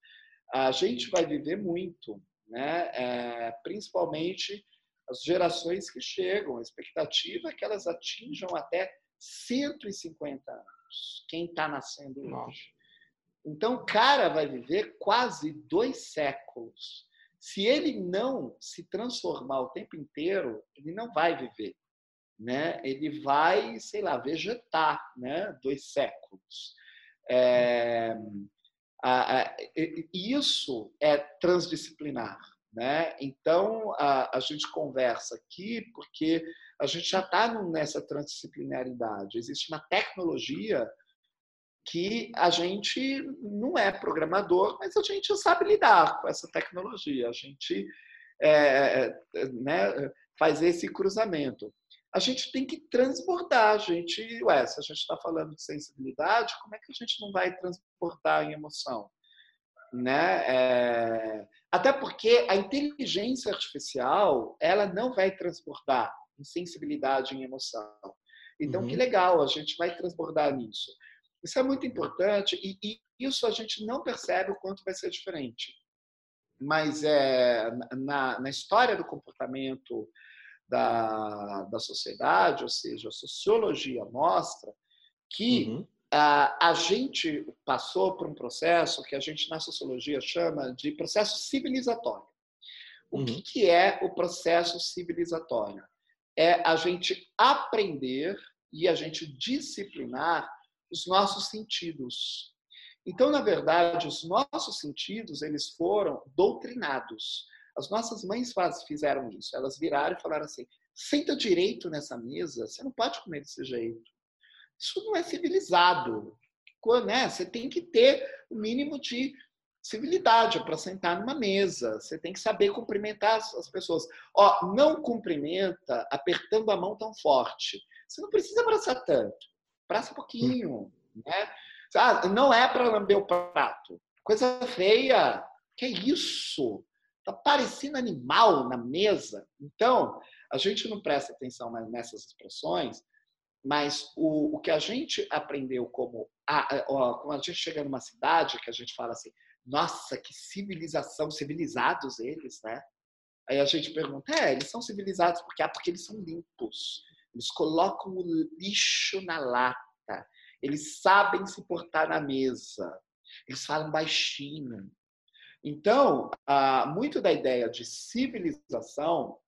A 0.52 0.70
gente 0.70 1.08
vai 1.08 1.24
viver 1.24 1.56
muito, 1.56 2.22
né? 2.46 2.90
É, 2.92 3.52
principalmente 3.62 4.62
as 5.08 5.22
gerações 5.22 5.90
que 5.90 6.00
chegam. 6.00 6.58
A 6.58 6.62
expectativa 6.62 7.48
é 7.48 7.52
que 7.54 7.64
elas 7.64 7.86
atinjam 7.86 8.54
até 8.54 8.92
150 9.18 10.52
anos. 10.52 11.24
Quem 11.28 11.46
está 11.46 11.66
nascendo 11.66 12.20
hoje. 12.20 12.60
Então, 13.44 13.74
o 13.74 13.86
cara 13.86 14.28
vai 14.28 14.46
viver 14.46 14.96
quase 14.98 15.52
dois 15.52 16.12
séculos. 16.12 17.06
Se 17.42 17.66
ele 17.66 17.98
não 17.98 18.56
se 18.60 18.84
transformar 18.84 19.62
o 19.62 19.70
tempo 19.70 19.96
inteiro, 19.96 20.62
ele 20.76 20.92
não 20.92 21.12
vai 21.12 21.36
viver. 21.36 21.74
Né? 22.38 22.80
Ele 22.84 23.20
vai, 23.20 23.80
sei 23.80 24.00
lá, 24.00 24.16
vegetar 24.16 25.02
né? 25.16 25.52
dois 25.60 25.90
séculos. 25.90 26.72
É, 27.28 28.14
a, 29.02 29.40
a, 29.40 29.56
isso 30.14 30.94
é 31.00 31.18
transdisciplinar. 31.40 32.38
Né? 32.72 33.16
Então, 33.20 33.92
a, 33.98 34.36
a 34.36 34.38
gente 34.38 34.70
conversa 34.70 35.34
aqui 35.34 35.90
porque 35.92 36.44
a 36.80 36.86
gente 36.86 37.10
já 37.10 37.20
está 37.20 37.60
nessa 37.64 38.00
transdisciplinaridade. 38.06 39.36
Existe 39.36 39.72
uma 39.72 39.80
tecnologia 39.90 40.88
que 41.84 42.30
a 42.36 42.50
gente 42.50 43.22
não 43.40 43.76
é 43.76 43.90
programador, 43.90 44.78
mas 44.78 44.96
a 44.96 45.02
gente 45.02 45.36
sabe 45.36 45.64
lidar 45.64 46.20
com 46.20 46.28
essa 46.28 46.48
tecnologia, 46.52 47.28
a 47.28 47.32
gente 47.32 47.86
é, 48.40 49.14
é, 49.34 49.48
né, 49.48 50.10
faz 50.38 50.62
esse 50.62 50.88
cruzamento. 50.88 51.72
A 52.14 52.18
gente 52.18 52.52
tem 52.52 52.66
que 52.66 52.78
transbordar, 52.90 53.74
a 53.74 53.78
gente, 53.78 54.42
ué, 54.44 54.66
se 54.66 54.78
a 54.78 54.82
gente 54.82 54.98
está 54.98 55.16
falando 55.16 55.54
de 55.54 55.62
sensibilidade, 55.62 56.54
como 56.62 56.74
é 56.74 56.78
que 56.78 56.92
a 56.92 56.94
gente 56.94 57.20
não 57.20 57.32
vai 57.32 57.56
transportar 57.56 58.44
em 58.44 58.52
emoção? 58.52 59.10
Né? 59.92 60.44
É, 60.46 61.46
até 61.70 61.92
porque 61.92 62.46
a 62.48 62.56
inteligência 62.56 63.52
artificial, 63.52 64.56
ela 64.60 64.86
não 64.86 65.14
vai 65.14 65.34
transportar 65.34 66.12
em 66.38 66.44
sensibilidade 66.44 67.34
em 67.34 67.44
emoção. 67.44 67.90
Então, 68.60 68.82
uhum. 68.82 68.88
que 68.88 68.96
legal, 68.96 69.42
a 69.42 69.46
gente 69.46 69.74
vai 69.76 69.96
transbordar 69.96 70.54
nisso. 70.54 70.90
Isso 71.42 71.58
é 71.58 71.62
muito 71.62 71.86
importante 71.86 72.56
e, 72.62 72.78
e 72.82 73.00
isso 73.18 73.46
a 73.46 73.50
gente 73.50 73.84
não 73.84 74.02
percebe 74.02 74.50
o 74.50 74.56
quanto 74.56 74.82
vai 74.84 74.94
ser 74.94 75.10
diferente. 75.10 75.74
Mas 76.60 77.02
é, 77.02 77.70
na, 77.96 78.40
na 78.40 78.50
história 78.50 78.96
do 78.96 79.04
comportamento 79.04 80.08
da, 80.68 81.64
da 81.64 81.78
sociedade, 81.78 82.62
ou 82.62 82.68
seja, 82.68 83.08
a 83.08 83.12
sociologia 83.12 84.04
mostra 84.06 84.72
que 85.28 85.64
uhum. 85.64 85.86
a, 86.12 86.68
a 86.70 86.74
gente 86.74 87.46
passou 87.64 88.16
por 88.16 88.28
um 88.28 88.34
processo 88.34 89.02
que 89.02 89.16
a 89.16 89.20
gente 89.20 89.50
na 89.50 89.58
sociologia 89.58 90.20
chama 90.20 90.72
de 90.74 90.92
processo 90.92 91.38
civilizatório. 91.38 92.26
O 93.10 93.18
uhum. 93.18 93.24
que, 93.26 93.42
que 93.42 93.68
é 93.68 93.98
o 94.02 94.14
processo 94.14 94.78
civilizatório? 94.80 95.84
É 96.36 96.66
a 96.66 96.76
gente 96.76 97.30
aprender 97.36 98.36
e 98.72 98.88
a 98.88 98.94
gente 98.94 99.26
disciplinar 99.36 100.48
os 100.92 101.06
nossos 101.06 101.48
sentidos. 101.48 102.52
Então, 103.04 103.30
na 103.30 103.40
verdade, 103.40 104.06
os 104.06 104.22
nossos 104.24 104.78
sentidos 104.78 105.42
eles 105.42 105.70
foram 105.70 106.22
doutrinados. 106.36 107.46
As 107.76 107.90
nossas 107.90 108.22
mães 108.22 108.52
fizeram 108.86 109.30
isso. 109.30 109.56
Elas 109.56 109.78
viraram 109.78 110.16
e 110.16 110.20
falaram 110.20 110.44
assim: 110.44 110.66
senta 110.94 111.34
direito 111.34 111.88
nessa 111.88 112.16
mesa, 112.16 112.66
você 112.66 112.84
não 112.84 112.92
pode 112.92 113.20
comer 113.22 113.40
desse 113.40 113.64
jeito. 113.64 114.10
Isso 114.78 115.02
não 115.04 115.16
é 115.16 115.22
civilizado. 115.22 116.36
Né? 117.06 117.28
Você 117.28 117.46
tem 117.46 117.68
que 117.68 117.80
ter 117.80 118.28
o 118.50 118.56
mínimo 118.56 119.00
de 119.00 119.32
civilidade 119.82 120.62
para 120.64 120.76
sentar 120.76 121.18
numa 121.18 121.34
mesa. 121.34 122.00
Você 122.00 122.18
tem 122.18 122.32
que 122.32 122.40
saber 122.40 122.72
cumprimentar 122.72 123.36
as 123.36 123.70
pessoas. 123.70 124.04
Ó, 124.36 124.74
não 124.74 125.00
cumprimenta 125.00 126.06
apertando 126.10 126.70
a 126.70 126.76
mão 126.76 126.96
tão 126.96 127.14
forte. 127.14 127.80
Você 128.08 128.20
não 128.20 128.30
precisa 128.30 128.60
abraçar 128.60 129.04
tanto. 129.04 129.51
Abraça 129.92 130.12
um 130.12 130.14
pouquinho, 130.14 130.90
né? 131.14 131.50
Ah, 131.94 132.26
não 132.26 132.52
é 132.52 132.66
para 132.66 132.88
lamber 132.88 133.18
o 133.18 133.26
prato. 133.26 134.00
Coisa 134.24 134.66
feia. 134.66 135.46
Que 135.76 135.84
é 135.84 135.88
isso? 135.90 136.82
Tá 137.22 137.32
parecendo 137.34 137.98
animal 137.98 138.70
na 138.70 138.78
mesa. 138.78 139.46
Então, 139.60 140.18
a 140.50 140.56
gente 140.56 140.88
não 140.88 141.02
presta 141.02 141.34
atenção 141.34 141.70
nessas 141.90 142.24
expressões, 142.24 143.02
mas 143.62 144.10
o, 144.16 144.56
o 144.56 144.60
que 144.60 144.70
a 144.70 144.78
gente 144.78 145.28
aprendeu 145.30 145.84
como 145.86 146.26
a, 146.48 146.86
ó, 146.88 147.18
quando 147.18 147.40
a 147.40 147.42
gente 147.42 147.54
chega 147.54 147.84
numa 147.84 148.00
cidade 148.00 148.58
que 148.60 148.70
a 148.70 148.72
gente 148.72 148.94
fala 148.94 149.12
assim, 149.12 149.30
nossa, 149.64 150.16
que 150.16 150.32
civilização, 150.32 151.30
civilizados 151.30 152.18
eles, 152.18 152.60
né? 152.64 152.82
Aí 153.48 153.60
a 153.60 153.66
gente 153.66 153.92
pergunta, 153.92 154.34
é, 154.34 154.52
eles 154.52 154.70
são 154.70 154.80
civilizados 154.80 155.42
porque, 155.42 155.62
ah, 155.62 155.68
porque 155.68 155.90
eles 155.90 156.06
são 156.06 156.16
limpos. 156.16 157.04
Eles 157.34 157.50
colocam 157.50 158.12
o 158.12 158.22
lixo 158.58 159.20
na 159.22 159.38
lata. 159.38 160.26
Eles 160.62 161.00
sabem 161.00 161.46
se 161.46 161.66
portar 161.66 162.08
na 162.08 162.20
mesa. 162.20 162.98
Eles 163.48 163.64
falam 163.64 163.90
baixinho. 163.90 164.90
Então, 165.64 166.30
muito 166.94 167.20
da 167.20 167.32
ideia 167.32 167.68
de 167.68 167.84
civilização 167.84 169.38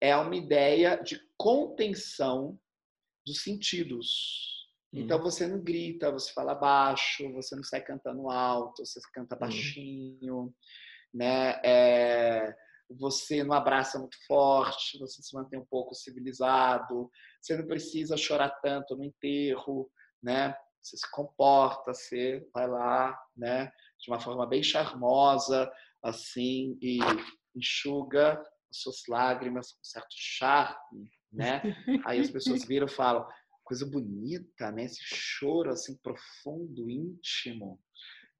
é 0.00 0.16
uma 0.16 0.34
ideia 0.34 0.96
de 0.96 1.20
contenção 1.36 2.58
dos 3.26 3.42
sentidos. 3.42 4.58
Então 4.92 5.18
uhum. 5.18 5.24
você 5.24 5.46
não 5.46 5.60
grita, 5.60 6.10
você 6.10 6.32
fala 6.32 6.54
baixo, 6.54 7.30
você 7.34 7.54
não 7.54 7.62
sai 7.62 7.82
cantando 7.82 8.30
alto, 8.30 8.84
você 8.84 9.00
canta 9.12 9.34
uhum. 9.34 9.40
baixinho, 9.40 10.54
né? 11.12 11.60
É, 11.62 12.56
você 12.90 13.44
não 13.44 13.54
abraça 13.54 13.98
muito 13.98 14.16
forte, 14.26 14.98
você 14.98 15.22
se 15.22 15.34
mantém 15.34 15.58
um 15.58 15.66
pouco 15.66 15.94
civilizado, 15.94 17.10
você 17.40 17.56
não 17.56 17.66
precisa 17.66 18.16
chorar 18.16 18.50
tanto 18.62 18.96
no 18.96 19.04
enterro, 19.04 19.90
né? 20.22 20.54
Você 20.82 20.96
se 20.96 21.10
comporta, 21.10 21.92
você 21.92 22.46
vai 22.52 22.66
lá, 22.66 23.18
né? 23.36 23.70
De 24.00 24.10
uma 24.10 24.20
forma 24.20 24.46
bem 24.46 24.62
charmosa, 24.62 25.70
assim, 26.02 26.78
e 26.80 26.98
enxuga 27.54 28.40
as 28.70 28.80
suas 28.80 29.02
lágrimas 29.08 29.72
com 29.72 29.82
certo 29.82 30.14
charme, 30.16 31.10
né? 31.32 31.62
Aí 32.06 32.20
as 32.20 32.30
pessoas 32.30 32.64
viram 32.64 32.86
e 32.86 32.90
falam, 32.90 33.26
coisa 33.64 33.84
bonita, 33.84 34.70
né? 34.72 34.84
Esse 34.84 35.00
choro 35.02 35.70
assim 35.70 35.96
profundo, 35.98 36.88
íntimo. 36.88 37.78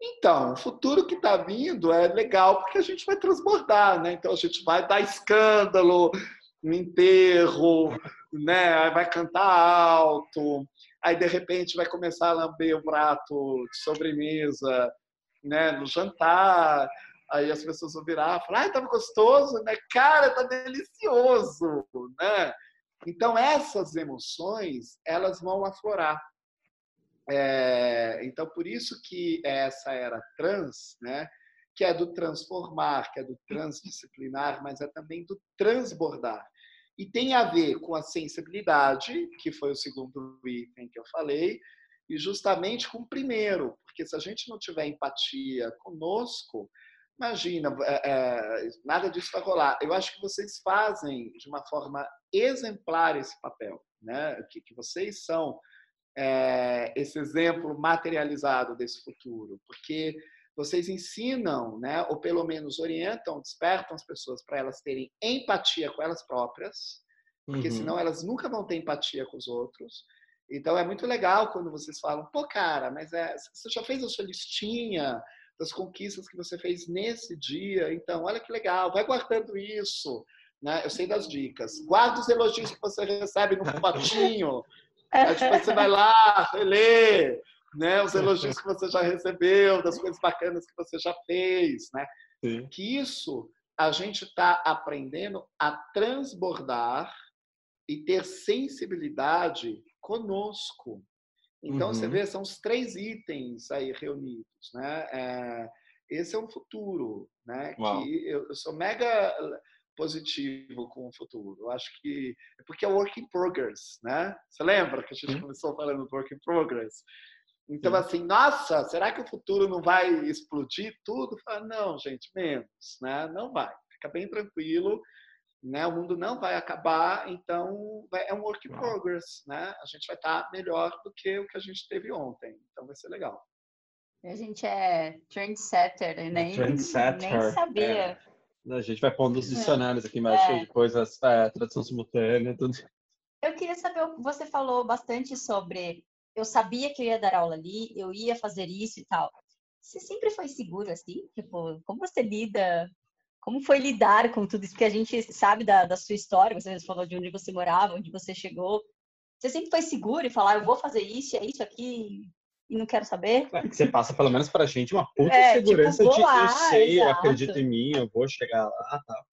Então, 0.01 0.53
o 0.53 0.57
futuro 0.57 1.07
que 1.07 1.17
está 1.17 1.37
vindo 1.37 1.93
é 1.93 2.07
legal 2.07 2.61
porque 2.61 2.79
a 2.79 2.83
gente 2.83 3.05
vai 3.05 3.17
transbordar, 3.17 4.01
né? 4.01 4.13
Então 4.13 4.33
a 4.33 4.37
gente 4.37 4.63
vai 4.65 4.87
dar 4.87 5.01
escândalo 5.01 6.13
no 6.63 6.73
enterro, 6.73 7.91
né? 8.33 8.91
Vai 8.91 9.09
cantar 9.11 9.43
alto, 9.43 10.65
aí 11.03 11.17
de 11.17 11.27
repente 11.27 11.77
vai 11.77 11.87
começar 11.87 12.29
a 12.29 12.33
lamber 12.33 12.77
o 12.77 12.83
prato 12.83 13.65
de 13.73 13.79
sobremesa, 13.79 14.93
né? 15.43 15.73
No 15.73 15.87
jantar, 15.87 16.89
aí 17.33 17.51
as 17.51 17.65
pessoas 17.65 17.95
vão 17.95 18.05
virar 18.05 18.41
falar, 18.47 18.61
ai, 18.61 18.73
tava 18.73 18.87
gostoso, 18.87 19.61
né? 19.65 19.77
Cara, 19.91 20.31
tá 20.31 20.45
delicioso, 20.45 21.85
né? 22.21 22.53
Então 23.05 23.37
essas 23.37 23.97
emoções, 23.97 24.99
elas 25.05 25.41
vão 25.41 25.65
aflorar. 25.65 26.21
É, 27.31 28.25
então, 28.25 28.49
por 28.49 28.67
isso 28.67 29.01
que 29.05 29.43
essa 29.45 29.93
era 29.93 30.21
trans, 30.37 30.97
né, 31.03 31.29
que 31.77 31.85
é 31.85 31.93
do 31.93 32.13
transformar, 32.13 33.13
que 33.13 33.21
é 33.21 33.25
do 33.25 33.39
transdisciplinar, 33.47 34.63
mas 34.63 34.81
é 34.81 34.89
também 34.89 35.25
do 35.27 35.41
transbordar. 35.57 36.45
E 36.99 37.07
tem 37.07 37.35
a 37.35 37.45
ver 37.45 37.79
com 37.81 37.95
a 37.95 38.03
sensibilidade, 38.03 39.29
que 39.41 39.53
foi 39.53 39.71
o 39.71 39.77
segundo 39.77 40.41
item 40.45 40.89
que 40.89 40.99
eu 40.99 41.05
falei, 41.13 41.61
e 42.09 42.19
justamente 42.19 42.91
com 42.91 42.99
o 42.99 43.09
primeiro, 43.09 43.79
porque 43.87 44.07
se 44.07 44.17
a 44.17 44.19
gente 44.19 44.49
não 44.49 44.59
tiver 44.59 44.87
empatia 44.87 45.71
conosco, 45.81 46.69
imagina, 47.21 47.77
é, 47.83 48.11
é, 48.11 48.69
nada 48.85 49.11
disso 49.11 49.31
vai 49.33 49.43
rolar. 49.43 49.79
Eu 49.83 49.93
acho 49.93 50.15
que 50.15 50.23
vocês 50.23 50.61
fazem 50.65 51.31
de 51.33 51.49
uma 51.49 51.65
forma 51.67 52.09
exemplar 52.33 53.17
esse 53.17 53.39
papel, 53.41 53.81
né? 54.01 54.41
que, 54.51 54.61
que 54.61 54.75
vocês 54.75 55.25
são 55.25 55.59
é, 56.21 56.93
esse 56.97 57.17
exemplo 57.17 57.79
materializado 57.79 58.77
desse 58.77 59.05
futuro, 59.05 59.61
porque 59.69 60.17
vocês 60.57 60.89
ensinam, 60.89 61.79
né, 61.79 62.03
ou 62.11 62.19
pelo 62.19 62.43
menos 62.43 62.81
orientam, 62.81 63.41
despertam 63.41 63.95
as 63.95 64.05
pessoas 64.05 64.45
para 64.45 64.59
elas 64.59 64.81
terem 64.81 65.13
empatia 65.23 65.93
com 65.93 66.03
elas 66.03 66.27
próprias, 66.27 67.01
porque 67.47 67.69
uhum. 67.69 67.75
senão 67.75 67.99
elas 67.99 68.25
nunca 68.25 68.49
vão 68.49 68.67
ter 68.67 68.75
empatia 68.75 69.25
com 69.27 69.37
os 69.37 69.47
outros. 69.47 70.05
Então 70.51 70.77
é 70.77 70.85
muito 70.85 71.07
legal 71.07 71.53
quando 71.53 71.71
vocês 71.71 72.01
falam, 72.01 72.27
pô, 72.33 72.49
cara, 72.49 72.91
mas 72.91 73.13
é, 73.13 73.37
você 73.55 73.71
já 73.71 73.85
fez 73.85 74.03
a 74.03 74.09
sua 74.09 74.25
listinha 74.25 75.23
das 75.57 75.73
conquistas 75.73 76.29
que 76.29 76.37
você 76.37 76.59
fez 76.59 76.89
nesse 76.89 77.37
dia, 77.37 77.93
então 77.95 78.25
olha 78.25 78.41
que 78.41 78.53
legal, 78.53 78.93
vai 78.93 79.07
guardando 79.07 79.57
isso. 79.57 80.25
Né? 80.61 80.85
Eu 80.85 80.91
sei 80.91 81.07
das 81.07 81.29
dicas. 81.29 81.79
Guarda 81.87 82.19
os 82.19 82.29
elogios 82.29 82.73
que 82.73 82.81
você 82.81 83.05
recebe 83.05 83.55
no 83.55 83.63
potinho. 83.81 84.65
Aí, 85.13 85.35
tipo, 85.35 85.59
você 85.59 85.75
vai 85.75 85.89
lá, 85.89 86.51
lê, 86.55 87.41
né? 87.75 88.03
Os 88.03 88.15
elogios 88.15 88.59
que 88.59 88.67
você 88.67 88.91
já 88.91 89.03
recebeu, 89.03 89.83
das 89.83 89.99
coisas 89.99 90.21
bacanas 90.21 90.67
que 90.67 90.77
você 90.77 90.99
já 90.99 91.15
fez, 91.27 91.89
né? 91.95 92.07
Sim. 92.45 92.69
Que 92.69 92.99
isso 92.99 93.51
a 93.79 93.91
gente 93.93 94.25
está 94.25 94.63
aprendendo 94.65 95.47
a 95.59 95.73
transbordar 95.95 97.15
e 97.89 98.05
ter 98.05 98.25
sensibilidade 98.25 99.83
conosco. 100.01 101.03
Então, 101.63 101.89
uhum. 101.89 101.95
você 101.95 102.09
vê, 102.09 102.27
são 102.27 102.43
os 102.43 102.59
três 102.59 102.95
itens 102.97 103.71
aí 103.71 103.93
reunidos, 103.93 104.71
né? 104.75 105.07
É, 105.13 105.71
esse 106.11 106.35
é 106.35 106.39
um 106.39 106.51
futuro, 106.51 107.29
né? 107.47 107.75
Uau. 107.79 108.03
Que 108.03 108.29
eu, 108.29 108.47
eu 108.49 108.55
sou 108.55 108.75
mega 108.77 109.35
positivo 109.99 110.89
com 110.91 111.09
o 111.09 111.13
futuro. 111.13 111.61
Eu 111.61 111.73
acho 111.73 111.91
que 112.01 112.35
é 112.61 112.63
porque 112.65 112.87
é 112.87 112.89
work 112.89 113.21
in 113.21 113.29
progress, 113.29 113.99
né? 114.05 114.35
Você 114.49 114.63
lembra 114.63 115.03
que 115.03 115.13
a 115.13 115.17
gente 115.17 115.41
começou 115.41 115.75
falando 115.75 116.07
do 116.07 116.17
work 116.17 116.33
in 116.33 116.39
progress? 116.39 117.03
Então, 117.69 117.93
Sim. 117.93 117.99
assim, 117.99 118.25
nossa, 118.25 118.85
será 118.85 119.13
que 119.13 119.21
o 119.21 119.29
futuro 119.29 119.69
não 119.69 119.83
vai 119.83 120.09
explodir 120.25 120.95
tudo? 121.05 121.37
Fala, 121.45 121.67
não, 121.67 121.99
gente, 121.99 122.31
menos, 122.35 122.97
né? 123.03 123.27
Não 123.27 123.53
vai. 123.53 123.71
Fica 123.93 124.09
bem 124.09 124.31
tranquilo, 124.31 125.03
né? 125.63 125.85
O 125.87 125.93
mundo 125.93 126.17
não 126.17 126.41
vai 126.41 126.55
acabar, 126.55 127.29
então 127.29 128.07
é 128.15 128.33
um 128.33 128.41
work 128.41 128.67
in 128.69 128.71
progress, 128.71 129.43
né? 129.49 129.75
A 129.83 129.87
gente 129.87 130.07
vai 130.07 130.17
estar 130.17 130.49
melhor 130.53 130.91
do 131.05 131.13
que 131.15 131.41
o 131.41 131.47
que 131.49 131.59
a 131.59 131.61
gente 131.61 131.87
teve 131.89 132.11
ontem. 132.13 132.57
Então, 132.71 132.87
vai 132.87 132.95
ser 132.95 133.09
legal. 133.09 133.43
A 134.25 134.35
gente 134.35 134.65
é 134.67 135.19
trendsetter, 135.29 136.33
nem, 136.33 136.55
trendsetter. 136.55 137.31
nem 137.31 137.53
sabia. 137.53 137.85
É. 137.85 138.28
A 138.71 138.81
gente 138.81 139.01
vai 139.01 139.15
pondo 139.15 139.39
os 139.39 139.49
dicionários 139.49 140.05
aqui 140.05 140.19
embaixo 140.19 140.51
é. 140.53 140.61
de 140.61 140.67
coisas, 140.67 141.21
é, 141.23 141.51
tradução 141.51 141.83
simultânea, 141.83 142.57
tudo. 142.57 142.77
Eu 143.43 143.55
queria 143.55 143.75
saber, 143.75 144.07
você 144.19 144.47
falou 144.47 144.85
bastante 144.85 145.37
sobre, 145.37 146.05
eu 146.35 146.45
sabia 146.45 146.93
que 146.93 147.03
eu 147.03 147.07
ia 147.07 147.19
dar 147.19 147.35
aula 147.35 147.55
ali, 147.55 147.93
eu 147.97 148.13
ia 148.13 148.37
fazer 148.37 148.67
isso 148.67 149.01
e 149.01 149.05
tal. 149.05 149.31
Você 149.81 150.01
sempre 150.01 150.31
foi 150.31 150.49
seguro 150.49 150.91
assim? 150.91 151.29
Tipo, 151.35 151.81
como 151.85 152.01
você 152.01 152.21
lida, 152.21 152.91
como 153.41 153.63
foi 153.63 153.79
lidar 153.79 154.31
com 154.33 154.47
tudo 154.47 154.65
isso? 154.65 154.73
Porque 154.73 154.85
a 154.85 154.91
gente 154.91 155.23
sabe 155.33 155.65
da, 155.65 155.87
da 155.87 155.97
sua 155.97 156.15
história, 156.15 156.59
você 156.59 156.79
falou 156.81 157.07
de 157.07 157.17
onde 157.17 157.31
você 157.31 157.53
morava, 157.53 157.95
onde 157.95 158.11
você 158.11 158.35
chegou. 158.35 158.83
Você 159.39 159.49
sempre 159.49 159.71
foi 159.71 159.83
seguro 159.83 160.27
e 160.27 160.31
falar, 160.31 160.57
eu 160.57 160.65
vou 160.65 160.77
fazer 160.77 161.01
isso, 161.01 161.37
é 161.37 161.45
isso 161.47 161.63
aqui, 161.63 162.29
e 162.69 162.77
não 162.77 162.87
quero 162.87 163.05
saber. 163.05 163.49
É 163.53 163.63
que 163.63 163.75
você 163.75 163.87
passa 163.87 164.13
pelo 164.13 164.31
menos 164.31 164.49
pra 164.49 164.67
gente 164.67 164.95
uma 164.95 165.07
puta 165.15 165.35
é, 165.35 165.55
tipo, 165.55 165.69
segurança 165.69 166.05
tipo, 166.05 166.15
de 166.15 166.21
lá, 166.21 166.43
eu 166.43 166.49
sei, 166.49 167.01
exato. 167.01 167.11
acredita 167.11 167.61
em 167.61 167.69
mim, 167.69 167.93
eu 167.95 168.09
vou 168.13 168.29
chegar 168.29 168.65
lá, 168.65 169.03
tá. 169.07 169.25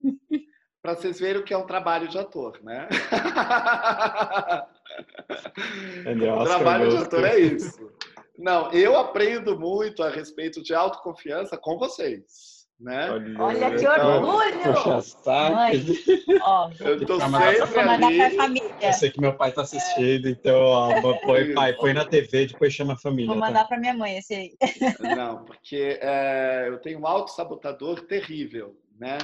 para 0.82 0.94
vocês 0.94 1.20
verem 1.20 1.42
o 1.42 1.44
que 1.44 1.52
é 1.52 1.58
um 1.58 1.66
trabalho 1.66 2.08
de 2.08 2.18
ator, 2.18 2.58
né? 2.62 2.88
o 6.40 6.44
trabalho 6.44 6.90
de 6.90 6.96
ator 6.96 7.24
é 7.24 7.38
isso. 7.38 7.92
Não, 8.38 8.72
eu 8.72 8.96
aprendo 8.96 9.58
muito 9.58 10.02
a 10.02 10.08
respeito 10.08 10.62
de 10.62 10.74
autoconfiança 10.74 11.58
com 11.58 11.78
vocês. 11.78 12.59
Né? 12.80 13.10
Olha, 13.38 13.70
que 13.72 13.84
então, 13.84 14.24
orgulho! 14.24 14.62
Puxa, 14.62 15.02
saco. 15.02 15.56
eu 16.80 17.06
tô 17.06 17.20
sempre 17.20 17.78
ali. 17.78 18.62
Eu 18.80 18.92
sei 18.94 19.10
que 19.10 19.20
meu 19.20 19.36
pai 19.36 19.52
tá 19.52 19.60
assistindo, 19.60 20.30
então 20.30 20.58
ó, 20.58 21.18
põe, 21.18 21.52
pai, 21.52 21.74
põe 21.74 21.92
na 21.92 22.06
TV, 22.06 22.46
depois 22.46 22.72
chama 22.72 22.94
a 22.94 22.96
família. 22.96 23.26
Vou 23.26 23.36
mandar 23.36 23.60
tá? 23.60 23.68
para 23.68 23.78
minha 23.78 23.92
mãe 23.92 24.16
esse 24.16 24.34
aí. 24.34 24.56
Não, 25.14 25.44
porque 25.44 25.98
é, 26.00 26.68
eu 26.68 26.78
tenho 26.78 27.00
um 27.00 27.06
auto-sabotador 27.06 28.06
terrível, 28.06 28.74
né? 28.98 29.18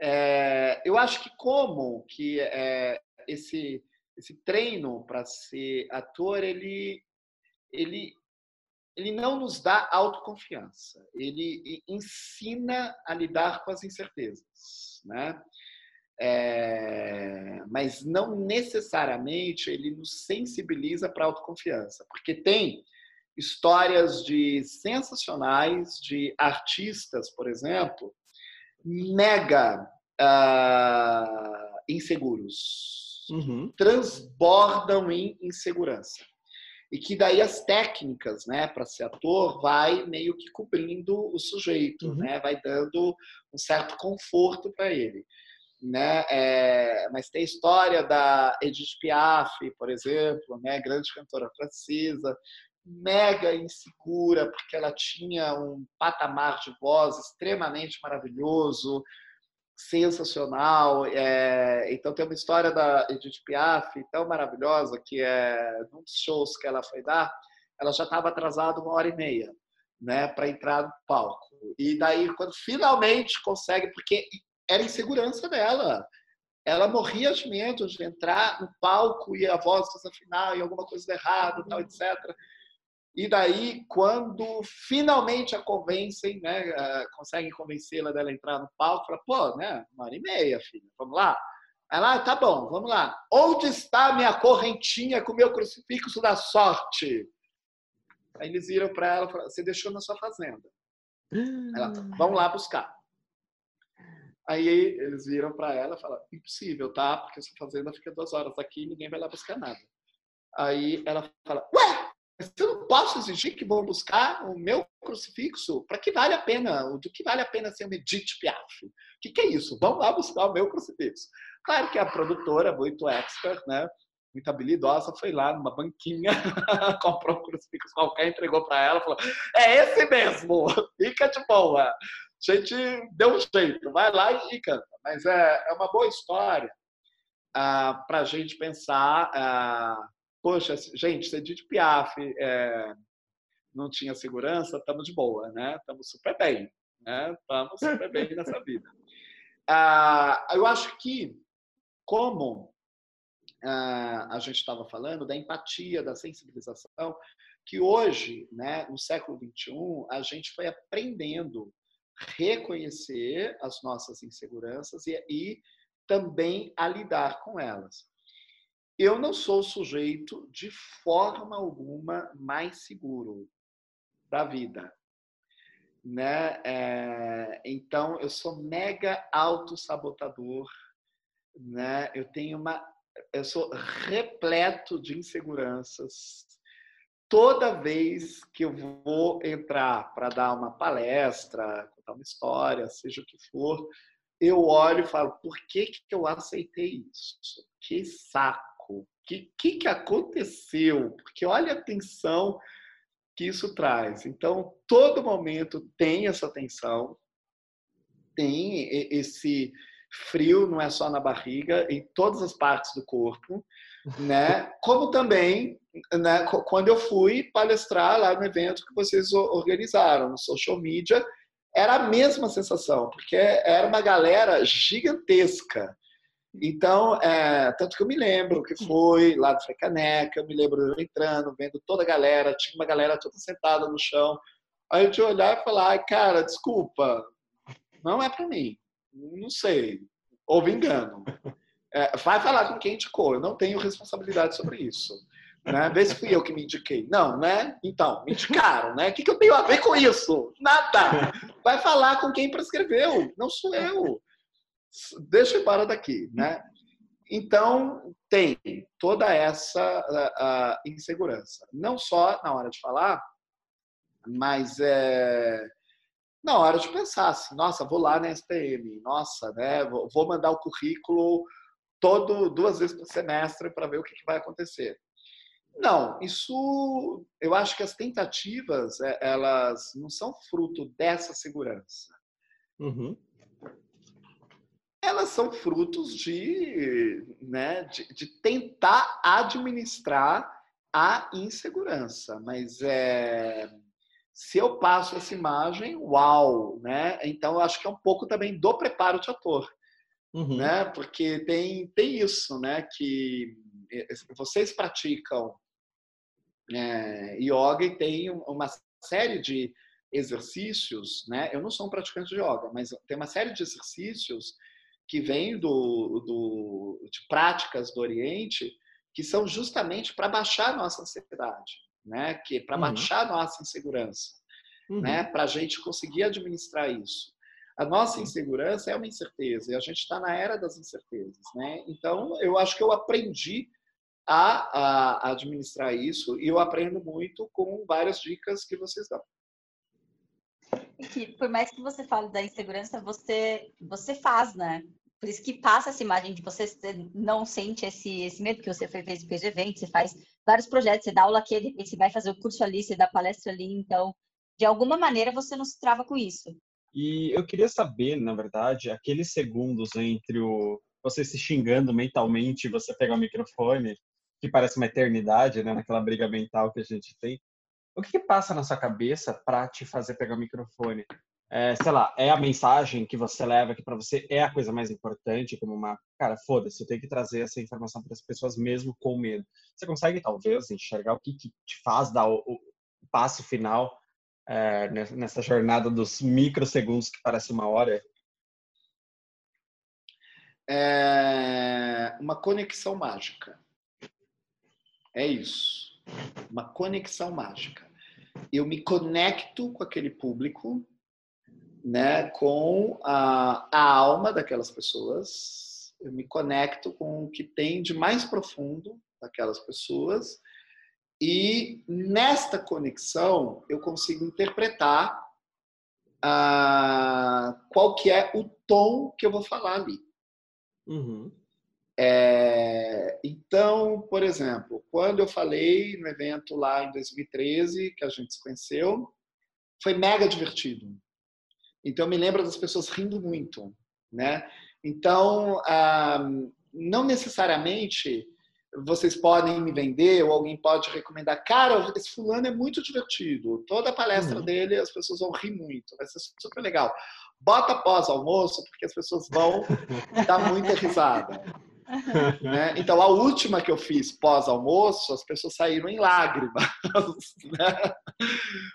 É, 0.00 0.80
eu 0.84 0.96
acho 0.96 1.22
que 1.22 1.30
como 1.36 2.06
que 2.08 2.40
é, 2.40 2.98
esse, 3.26 3.84
esse 4.16 4.34
treino 4.44 5.04
para 5.04 5.26
ser 5.26 5.88
ator, 5.90 6.42
ele, 6.42 7.02
ele, 7.70 8.14
ele 8.98 9.12
não 9.12 9.38
nos 9.38 9.60
dá 9.60 9.88
autoconfiança. 9.92 11.00
Ele 11.14 11.82
ensina 11.86 12.92
a 13.06 13.14
lidar 13.14 13.64
com 13.64 13.70
as 13.70 13.84
incertezas, 13.84 15.00
né? 15.04 15.40
É, 16.20 17.62
mas 17.70 18.04
não 18.04 18.44
necessariamente 18.44 19.70
ele 19.70 19.92
nos 19.92 20.24
sensibiliza 20.24 21.08
para 21.08 21.24
a 21.24 21.28
autoconfiança, 21.28 22.04
porque 22.10 22.34
tem 22.34 22.84
histórias 23.36 24.24
de 24.24 24.64
sensacionais 24.64 26.00
de 26.02 26.34
artistas, 26.36 27.30
por 27.36 27.48
exemplo, 27.48 28.12
mega 28.84 29.88
uh, 30.20 31.78
inseguros, 31.88 33.28
uhum. 33.30 33.72
transbordam 33.76 35.08
em 35.12 35.38
insegurança. 35.40 36.24
E 36.90 36.98
que 36.98 37.16
daí 37.16 37.40
as 37.42 37.64
técnicas, 37.64 38.46
né, 38.46 38.66
para 38.66 38.86
ser 38.86 39.04
ator, 39.04 39.60
vai 39.60 40.06
meio 40.06 40.36
que 40.36 40.50
cobrindo 40.50 41.14
o 41.34 41.38
sujeito, 41.38 42.08
uhum. 42.08 42.14
né, 42.14 42.40
vai 42.40 42.60
dando 42.62 43.14
um 43.52 43.58
certo 43.58 43.96
conforto 43.98 44.72
para 44.72 44.90
ele. 44.90 45.24
Né? 45.82 46.24
É, 46.28 47.08
mas 47.12 47.28
tem 47.28 47.42
a 47.42 47.44
história 47.44 48.02
da 48.02 48.58
Edith 48.62 48.98
Piaf, 49.00 49.52
por 49.78 49.90
exemplo, 49.90 50.60
né? 50.60 50.80
grande 50.80 51.12
cantora 51.14 51.48
francesa, 51.56 52.36
mega 52.84 53.54
insegura, 53.54 54.50
porque 54.50 54.74
ela 54.74 54.92
tinha 54.92 55.54
um 55.54 55.86
patamar 55.98 56.58
de 56.60 56.74
voz 56.80 57.16
extremamente 57.18 57.98
maravilhoso, 58.02 59.04
sensacional. 59.78 61.06
É... 61.06 61.92
então 61.92 62.12
tem 62.12 62.24
uma 62.24 62.34
história 62.34 62.72
da 62.72 63.06
Edith 63.08 63.42
Piaf 63.46 63.88
tão 64.10 64.26
maravilhosa 64.26 65.00
que 65.04 65.20
é 65.20 65.78
num 65.92 66.02
dos 66.02 66.14
shows 66.16 66.56
que 66.56 66.66
ela 66.66 66.82
foi 66.82 67.02
dar, 67.02 67.32
ela 67.80 67.92
já 67.92 68.02
estava 68.02 68.28
atrasada 68.28 68.80
uma 68.80 68.92
hora 68.92 69.08
e 69.08 69.14
meia, 69.14 69.52
né, 70.00 70.26
para 70.26 70.48
entrar 70.48 70.82
no 70.82 70.92
palco. 71.06 71.46
E 71.78 71.96
daí 71.96 72.34
quando 72.34 72.52
finalmente 72.54 73.40
consegue, 73.42 73.92
porque 73.92 74.26
era 74.68 74.82
insegurança 74.82 75.48
dela. 75.48 76.06
Ela 76.64 76.88
morria 76.88 77.32
de 77.32 77.48
medo 77.48 77.86
de 77.86 78.04
entrar 78.04 78.60
no 78.60 78.68
palco 78.78 79.34
e 79.34 79.46
a 79.46 79.56
voz 79.56 79.88
desafinar 79.94 80.56
e 80.56 80.60
alguma 80.60 80.84
coisa 80.84 81.14
errada, 81.14 81.64
tal, 81.66 81.80
etc. 81.80 82.02
E 83.16 83.28
daí, 83.28 83.84
quando 83.88 84.60
finalmente 84.64 85.56
a 85.56 85.62
convencem, 85.62 86.40
né, 86.40 86.72
conseguem 87.16 87.50
convencê-la 87.50 88.12
dela 88.12 88.32
entrar 88.32 88.58
no 88.60 88.68
palco, 88.78 89.06
fala, 89.06 89.20
pô, 89.26 89.56
né, 89.56 89.84
uma 89.92 90.04
hora 90.04 90.14
e 90.14 90.20
meia, 90.20 90.60
filha, 90.60 90.88
vamos 90.96 91.16
lá. 91.16 91.36
Ela, 91.90 92.14
ah, 92.14 92.20
tá 92.20 92.36
bom, 92.36 92.68
vamos 92.68 92.88
lá. 92.88 93.18
Onde 93.32 93.66
está 93.66 94.12
minha 94.12 94.38
correntinha 94.38 95.22
com 95.22 95.32
meu 95.32 95.52
crucifixo 95.52 96.20
da 96.20 96.36
sorte? 96.36 97.26
Aí 98.38 98.48
eles 98.48 98.66
viram 98.68 98.92
para 98.92 99.16
ela, 99.16 99.28
falaram, 99.28 99.50
você 99.50 99.64
deixou 99.64 99.90
na 99.90 100.00
sua 100.00 100.16
fazenda. 100.18 100.68
Ela, 101.74 101.92
vamos 102.16 102.36
lá 102.36 102.48
buscar. 102.48 102.94
Aí 104.48 104.66
eles 104.66 105.26
viram 105.26 105.52
para 105.52 105.74
ela 105.74 105.96
e 105.96 106.00
falaram, 106.00 106.22
impossível, 106.32 106.92
tá? 106.92 107.18
Porque 107.18 107.40
essa 107.40 107.50
fazenda 107.58 107.92
fica 107.92 108.14
duas 108.14 108.32
horas 108.32 108.52
aqui 108.58 108.84
e 108.84 108.86
ninguém 108.86 109.10
vai 109.10 109.18
lá 109.20 109.28
buscar 109.28 109.58
nada. 109.58 109.78
Aí 110.56 111.02
ela 111.06 111.30
fala, 111.46 111.68
ué, 111.74 112.07
mas 112.38 112.52
eu 112.56 112.74
não 112.74 112.86
posso 112.86 113.18
exigir 113.18 113.56
que 113.56 113.64
vão 113.64 113.84
buscar 113.84 114.44
o 114.48 114.56
meu 114.56 114.86
crucifixo. 115.02 115.84
Para 115.86 115.98
que 115.98 116.12
vale 116.12 116.34
a 116.34 116.40
pena? 116.40 116.82
Do 116.84 117.10
que 117.12 117.24
vale 117.24 117.40
a 117.40 117.46
pena 117.46 117.72
ser 117.72 117.84
uma 117.84 117.96
Edith 117.96 118.38
Piaf? 118.40 118.84
O 118.84 118.90
que, 119.20 119.30
que 119.30 119.40
é 119.40 119.46
isso? 119.46 119.76
Vão 119.80 119.98
lá 119.98 120.12
buscar 120.12 120.46
o 120.46 120.52
meu 120.52 120.70
crucifixo. 120.70 121.28
Claro 121.64 121.90
que 121.90 121.98
a 121.98 122.06
produtora, 122.06 122.72
muito 122.72 123.08
expert, 123.08 123.60
né? 123.66 123.88
muito 124.34 124.48
habilidosa, 124.48 125.12
foi 125.18 125.32
lá 125.32 125.52
numa 125.52 125.74
banquinha, 125.74 126.30
comprou 127.02 127.38
um 127.38 127.42
crucifixo 127.42 127.94
qualquer, 127.94 128.28
entregou 128.28 128.64
para 128.66 128.80
ela, 128.80 129.00
falou: 129.00 129.16
é 129.56 129.76
esse 129.76 130.08
mesmo, 130.08 130.66
fica 130.96 131.28
de 131.28 131.44
boa. 131.46 131.82
A 131.82 132.52
gente 132.52 132.74
deu 133.12 133.34
um 133.34 133.40
jeito, 133.40 133.90
vai 133.90 134.12
lá 134.12 134.32
e 134.52 134.60
canta. 134.60 134.86
Mas 135.02 135.24
é, 135.24 135.66
é 135.68 135.72
uma 135.72 135.90
boa 135.90 136.06
história 136.06 136.70
ah, 137.54 138.04
para 138.06 138.20
a 138.20 138.24
gente 138.24 138.56
pensar 138.56 139.30
ah, 139.34 140.08
poxa, 140.42 140.76
gente, 140.94 141.28
se 141.28 141.36
Edith 141.36 141.66
Piaf 141.68 142.14
é, 142.38 142.94
não 143.74 143.90
tinha 143.90 144.14
segurança, 144.14 144.78
estamos 144.78 145.06
de 145.06 145.14
boa, 145.14 145.50
né? 145.52 145.76
Estamos 145.76 146.10
super 146.10 146.36
bem, 146.36 146.70
né? 147.00 147.32
Estamos 147.32 147.78
super 147.78 148.10
bem 148.10 148.34
nessa 148.34 148.58
vida. 148.64 148.88
Ah, 149.68 150.46
eu 150.52 150.66
acho 150.66 150.96
que, 150.98 151.40
como 152.04 152.74
ah, 153.64 154.28
a 154.30 154.38
gente 154.38 154.56
estava 154.56 154.88
falando, 154.88 155.26
da 155.26 155.36
empatia, 155.36 156.02
da 156.02 156.14
sensibilização, 156.14 157.16
que 157.66 157.80
hoje, 157.80 158.48
né, 158.50 158.86
no 158.88 158.98
século 158.98 159.38
XXI, 159.38 160.06
a 160.10 160.22
gente 160.22 160.52
foi 160.52 160.66
aprendendo 160.66 161.72
reconhecer 162.36 163.56
as 163.60 163.82
nossas 163.82 164.22
inseguranças 164.22 165.06
e, 165.06 165.24
e 165.28 165.60
também 166.06 166.72
a 166.76 166.88
lidar 166.88 167.44
com 167.44 167.60
elas 167.60 168.07
eu 168.98 169.16
não 169.16 169.32
sou 169.32 169.62
sujeito 169.62 170.48
de 170.50 170.70
forma 171.04 171.56
alguma 171.56 172.30
mais 172.34 172.84
seguro 172.84 173.48
da 174.28 174.44
vida. 174.44 174.92
Né? 176.04 176.60
É, 176.64 177.62
então, 177.64 178.18
eu 178.18 178.28
sou 178.28 178.62
mega 178.62 179.24
autossabotador. 179.32 180.68
Né? 181.54 182.10
Eu 182.14 182.24
tenho 182.32 182.58
uma. 182.58 182.84
Eu 183.32 183.44
sou 183.44 183.70
repleto 183.70 185.00
de 185.00 185.16
inseguranças. 185.16 186.46
Toda 187.28 187.80
vez 187.80 188.42
que 188.54 188.64
eu 188.64 188.72
vou 188.74 189.38
entrar 189.44 190.14
para 190.14 190.28
dar 190.28 190.54
uma 190.54 190.72
palestra, 190.72 191.88
contar 191.94 192.14
uma 192.14 192.22
história, 192.22 192.88
seja 192.88 193.20
o 193.20 193.26
que 193.26 193.36
for, 193.50 193.86
eu 194.40 194.64
olho 194.64 195.04
e 195.04 195.06
falo: 195.06 195.32
por 195.42 195.54
que, 195.68 195.86
que 195.86 196.02
eu 196.10 196.26
aceitei 196.26 197.04
isso? 197.12 197.68
Que 197.80 198.04
saco! 198.04 198.77
O 199.28 199.34
que, 199.36 199.52
que, 199.58 199.72
que 199.72 199.88
aconteceu? 199.88 201.10
Porque 201.10 201.44
olha 201.44 201.74
a 201.74 201.82
tensão 201.82 202.58
que 203.36 203.44
isso 203.44 203.74
traz. 203.74 204.24
Então, 204.24 204.72
todo 204.86 205.22
momento 205.22 205.86
tem 205.98 206.26
essa 206.26 206.50
tensão, 206.50 207.14
tem 208.34 208.88
esse 209.12 209.70
frio, 210.30 210.66
não 210.66 210.80
é 210.80 210.88
só 210.88 211.10
na 211.10 211.20
barriga, 211.20 211.86
em 211.90 212.08
todas 212.14 212.40
as 212.40 212.54
partes 212.54 212.94
do 212.94 213.04
corpo, 213.04 213.62
né? 214.18 214.72
Como 214.82 215.10
também, 215.10 215.78
né, 216.14 216.46
quando 216.64 216.88
eu 216.88 216.96
fui 216.96 217.44
palestrar 217.52 218.18
lá 218.18 218.34
no 218.34 218.44
evento 218.44 218.84
que 218.86 218.94
vocês 218.94 219.32
organizaram, 219.32 220.30
no 220.30 220.38
social 220.38 220.80
media, 220.80 221.22
era 221.76 221.96
a 221.96 222.08
mesma 222.08 222.48
sensação, 222.48 223.10
porque 223.10 223.36
era 223.36 223.86
uma 223.86 224.00
galera 224.00 224.64
gigantesca. 224.64 225.94
Então, 226.54 227.16
é, 227.22 227.72
tanto 227.72 227.96
que 227.96 228.02
eu 228.02 228.06
me 228.06 228.16
lembro 228.16 228.62
que 228.62 228.74
foi 228.84 229.36
lá 229.36 229.52
do 229.52 229.62
Frecaneca, 229.62 230.40
eu 230.40 230.46
me 230.46 230.56
lembro 230.56 230.80
eu 230.80 230.98
entrando, 230.98 231.54
vendo 231.58 231.80
toda 231.86 232.02
a 232.02 232.06
galera, 232.06 232.54
tinha 232.54 232.74
uma 232.74 232.86
galera 232.86 233.18
toda 233.18 233.36
sentada 233.36 233.86
no 233.86 233.98
chão. 233.98 234.38
Aí 234.90 235.04
eu 235.04 235.10
de 235.10 235.20
olhar 235.20 235.58
e 235.58 235.64
falar, 235.64 235.98
cara, 236.04 236.42
desculpa, 236.42 237.24
não 238.02 238.22
é 238.22 238.30
para 238.30 238.48
mim, 238.48 238.76
não 239.12 239.50
sei, 239.50 240.00
houve 240.46 240.72
engano. 240.72 241.24
É, 241.94 242.16
vai 242.18 242.38
falar 242.40 242.68
com 242.68 242.78
quem 242.78 242.94
indicou, 242.94 243.34
eu 243.34 243.40
não 243.40 243.56
tenho 243.56 243.78
responsabilidade 243.78 244.56
sobre 244.56 244.76
isso. 244.76 245.14
Né? 245.64 245.90
Vê 245.90 246.04
se 246.04 246.14
fui 246.14 246.34
eu 246.34 246.42
que 246.42 246.52
me 246.52 246.64
indiquei. 246.64 247.06
Não, 247.10 247.38
né? 247.38 247.78
Então, 247.82 248.24
me 248.24 248.32
indicaram, 248.32 248.94
né? 248.94 249.08
O 249.08 249.12
que, 249.14 249.22
que 249.22 249.30
eu 249.30 249.38
tenho 249.38 249.54
a 249.54 249.62
ver 249.62 249.80
com 249.80 249.96
isso? 249.96 250.52
Nada! 250.60 251.32
Vai 251.64 251.78
falar 251.78 252.20
com 252.20 252.32
quem 252.32 252.50
prescreveu, 252.50 253.32
não 253.36 253.48
sou 253.48 253.74
eu 253.74 254.20
deixa 255.30 255.58
embora 255.58 255.86
daqui, 255.86 256.30
né? 256.32 256.62
Então, 257.30 258.14
tem 258.28 258.58
toda 258.98 259.26
essa 259.34 260.80
insegurança. 260.86 261.66
Não 261.72 261.98
só 261.98 262.40
na 262.42 262.54
hora 262.54 262.70
de 262.70 262.80
falar, 262.80 263.22
mas 264.26 264.80
é, 264.80 265.66
na 266.42 266.58
hora 266.58 266.78
de 266.78 266.88
pensar 266.88 267.28
assim, 267.28 267.54
nossa, 267.54 267.84
vou 267.84 267.98
lá 267.98 268.18
na 268.18 268.30
SPM, 268.30 269.00
nossa, 269.02 269.52
né, 269.52 269.84
vou 269.84 270.26
mandar 270.26 270.50
o 270.50 270.58
currículo 270.58 271.44
todo 272.00 272.50
duas 272.50 272.78
vezes 272.78 272.96
por 272.96 273.06
semestre 273.06 273.70
para 273.70 273.86
ver 273.86 273.98
o 273.98 274.02
que, 274.02 274.14
que 274.14 274.24
vai 274.26 274.36
acontecer. 274.36 274.98
Não, 275.76 276.18
isso 276.20 277.24
eu 277.40 277.54
acho 277.54 277.76
que 277.76 277.82
as 277.82 277.94
tentativas 277.94 279.00
é, 279.00 279.18
elas 279.20 279.92
não 279.94 280.10
são 280.10 280.32
fruto 280.50 280.86
dessa 280.98 281.32
segurança. 281.34 282.12
Uhum. 282.80 283.16
Elas 285.02 285.28
são 285.28 285.52
frutos 285.52 286.14
de, 286.14 287.24
né, 287.40 287.84
de, 287.84 288.12
de, 288.12 288.26
tentar 288.40 289.20
administrar 289.24 290.50
a 290.92 291.30
insegurança. 291.32 292.40
Mas 292.40 292.80
é, 292.82 293.70
se 294.38 294.58
eu 294.58 294.78
passo 294.78 295.16
essa 295.16 295.34
imagem, 295.34 295.96
uau, 295.96 296.78
né? 296.80 297.18
Então 297.24 297.54
eu 297.54 297.60
acho 297.60 297.80
que 297.80 297.88
é 297.88 297.90
um 297.90 297.96
pouco 297.96 298.24
também 298.24 298.56
do 298.56 298.78
preparo 298.78 299.20
de 299.20 299.28
ator, 299.28 299.68
uhum. 300.32 300.56
né? 300.56 300.84
Porque 300.84 301.40
tem 301.40 301.88
tem 301.88 302.20
isso, 302.20 302.60
né? 302.60 302.86
Que 302.96 303.56
eh, 303.92 304.06
vocês 304.36 304.72
praticam 304.72 305.52
é, 306.72 307.36
yoga 307.40 307.84
e 307.84 307.98
tem 307.98 308.30
uma 308.30 308.68
série 309.02 309.40
de 309.40 309.72
exercícios, 310.12 311.24
né? 311.28 311.50
Eu 311.52 311.60
não 311.60 311.70
sou 311.70 311.88
um 311.88 311.90
praticante 311.90 312.28
de 312.28 312.36
yoga, 312.36 312.70
mas 312.72 312.90
tem 313.08 313.16
uma 313.16 313.26
série 313.26 313.52
de 313.52 313.64
exercícios 313.64 314.54
que 315.08 315.20
vêm 315.20 315.58
do, 315.58 316.22
do, 316.26 317.08
de 317.10 317.26
práticas 317.28 317.92
do 317.94 318.00
Oriente 318.00 318.70
que 319.14 319.24
são 319.24 319.48
justamente 319.48 320.14
para 320.14 320.28
baixar 320.28 320.74
a 320.74 320.76
nossa 320.76 321.02
ansiedade, 321.02 321.72
né? 322.04 322.34
Que 322.34 322.60
para 322.60 322.76
uhum. 322.76 322.82
baixar 322.82 323.26
a 323.26 323.28
nossa 323.28 323.62
insegurança, 323.62 324.34
uhum. 324.88 325.00
né? 325.00 325.24
Para 325.24 325.44
a 325.44 325.46
gente 325.46 325.80
conseguir 325.80 326.22
administrar 326.22 326.90
isso. 326.90 327.32
A 327.76 327.84
nossa 327.84 328.20
insegurança 328.20 328.90
é 328.90 328.96
uma 328.96 329.06
incerteza 329.06 329.72
e 329.72 329.74
a 329.74 329.80
gente 329.80 329.98
está 329.98 330.20
na 330.20 330.36
era 330.36 330.56
das 330.56 330.76
incertezas, 330.78 331.44
né? 331.54 331.84
Então 331.88 332.40
eu 332.42 332.58
acho 332.58 332.76
que 332.76 332.82
eu 332.82 332.92
aprendi 332.92 333.68
a, 334.26 334.78
a 334.78 335.30
administrar 335.32 335.94
isso 335.94 336.38
e 336.38 336.46
eu 336.46 336.58
aprendo 336.58 337.02
muito 337.02 337.48
com 337.52 337.84
várias 337.88 338.20
dicas 338.20 338.64
que 338.64 338.76
vocês 338.76 339.08
dão. 339.08 339.22
Que, 341.12 341.28
por 341.36 341.48
mais 341.48 341.70
que 341.70 341.80
você 341.80 342.04
fale 342.04 342.28
da 342.28 342.42
insegurança, 342.42 343.00
você 343.00 343.72
você 343.80 344.14
faz, 344.14 344.54
né? 344.54 344.82
Por 345.20 345.28
isso 345.28 345.42
que 345.42 345.54
passa 345.54 345.90
essa 345.90 346.02
imagem 346.02 346.34
de 346.34 346.42
você 346.42 346.64
não 347.14 347.44
sente 347.44 347.86
esse, 347.86 348.22
esse 348.22 348.42
medo 348.42 348.62
que 348.62 348.72
você 348.72 348.86
fez 348.86 349.24
fez 349.24 349.42
evento, 349.42 349.80
você 349.80 349.86
faz 349.88 350.14
vários 350.46 350.66
projetos, 350.66 351.04
você 351.04 351.12
dá 351.12 351.22
aula 351.22 351.38
aqui, 351.38 351.74
você 351.76 351.96
vai 351.96 352.10
fazer 352.10 352.30
o 352.30 352.40
curso 352.40 352.62
ali, 352.62 352.82
você 352.82 352.96
dá 352.96 353.06
palestra 353.06 353.52
ali, 353.52 353.72
então 353.72 354.14
de 354.58 354.64
alguma 354.64 354.96
maneira 354.96 355.32
você 355.32 355.56
não 355.56 355.64
se 355.64 355.78
trava 355.78 356.04
com 356.04 356.16
isso. 356.16 356.54
E 356.94 357.30
eu 357.36 357.46
queria 357.46 357.68
saber, 357.68 358.16
na 358.16 358.34
verdade, 358.34 358.90
aqueles 358.90 359.32
segundos 359.32 359.94
entre 359.94 360.40
o 360.40 360.80
você 361.02 361.24
se 361.24 361.38
xingando 361.38 361.94
mentalmente 361.94 362.68
você 362.68 362.94
pegar 362.96 363.14
o 363.14 363.18
microfone 363.18 363.96
que 364.40 364.48
parece 364.48 364.76
uma 364.76 364.86
eternidade, 364.86 365.62
né, 365.62 365.74
naquela 365.74 366.00
briga 366.00 366.28
mental 366.28 366.72
que 366.72 366.80
a 366.80 366.84
gente 366.84 367.16
tem. 367.20 367.40
O 367.98 368.00
que, 368.00 368.12
que 368.12 368.20
passa 368.20 368.54
na 368.54 368.62
sua 368.62 368.76
cabeça 368.76 369.34
para 369.34 369.66
te 369.66 369.84
fazer 369.84 370.14
pegar 370.14 370.36
o 370.36 370.38
microfone? 370.38 371.04
É, 371.50 371.74
sei 371.74 371.90
lá, 371.90 372.14
é 372.16 372.30
a 372.30 372.36
mensagem 372.36 373.04
que 373.04 373.16
você 373.16 373.44
leva 373.44 373.74
que 373.74 373.82
para 373.82 373.96
você 373.96 374.24
é 374.30 374.40
a 374.40 374.54
coisa 374.54 374.72
mais 374.72 374.88
importante, 374.88 375.56
como 375.56 375.74
uma, 375.74 375.98
cara, 376.16 376.36
foda-se, 376.36 376.80
eu 376.80 376.86
tenho 376.86 377.00
que 377.00 377.08
trazer 377.08 377.40
essa 377.40 377.60
informação 377.60 378.00
para 378.00 378.12
as 378.12 378.22
pessoas 378.22 378.56
mesmo 378.56 378.96
com 379.00 379.18
medo. 379.18 379.44
Você 379.74 379.84
consegue 379.84 380.20
talvez 380.20 380.70
enxergar 380.70 381.14
o 381.14 381.18
que, 381.18 381.32
que 381.32 381.48
te 381.66 381.82
faz 381.82 382.12
dar 382.12 382.28
o, 382.28 382.36
o 382.46 382.60
passo 383.10 383.42
final 383.42 383.98
é, 384.48 384.88
nessa 385.16 385.42
jornada 385.42 385.90
dos 385.90 386.20
microsegundos 386.20 387.10
que 387.10 387.20
parece 387.20 387.50
uma 387.50 387.66
hora? 387.66 388.00
É 390.70 392.16
uma 392.20 392.36
conexão 392.36 392.94
mágica. 392.94 393.58
É 395.12 395.26
isso. 395.26 396.00
Uma 396.48 396.64
conexão 396.64 397.32
mágica. 397.32 397.87
Eu 398.52 398.66
me 398.66 398.82
conecto 398.82 399.72
com 399.72 399.82
aquele 399.82 400.10
público, 400.10 400.86
né, 401.84 402.30
com 402.30 402.98
a, 403.04 403.68
a 403.72 403.92
alma 403.94 404.32
daquelas 404.32 404.70
pessoas. 404.70 405.94
Eu 406.00 406.12
me 406.12 406.24
conecto 406.24 406.92
com 406.92 407.24
o 407.24 407.30
que 407.30 407.44
tem 407.44 407.82
de 407.82 407.94
mais 407.94 408.24
profundo 408.24 409.00
daquelas 409.20 409.58
pessoas. 409.60 410.40
E 411.20 411.82
nesta 411.88 412.58
conexão 412.58 413.64
eu 413.68 413.80
consigo 413.80 414.24
interpretar 414.24 415.20
ah, 416.22 417.60
qual 417.70 417.94
que 417.96 418.10
é 418.10 418.30
o 418.34 418.44
tom 418.66 419.12
que 419.18 419.26
eu 419.26 419.30
vou 419.30 419.42
falar 419.42 419.74
ali. 419.74 419.98
Uhum. 420.86 421.32
É, 422.00 423.18
então, 423.24 424.02
por 424.02 424.22
exemplo, 424.22 424.84
quando 424.88 425.18
eu 425.18 425.26
falei 425.26 425.96
no 425.98 426.06
evento 426.06 426.54
lá 426.54 426.84
em 426.84 426.92
2013, 426.92 427.92
que 427.96 428.04
a 428.04 428.08
gente 428.08 428.32
se 428.34 428.40
conheceu, 428.40 429.12
foi 429.82 429.94
mega 429.94 430.28
divertido. 430.28 430.86
Então, 431.84 432.06
eu 432.06 432.10
me 432.10 432.16
lembro 432.16 432.44
das 432.44 432.56
pessoas 432.56 432.88
rindo 432.88 433.20
muito, 433.20 433.74
né? 434.12 434.48
Então, 434.84 435.60
ah, 435.66 436.24
não 436.72 437.02
necessariamente 437.02 438.24
vocês 438.84 439.16
podem 439.16 439.60
me 439.60 439.72
vender 439.72 440.22
ou 440.22 440.30
alguém 440.30 440.56
pode 440.60 440.90
recomendar, 440.90 441.42
cara, 441.44 441.90
esse 441.96 442.10
fulano 442.10 442.46
é 442.46 442.54
muito 442.54 442.82
divertido. 442.82 443.64
Toda 443.66 443.92
palestra 443.92 444.38
uhum. 444.38 444.44
dele 444.44 444.76
as 444.76 444.92
pessoas 444.92 445.18
vão 445.18 445.32
rir 445.32 445.52
muito, 445.52 445.96
vai 445.96 446.06
ser 446.06 446.20
super 446.40 446.60
legal. 446.60 446.94
Bota 447.40 447.76
pós-almoço, 447.76 448.62
porque 448.70 448.86
as 448.86 448.94
pessoas 448.94 449.26
vão 449.30 449.64
dar 450.26 450.52
muita 450.52 450.74
risada. 450.74 451.42
Né? 452.42 452.74
Então, 452.76 453.00
a 453.00 453.06
última 453.06 453.62
que 453.62 453.70
eu 453.70 453.78
fiz 453.78 454.12
pós-almoço, 454.12 455.12
as 455.12 455.24
pessoas 455.24 455.54
saíram 455.54 455.88
em 455.88 455.98
lágrimas, 455.98 456.64
né? 457.58 457.94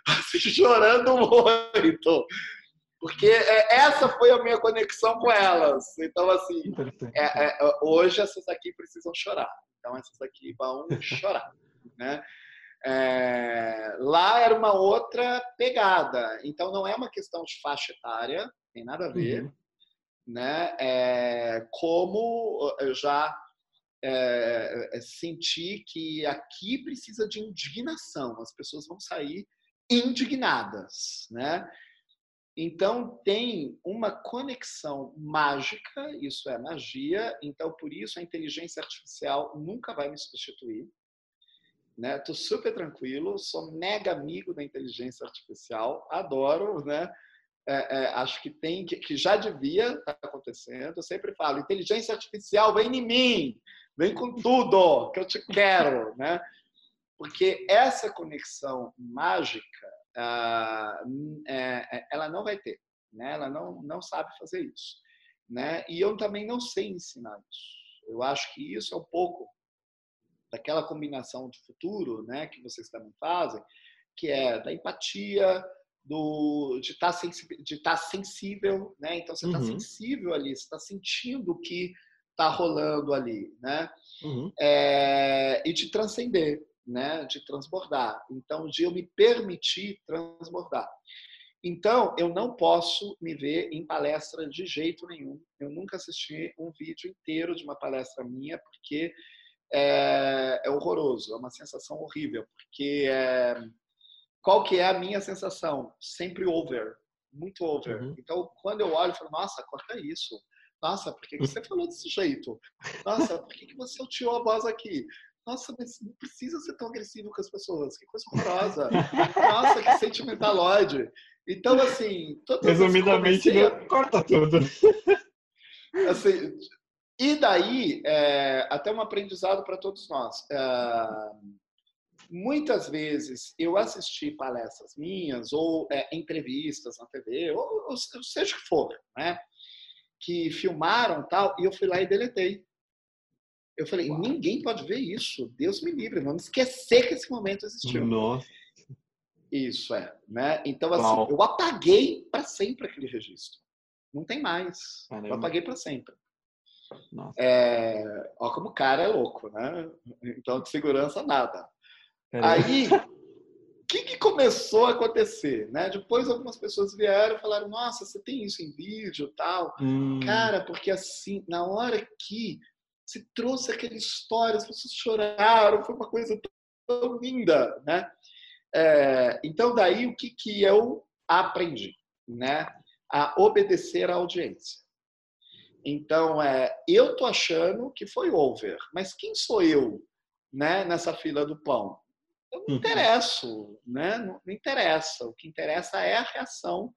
assim, 0.07 0.39
chorando 0.39 1.15
muito. 1.17 2.25
Porque 2.99 3.27
é, 3.27 3.75
essa 3.75 4.09
foi 4.09 4.31
a 4.31 4.41
minha 4.41 4.59
conexão 4.59 5.19
com 5.19 5.31
elas. 5.31 5.83
Então, 5.99 6.29
assim, 6.31 6.63
é, 7.13 7.45
é, 7.45 7.57
hoje 7.83 8.21
essas 8.21 8.47
aqui 8.47 8.73
precisam 8.75 9.11
chorar. 9.15 9.49
Então, 9.79 9.95
essas 9.95 10.19
aqui 10.21 10.53
vão 10.57 10.87
chorar. 10.99 11.51
Né? 11.99 12.23
É, 12.85 13.97
lá 13.99 14.39
era 14.39 14.55
uma 14.55 14.71
outra 14.71 15.43
pegada. 15.57 16.39
Então, 16.45 16.71
não 16.71 16.87
é 16.87 16.95
uma 16.95 17.09
questão 17.09 17.43
de 17.43 17.59
faixa 17.61 17.91
etária, 17.91 18.49
tem 18.73 18.85
nada 18.85 19.07
a 19.07 19.11
ver. 19.11 19.43
Uhum 19.43 19.51
né? 20.25 20.75
É, 20.79 21.67
como 21.71 22.75
eu 22.79 22.93
já 22.93 23.35
é, 24.03 24.99
senti 25.01 25.83
que 25.87 26.25
aqui 26.25 26.83
precisa 26.83 27.27
de 27.27 27.39
indignação, 27.39 28.39
as 28.41 28.53
pessoas 28.55 28.87
vão 28.87 28.99
sair 28.99 29.47
indignadas, 29.89 31.27
né? 31.31 31.69
Então 32.55 33.17
tem 33.25 33.79
uma 33.83 34.11
conexão 34.11 35.13
mágica, 35.17 36.15
isso 36.21 36.49
é 36.49 36.57
magia, 36.59 37.35
então 37.41 37.71
por 37.71 37.91
isso 37.91 38.19
a 38.19 38.21
inteligência 38.21 38.81
artificial 38.81 39.57
nunca 39.57 39.93
vai 39.93 40.09
me 40.09 40.17
substituir. 40.17 40.87
Né? 41.97 42.19
Tô 42.19 42.33
super 42.33 42.73
tranquilo, 42.73 43.39
sou 43.39 43.71
mega 43.71 44.11
amigo 44.11 44.53
da 44.53 44.63
inteligência 44.63 45.25
artificial, 45.25 46.07
adoro, 46.11 46.83
né? 46.85 47.11
É, 47.67 47.75
é, 47.75 48.07
acho 48.15 48.41
que 48.41 48.49
tem 48.49 48.85
que, 48.85 48.97
que 48.97 49.15
já 49.15 49.37
devia 49.37 49.93
estar 49.93 50.13
tá 50.15 50.27
acontecendo. 50.27 50.97
Eu 50.97 51.03
sempre 51.03 51.33
falo, 51.35 51.59
inteligência 51.59 52.13
artificial 52.13 52.73
vem 52.73 52.95
em 52.95 53.05
mim, 53.05 53.61
vem 53.97 54.13
com 54.13 54.35
tudo 54.35 55.11
que 55.11 55.19
eu 55.19 55.25
te 55.25 55.45
quero, 55.47 56.15
né? 56.17 56.41
Porque 57.17 57.65
essa 57.69 58.11
conexão 58.11 58.93
mágica, 58.97 59.87
ah, 60.17 61.03
é, 61.47 61.97
é, 61.97 62.07
ela 62.11 62.27
não 62.27 62.43
vai 62.43 62.57
ter, 62.57 62.79
né? 63.13 63.33
Ela 63.33 63.49
não 63.49 63.81
não 63.83 64.01
sabe 64.01 64.29
fazer 64.37 64.61
isso, 64.61 64.97
né? 65.49 65.85
E 65.87 66.01
eu 66.01 66.17
também 66.17 66.45
não 66.45 66.59
sei 66.59 66.89
ensinar 66.89 67.37
isso. 67.49 67.83
Eu 68.09 68.21
acho 68.21 68.53
que 68.53 68.75
isso 68.75 68.93
é 68.93 68.97
um 68.97 69.05
pouco 69.05 69.47
daquela 70.51 70.85
combinação 70.85 71.49
de 71.49 71.59
futuro, 71.65 72.23
né? 72.25 72.47
Que 72.47 72.61
vocês 72.61 72.89
também 72.89 73.13
fazem, 73.19 73.63
que 74.17 74.29
é 74.29 74.59
da 74.61 74.73
empatia, 74.73 75.63
do, 76.03 76.79
de 76.81 76.91
estar 76.91 77.13
tá 77.13 77.27
de 77.59 77.77
tá 77.81 77.95
sensível, 77.95 78.95
né? 78.99 79.19
Então 79.19 79.35
você 79.35 79.45
está 79.45 79.59
uhum. 79.59 79.65
sensível 79.65 80.33
ali, 80.33 80.55
você 80.55 80.63
está 80.63 80.79
sentindo 80.79 81.51
o 81.51 81.59
que 81.59 81.93
está 82.31 82.49
rolando 82.49 83.13
ali, 83.13 83.55
né? 83.61 83.89
Uhum. 84.23 84.51
É, 84.59 85.63
e 85.65 85.71
de 85.71 85.89
transcender, 85.89 86.61
né? 86.85 87.25
De 87.25 87.43
transbordar. 87.45 88.21
Então, 88.29 88.67
de 88.67 88.83
eu 88.83 88.91
me 88.91 89.03
permitir 89.15 89.99
transbordar. 90.05 90.89
Então, 91.63 92.13
eu 92.17 92.27
não 92.27 92.55
posso 92.55 93.17
me 93.21 93.33
ver 93.35 93.69
em 93.71 93.85
palestra 93.85 94.49
de 94.49 94.65
jeito 94.65 95.07
nenhum. 95.07 95.41
Eu 95.59 95.69
nunca 95.69 95.95
assisti 95.95 96.53
um 96.59 96.71
vídeo 96.77 97.09
inteiro 97.09 97.55
de 97.55 97.63
uma 97.63 97.75
palestra 97.75 98.25
minha, 98.25 98.57
porque 98.57 99.13
é, 99.73 100.61
é 100.65 100.69
horroroso, 100.69 101.33
é 101.33 101.37
uma 101.37 101.49
sensação 101.49 101.97
horrível. 101.99 102.45
Porque 102.57 103.05
é, 103.09 103.55
qual 104.43 104.63
que 104.63 104.77
é 104.77 104.87
a 104.87 104.99
minha 104.99 105.21
sensação? 105.21 105.91
Sempre 105.99 106.45
over, 106.45 106.95
muito 107.31 107.63
over. 107.63 108.01
Uhum. 108.01 108.15
Então, 108.19 108.49
quando 108.61 108.81
eu 108.81 108.93
olho, 108.93 109.11
eu 109.11 109.15
falo, 109.15 109.31
nossa, 109.31 109.63
corta 109.63 109.97
isso. 109.97 110.39
Nossa, 110.81 111.13
por 111.13 111.21
que, 111.21 111.37
que 111.37 111.47
você 111.47 111.63
falou 111.63 111.87
desse 111.87 112.09
jeito? 112.09 112.59
Nossa, 113.05 113.39
por 113.39 113.53
que, 113.55 113.65
que 113.65 113.75
você 113.75 114.01
altiou 114.01 114.35
a 114.35 114.43
voz 114.43 114.65
aqui? 114.65 115.07
Nossa, 115.47 115.73
mas 115.79 115.97
não 116.01 116.13
precisa 116.19 116.59
ser 116.59 116.75
tão 116.75 116.89
agressivo 116.89 117.29
com 117.31 117.39
as 117.39 117.49
pessoas. 117.49 117.97
Que 117.97 118.05
coisa 118.05 118.25
horrorosa. 118.33 118.89
Nossa, 119.35 119.81
que 119.81 119.97
sentimentaloide. 119.97 121.09
Então, 121.47 121.81
assim... 121.81 122.37
Resumidamente, 122.61 123.49
a... 123.49 123.87
corta 123.87 124.23
tudo. 124.23 124.59
Assim, 126.09 126.57
e 127.19 127.35
daí, 127.35 128.01
é, 128.03 128.67
até 128.71 128.91
um 128.91 128.99
aprendizado 128.99 129.63
para 129.63 129.77
todos 129.77 130.09
nós. 130.09 130.43
É, 130.51 130.57
muitas 132.33 132.89
vezes 132.89 133.53
eu 133.59 133.77
assisti 133.77 134.31
palestras 134.31 134.95
minhas 134.97 135.53
ou 135.53 135.87
é, 135.91 136.09
entrevistas 136.11 136.97
na 136.97 137.05
TV, 137.05 137.51
ou, 137.51 137.91
ou, 137.91 137.95
seja 137.95 138.55
o 138.55 138.59
que 138.59 138.67
for, 138.67 138.89
né? 139.15 139.37
Que 140.19 140.49
filmaram 140.49 141.27
tal, 141.27 141.55
e 141.59 141.65
eu 141.65 141.71
fui 141.71 141.87
lá 141.87 142.01
e 142.01 142.07
deletei. 142.07 142.65
Eu 143.77 143.85
falei, 143.85 144.09
Uau. 144.09 144.19
ninguém 144.19 144.63
pode 144.63 144.83
ver 144.87 144.97
isso. 144.97 145.47
Deus 145.57 145.83
me 145.83 145.91
livre, 145.91 146.21
vamos 146.21 146.43
esquecer 146.45 147.07
que 147.07 147.13
esse 147.13 147.29
momento 147.29 147.67
existiu. 147.67 148.03
Nossa. 148.05 148.47
Isso 149.51 149.93
é, 149.93 150.17
né? 150.27 150.63
Então 150.65 150.91
assim, 150.91 151.03
Uau. 151.03 151.29
eu 151.29 151.39
apaguei 151.39 152.27
para 152.31 152.43
sempre 152.43 152.87
aquele 152.87 153.05
registro. 153.05 153.59
Não 154.11 154.25
tem 154.25 154.41
mais. 154.41 155.05
Caramba. 155.07 155.27
Eu 155.27 155.35
apaguei 155.35 155.61
para 155.61 155.75
sempre. 155.75 156.15
Nossa. 157.11 157.33
É, 157.39 158.33
ó 158.39 158.51
como 158.53 158.69
o 158.69 158.73
cara 158.73 159.03
é 159.03 159.07
louco, 159.07 159.49
né? 159.49 159.91
Então 160.23 160.61
de 160.61 160.69
segurança 160.69 161.21
nada. 161.21 161.67
Aí, 162.41 162.87
o 162.87 163.85
que, 163.87 164.03
que, 164.03 164.17
começou 164.17 164.87
a 164.87 164.91
acontecer, 164.91 165.69
né? 165.71 165.89
Depois 165.89 166.27
algumas 166.27 166.57
pessoas 166.57 166.95
vieram 166.95 167.35
e 167.35 167.41
falaram: 167.41 167.69
Nossa, 167.69 168.05
você 168.05 168.21
tem 168.23 168.43
isso 168.43 168.61
em 168.61 168.71
vídeo, 168.71 169.33
tal? 169.35 169.75
Hum. 169.79 170.19
Cara, 170.25 170.65
porque 170.65 170.89
assim, 170.89 171.43
na 171.47 171.65
hora 171.65 172.07
que 172.19 172.59
se 173.05 173.27
trouxe 173.35 173.71
aquela 173.71 173.93
história, 173.93 174.57
as 174.57 174.65
pessoas 174.65 174.93
choraram, 174.93 175.83
foi 175.83 175.95
uma 175.95 176.09
coisa 176.09 176.39
tão 176.87 177.19
linda, 177.19 177.81
né? 177.85 178.09
É, 178.73 179.39
então, 179.43 179.75
daí, 179.75 180.07
o 180.07 180.15
que, 180.15 180.31
que 180.31 180.63
eu 180.63 181.03
aprendi? 181.27 181.93
Né? 182.27 182.67
A 183.11 183.35
obedecer 183.39 184.09
à 184.09 184.15
audiência. 184.15 184.81
Então, 185.85 186.41
é, 186.41 186.75
eu 186.87 187.15
tô 187.15 187.25
achando 187.25 187.91
que 187.91 188.07
foi 188.07 188.31
over, 188.31 188.77
mas 188.93 189.13
quem 189.13 189.35
sou 189.35 189.61
eu 189.61 190.01
né, 190.51 190.85
nessa 190.85 191.13
fila 191.13 191.45
do 191.45 191.61
pão? 191.61 191.99
Eu 192.53 192.59
não 192.59 192.65
uhum. 192.69 192.75
interesso, 192.75 193.79
né? 193.85 194.17
não, 194.19 194.39
não 194.45 194.53
interessa. 194.53 195.25
O 195.25 195.33
que 195.33 195.47
interessa 195.47 195.99
é 195.99 196.15
a 196.15 196.21
reação 196.21 196.93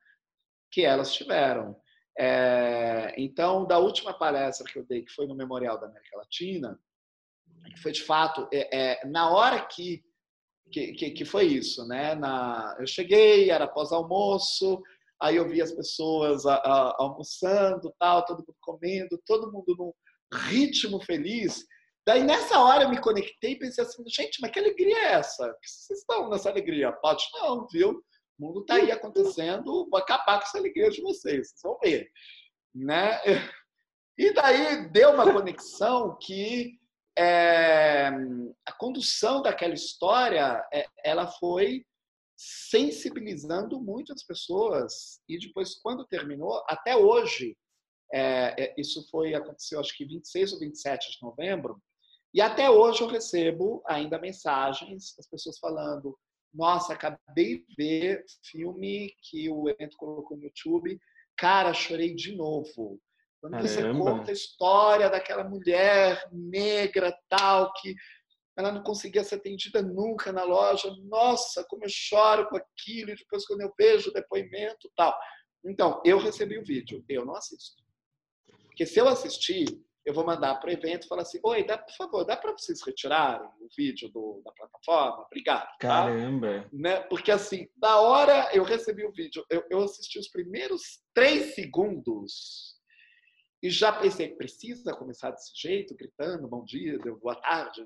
que 0.70 0.85
elas 0.85 1.15
tiveram. 1.15 1.74
É, 2.19 3.15
então, 3.16 3.66
da 3.66 3.78
última 3.78 4.12
palestra 4.12 4.70
que 4.70 4.78
eu 4.78 4.87
dei, 4.87 5.03
que 5.03 5.12
foi 5.12 5.27
no 5.27 5.35
Memorial 5.35 5.81
da 5.81 5.87
América 5.87 6.16
Latina, 6.19 6.78
que 7.74 7.81
foi 7.81 7.93
de 7.93 8.03
fato, 8.03 8.49
é, 8.53 9.01
é, 9.03 9.07
na 9.07 9.31
hora 9.31 9.66
que, 9.66 10.03
que, 10.70 11.11
que, 11.11 11.24
foi 11.24 11.45
isso, 11.45 11.87
né? 11.87 12.15
Na, 12.15 12.77
eu 12.78 12.87
cheguei, 12.87 13.51
era 13.51 13.69
pós-almoço, 13.69 14.83
aí 15.20 15.37
eu 15.37 15.49
vi 15.49 15.61
as 15.61 15.73
pessoas 15.73 16.47
a, 16.47 16.55
a, 16.57 16.97
almoçando, 16.99 17.95
tal, 17.99 18.24
todo 18.24 18.39
mundo 18.39 18.57
comendo, 18.61 19.23
todo 19.27 19.53
mundo 19.53 19.74
num 19.78 19.93
ritmo 20.49 21.01
feliz. 21.01 21.65
Daí, 22.07 22.23
nessa 22.23 22.61
hora, 22.61 22.85
eu 22.85 22.89
me 22.89 23.01
conectei 23.01 23.53
e 23.53 23.59
pensei 23.59 23.83
assim, 23.83 24.05
gente, 24.09 24.41
mas 24.41 24.53
que 24.53 24.61
alegria 24.61 24.97
é 24.97 25.12
essa? 25.15 25.53
Vocês 25.61 25.99
estão 25.99 26.31
nessa 26.31 26.49
alegria? 26.49 26.93
Pode 26.93 27.27
não, 27.35 27.66
viu? 27.66 28.01
O 28.39 28.47
mundo 28.47 28.61
está 28.61 28.74
aí 28.74 28.93
acontecendo, 28.93 29.89
vou 29.91 29.99
acabar 29.99 30.39
com 30.39 30.45
essa 30.45 30.59
alegria 30.59 30.89
de 30.89 31.03
vocês, 31.03 31.49
vocês 31.49 31.61
vão 31.62 31.78
ver. 31.83 32.09
Né? 32.74 33.20
E 34.19 34.33
daí 34.33 34.89
deu 34.93 35.11
uma 35.11 35.31
conexão 35.31 36.16
que 36.19 36.81
é, 37.19 38.09
a 38.65 38.73
condução 38.78 39.43
daquela 39.43 39.74
história 39.74 40.66
é, 40.73 40.87
ela 41.05 41.27
foi 41.27 41.85
sensibilizando 42.35 43.78
muitas 43.78 44.23
pessoas 44.23 45.20
e 45.28 45.39
depois 45.39 45.74
quando 45.83 46.07
terminou 46.07 46.65
até 46.66 46.97
hoje 46.97 47.55
é, 48.11 48.55
é 48.59 48.74
isso 48.78 49.07
foi 49.11 49.35
aconteceu 49.35 49.81
acho 49.81 49.95
que 49.95 50.07
26 50.07 50.55
ou 50.55 50.61
27 50.61 51.11
de 51.11 51.19
novembro 51.23 51.78
e 52.35 52.40
até 52.40 52.70
hoje 52.70 53.03
eu 53.03 53.09
recebo 53.09 53.82
ainda 53.86 54.19
mensagens 54.19 55.15
das 55.16 55.28
pessoas 55.28 55.59
falando 55.59 56.16
nossa, 56.57 56.94
acabei 56.94 57.59
de 57.59 57.74
ver 57.77 58.24
filme 58.43 59.15
que 59.20 59.48
o 59.51 59.69
evento 59.69 59.97
colocou 59.98 60.36
no 60.36 60.44
YouTube. 60.44 60.98
Cara, 61.36 61.74
chorei 61.74 62.15
de 62.15 62.35
novo. 62.35 62.98
Quando 63.40 63.61
você 63.61 63.93
conta 63.93 64.31
a 64.31 64.35
história 64.35 65.11
daquela 65.11 65.44
mulher 65.44 66.27
negra, 66.32 67.16
tal, 67.28 67.73
que 67.74 67.94
ela 68.57 68.73
não 68.73 68.82
conseguia 68.82 69.23
ser 69.23 69.35
atendida 69.35 69.82
nunca 69.82 70.32
na 70.32 70.44
loja. 70.44 70.90
Nossa, 71.05 71.62
como 71.69 71.85
eu 71.85 71.90
choro 71.90 72.48
com 72.48 72.57
aquilo. 72.57 73.11
E 73.11 73.16
depois, 73.16 73.44
quando 73.47 73.61
eu 73.61 73.73
vejo 73.78 74.09
o 74.09 74.15
depoimento, 74.15 74.90
tal. 74.97 75.15
Então, 75.62 76.01
eu 76.07 76.16
recebi 76.16 76.59
o 76.59 76.65
vídeo. 76.65 77.05
Eu 77.07 77.27
não 77.27 77.36
assisto. 77.36 77.85
Porque 78.65 78.86
se 78.86 78.98
eu 78.98 79.07
assistir, 79.07 79.66
eu 80.07 80.15
vou 80.15 80.24
mandar 80.24 80.55
para 80.55 80.70
o 80.70 80.73
evento 80.73 81.05
e 81.05 81.09
falar 81.09 81.23
assim: 81.23 81.41
Oi, 81.43 81.66
dá, 81.66 81.77
por 81.77 81.93
favor, 81.97 82.24
dá 82.24 82.37
para 82.37 82.53
vocês 82.53 82.81
retirarem 82.87 83.49
o 83.61 83.69
vídeo 83.77 84.09
do, 84.11 84.41
da 84.45 84.53
plataforma? 84.53 85.24
Obrigado. 85.27 85.66
Tá? 85.66 85.77
Caramba! 85.78 86.69
Né? 86.73 87.01
Porque 87.01 87.33
assim, 87.33 87.69
na 87.77 87.99
hora 87.99 88.49
eu 88.55 88.62
recebi 88.62 89.05
o 89.05 89.12
vídeo, 89.12 89.45
eu, 89.51 89.65
eu 89.69 89.83
assisti 89.83 90.20
os 90.20 90.28
primeiros 90.28 91.01
três 91.12 91.57
segundos 91.57 92.77
e 93.61 93.69
já 93.69 93.93
pensei: 93.93 94.28
precisa 94.37 94.95
começar 94.95 95.33
desse 95.33 95.51
jeito, 95.61 95.97
gritando 95.97 96.47
bom 96.47 96.65
dia, 96.65 96.97
boa 97.20 97.35
tarde, 97.35 97.85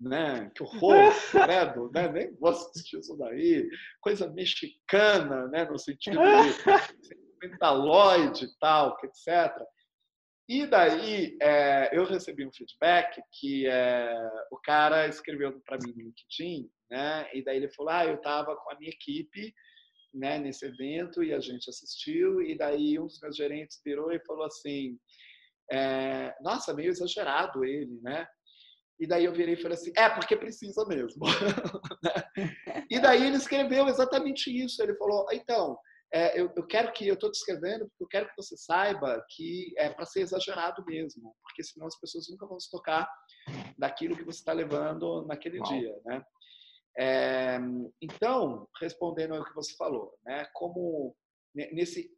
né? 0.00 0.50
Que 0.56 0.64
horror, 0.64 1.12
credo, 1.30 1.88
né? 1.94 2.08
Nem 2.10 2.34
vou 2.34 2.50
assistir 2.50 2.98
isso 2.98 3.16
daí. 3.16 3.68
Coisa 4.00 4.28
mexicana, 4.28 5.46
né? 5.46 5.64
No 5.66 5.78
sentido 5.78 6.18
de 6.18 6.52
sentimentaloide 7.06 8.46
e 8.46 8.58
tal, 8.58 8.98
etc. 9.04 9.56
E 10.48 10.66
daí 10.66 11.36
é, 11.40 11.96
eu 11.96 12.04
recebi 12.04 12.44
um 12.46 12.52
feedback 12.52 13.20
que 13.32 13.66
é, 13.66 14.12
o 14.50 14.58
cara 14.58 15.06
escreveu 15.06 15.60
para 15.64 15.78
mim 15.78 15.92
no 15.92 16.02
LinkedIn, 16.02 16.68
né? 16.90 17.28
E 17.32 17.44
daí 17.44 17.56
ele 17.56 17.70
falou: 17.70 17.92
ah, 17.92 18.04
eu 18.04 18.16
estava 18.16 18.56
com 18.56 18.70
a 18.70 18.78
minha 18.78 18.90
equipe 18.90 19.54
né, 20.12 20.38
nesse 20.38 20.66
evento 20.66 21.22
e 21.22 21.32
a 21.32 21.40
gente 21.40 21.70
assistiu. 21.70 22.42
E 22.42 22.56
daí 22.56 22.98
um 22.98 23.06
dos 23.06 23.20
meus 23.20 23.36
gerentes 23.36 23.80
virou 23.84 24.12
e 24.12 24.20
falou 24.24 24.44
assim: 24.44 24.98
é, 25.70 26.34
nossa, 26.40 26.74
meio 26.74 26.90
exagerado 26.90 27.64
ele, 27.64 28.00
né? 28.02 28.26
E 28.98 29.06
daí 29.06 29.24
eu 29.24 29.32
virei 29.32 29.54
e 29.54 29.62
falei 29.62 29.76
assim: 29.76 29.92
é, 29.96 30.08
porque 30.10 30.36
precisa 30.36 30.84
mesmo. 30.86 31.24
Né? 32.02 32.84
e 32.90 32.98
daí 32.98 33.24
ele 33.26 33.36
escreveu 33.36 33.86
exatamente 33.86 34.50
isso. 34.50 34.82
Ele 34.82 34.96
falou: 34.96 35.24
então 35.32 35.78
é, 36.12 36.38
eu, 36.38 36.52
eu, 36.54 36.66
quero 36.66 36.92
que 36.92 37.08
eu 37.08 37.14
estou 37.14 37.30
descrevendo 37.30 37.88
porque 37.88 38.04
eu 38.04 38.08
quero 38.08 38.28
que 38.28 38.36
você 38.36 38.56
saiba 38.56 39.24
que 39.30 39.72
é 39.78 39.88
para 39.88 40.04
ser 40.04 40.20
exagerado 40.20 40.84
mesmo, 40.84 41.34
porque 41.42 41.64
senão 41.64 41.86
as 41.86 41.98
pessoas 41.98 42.28
nunca 42.28 42.46
vão 42.46 42.60
se 42.60 42.70
tocar 42.70 43.08
daquilo 43.78 44.16
que 44.16 44.24
você 44.24 44.40
está 44.40 44.52
levando 44.52 45.26
naquele 45.26 45.58
Uau. 45.58 45.68
dia, 45.68 46.00
né? 46.04 46.22
É, 46.98 47.58
então, 48.02 48.68
respondendo 48.78 49.34
ao 49.34 49.44
que 49.44 49.54
você 49.54 49.74
falou, 49.76 50.14
né? 50.24 50.46
Como 50.52 51.16
nesse 51.54 52.10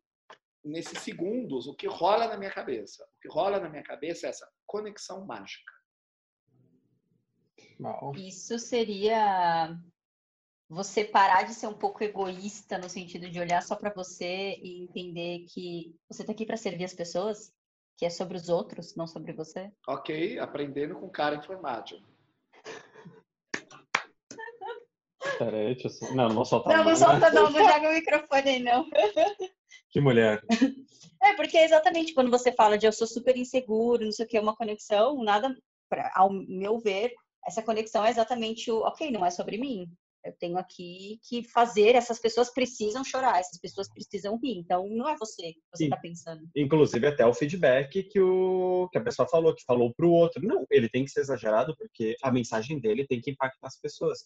nesses 0.64 0.98
segundos, 1.00 1.66
o 1.66 1.74
que 1.74 1.86
rola 1.86 2.26
na 2.26 2.38
minha 2.38 2.50
cabeça, 2.50 3.04
o 3.04 3.20
que 3.20 3.28
rola 3.28 3.60
na 3.60 3.68
minha 3.68 3.82
cabeça 3.82 4.26
é 4.26 4.30
essa 4.30 4.48
conexão 4.66 5.26
mágica. 5.26 5.72
Isso 8.16 8.58
seria 8.58 9.76
você 10.74 11.04
parar 11.04 11.44
de 11.44 11.54
ser 11.54 11.68
um 11.68 11.74
pouco 11.74 12.02
egoísta 12.02 12.76
no 12.76 12.88
sentido 12.88 13.30
de 13.30 13.38
olhar 13.38 13.62
só 13.62 13.76
para 13.76 13.94
você 13.94 14.58
e 14.60 14.82
entender 14.82 15.46
que 15.48 15.94
você 16.08 16.22
está 16.22 16.32
aqui 16.32 16.44
para 16.44 16.56
servir 16.56 16.84
as 16.84 16.92
pessoas, 16.92 17.52
que 17.96 18.04
é 18.04 18.10
sobre 18.10 18.36
os 18.36 18.48
outros, 18.48 18.96
não 18.96 19.06
sobre 19.06 19.32
você. 19.32 19.70
Ok, 19.86 20.38
aprendendo 20.38 20.96
com 20.96 21.08
cara 21.08 21.36
informado. 21.36 22.02
Peraí, 25.38 25.74
deixa 25.74 25.86
eu... 25.86 25.90
Só... 25.90 26.14
Não, 26.14 26.28
não 26.28 26.34
vou 26.34 26.44
soltar. 26.44 26.76
Não, 26.76 26.84
não 26.84 26.96
solta 26.96 27.30
não, 27.30 27.50
não 27.50 27.72
joga 27.72 27.90
o 27.90 27.94
microfone 27.94 28.50
aí 28.50 28.58
não. 28.60 28.86
Que 29.90 30.00
mulher. 30.00 30.42
É, 31.22 31.34
porque 31.34 31.56
é 31.56 31.64
exatamente 31.64 32.14
quando 32.14 32.30
você 32.30 32.52
fala 32.52 32.76
de 32.76 32.86
eu 32.86 32.92
sou 32.92 33.06
super 33.06 33.36
inseguro, 33.36 34.04
não 34.04 34.12
sei 34.12 34.26
o 34.26 34.28
que, 34.28 34.38
uma 34.38 34.56
conexão, 34.56 35.22
nada, 35.22 35.56
pra, 35.88 36.10
ao 36.14 36.30
meu 36.30 36.78
ver, 36.78 37.12
essa 37.46 37.62
conexão 37.62 38.04
é 38.04 38.10
exatamente 38.10 38.70
o, 38.70 38.80
ok, 38.80 39.10
não 39.10 39.24
é 39.24 39.30
sobre 39.30 39.56
mim, 39.56 39.90
Eu 40.24 40.32
tenho 40.32 40.56
aqui 40.56 41.20
que 41.22 41.42
fazer, 41.44 41.94
essas 41.94 42.18
pessoas 42.18 42.50
precisam 42.50 43.04
chorar, 43.04 43.38
essas 43.38 43.58
pessoas 43.60 43.88
precisam 43.92 44.38
rir. 44.38 44.56
Então, 44.56 44.88
não 44.88 45.06
é 45.06 45.16
você 45.16 45.52
que 45.52 45.60
você 45.72 45.84
está 45.84 45.98
pensando. 45.98 46.48
Inclusive, 46.56 47.06
até 47.06 47.26
o 47.26 47.34
feedback 47.34 48.02
que, 48.04 48.20
o, 48.20 48.88
que 48.90 48.96
a 48.96 49.02
pessoa 49.02 49.28
falou, 49.28 49.54
que 49.54 49.62
falou 49.64 49.92
para 49.94 50.06
o 50.06 50.10
outro. 50.10 50.42
Não, 50.42 50.66
ele 50.70 50.88
tem 50.88 51.04
que 51.04 51.10
ser 51.10 51.20
exagerado 51.20 51.76
porque 51.76 52.16
a 52.22 52.32
mensagem 52.32 52.80
dele 52.80 53.06
tem 53.06 53.20
que 53.20 53.32
impactar 53.32 53.66
as 53.66 53.78
pessoas. 53.78 54.20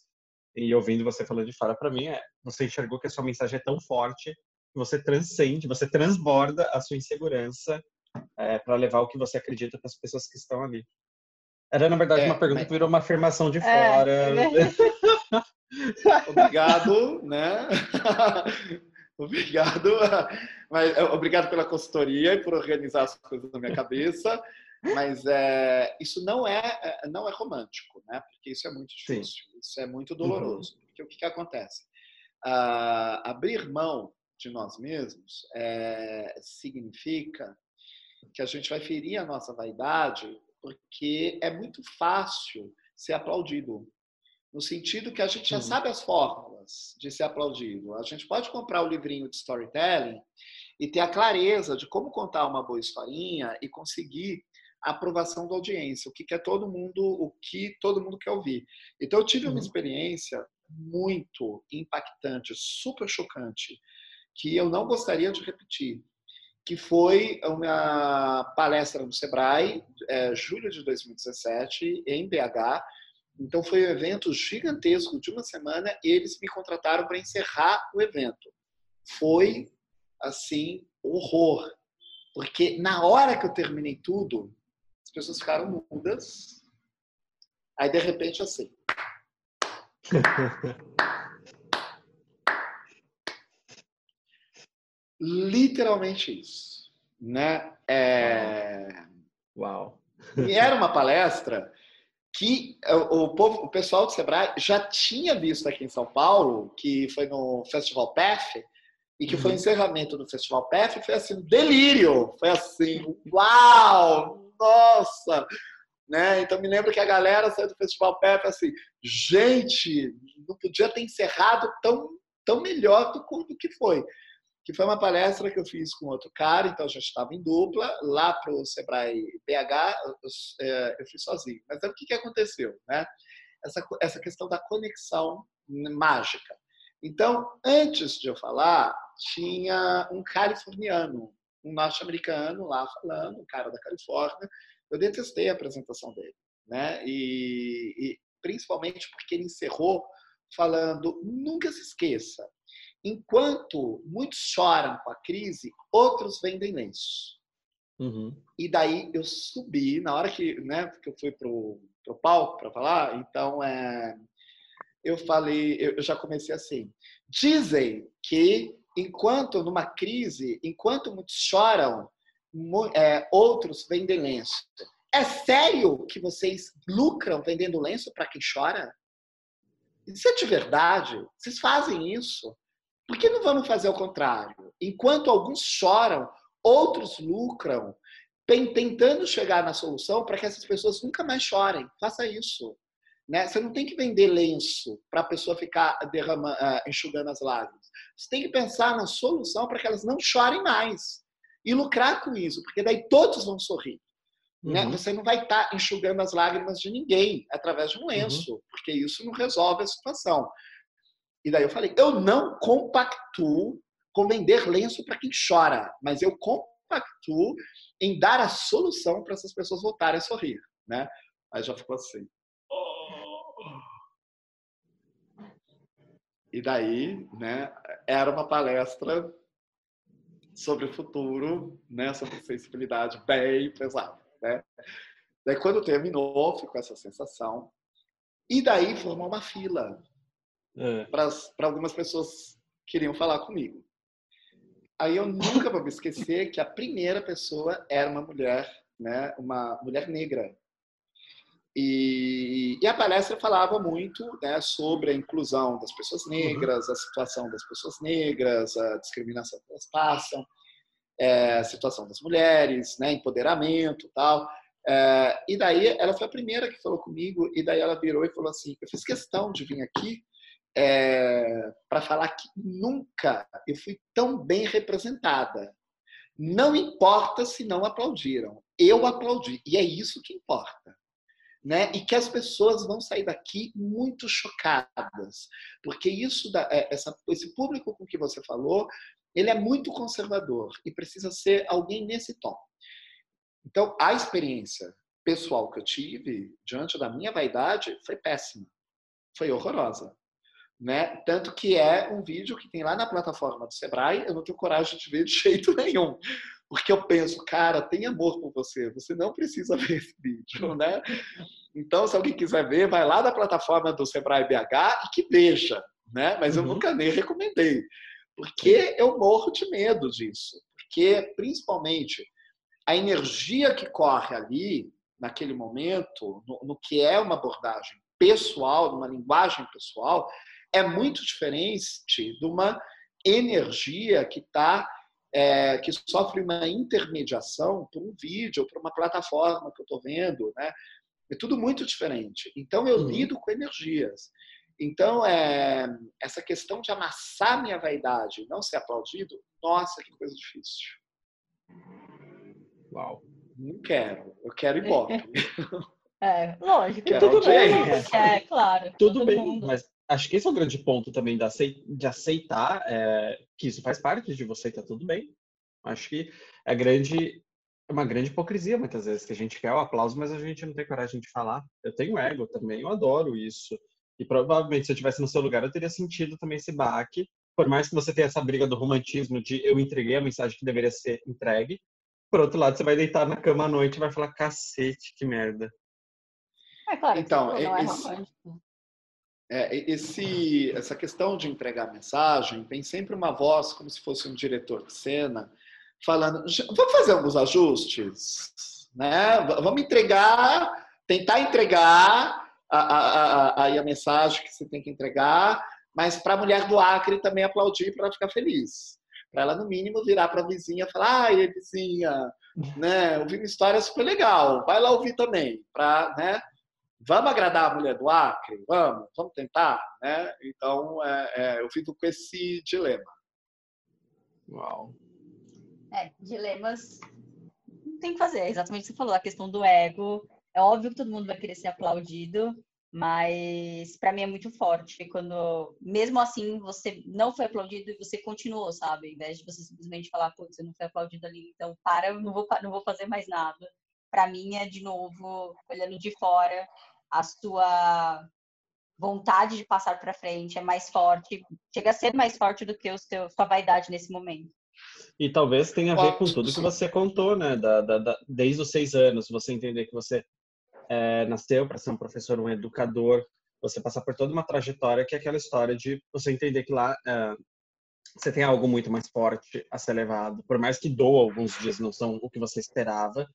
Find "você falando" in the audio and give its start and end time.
1.04-1.46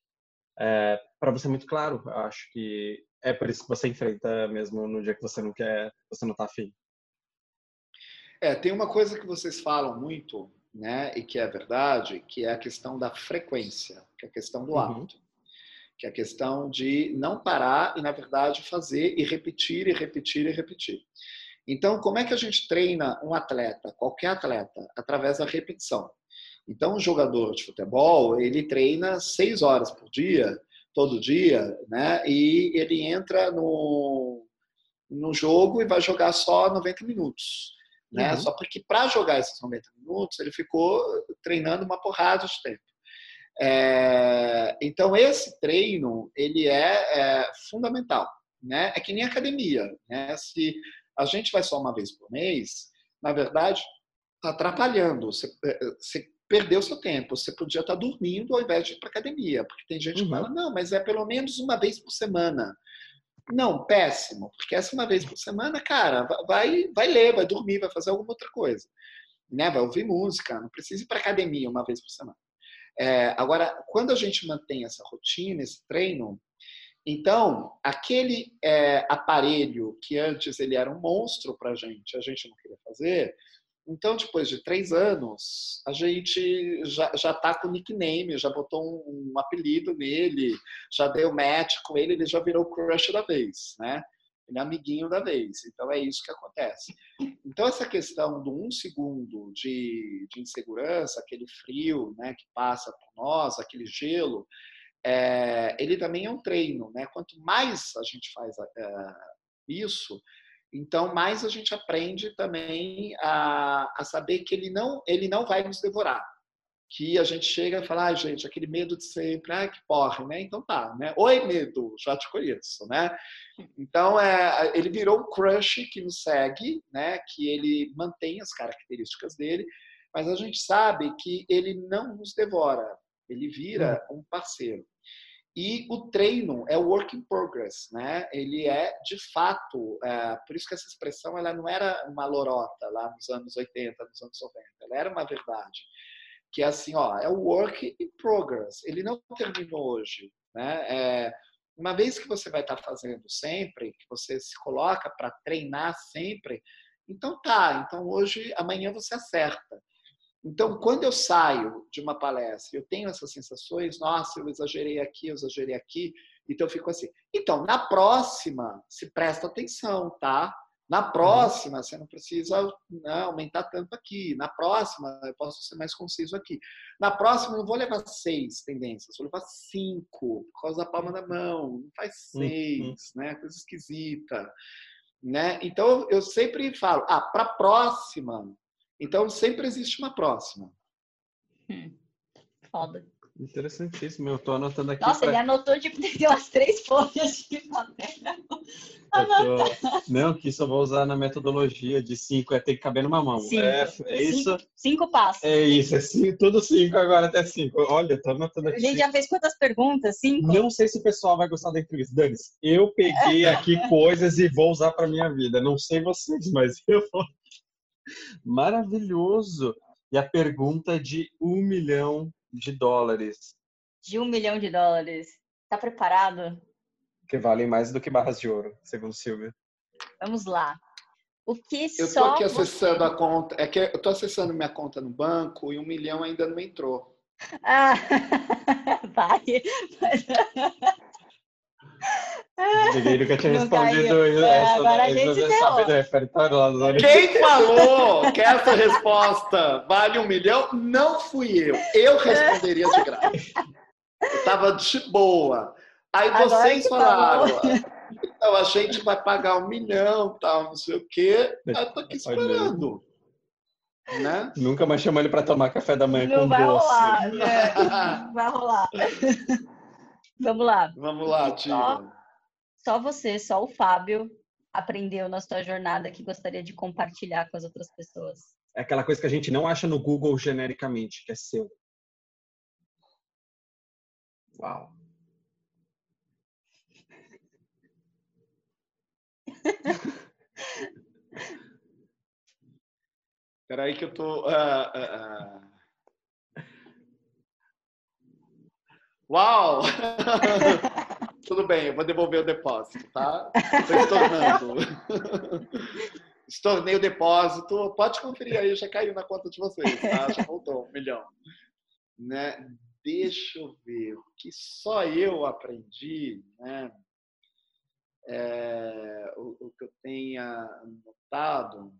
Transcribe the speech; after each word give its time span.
é, 0.59 0.99
para 1.19 1.31
você 1.31 1.47
é 1.47 1.49
muito 1.49 1.65
claro. 1.65 2.01
Acho 2.09 2.49
que 2.51 3.03
é 3.23 3.33
por 3.33 3.49
isso 3.49 3.63
que 3.63 3.69
você 3.69 3.87
enfrenta 3.87 4.47
mesmo 4.47 4.87
no 4.87 5.01
dia 5.01 5.15
que 5.15 5.21
você 5.21 5.41
não 5.41 5.53
quer, 5.53 5.91
você 6.09 6.25
não 6.25 6.33
está 6.33 6.45
afim. 6.45 6.73
É, 8.41 8.53
tem 8.55 8.71
uma 8.71 8.91
coisa 8.91 9.19
que 9.19 9.25
vocês 9.25 9.61
falam 9.61 9.99
muito, 9.99 10.51
né, 10.73 11.13
e 11.15 11.23
que 11.23 11.39
é 11.39 11.47
verdade, 11.47 12.23
que 12.27 12.45
é 12.45 12.51
a 12.51 12.57
questão 12.57 12.99
da 12.99 13.13
frequência, 13.15 14.03
que 14.17 14.25
é 14.25 14.29
a 14.29 14.31
questão 14.31 14.65
do 14.65 14.73
uhum. 14.73 14.79
hábito 14.79 15.23
que 15.97 16.05
é 16.05 16.09
a 16.09 16.13
questão 16.13 16.69
de 16.69 17.13
não 17.15 17.39
parar 17.39 17.97
e, 17.97 18.01
na 18.01 18.11
verdade, 18.11 18.61
fazer 18.63 19.17
e 19.17 19.23
repetir 19.23 19.87
e 19.87 19.93
repetir 19.93 20.45
e 20.45 20.51
repetir. 20.51 21.01
Então, 21.65 22.01
como 22.01 22.17
é 22.17 22.25
que 22.25 22.33
a 22.33 22.37
gente 22.37 22.67
treina 22.67 23.19
um 23.23 23.33
atleta, 23.33 23.93
qualquer 23.93 24.27
atleta, 24.27 24.85
através 24.97 25.37
da 25.37 25.45
repetição? 25.45 26.09
Então, 26.67 26.95
um 26.95 26.99
jogador 26.99 27.53
de 27.53 27.63
futebol, 27.63 28.39
ele 28.39 28.63
treina 28.63 29.19
seis 29.19 29.61
horas 29.61 29.91
por 29.91 30.09
dia, 30.09 30.59
todo 30.93 31.19
dia, 31.19 31.77
né? 31.89 32.23
E 32.27 32.71
ele 32.75 33.01
entra 33.01 33.51
no, 33.51 34.45
no 35.09 35.33
jogo 35.33 35.81
e 35.81 35.87
vai 35.87 36.01
jogar 36.01 36.31
só 36.33 36.73
90 36.73 37.05
minutos. 37.05 37.73
Né? 38.11 38.31
Uhum. 38.33 38.39
Só 38.41 38.51
porque 38.51 38.83
para 38.87 39.07
jogar 39.07 39.39
esses 39.39 39.59
90 39.61 39.89
minutos, 39.97 40.39
ele 40.39 40.51
ficou 40.51 41.01
treinando 41.41 41.83
uma 41.83 41.99
porrada 41.99 42.45
de 42.45 42.61
tempo. 42.63 42.81
É, 43.59 44.75
então 44.81 45.15
esse 45.15 45.59
treino 45.59 46.31
ele 46.35 46.67
é, 46.67 47.19
é, 47.19 47.51
fundamental, 47.69 48.27
né? 48.61 48.91
É 48.95 48.99
que 48.99 49.13
nem 49.13 49.23
academia, 49.23 49.87
né? 50.09 50.35
Se 50.37 50.73
a 51.17 51.25
gente 51.25 51.51
vai 51.51 51.61
só 51.61 51.79
uma 51.79 51.93
vez 51.93 52.17
por 52.17 52.31
mês, 52.31 52.87
na 53.21 53.31
verdade 53.31 53.83
está 54.35 54.49
atrapalhando. 54.49 55.31
Você, 55.31 55.47
é, 55.65 55.79
você 55.99 56.27
perdeu 56.53 56.83
seu 56.83 56.97
tempo. 57.01 57.35
Você 57.35 57.51
podia 57.51 57.81
estar 57.81 57.95
dormindo 57.95 58.53
ao 58.53 58.61
invés 58.61 58.85
de 58.85 58.93
ir 58.93 58.99
para 58.99 59.09
academia, 59.09 59.65
porque 59.65 59.85
tem 59.87 59.99
gente 59.99 60.19
uhum. 60.19 60.25
que 60.25 60.29
fala 60.29 60.49
não, 60.49 60.71
mas 60.71 60.91
é 60.91 60.99
pelo 60.99 61.25
menos 61.25 61.57
uma 61.57 61.77
vez 61.77 61.99
por 61.99 62.11
semana. 62.11 62.77
Não, 63.51 63.83
péssimo, 63.85 64.51
porque 64.55 64.75
essa 64.75 64.95
uma 64.95 65.07
vez 65.07 65.25
por 65.25 65.35
semana, 65.35 65.81
cara, 65.81 66.27
vai, 66.47 66.87
vai 66.95 67.07
ler, 67.07 67.35
vai 67.35 67.47
dormir, 67.47 67.79
vai 67.79 67.89
fazer 67.89 68.11
alguma 68.11 68.29
outra 68.29 68.47
coisa, 68.51 68.87
né? 69.49 69.71
Vai 69.71 69.81
ouvir 69.81 70.05
música, 70.05 70.61
não 70.61 70.69
precisa 70.69 71.01
ir 71.01 71.07
para 71.07 71.17
academia 71.17 71.67
uma 71.67 71.83
vez 71.83 71.99
por 71.99 72.09
semana. 72.09 72.37
É, 72.99 73.29
agora, 73.35 73.75
quando 73.87 74.11
a 74.11 74.15
gente 74.15 74.45
mantém 74.45 74.85
essa 74.85 75.03
rotina, 75.07 75.63
esse 75.63 75.83
treino, 75.87 76.39
então 77.03 77.73
aquele 77.83 78.53
é, 78.63 79.07
aparelho 79.09 79.97
que 80.03 80.19
antes 80.19 80.59
ele 80.59 80.75
era 80.75 80.89
um 80.89 81.01
monstro 81.01 81.57
para 81.57 81.71
a 81.71 81.75
gente, 81.75 82.15
a 82.15 82.21
gente 82.21 82.47
não 82.47 82.55
queria 82.57 82.77
fazer, 82.85 83.35
então 83.87 84.15
depois 84.15 84.47
de 84.47 84.63
três 84.63 84.91
anos 84.91 85.81
a 85.85 85.91
gente 85.91 86.83
já 86.85 87.11
já 87.15 87.31
está 87.31 87.53
com 87.59 87.69
nickname, 87.69 88.37
já 88.37 88.49
botou 88.49 88.81
um, 88.81 89.31
um, 89.33 89.39
apelido 89.39 89.93
nele, 89.95 90.55
já 90.91 91.07
deu 91.07 91.33
match 91.33 91.75
com 91.83 91.97
ele, 91.97 92.13
ele 92.13 92.25
já 92.25 92.39
virou 92.39 92.69
crush 92.69 93.11
da 93.11 93.21
vez, 93.21 93.75
né? 93.79 94.01
Ele 94.47 94.59
é 94.59 94.61
amiguinho 94.61 95.09
da 95.09 95.21
vez. 95.21 95.63
Então 95.65 95.91
é 95.91 95.99
isso 95.99 96.21
que 96.23 96.31
acontece. 96.31 96.93
Então 97.45 97.67
essa 97.67 97.87
questão 97.87 98.43
do 98.43 98.65
um 98.65 98.71
segundo 98.71 99.51
de, 99.53 100.27
de 100.31 100.41
insegurança, 100.41 101.19
aquele 101.19 101.45
frio 101.47 102.13
né, 102.17 102.33
que 102.37 102.45
passa 102.53 102.91
por 102.91 103.23
nós, 103.23 103.57
aquele 103.59 103.85
gelo, 103.85 104.45
é, 105.05 105.75
ele 105.79 105.97
também 105.97 106.25
é 106.25 106.31
um 106.31 106.41
treino, 106.41 106.91
né? 106.93 107.05
Quanto 107.07 107.39
mais 107.41 107.95
a 107.97 108.03
gente 108.03 108.31
faz 108.33 108.55
é, 108.77 109.15
isso, 109.67 110.21
então 110.73 111.13
mais 111.13 111.45
a 111.45 111.49
gente 111.49 111.73
aprende 111.73 112.35
também 112.35 113.15
a, 113.19 113.91
a 113.97 114.03
saber 114.03 114.39
que 114.39 114.55
ele 114.55 114.69
não 114.69 115.01
ele 115.07 115.27
não 115.27 115.45
vai 115.45 115.63
nos 115.63 115.79
devorar 115.79 116.23
que 116.95 117.17
a 117.17 117.23
gente 117.23 117.45
chega 117.45 117.79
e 117.79 117.87
fala, 117.87 118.07
ah, 118.07 118.13
gente, 118.13 118.45
aquele 118.45 118.67
medo 118.67 118.95
de 118.95 119.03
sempre, 119.05 119.51
ah, 119.51 119.67
que 119.67 119.79
porra, 119.87 120.25
né? 120.27 120.41
Então 120.41 120.61
tá, 120.63 120.95
né? 120.95 121.11
Oi, 121.17 121.45
medo, 121.45 121.95
já 121.99 122.15
te 122.15 122.29
conheço, 122.31 122.87
né? 122.87 123.15
Então, 123.77 124.19
é, 124.19 124.71
ele 124.75 124.89
virou 124.89 125.19
um 125.19 125.29
crush 125.29 125.89
que 125.91 126.01
nos 126.01 126.21
segue, 126.21 126.83
né? 126.91 127.17
Que 127.29 127.49
ele 127.49 127.91
mantém 127.95 128.39
as 128.41 128.53
características 128.53 129.35
dele, 129.35 129.65
mas 130.13 130.27
a 130.27 130.35
gente 130.35 130.59
sabe 130.59 131.11
que 131.19 131.45
ele 131.49 131.73
não 131.87 132.15
nos 132.15 132.33
devora, 132.35 132.85
ele 133.27 133.47
vira 133.47 134.05
hum. 134.11 134.19
um 134.19 134.23
parceiro. 134.29 134.85
E 135.55 135.85
o 135.89 136.09
treino 136.09 136.65
é 136.67 136.77
work 136.77 137.15
in 137.15 137.23
progress, 137.25 137.87
né? 137.91 138.27
Ele 138.33 138.67
é, 138.67 138.97
de 139.03 139.17
fato, 139.31 139.99
é, 140.03 140.35
por 140.47 140.55
isso 140.55 140.67
que 140.67 140.73
essa 140.73 140.87
expressão 140.87 141.37
ela 141.37 141.53
não 141.53 141.69
era 141.69 142.05
uma 142.09 142.25
lorota 142.25 142.89
lá 142.89 143.11
nos 143.11 143.29
anos 143.29 143.55
80, 143.55 144.03
nos 144.03 144.21
anos 144.21 144.39
90, 144.41 144.67
ela 144.81 144.97
era 144.97 145.11
uma 145.11 145.25
verdade 145.25 145.79
que 146.53 146.61
é 146.61 146.67
assim, 146.67 146.93
ó, 146.95 147.17
é 147.17 147.27
o 147.27 147.39
work 147.39 147.95
in 147.99 148.11
progress. 148.21 148.83
Ele 148.85 149.01
não 149.01 149.19
terminou 149.35 149.93
hoje, 149.93 150.31
né? 150.53 150.85
É, 150.87 151.33
uma 151.75 151.93
vez 151.93 152.19
que 152.19 152.27
você 152.27 152.51
vai 152.51 152.61
estar 152.61 152.77
fazendo 152.77 153.27
sempre, 153.27 153.91
que 153.91 154.05
você 154.07 154.39
se 154.39 154.53
coloca 154.63 155.09
para 155.17 155.31
treinar 155.43 155.95
sempre, 156.11 156.61
então 157.09 157.41
tá, 157.41 157.83
então 157.85 158.07
hoje, 158.07 158.53
amanhã 158.55 158.93
você 158.93 159.15
acerta. 159.15 159.81
Então, 160.43 160.77
quando 160.79 161.03
eu 161.03 161.11
saio 161.11 161.87
de 161.91 162.01
uma 162.01 162.17
palestra, 162.17 162.77
eu 162.77 162.85
tenho 162.85 163.09
essas 163.09 163.31
sensações, 163.31 163.99
nossa, 163.99 164.39
eu 164.39 164.49
exagerei 164.49 164.99
aqui, 164.99 165.27
eu 165.27 165.35
exagerei 165.35 165.73
aqui, 165.73 166.13
então 166.49 166.67
eu 166.67 166.71
fico 166.71 166.89
assim. 166.89 167.07
Então, 167.33 167.63
na 167.63 167.77
próxima, 167.77 168.83
se 168.89 169.09
presta 169.11 169.47
atenção, 169.47 170.09
tá? 170.19 170.53
Na 170.89 171.05
uhum. 171.05 171.11
próxima, 171.11 171.81
você 171.81 171.97
não 171.97 172.05
precisa 172.05 172.71
né, 172.89 173.21
aumentar 173.21 173.63
tanto 173.63 173.93
aqui. 173.93 174.35
Na 174.35 174.49
próxima, 174.49 175.19
eu 175.23 175.33
posso 175.35 175.63
ser 175.63 175.75
mais 175.75 175.95
conciso 175.95 176.35
aqui. 176.35 176.59
Na 176.99 177.09
próxima, 177.09 177.53
eu 177.53 177.59
não 177.59 177.65
vou 177.65 177.77
levar 177.77 178.05
seis 178.05 178.61
tendências, 178.63 179.15
vou 179.17 179.25
levar 179.25 179.41
cinco, 179.45 180.45
por 180.51 180.61
causa 180.61 180.83
da 180.83 180.91
palma 180.91 181.11
da 181.11 181.25
mão. 181.25 181.79
Não 181.79 181.89
faz 181.95 182.29
uhum. 182.35 182.41
seis, 182.41 182.85
uhum. 183.15 183.23
né? 183.23 183.35
Coisa 183.35 183.55
esquisita. 183.55 184.53
Né? 185.23 185.57
Então, 185.63 186.05
eu 186.09 186.21
sempre 186.21 186.75
falo, 186.75 187.05
ah, 187.07 187.21
para 187.21 187.43
a 187.43 187.53
próxima. 187.53 188.53
Então, 188.99 189.29
sempre 189.29 189.67
existe 189.67 189.99
uma 189.99 190.13
próxima. 190.13 190.71
Hum. 191.69 191.93
Foda. 192.71 193.05
Interessantíssimo, 193.39 194.29
eu 194.29 194.35
estou 194.35 194.55
anotando 194.55 194.91
aqui. 194.91 195.01
Nossa, 195.01 195.21
pra... 195.21 195.29
ele 195.29 195.37
anotou 195.37 195.79
de 195.79 195.89
ter 195.89 196.27
umas 196.27 196.49
três 196.49 196.85
folhas 196.85 197.47
de 197.49 197.59
papel. 197.61 198.07
Tô... 198.47 198.61
Não, 200.07 200.33
que 200.33 200.49
isso 200.49 200.63
eu 200.63 200.67
vou 200.67 200.81
usar 200.81 201.05
na 201.05 201.15
metodologia 201.15 202.01
de 202.01 202.15
cinco, 202.15 202.53
é 202.53 202.59
ter 202.59 202.75
que 202.75 202.81
caber 202.81 203.03
numa 203.03 203.23
mão. 203.23 203.39
Cinco. 203.39 203.61
É, 203.61 203.87
é 204.07 204.21
isso. 204.23 204.57
Cinco, 204.57 204.71
cinco, 204.75 205.11
passos. 205.11 205.43
É 205.43 205.61
isso, 205.61 205.95
é 205.95 205.99
cinco, 205.99 206.37
tudo 206.37 206.61
cinco 206.61 206.97
agora 206.97 207.27
até 207.27 207.43
cinco. 207.43 207.81
Olha, 207.89 208.19
tô 208.21 208.31
anotando 208.31 208.69
aqui. 208.69 208.77
A 208.77 208.79
gente 208.79 208.97
já 208.97 209.11
fez 209.11 209.27
quantas 209.27 209.57
perguntas? 209.57 210.19
Cinco? 210.19 210.47
Não 210.47 210.69
sei 210.69 210.87
se 210.87 210.99
o 210.99 211.03
pessoal 211.03 211.37
vai 211.37 211.47
gostar 211.47 211.71
da 211.71 211.79
entrevista. 211.79 212.15
Dani, 212.15 212.35
eu 212.61 212.91
peguei 212.93 213.45
aqui 213.45 213.77
coisas 213.89 214.37
e 214.37 214.47
vou 214.47 214.71
usar 214.71 214.91
para 214.91 215.07
minha 215.07 215.29
vida. 215.29 215.61
Não 215.61 215.77
sei 215.77 216.01
vocês, 216.01 216.51
mas 216.51 216.81
eu 216.87 217.03
vou. 217.11 217.23
Maravilhoso. 218.43 219.75
E 220.11 220.17
a 220.17 220.27
pergunta 220.27 220.99
de 220.99 221.31
um 221.41 221.55
milhão 221.55 222.31
de 222.51 222.71
dólares. 222.71 223.55
De 224.03 224.19
um 224.19 224.25
milhão 224.25 224.59
de 224.59 224.69
dólares. 224.69 225.27
Tá 225.69 225.77
preparado? 225.77 226.61
Que 227.27 227.37
valem 227.37 227.67
mais 227.67 227.91
do 227.91 227.99
que 227.99 228.09
barras 228.09 228.39
de 228.39 228.47
ouro, 228.47 228.77
segundo 228.83 229.13
Silvia. 229.13 229.53
Vamos 230.21 230.45
lá. 230.45 230.79
O 231.45 231.55
que 231.55 231.89
eu 231.97 232.07
só. 232.07 232.27
Eu 232.27 232.33
aqui 232.33 232.43
acessando 232.43 232.99
você... 232.99 233.03
a 233.05 233.15
conta. 233.15 233.55
É 233.59 233.67
que 233.67 233.79
eu 233.79 234.01
tô 234.01 234.09
acessando 234.09 234.53
minha 234.53 234.69
conta 234.69 235.01
no 235.01 235.09
banco 235.09 235.73
e 235.73 235.79
um 235.79 235.85
milhão 235.85 236.23
ainda 236.23 236.47
não 236.47 236.59
entrou. 236.59 237.17
Ah, 237.63 237.93
vai. 239.13 239.41
Ninguém 242.93 243.17
nunca 243.17 243.37
tinha 243.37 243.53
respondido 243.59 244.27
isso. 244.27 244.43
É, 244.43 244.57
essa, 244.57 244.75
agora 244.75 245.03
a 245.03 245.09
gente 245.09 245.59
sabe 245.59 245.85
do 245.85 245.91
repertório 245.91 246.97
Quem 246.97 247.27
falou 247.41 248.31
que 248.31 248.41
essa 248.41 248.75
resposta 248.75 249.85
vale 249.87 250.19
um 250.19 250.27
milhão 250.27 250.69
não 250.73 251.19
fui 251.19 251.57
eu. 251.57 251.75
Eu 251.93 252.17
responderia 252.17 252.87
de 252.87 253.03
graça. 253.03 253.31
Eu 254.21 254.27
estava 254.37 254.71
de 254.73 255.11
boa. 255.11 255.73
Aí 256.13 256.29
agora 256.29 256.49
vocês 256.49 256.87
falaram, 256.87 257.59
então 258.23 258.55
a 258.55 258.63
gente 258.63 259.03
vai 259.03 259.21
pagar 259.21 259.57
um 259.57 259.67
milhão, 259.67 260.37
tal, 260.39 260.65
não 260.65 260.75
sei 260.75 260.97
o 260.97 261.07
quê. 261.09 261.57
Eu 261.65 261.91
tô 261.91 262.01
aqui 262.01 262.17
esperando. 262.17 263.03
Né? 264.19 264.51
Nunca 264.57 264.85
mais 264.85 265.01
chamou 265.01 265.21
ele 265.21 265.29
para 265.29 265.41
tomar 265.41 265.69
café 265.69 265.95
da 265.95 266.05
manhã 266.05 266.27
não 266.27 266.39
com 266.41 266.49
vai 266.49 266.65
doce. 266.65 266.85
Rolar, 266.85 267.31
né? 267.31 268.31
vai 268.33 268.49
rolar. 268.49 268.89
Vamos 270.39 270.65
lá. 270.65 270.93
Vamos 270.97 271.29
lá, 271.29 271.51
Tia. 271.51 272.12
Só, 272.83 272.99
você, 273.01 273.39
só 273.39 273.63
o 273.63 273.67
Fábio 273.67 274.29
aprendeu 274.73 275.29
na 275.29 275.39
sua 275.39 275.63
jornada 275.63 276.11
que 276.11 276.23
gostaria 276.23 276.61
de 276.61 276.73
compartilhar 276.73 277.49
com 277.49 277.55
as 277.55 277.63
outras 277.63 277.89
pessoas. 277.95 278.53
É 278.75 278.81
aquela 278.81 279.03
coisa 279.03 279.21
que 279.21 279.27
a 279.27 279.29
gente 279.29 279.49
não 279.51 279.65
acha 279.65 279.87
no 279.87 279.99
Google 280.01 280.37
genericamente, 280.37 281.23
que 281.25 281.31
é 281.31 281.35
seu. 281.35 281.71
Uau. 284.59 284.91
Espera 293.61 293.83
aí 293.83 293.95
que 293.95 294.03
eu 294.03 294.13
tô. 294.13 294.41
Uh, 294.41 294.51
uh, 294.51 295.67
uh. 296.57 296.63
Uau! 299.29 299.81
Tudo 301.53 301.67
bem, 301.67 301.85
eu 301.85 301.95
vou 301.95 302.03
devolver 302.03 302.39
o 302.39 302.43
depósito, 302.43 303.07
tá? 303.11 303.51
Estou 303.79 303.95
estornando. 303.95 304.75
Estornei 306.49 306.95
o 306.95 306.99
depósito. 306.99 307.93
Pode 307.93 308.19
conferir 308.21 308.57
aí, 308.57 308.75
já 308.75 308.89
caiu 308.89 309.13
na 309.13 309.23
conta 309.23 309.51
de 309.51 309.59
vocês, 309.59 310.01
tá? 310.01 310.31
Já 310.33 310.41
voltou 310.45 310.87
um 310.87 310.91
milhão. 310.91 311.23
Né? 312.17 312.75
Deixa 313.05 313.59
eu 313.59 313.77
ver. 313.85 314.15
O 314.15 314.23
que 314.35 314.51
só 314.51 315.05
eu 315.05 315.45
aprendi, 315.45 316.43
né? 316.57 316.91
É, 318.27 319.31
o, 319.37 319.55
o, 319.67 319.71
que 319.77 319.83
eu 319.83 319.93
tenha 320.01 320.67
notado. 321.05 321.93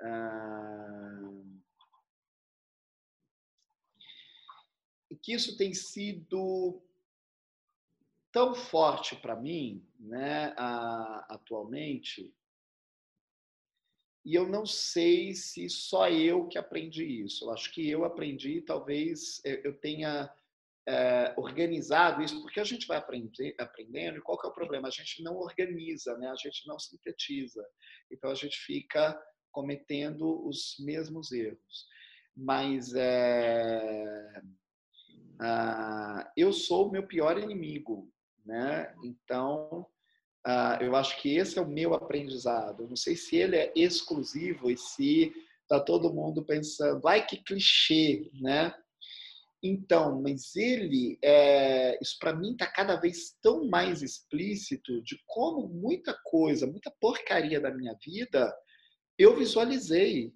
Ah, 0.00 1.28
que 5.22 5.34
isso 5.34 5.54
tem 5.58 5.74
sido 5.74 6.82
tão 8.32 8.54
forte 8.54 9.16
para 9.16 9.36
mim, 9.36 9.86
né, 9.98 10.54
atualmente, 11.28 12.34
e 14.24 14.34
eu 14.34 14.46
não 14.46 14.66
sei 14.66 15.32
se 15.32 15.70
só 15.70 16.08
eu 16.10 16.48
que 16.48 16.58
aprendi 16.58 17.24
isso. 17.24 17.46
Eu 17.46 17.50
acho 17.50 17.72
que 17.72 17.88
eu 17.88 18.04
aprendi, 18.04 18.60
talvez 18.60 19.40
eu 19.42 19.72
tenha 19.80 20.30
é, 20.86 21.32
organizado 21.36 22.22
isso, 22.22 22.40
porque 22.42 22.60
a 22.60 22.64
gente 22.64 22.86
vai 22.86 22.98
aprender, 22.98 23.54
aprendendo, 23.58 24.18
e 24.18 24.20
qual 24.20 24.38
que 24.38 24.46
é 24.46 24.50
o 24.50 24.54
problema? 24.54 24.88
A 24.88 24.90
gente 24.90 25.22
não 25.22 25.36
organiza, 25.36 26.16
né? 26.18 26.28
a 26.28 26.34
gente 26.34 26.66
não 26.66 26.78
sintetiza. 26.78 27.64
Então, 28.10 28.30
a 28.30 28.34
gente 28.34 28.58
fica 28.58 29.18
cometendo 29.50 30.46
os 30.46 30.76
mesmos 30.78 31.32
erros. 31.32 31.86
Mas 32.36 32.94
é, 32.94 34.42
ah, 35.40 36.30
eu 36.36 36.52
sou 36.52 36.88
o 36.88 36.90
meu 36.90 37.06
pior 37.06 37.38
inimigo, 37.38 38.12
né? 38.48 38.92
Então, 39.04 39.86
ah, 40.44 40.78
eu 40.80 40.96
acho 40.96 41.20
que 41.20 41.36
esse 41.36 41.58
é 41.58 41.62
o 41.62 41.68
meu 41.68 41.94
aprendizado. 41.94 42.82
Eu 42.82 42.88
não 42.88 42.96
sei 42.96 43.14
se 43.14 43.36
ele 43.36 43.56
é 43.56 43.72
exclusivo 43.76 44.70
e 44.70 44.76
se 44.76 45.32
está 45.62 45.78
todo 45.78 46.12
mundo 46.12 46.42
pensando, 46.42 47.06
ai 47.06 47.24
que 47.26 47.36
clichê, 47.44 48.30
né? 48.40 48.74
Então, 49.62 50.22
mas 50.22 50.56
ele, 50.56 51.18
é, 51.22 51.98
isso 52.00 52.16
para 52.18 52.34
mim 52.34 52.52
está 52.52 52.66
cada 52.66 52.96
vez 52.96 53.36
tão 53.42 53.68
mais 53.68 54.02
explícito 54.02 55.02
de 55.02 55.20
como 55.26 55.68
muita 55.68 56.18
coisa, 56.24 56.66
muita 56.66 56.90
porcaria 57.00 57.60
da 57.60 57.70
minha 57.70 57.94
vida 58.02 58.52
eu 59.18 59.36
visualizei, 59.36 60.32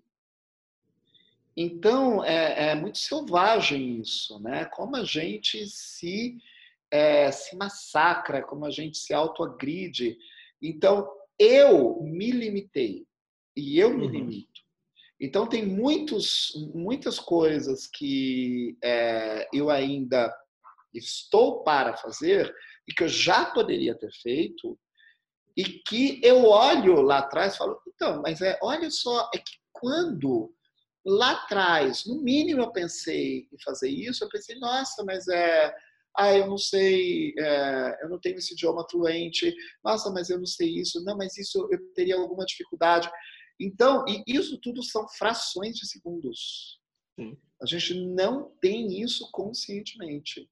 então, 1.57 2.25
é, 2.25 2.71
é, 2.71 2.75
muito 2.75 2.99
selvagem 2.99 4.01
isso, 4.01 4.41
né? 4.41 4.65
Como 4.65 4.97
a 4.97 5.05
gente 5.05 5.67
se, 5.67 6.39
é, 6.93 7.33
se 7.33 7.57
massacra, 7.57 8.43
como 8.43 8.67
a 8.67 8.71
gente 8.71 8.99
se 8.99 9.15
autoagride. 9.15 10.19
Então, 10.61 11.09
eu 11.39 12.01
me 12.03 12.31
limitei 12.31 13.07
e 13.57 13.79
eu 13.79 13.97
me 13.97 14.07
uhum. 14.07 14.13
limito. 14.13 14.61
Então, 15.19 15.47
tem 15.47 15.65
muitos, 15.65 16.53
muitas 16.75 17.19
coisas 17.19 17.87
que 17.87 18.77
é, 18.83 19.49
eu 19.53 19.71
ainda 19.71 20.35
estou 20.93 21.63
para 21.63 21.97
fazer 21.97 22.55
e 22.87 22.93
que 22.93 23.05
eu 23.05 23.09
já 23.09 23.47
poderia 23.47 23.97
ter 23.97 24.13
feito 24.21 24.79
e 25.57 25.65
que 25.65 26.21
eu 26.23 26.45
olho 26.45 27.01
lá 27.01 27.19
atrás 27.19 27.55
e 27.55 27.59
falo, 27.59 27.81
então, 27.87 28.21
mas 28.21 28.41
é, 28.43 28.59
olha 28.63 28.91
só, 28.91 29.31
é 29.35 29.39
que 29.39 29.57
quando 29.73 30.53
lá 31.05 31.33
atrás, 31.33 32.05
no 32.07 32.21
mínimo 32.23 32.63
eu 32.63 32.73
pensei 32.73 33.49
em 33.53 33.63
fazer 33.65 33.89
isso, 33.89 34.25
eu 34.25 34.29
pensei, 34.29 34.59
nossa, 34.59 35.05
mas 35.05 35.27
é, 35.29 35.75
ah, 36.17 36.35
eu 36.37 36.47
não 36.47 36.59
sei, 36.59 37.33
é, 37.39 37.99
eu 38.03 38.09
não 38.09 38.21
tenho 38.21 38.37
esse 38.37 38.53
idioma 38.53 38.87
fluente, 38.91 39.55
nossa, 39.85 40.11
mas 40.11 40.29
eu 40.29 40.39
não 40.39 40.47
sei 40.47 40.69
isso, 40.69 41.03
não, 41.05 41.17
mas 41.17 41.37
isso 41.39 41.69
eu 41.71 41.79
teria 41.95 42.17
alguma 42.17 42.45
dificuldade. 42.45 43.11
Então, 43.61 44.05
e 44.07 44.23
isso 44.27 44.59
tudo 44.61 44.83
são 44.83 45.07
frações 45.09 45.77
de 45.77 45.87
segundos. 45.89 46.81
Sim. 47.19 47.37
A 47.63 47.67
gente 47.67 47.95
não 47.95 48.53
tem 48.61 49.01
isso 49.01 49.29
conscientemente. 49.31 50.49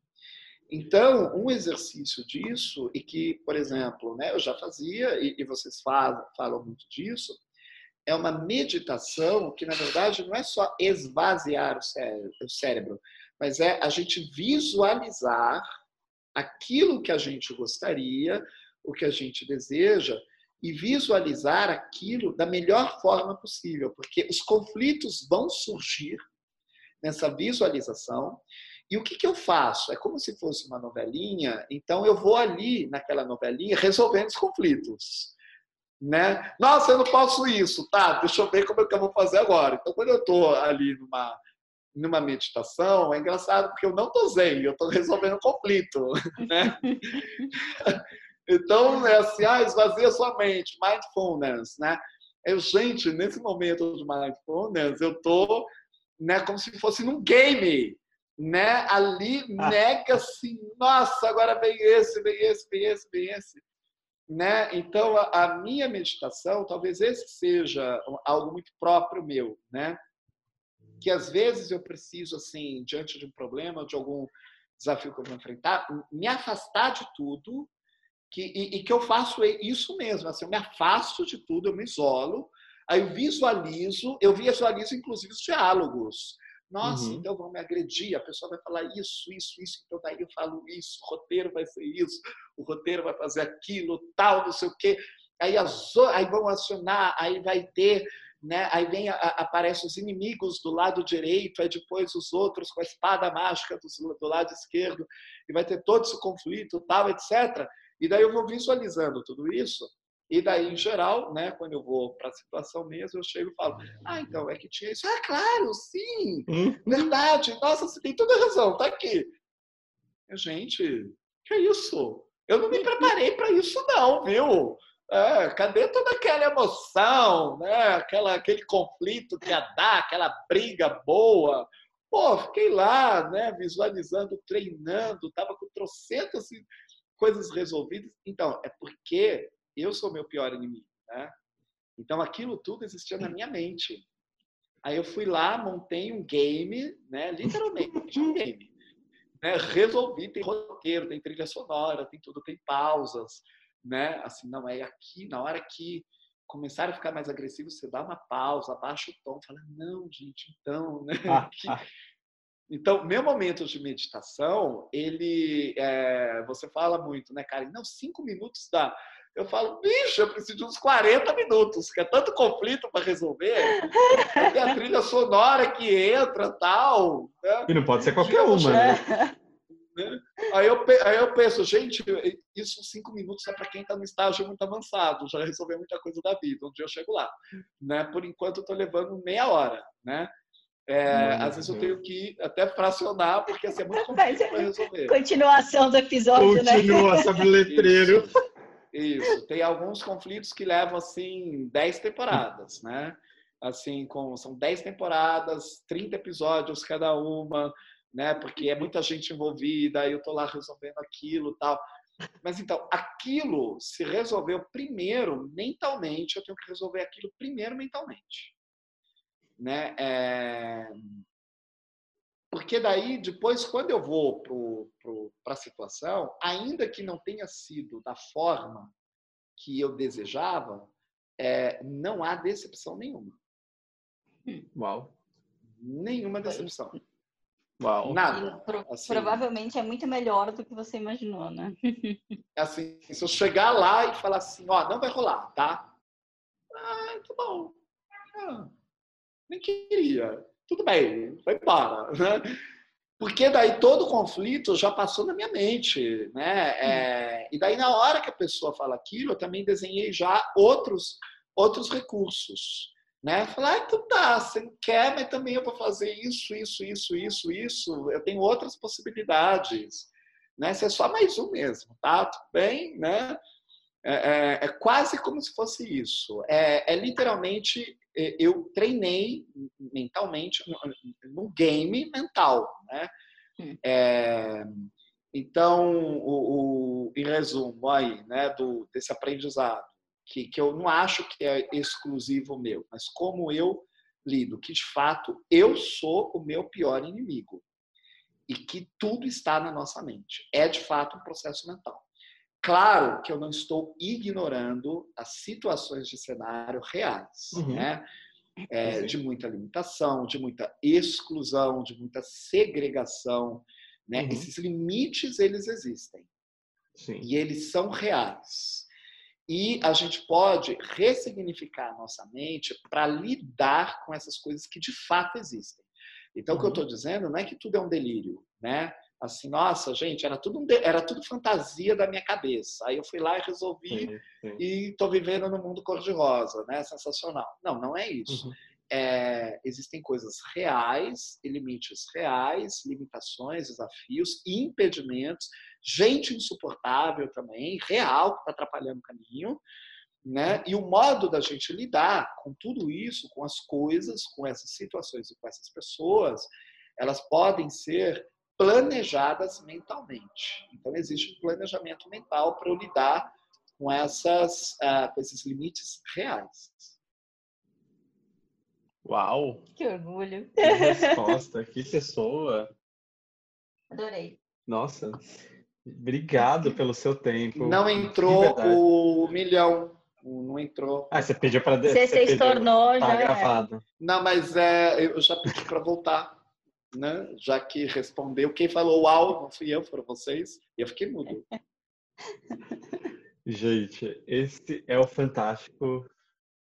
Então, 0.70 1.34
um 1.36 1.50
exercício 1.50 2.24
disso, 2.26 2.90
e 2.94 3.00
que, 3.00 3.34
por 3.44 3.56
exemplo, 3.56 4.16
né, 4.16 4.32
eu 4.32 4.38
já 4.38 4.56
fazia, 4.56 5.20
e, 5.20 5.34
e 5.36 5.44
vocês 5.44 5.80
falam, 5.80 6.24
falam 6.36 6.64
muito 6.64 6.86
disso, 6.88 7.36
é 8.06 8.14
uma 8.14 8.32
meditação 8.32 9.52
que, 9.54 9.66
na 9.66 9.74
verdade, 9.74 10.24
não 10.24 10.34
é 10.34 10.42
só 10.42 10.74
esvaziar 10.80 11.76
o 11.76 11.82
cérebro, 11.82 12.30
o 12.42 12.48
cérebro, 12.48 13.00
mas 13.40 13.58
é 13.58 13.80
a 13.82 13.88
gente 13.88 14.30
visualizar 14.34 15.62
aquilo 16.34 17.02
que 17.02 17.10
a 17.10 17.18
gente 17.18 17.54
gostaria, 17.54 18.44
o 18.84 18.92
que 18.92 19.04
a 19.04 19.10
gente 19.10 19.46
deseja, 19.46 20.16
e 20.62 20.72
visualizar 20.72 21.70
aquilo 21.70 22.36
da 22.36 22.44
melhor 22.44 23.00
forma 23.00 23.34
possível, 23.34 23.90
porque 23.90 24.26
os 24.30 24.42
conflitos 24.42 25.26
vão 25.28 25.48
surgir 25.48 26.18
nessa 27.02 27.34
visualização 27.34 28.38
e 28.90 28.96
o 28.96 29.04
que, 29.04 29.16
que 29.16 29.26
eu 29.26 29.34
faço? 29.34 29.92
É 29.92 29.96
como 29.96 30.18
se 30.18 30.36
fosse 30.36 30.66
uma 30.66 30.78
novelinha, 30.78 31.64
então 31.70 32.04
eu 32.04 32.16
vou 32.16 32.36
ali 32.36 32.88
naquela 32.88 33.24
novelinha 33.24 33.76
resolvendo 33.78 34.28
os 34.28 34.34
conflitos. 34.34 35.34
Né? 36.00 36.52
Nossa, 36.58 36.92
eu 36.92 36.98
não 36.98 37.04
posso 37.04 37.46
isso, 37.46 37.88
tá? 37.90 38.20
Deixa 38.20 38.42
eu 38.42 38.50
ver 38.50 38.64
como 38.64 38.80
é 38.80 38.86
que 38.86 38.94
eu 38.94 39.00
vou 39.00 39.12
fazer 39.12 39.38
agora. 39.38 39.76
Então, 39.80 39.92
quando 39.92 40.08
eu 40.08 40.16
estou 40.16 40.54
ali 40.56 40.98
numa, 40.98 41.38
numa 41.94 42.20
meditação, 42.20 43.12
é 43.12 43.18
engraçado 43.18 43.68
porque 43.70 43.86
eu 43.86 43.94
não 43.94 44.06
estou 44.06 44.28
zen, 44.28 44.62
eu 44.62 44.72
estou 44.72 44.88
resolvendo 44.90 45.38
conflito. 45.40 46.12
Né? 46.48 46.78
então, 48.48 49.06
é 49.06 49.16
assim, 49.16 49.44
ah, 49.44 49.62
esvazia 49.62 50.10
sua 50.10 50.36
mente, 50.36 50.78
mindfulness. 50.82 51.76
Né? 51.78 51.98
Eu, 52.46 52.58
gente, 52.58 53.12
nesse 53.12 53.40
momento 53.40 53.96
de 53.96 54.04
mindfulness, 54.06 55.00
eu 55.00 55.12
estou 55.12 55.66
né, 56.18 56.40
como 56.40 56.58
se 56.58 56.78
fosse 56.78 57.04
num 57.04 57.22
game 57.22 57.98
né? 58.40 58.86
Ali 58.88 59.44
ah. 59.58 59.68
nega 59.68 60.14
assim, 60.14 60.58
nossa, 60.78 61.28
agora 61.28 61.60
vem 61.60 61.76
esse, 61.76 62.22
vem 62.22 62.40
esse, 62.40 62.66
vem 62.70 62.84
esse, 62.86 63.08
vem 63.12 63.28
esse. 63.28 63.62
Né? 64.28 64.74
Então, 64.74 65.16
a, 65.16 65.44
a, 65.44 65.58
minha 65.58 65.88
meditação, 65.88 66.64
talvez 66.64 67.00
esse 67.00 67.28
seja 67.28 68.00
algo 68.24 68.52
muito 68.52 68.72
próprio 68.80 69.22
meu, 69.22 69.58
né? 69.70 69.98
Que 71.00 71.10
às 71.10 71.30
vezes 71.30 71.70
eu 71.70 71.80
preciso, 71.80 72.36
assim, 72.36 72.84
diante 72.84 73.18
de 73.18 73.26
um 73.26 73.30
problema, 73.30 73.86
de 73.86 73.96
algum 73.96 74.26
desafio 74.78 75.12
que 75.12 75.20
eu 75.20 75.24
vou 75.24 75.36
enfrentar, 75.36 75.86
me 76.10 76.26
afastar 76.26 76.90
de 76.90 77.06
tudo 77.14 77.68
que, 78.30 78.42
e, 78.42 78.76
e 78.76 78.84
que 78.84 78.92
eu 78.92 79.00
faço 79.00 79.44
isso 79.44 79.96
mesmo, 79.96 80.28
assim, 80.28 80.44
eu 80.44 80.50
me 80.50 80.56
afasto 80.56 81.26
de 81.26 81.38
tudo, 81.38 81.68
eu 81.68 81.76
me 81.76 81.84
isolo, 81.84 82.48
aí 82.88 83.00
eu 83.00 83.12
visualizo, 83.12 84.16
eu 84.20 84.34
visualizo 84.34 84.94
inclusive 84.94 85.32
os 85.32 85.40
diálogos, 85.40 86.36
nossa, 86.70 87.06
uhum. 87.06 87.14
então 87.14 87.36
vão 87.36 87.50
me 87.50 87.58
agredir, 87.58 88.16
a 88.16 88.20
pessoa 88.20 88.50
vai 88.50 88.60
falar 88.62 88.84
isso, 88.96 89.32
isso, 89.32 89.60
isso, 89.60 89.82
então 89.84 90.00
daí 90.02 90.16
eu 90.20 90.28
falo 90.32 90.62
isso, 90.68 91.00
o 91.02 91.16
roteiro 91.16 91.52
vai 91.52 91.66
ser 91.66 91.84
isso, 91.84 92.20
o 92.56 92.62
roteiro 92.62 93.02
vai 93.02 93.16
fazer 93.16 93.40
aquilo, 93.40 94.00
tal, 94.14 94.44
não 94.44 94.52
sei 94.52 94.68
o 94.68 94.76
quê. 94.78 94.96
Aí, 95.40 95.56
as, 95.56 95.96
aí 96.14 96.26
vão 96.26 96.46
acionar, 96.46 97.16
aí 97.18 97.42
vai 97.42 97.66
ter, 97.74 98.06
né? 98.42 98.68
aí 98.72 98.86
vem, 98.86 99.08
a, 99.08 99.14
aparecem 99.14 99.86
os 99.86 99.96
inimigos 99.96 100.60
do 100.62 100.70
lado 100.70 101.04
direito, 101.04 101.60
aí 101.60 101.68
depois 101.68 102.14
os 102.14 102.32
outros 102.32 102.70
com 102.70 102.80
a 102.80 102.84
espada 102.84 103.30
mágica 103.32 103.78
do, 103.78 104.16
do 104.20 104.26
lado 104.26 104.52
esquerdo, 104.52 105.06
e 105.48 105.52
vai 105.52 105.64
ter 105.64 105.82
todo 105.84 106.04
esse 106.04 106.18
conflito, 106.20 106.80
tal, 106.88 107.10
etc. 107.10 107.66
E 108.00 108.08
daí 108.08 108.22
eu 108.22 108.32
vou 108.32 108.46
visualizando 108.46 109.22
tudo 109.24 109.52
isso, 109.52 109.84
e 110.30 110.40
daí, 110.40 110.72
em 110.72 110.76
geral, 110.76 111.34
né, 111.34 111.50
quando 111.50 111.72
eu 111.72 111.82
vou 111.82 112.14
para 112.14 112.28
a 112.28 112.32
situação 112.32 112.86
mesmo, 112.86 113.18
eu 113.18 113.24
chego 113.24 113.50
e 113.50 113.54
falo: 113.54 113.76
Ah, 114.06 114.20
então 114.20 114.48
é 114.48 114.56
que 114.56 114.68
tinha 114.68 114.92
isso. 114.92 115.04
Ah, 115.04 115.20
claro, 115.26 115.74
sim, 115.74 116.44
uhum. 116.48 116.80
verdade. 116.86 117.58
Nossa, 117.60 117.88
você 117.88 118.00
tem 118.00 118.14
toda 118.14 118.38
razão, 118.38 118.76
tá 118.76 118.86
aqui. 118.86 119.26
Gente, 120.34 121.12
que 121.44 121.54
é 121.54 121.58
isso? 121.58 122.24
Eu 122.46 122.58
não 122.58 122.70
me 122.70 122.78
preparei 122.78 123.32
para 123.32 123.50
isso, 123.50 123.84
não, 123.88 124.22
viu? 124.22 124.76
É, 125.12 125.50
cadê 125.50 125.88
toda 125.88 126.12
aquela 126.12 126.52
emoção, 126.52 127.58
né? 127.58 127.94
aquela, 127.94 128.34
aquele 128.34 128.64
conflito 128.64 129.40
que 129.40 129.48
ia 129.48 129.60
dar, 129.74 129.98
aquela 129.98 130.28
briga 130.48 130.88
boa? 131.04 131.68
Pô, 132.08 132.38
fiquei 132.38 132.70
lá, 132.70 133.28
né, 133.28 133.52
visualizando, 133.52 134.40
treinando, 134.46 135.28
estava 135.28 135.56
com 135.56 135.68
trocentas 135.74 136.48
coisas 137.16 137.50
resolvidas. 137.50 138.10
Então, 138.24 138.60
é 138.64 138.68
porque 138.80 139.48
eu 139.76 139.92
sou 139.92 140.12
meu 140.12 140.24
pior 140.24 140.52
inimigo, 140.52 140.86
né? 141.08 141.30
Então 141.98 142.20
aquilo 142.20 142.56
tudo 142.56 142.84
existia 142.84 143.18
na 143.18 143.28
minha 143.28 143.46
mente. 143.46 144.02
Aí 144.82 144.96
eu 144.96 145.04
fui 145.04 145.26
lá, 145.26 145.58
montei 145.58 146.12
um 146.12 146.24
game, 146.24 146.96
né? 147.10 147.30
Literalmente 147.32 148.18
um 148.18 148.32
game. 148.34 148.70
Né? 149.42 149.56
Resolvi, 149.56 150.32
tem 150.32 150.42
roteiro, 150.42 151.08
tem 151.08 151.20
trilha 151.20 151.46
sonora, 151.46 152.06
tem 152.06 152.18
tudo, 152.22 152.40
tem 152.42 152.58
pausas, 152.64 153.42
né? 153.84 154.20
Assim, 154.24 154.48
não 154.48 154.68
é 154.68 154.82
aqui, 154.82 155.28
na 155.28 155.42
hora 155.42 155.60
que 155.60 156.04
começar 156.46 156.88
a 156.88 156.92
ficar 156.92 157.12
mais 157.12 157.28
agressivo, 157.28 157.70
você 157.70 157.88
dá 157.88 158.02
uma 158.02 158.16
pausa, 158.16 158.72
abaixa 158.72 159.10
o 159.10 159.14
tom, 159.24 159.40
fala, 159.46 159.60
não, 159.76 160.08
gente, 160.10 160.56
então, 160.60 161.04
né? 161.06 161.14
Ah, 161.28 161.50
ah. 161.68 161.80
Então, 162.70 163.04
meu 163.04 163.22
momento 163.22 163.64
de 163.64 163.82
meditação, 163.82 164.88
ele, 164.92 165.74
é, 165.76 166.44
você 166.46 166.68
fala 166.70 167.02
muito, 167.04 167.34
né, 167.34 167.42
Karen? 167.42 167.70
Não, 167.72 167.84
cinco 167.84 168.22
minutos 168.22 168.68
dá. 168.72 168.94
Eu 169.34 169.44
falo, 169.44 169.80
bicho, 169.80 170.20
eu 170.20 170.28
preciso 170.28 170.58
de 170.58 170.64
uns 170.64 170.76
40 170.78 171.34
minutos, 171.34 171.90
que 171.90 172.00
é 172.00 172.04
tanto 172.04 172.32
conflito 172.32 172.88
para 172.92 173.04
resolver. 173.04 173.54
Tem 174.52 174.62
a 174.62 174.74
trilha 174.74 175.02
sonora 175.02 175.70
que 175.70 175.88
entra 175.88 176.50
tal. 176.50 177.30
Né? 177.42 177.66
E 177.68 177.74
não 177.74 177.84
pode 177.84 178.04
ser 178.04 178.12
qualquer 178.12 178.42
uma, 178.42 178.70
né? 178.70 179.36
Né? 180.04 180.18
Aí, 180.54 180.66
eu, 180.66 180.84
aí 181.04 181.16
eu 181.16 181.34
penso, 181.34 181.64
gente, 181.64 182.04
isso 182.56 182.82
cinco 182.84 183.12
minutos 183.12 183.46
é 183.46 183.52
para 183.52 183.68
quem 183.68 183.82
está 183.82 183.96
no 183.96 184.04
estágio 184.04 184.46
muito 184.46 184.62
avançado, 184.62 185.28
já 185.28 185.44
resolveu 185.44 185.78
muita 185.78 185.98
coisa 186.00 186.20
da 186.22 186.38
vida, 186.42 186.66
um 186.66 186.72
dia 186.72 186.84
eu 186.84 186.88
chego 186.88 187.12
lá. 187.12 187.30
Né? 187.80 188.04
Por 188.04 188.24
enquanto, 188.24 188.58
eu 188.58 188.62
estou 188.62 188.76
levando 188.76 189.22
meia 189.24 189.48
hora. 189.48 189.82
Né? 190.04 190.28
É, 190.88 191.34
às 191.34 191.56
vezes 191.56 191.68
eu 191.68 191.78
tenho 191.78 192.02
que 192.02 192.36
até 192.40 192.66
fracionar, 192.66 193.44
porque 193.44 193.66
assim, 193.68 193.82
é 193.82 193.84
muito 193.84 194.04
complexo 194.06 194.48
para 194.48 194.58
resolver. 194.58 195.06
Continuação 195.06 195.90
do 195.90 195.96
episódio, 195.96 196.48
Continua, 196.48 196.64
né? 196.64 196.76
Continua, 196.76 197.16
sabe, 197.22 197.44
letreiro. 197.44 198.24
Isso. 198.24 198.50
Isso, 198.92 199.46
tem 199.46 199.62
alguns 199.62 200.02
conflitos 200.02 200.52
que 200.52 200.64
levam 200.64 200.96
assim 200.96 201.68
10 201.72 202.00
temporadas, 202.00 202.82
né? 202.82 203.16
Assim, 203.62 204.06
com, 204.06 204.36
são 204.36 204.54
10 204.54 204.82
temporadas, 204.82 205.84
30 205.86 206.16
episódios 206.16 206.82
cada 206.82 207.14
uma, 207.14 207.72
né? 208.12 208.34
Porque 208.34 208.68
é 208.68 208.78
muita 208.78 209.02
gente 209.02 209.32
envolvida, 209.32 210.00
aí 210.02 210.12
eu 210.12 210.22
tô 210.22 210.32
lá 210.32 210.46
resolvendo 210.46 210.98
aquilo, 210.98 211.56
tal. 211.56 211.80
Mas 212.42 212.60
então, 212.60 212.88
aquilo 212.92 213.78
se 213.80 214.04
resolveu 214.04 214.64
primeiro 214.70 215.48
mentalmente, 215.48 216.36
eu 216.36 216.44
tenho 216.44 216.56
que 216.56 216.68
resolver 216.68 217.00
aquilo 217.00 217.32
primeiro 217.38 217.76
mentalmente. 217.76 218.54
Né? 219.58 219.94
É... 219.98 220.88
Porque 222.50 222.80
daí, 222.80 223.18
depois, 223.18 223.64
quando 223.64 223.90
eu 223.90 224.04
vou 224.04 224.42
para 225.44 225.52
a 225.54 225.56
situação, 225.56 226.34
ainda 226.42 226.88
que 226.88 227.02
não 227.02 227.18
tenha 227.18 227.46
sido 227.46 228.00
da 228.00 228.16
forma 228.16 228.92
que 229.56 229.78
eu 229.78 229.94
desejava, 229.94 230.88
é, 231.38 231.82
não 231.84 232.24
há 232.24 232.34
decepção 232.34 232.96
nenhuma. 232.96 233.38
Uau. 234.76 235.16
Nenhuma 235.78 236.40
decepção. 236.40 236.90
Uau. 237.82 238.12
Nada. 238.12 238.58
Pro, 238.58 238.84
assim, 238.90 239.12
provavelmente 239.12 239.78
é 239.78 239.82
muito 239.82 240.06
melhor 240.06 240.52
do 240.52 240.64
que 240.64 240.74
você 240.74 240.98
imaginou, 240.98 241.50
né? 241.50 241.74
assim, 242.56 243.00
se 243.02 243.24
eu 243.24 243.28
chegar 243.28 243.70
lá 243.70 244.06
e 244.06 244.14
falar 244.14 244.36
assim, 244.36 244.66
ó, 244.68 244.88
não 244.88 245.00
vai 245.00 245.10
rolar, 245.10 245.52
tá? 245.52 245.92
Ah, 246.74 247.20
tá 247.26 247.34
bom. 247.36 247.72
Ah, 248.36 248.68
nem 249.48 249.58
queria 249.58 250.44
tudo 250.70 250.84
bem, 250.84 251.36
vai 251.44 251.56
embora. 251.56 252.12
Né? 252.12 252.56
Porque 253.18 253.50
daí 253.50 253.80
todo 253.80 254.04
o 254.04 254.08
conflito 254.08 254.76
já 254.76 254.90
passou 254.92 255.26
na 255.26 255.34
minha 255.34 255.50
mente. 255.50 256.30
Né? 256.32 256.70
É, 256.78 257.48
e 257.52 257.58
daí, 257.58 257.76
na 257.76 257.94
hora 257.94 258.20
que 258.20 258.30
a 258.30 258.32
pessoa 258.32 258.72
fala 258.72 258.94
aquilo, 258.94 259.32
eu 259.32 259.38
também 259.38 259.64
desenhei 259.64 260.12
já 260.12 260.40
outros, 260.56 261.18
outros 261.56 261.90
recursos. 261.90 262.92
Né? 263.22 263.46
Falar, 263.48 263.74
ah, 263.74 263.84
então 263.86 264.08
tá, 264.08 264.40
você 264.40 264.60
não 264.60 264.74
quer, 264.80 265.14
mas 265.14 265.28
também 265.28 265.54
eu 265.54 265.64
vou 265.64 265.76
fazer 265.76 266.12
isso, 266.14 266.54
isso, 266.54 266.82
isso, 266.84 267.16
isso, 267.16 267.52
isso. 267.52 268.10
Eu 268.10 268.22
tenho 268.22 268.40
outras 268.40 268.76
possibilidades. 268.76 270.06
né? 270.58 270.72
Você 270.72 270.86
é 270.86 270.88
só 270.88 271.10
mais 271.10 271.38
um 271.38 271.50
mesmo, 271.50 271.94
tá? 272.00 272.24
Tudo 272.24 272.44
bem, 272.52 272.98
né? 272.98 273.36
É, 274.02 274.14
é, 274.14 274.58
é 274.62 274.68
quase 274.68 275.20
como 275.22 275.40
se 275.42 275.52
fosse 275.54 275.86
isso. 275.86 276.42
É, 276.48 276.92
é, 276.92 276.96
literalmente 276.96 277.98
eu 278.14 278.70
treinei 278.74 279.46
mentalmente 279.78 280.64
no, 280.66 280.78
no 281.32 281.50
game 281.50 282.10
mental, 282.14 282.68
né? 282.90 283.08
Hum. 283.58 283.78
É, 283.84 284.64
então, 285.32 285.94
o, 286.18 287.08
o, 287.08 287.12
em 287.16 287.24
resumo 287.24 287.88
aí, 287.88 288.26
né, 288.26 288.50
do, 288.54 288.88
desse 288.92 289.12
aprendizado, 289.12 289.84
que, 290.30 290.46
que 290.46 290.60
eu 290.60 290.76
não 290.76 290.88
acho 290.88 291.28
que 291.28 291.44
é 291.44 291.68
exclusivo 291.72 292.58
meu, 292.58 292.86
mas 292.90 293.08
como 293.08 293.50
eu 293.50 293.84
lido, 294.24 294.58
que 294.58 294.72
de 294.72 294.84
fato 294.92 295.36
eu 295.50 295.76
sou 295.76 296.30
o 296.34 296.44
meu 296.44 296.64
pior 296.64 297.04
inimigo 297.04 297.62
e 298.48 298.54
que 298.54 298.88
tudo 298.98 299.26
está 299.26 299.58
na 299.60 299.72
nossa 299.72 300.02
mente. 300.02 300.48
É 300.52 300.68
de 300.68 300.80
fato 300.80 301.16
um 301.16 301.22
processo 301.22 301.66
mental. 301.66 302.00
Claro 302.62 303.22
que 303.22 303.32
eu 303.32 303.38
não 303.38 303.50
estou 303.50 303.96
ignorando 303.98 305.10
as 305.16 305.36
situações 305.36 306.08
de 306.08 306.18
cenário 306.18 306.80
reais, 306.92 307.50
uhum. 307.54 307.74
né? 307.74 308.04
É, 308.68 309.02
de 309.02 309.16
muita 309.16 309.48
limitação, 309.48 310.26
de 310.26 310.38
muita 310.38 310.70
exclusão, 310.82 311.82
de 311.82 311.98
muita 311.98 312.20
segregação, 312.22 313.64
né? 314.06 314.22
Uhum. 314.22 314.28
Esses 314.28 314.58
limites 314.58 315.38
eles 315.38 315.66
existem 315.66 316.26
Sim. 316.94 317.20
e 317.22 317.36
eles 317.36 317.70
são 317.70 317.88
reais. 317.88 318.84
E 319.50 319.80
a 319.82 319.92
gente 319.92 320.24
pode 320.28 320.78
ressignificar 320.92 321.90
a 321.90 321.98
nossa 321.98 322.24
mente 322.32 322.72
para 322.88 323.04
lidar 323.08 324.06
com 324.06 324.14
essas 324.14 324.38
coisas 324.38 324.64
que 324.64 324.78
de 324.78 324.92
fato 325.08 325.38
existem. 325.38 325.84
Então, 326.36 326.54
uhum. 326.54 326.58
o 326.58 326.60
que 326.60 326.66
eu 326.66 326.68
estou 326.68 326.84
uhum. 326.84 326.90
dizendo 326.90 327.28
não 327.28 327.36
é 327.36 327.44
que 327.44 327.56
tudo 327.56 327.76
é 327.76 327.80
um 327.80 327.88
delírio, 327.88 328.40
né? 328.62 328.94
Assim, 329.20 329.50
nossa, 329.50 329.92
gente, 329.92 330.24
era 330.24 330.38
tudo, 330.38 330.60
um 330.60 330.64
de... 330.64 330.76
era 330.76 331.02
tudo 331.02 331.26
fantasia 331.26 331.96
da 331.96 332.06
minha 332.06 332.24
cabeça. 332.24 332.84
Aí 332.86 332.96
eu 332.96 333.04
fui 333.04 333.18
lá 333.18 333.38
e 333.38 333.42
resolvi 333.42 333.88
sim, 333.88 334.18
sim. 334.40 334.56
e 334.60 334.90
estou 334.90 335.10
vivendo 335.10 335.50
no 335.50 335.60
mundo 335.60 335.82
cor-de-rosa, 335.82 336.64
né? 336.68 336.84
Sensacional. 336.84 337.48
Não, 337.64 337.80
não 337.80 337.96
é 337.96 338.08
isso. 338.08 338.46
Uhum. 338.46 338.54
É, 338.92 339.60
existem 339.64 340.00
coisas 340.00 340.36
reais 340.54 341.40
e 341.42 341.48
limites 341.48 342.06
reais, 342.14 342.84
limitações, 342.86 343.66
desafios, 343.66 344.42
impedimentos, 344.46 345.48
gente 345.82 346.34
insuportável 346.34 347.30
também, 347.32 347.78
real, 347.88 348.34
que 348.34 348.40
está 348.40 348.52
atrapalhando 348.52 348.98
o 348.98 349.02
caminho. 349.02 349.60
Né? 350.24 350.62
E 350.66 350.74
o 350.74 350.82
modo 350.82 351.30
da 351.30 351.40
gente 351.40 351.72
lidar 351.72 352.34
com 352.42 352.54
tudo 352.60 352.90
isso, 352.90 353.28
com 353.30 353.42
as 353.42 353.58
coisas, 353.60 354.24
com 354.36 354.46
essas 354.46 354.70
situações 354.76 355.30
e 355.30 355.36
com 355.36 355.48
essas 355.48 355.70
pessoas, 355.70 356.46
elas 356.98 357.20
podem 357.28 357.70
ser 357.70 358.26
planejadas 358.58 359.64
mentalmente. 359.64 360.68
Então 360.74 360.94
existe 360.94 361.34
um 361.34 361.40
planejamento 361.40 362.08
mental 362.10 362.58
para 362.58 362.68
eu 362.68 362.76
lidar 362.76 363.32
com 363.78 363.90
essas, 363.90 364.72
uh, 364.82 365.10
com 365.14 365.20
esses 365.22 365.46
limites 365.46 366.02
reais. 366.14 366.70
Uau! 369.08 369.62
Que 369.74 369.86
orgulho! 369.86 370.50
Que 370.50 370.60
resposta, 370.60 371.64
que 371.64 371.82
pessoa! 371.82 372.68
Adorei. 373.90 374.38
Nossa, 374.66 375.10
obrigado 375.86 376.72
pelo 376.72 376.94
seu 376.94 377.14
tempo. 377.14 377.66
Não 377.66 377.88
entrou 377.88 378.54
o 379.24 379.28
milhão 379.28 379.90
não 380.22 380.58
entrou. 380.58 381.08
Ah, 381.10 381.22
você 381.22 381.34
pediu 381.34 381.60
para 381.60 381.76
Você, 381.76 382.06
você 382.06 382.24
estornou 382.24 382.98
tá 382.98 383.00
já. 383.00 383.14
É. 383.14 383.22
gravado. 383.22 383.82
Não, 383.98 384.22
mas 384.22 384.56
é, 384.56 385.06
eu 385.06 385.20
já 385.20 385.36
pedi 385.36 385.64
para 385.64 385.78
voltar, 385.78 386.36
né? 386.94 387.28
Já 387.38 387.58
que 387.58 387.86
respondeu. 387.86 388.52
Quem 388.52 388.68
falou 388.68 389.02
uau 389.02 389.42
não 389.42 389.50
fui 389.50 389.70
eu, 389.70 389.82
foram 389.82 390.04
vocês. 390.04 390.60
E 390.76 390.82
eu 390.82 390.86
fiquei 390.86 391.10
mudo. 391.10 391.44
Gente, 393.46 394.22
esse 394.26 394.84
é 394.86 394.98
o 394.98 395.06
fantástico 395.06 396.08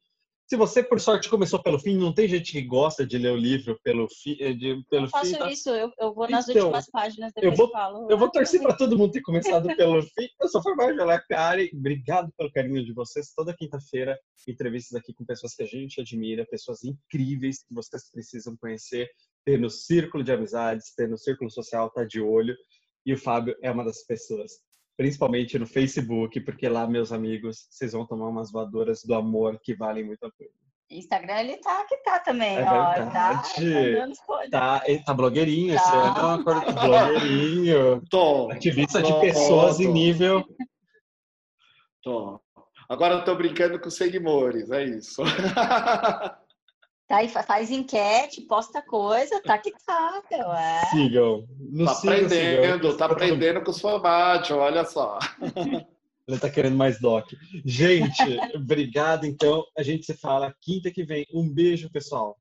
se 0.48 0.56
você, 0.56 0.84
por 0.84 1.00
sorte, 1.00 1.28
começou 1.28 1.62
pelo 1.62 1.80
fim, 1.80 1.98
não 1.98 2.14
tem 2.14 2.28
gente 2.28 2.52
que 2.52 2.62
gosta 2.62 3.06
de 3.06 3.18
ler 3.18 3.32
o 3.32 3.36
livro 3.36 3.80
pelo, 3.84 4.08
fi, 4.08 4.38
eh, 4.40 4.54
de, 4.54 4.84
pelo 4.90 5.06
eu 5.06 5.10
faço 5.10 5.32
fim. 5.32 5.38
tá? 5.38 5.52
isso, 5.52 5.70
eu, 5.72 5.92
eu 6.00 6.14
vou 6.14 6.30
nas 6.30 6.48
Então, 6.48 6.68
últimas 6.68 6.90
páginas 6.90 7.32
depois 7.34 7.52
eu 7.52 7.58
vou- 7.58 7.72
falo. 7.72 8.08
Eu 8.12 8.18
vou 8.18 8.28
ah, 8.28 8.32
torcer 8.32 8.62
para 8.62 8.78
todo 8.78 8.96
mundo 8.98 9.12
ter 9.12 9.22
começado 9.22 9.68
pelo 9.76 10.02
fim. 10.04 10.28
Eu 10.40 10.48
sou 10.48 10.62
Formaggio, 10.62 11.02
ela 11.02 11.14
é 11.14 11.16
a 11.16 11.22
Karen. 11.22 11.68
Obrigado 11.74 12.32
pelo 12.38 12.52
carinho 12.52 12.86
de 12.86 12.94
vocês. 12.94 13.34
Toda 13.36 13.56
quinta-feira, 13.56 14.18
entrevistas 14.48 14.96
aqui 15.00 15.14
com 15.14 15.26
pessoas 15.26 15.56
que 15.56 15.64
a 15.64 15.66
gente 15.66 16.00
admira, 16.00 16.46
pessoas 16.46 16.84
incríveis 16.84 17.64
que 17.64 17.74
vocês 17.74 18.12
precisam 18.12 18.56
conhecer, 18.58 19.10
ter 19.44 19.60
no 19.60 19.70
círculo 19.70 20.24
de 20.24 20.32
amizades, 20.32 20.94
ter 20.96 21.10
no 21.10 21.18
círculo 21.18 21.50
social, 21.50 21.90
tá 21.90 22.04
de 22.04 22.22
olho. 22.22 22.56
E 23.04 23.14
o 23.14 23.18
Fábio 23.18 23.56
é 23.64 23.72
uma 23.72 23.84
das 23.84 24.04
pessoas. 24.06 24.52
Principalmente 24.98 25.60
no 25.60 25.68
Facebook, 25.68 26.40
porque 26.42 26.70
lá, 26.70 26.88
meus 26.88 27.12
amigos, 27.12 27.68
vocês 27.70 27.92
vão 27.92 28.06
tomar 28.06 28.30
umas 28.30 28.52
voadoras 28.52 29.04
do 29.04 29.14
amor 29.14 29.60
que 29.62 29.76
valem 29.76 30.06
muito 30.06 30.26
a 30.26 30.32
pena. 30.32 30.52
Instagram 30.90 31.40
ele 31.42 31.58
tá 31.58 31.84
que 31.86 31.98
tá 31.98 32.20
também, 32.20 32.58
É 32.58 32.64
ó. 32.64 32.94
verdade. 32.94 33.50
Tá, 34.50 34.50
tá. 34.50 34.80
Tá, 34.80 34.84
ele 34.86 35.04
tá 35.04 35.14
blogueirinho 35.14 35.74
esse 35.76 35.84
Tá. 35.84 35.98
ano, 35.98 36.18
é 36.18 36.54
uma 36.54 36.66
de 36.66 36.74
blogueirinho. 36.74 38.02
Tom, 38.10 38.52
Ativista 38.52 39.02
de 39.02 39.10
Tom, 39.12 39.20
pessoas 39.22 39.80
em 39.80 39.88
Tom, 39.88 39.94
nível. 39.94 40.44
Tom. 42.04 42.40
Agora 42.88 43.16
eu 43.16 43.24
tô 43.26 43.36
brincando 43.36 43.80
com 43.80 43.88
os 43.88 43.96
seguidores, 43.96 44.70
é 44.70 44.84
isso. 44.86 45.24
Tá 47.08 47.18
aí, 47.18 47.30
fa- 47.30 47.44
faz 47.44 47.70
enquete, 47.70 48.42
posta 48.42 48.82
coisa, 48.82 49.40
tá 49.44 49.58
que 49.60 49.72
tá, 49.86 50.22
meu. 50.32 50.52
É. 50.52 50.82
Sigam. 50.90 51.46
No 51.60 51.86
Tá 51.86 51.94
sigam, 51.94 52.16
aprendendo, 52.16 52.82
sigam. 52.84 52.98
tá 52.98 53.06
aprendendo 53.06 53.62
com 53.64 53.70
os 53.72 53.80
formatos, 53.80 54.52
olha 54.52 54.84
só. 54.86 55.20
Ele 56.28 56.40
tá 56.40 56.50
querendo 56.50 56.76
mais 56.76 57.00
doc. 57.00 57.28
Gente, 57.64 58.16
obrigado. 58.56 59.26
Então, 59.26 59.64
a 59.78 59.84
gente 59.84 60.04
se 60.06 60.16
fala 60.16 60.56
quinta 60.60 60.90
que 60.90 61.04
vem. 61.04 61.28
Um 61.32 61.48
beijo, 61.48 61.88
pessoal. 61.92 62.36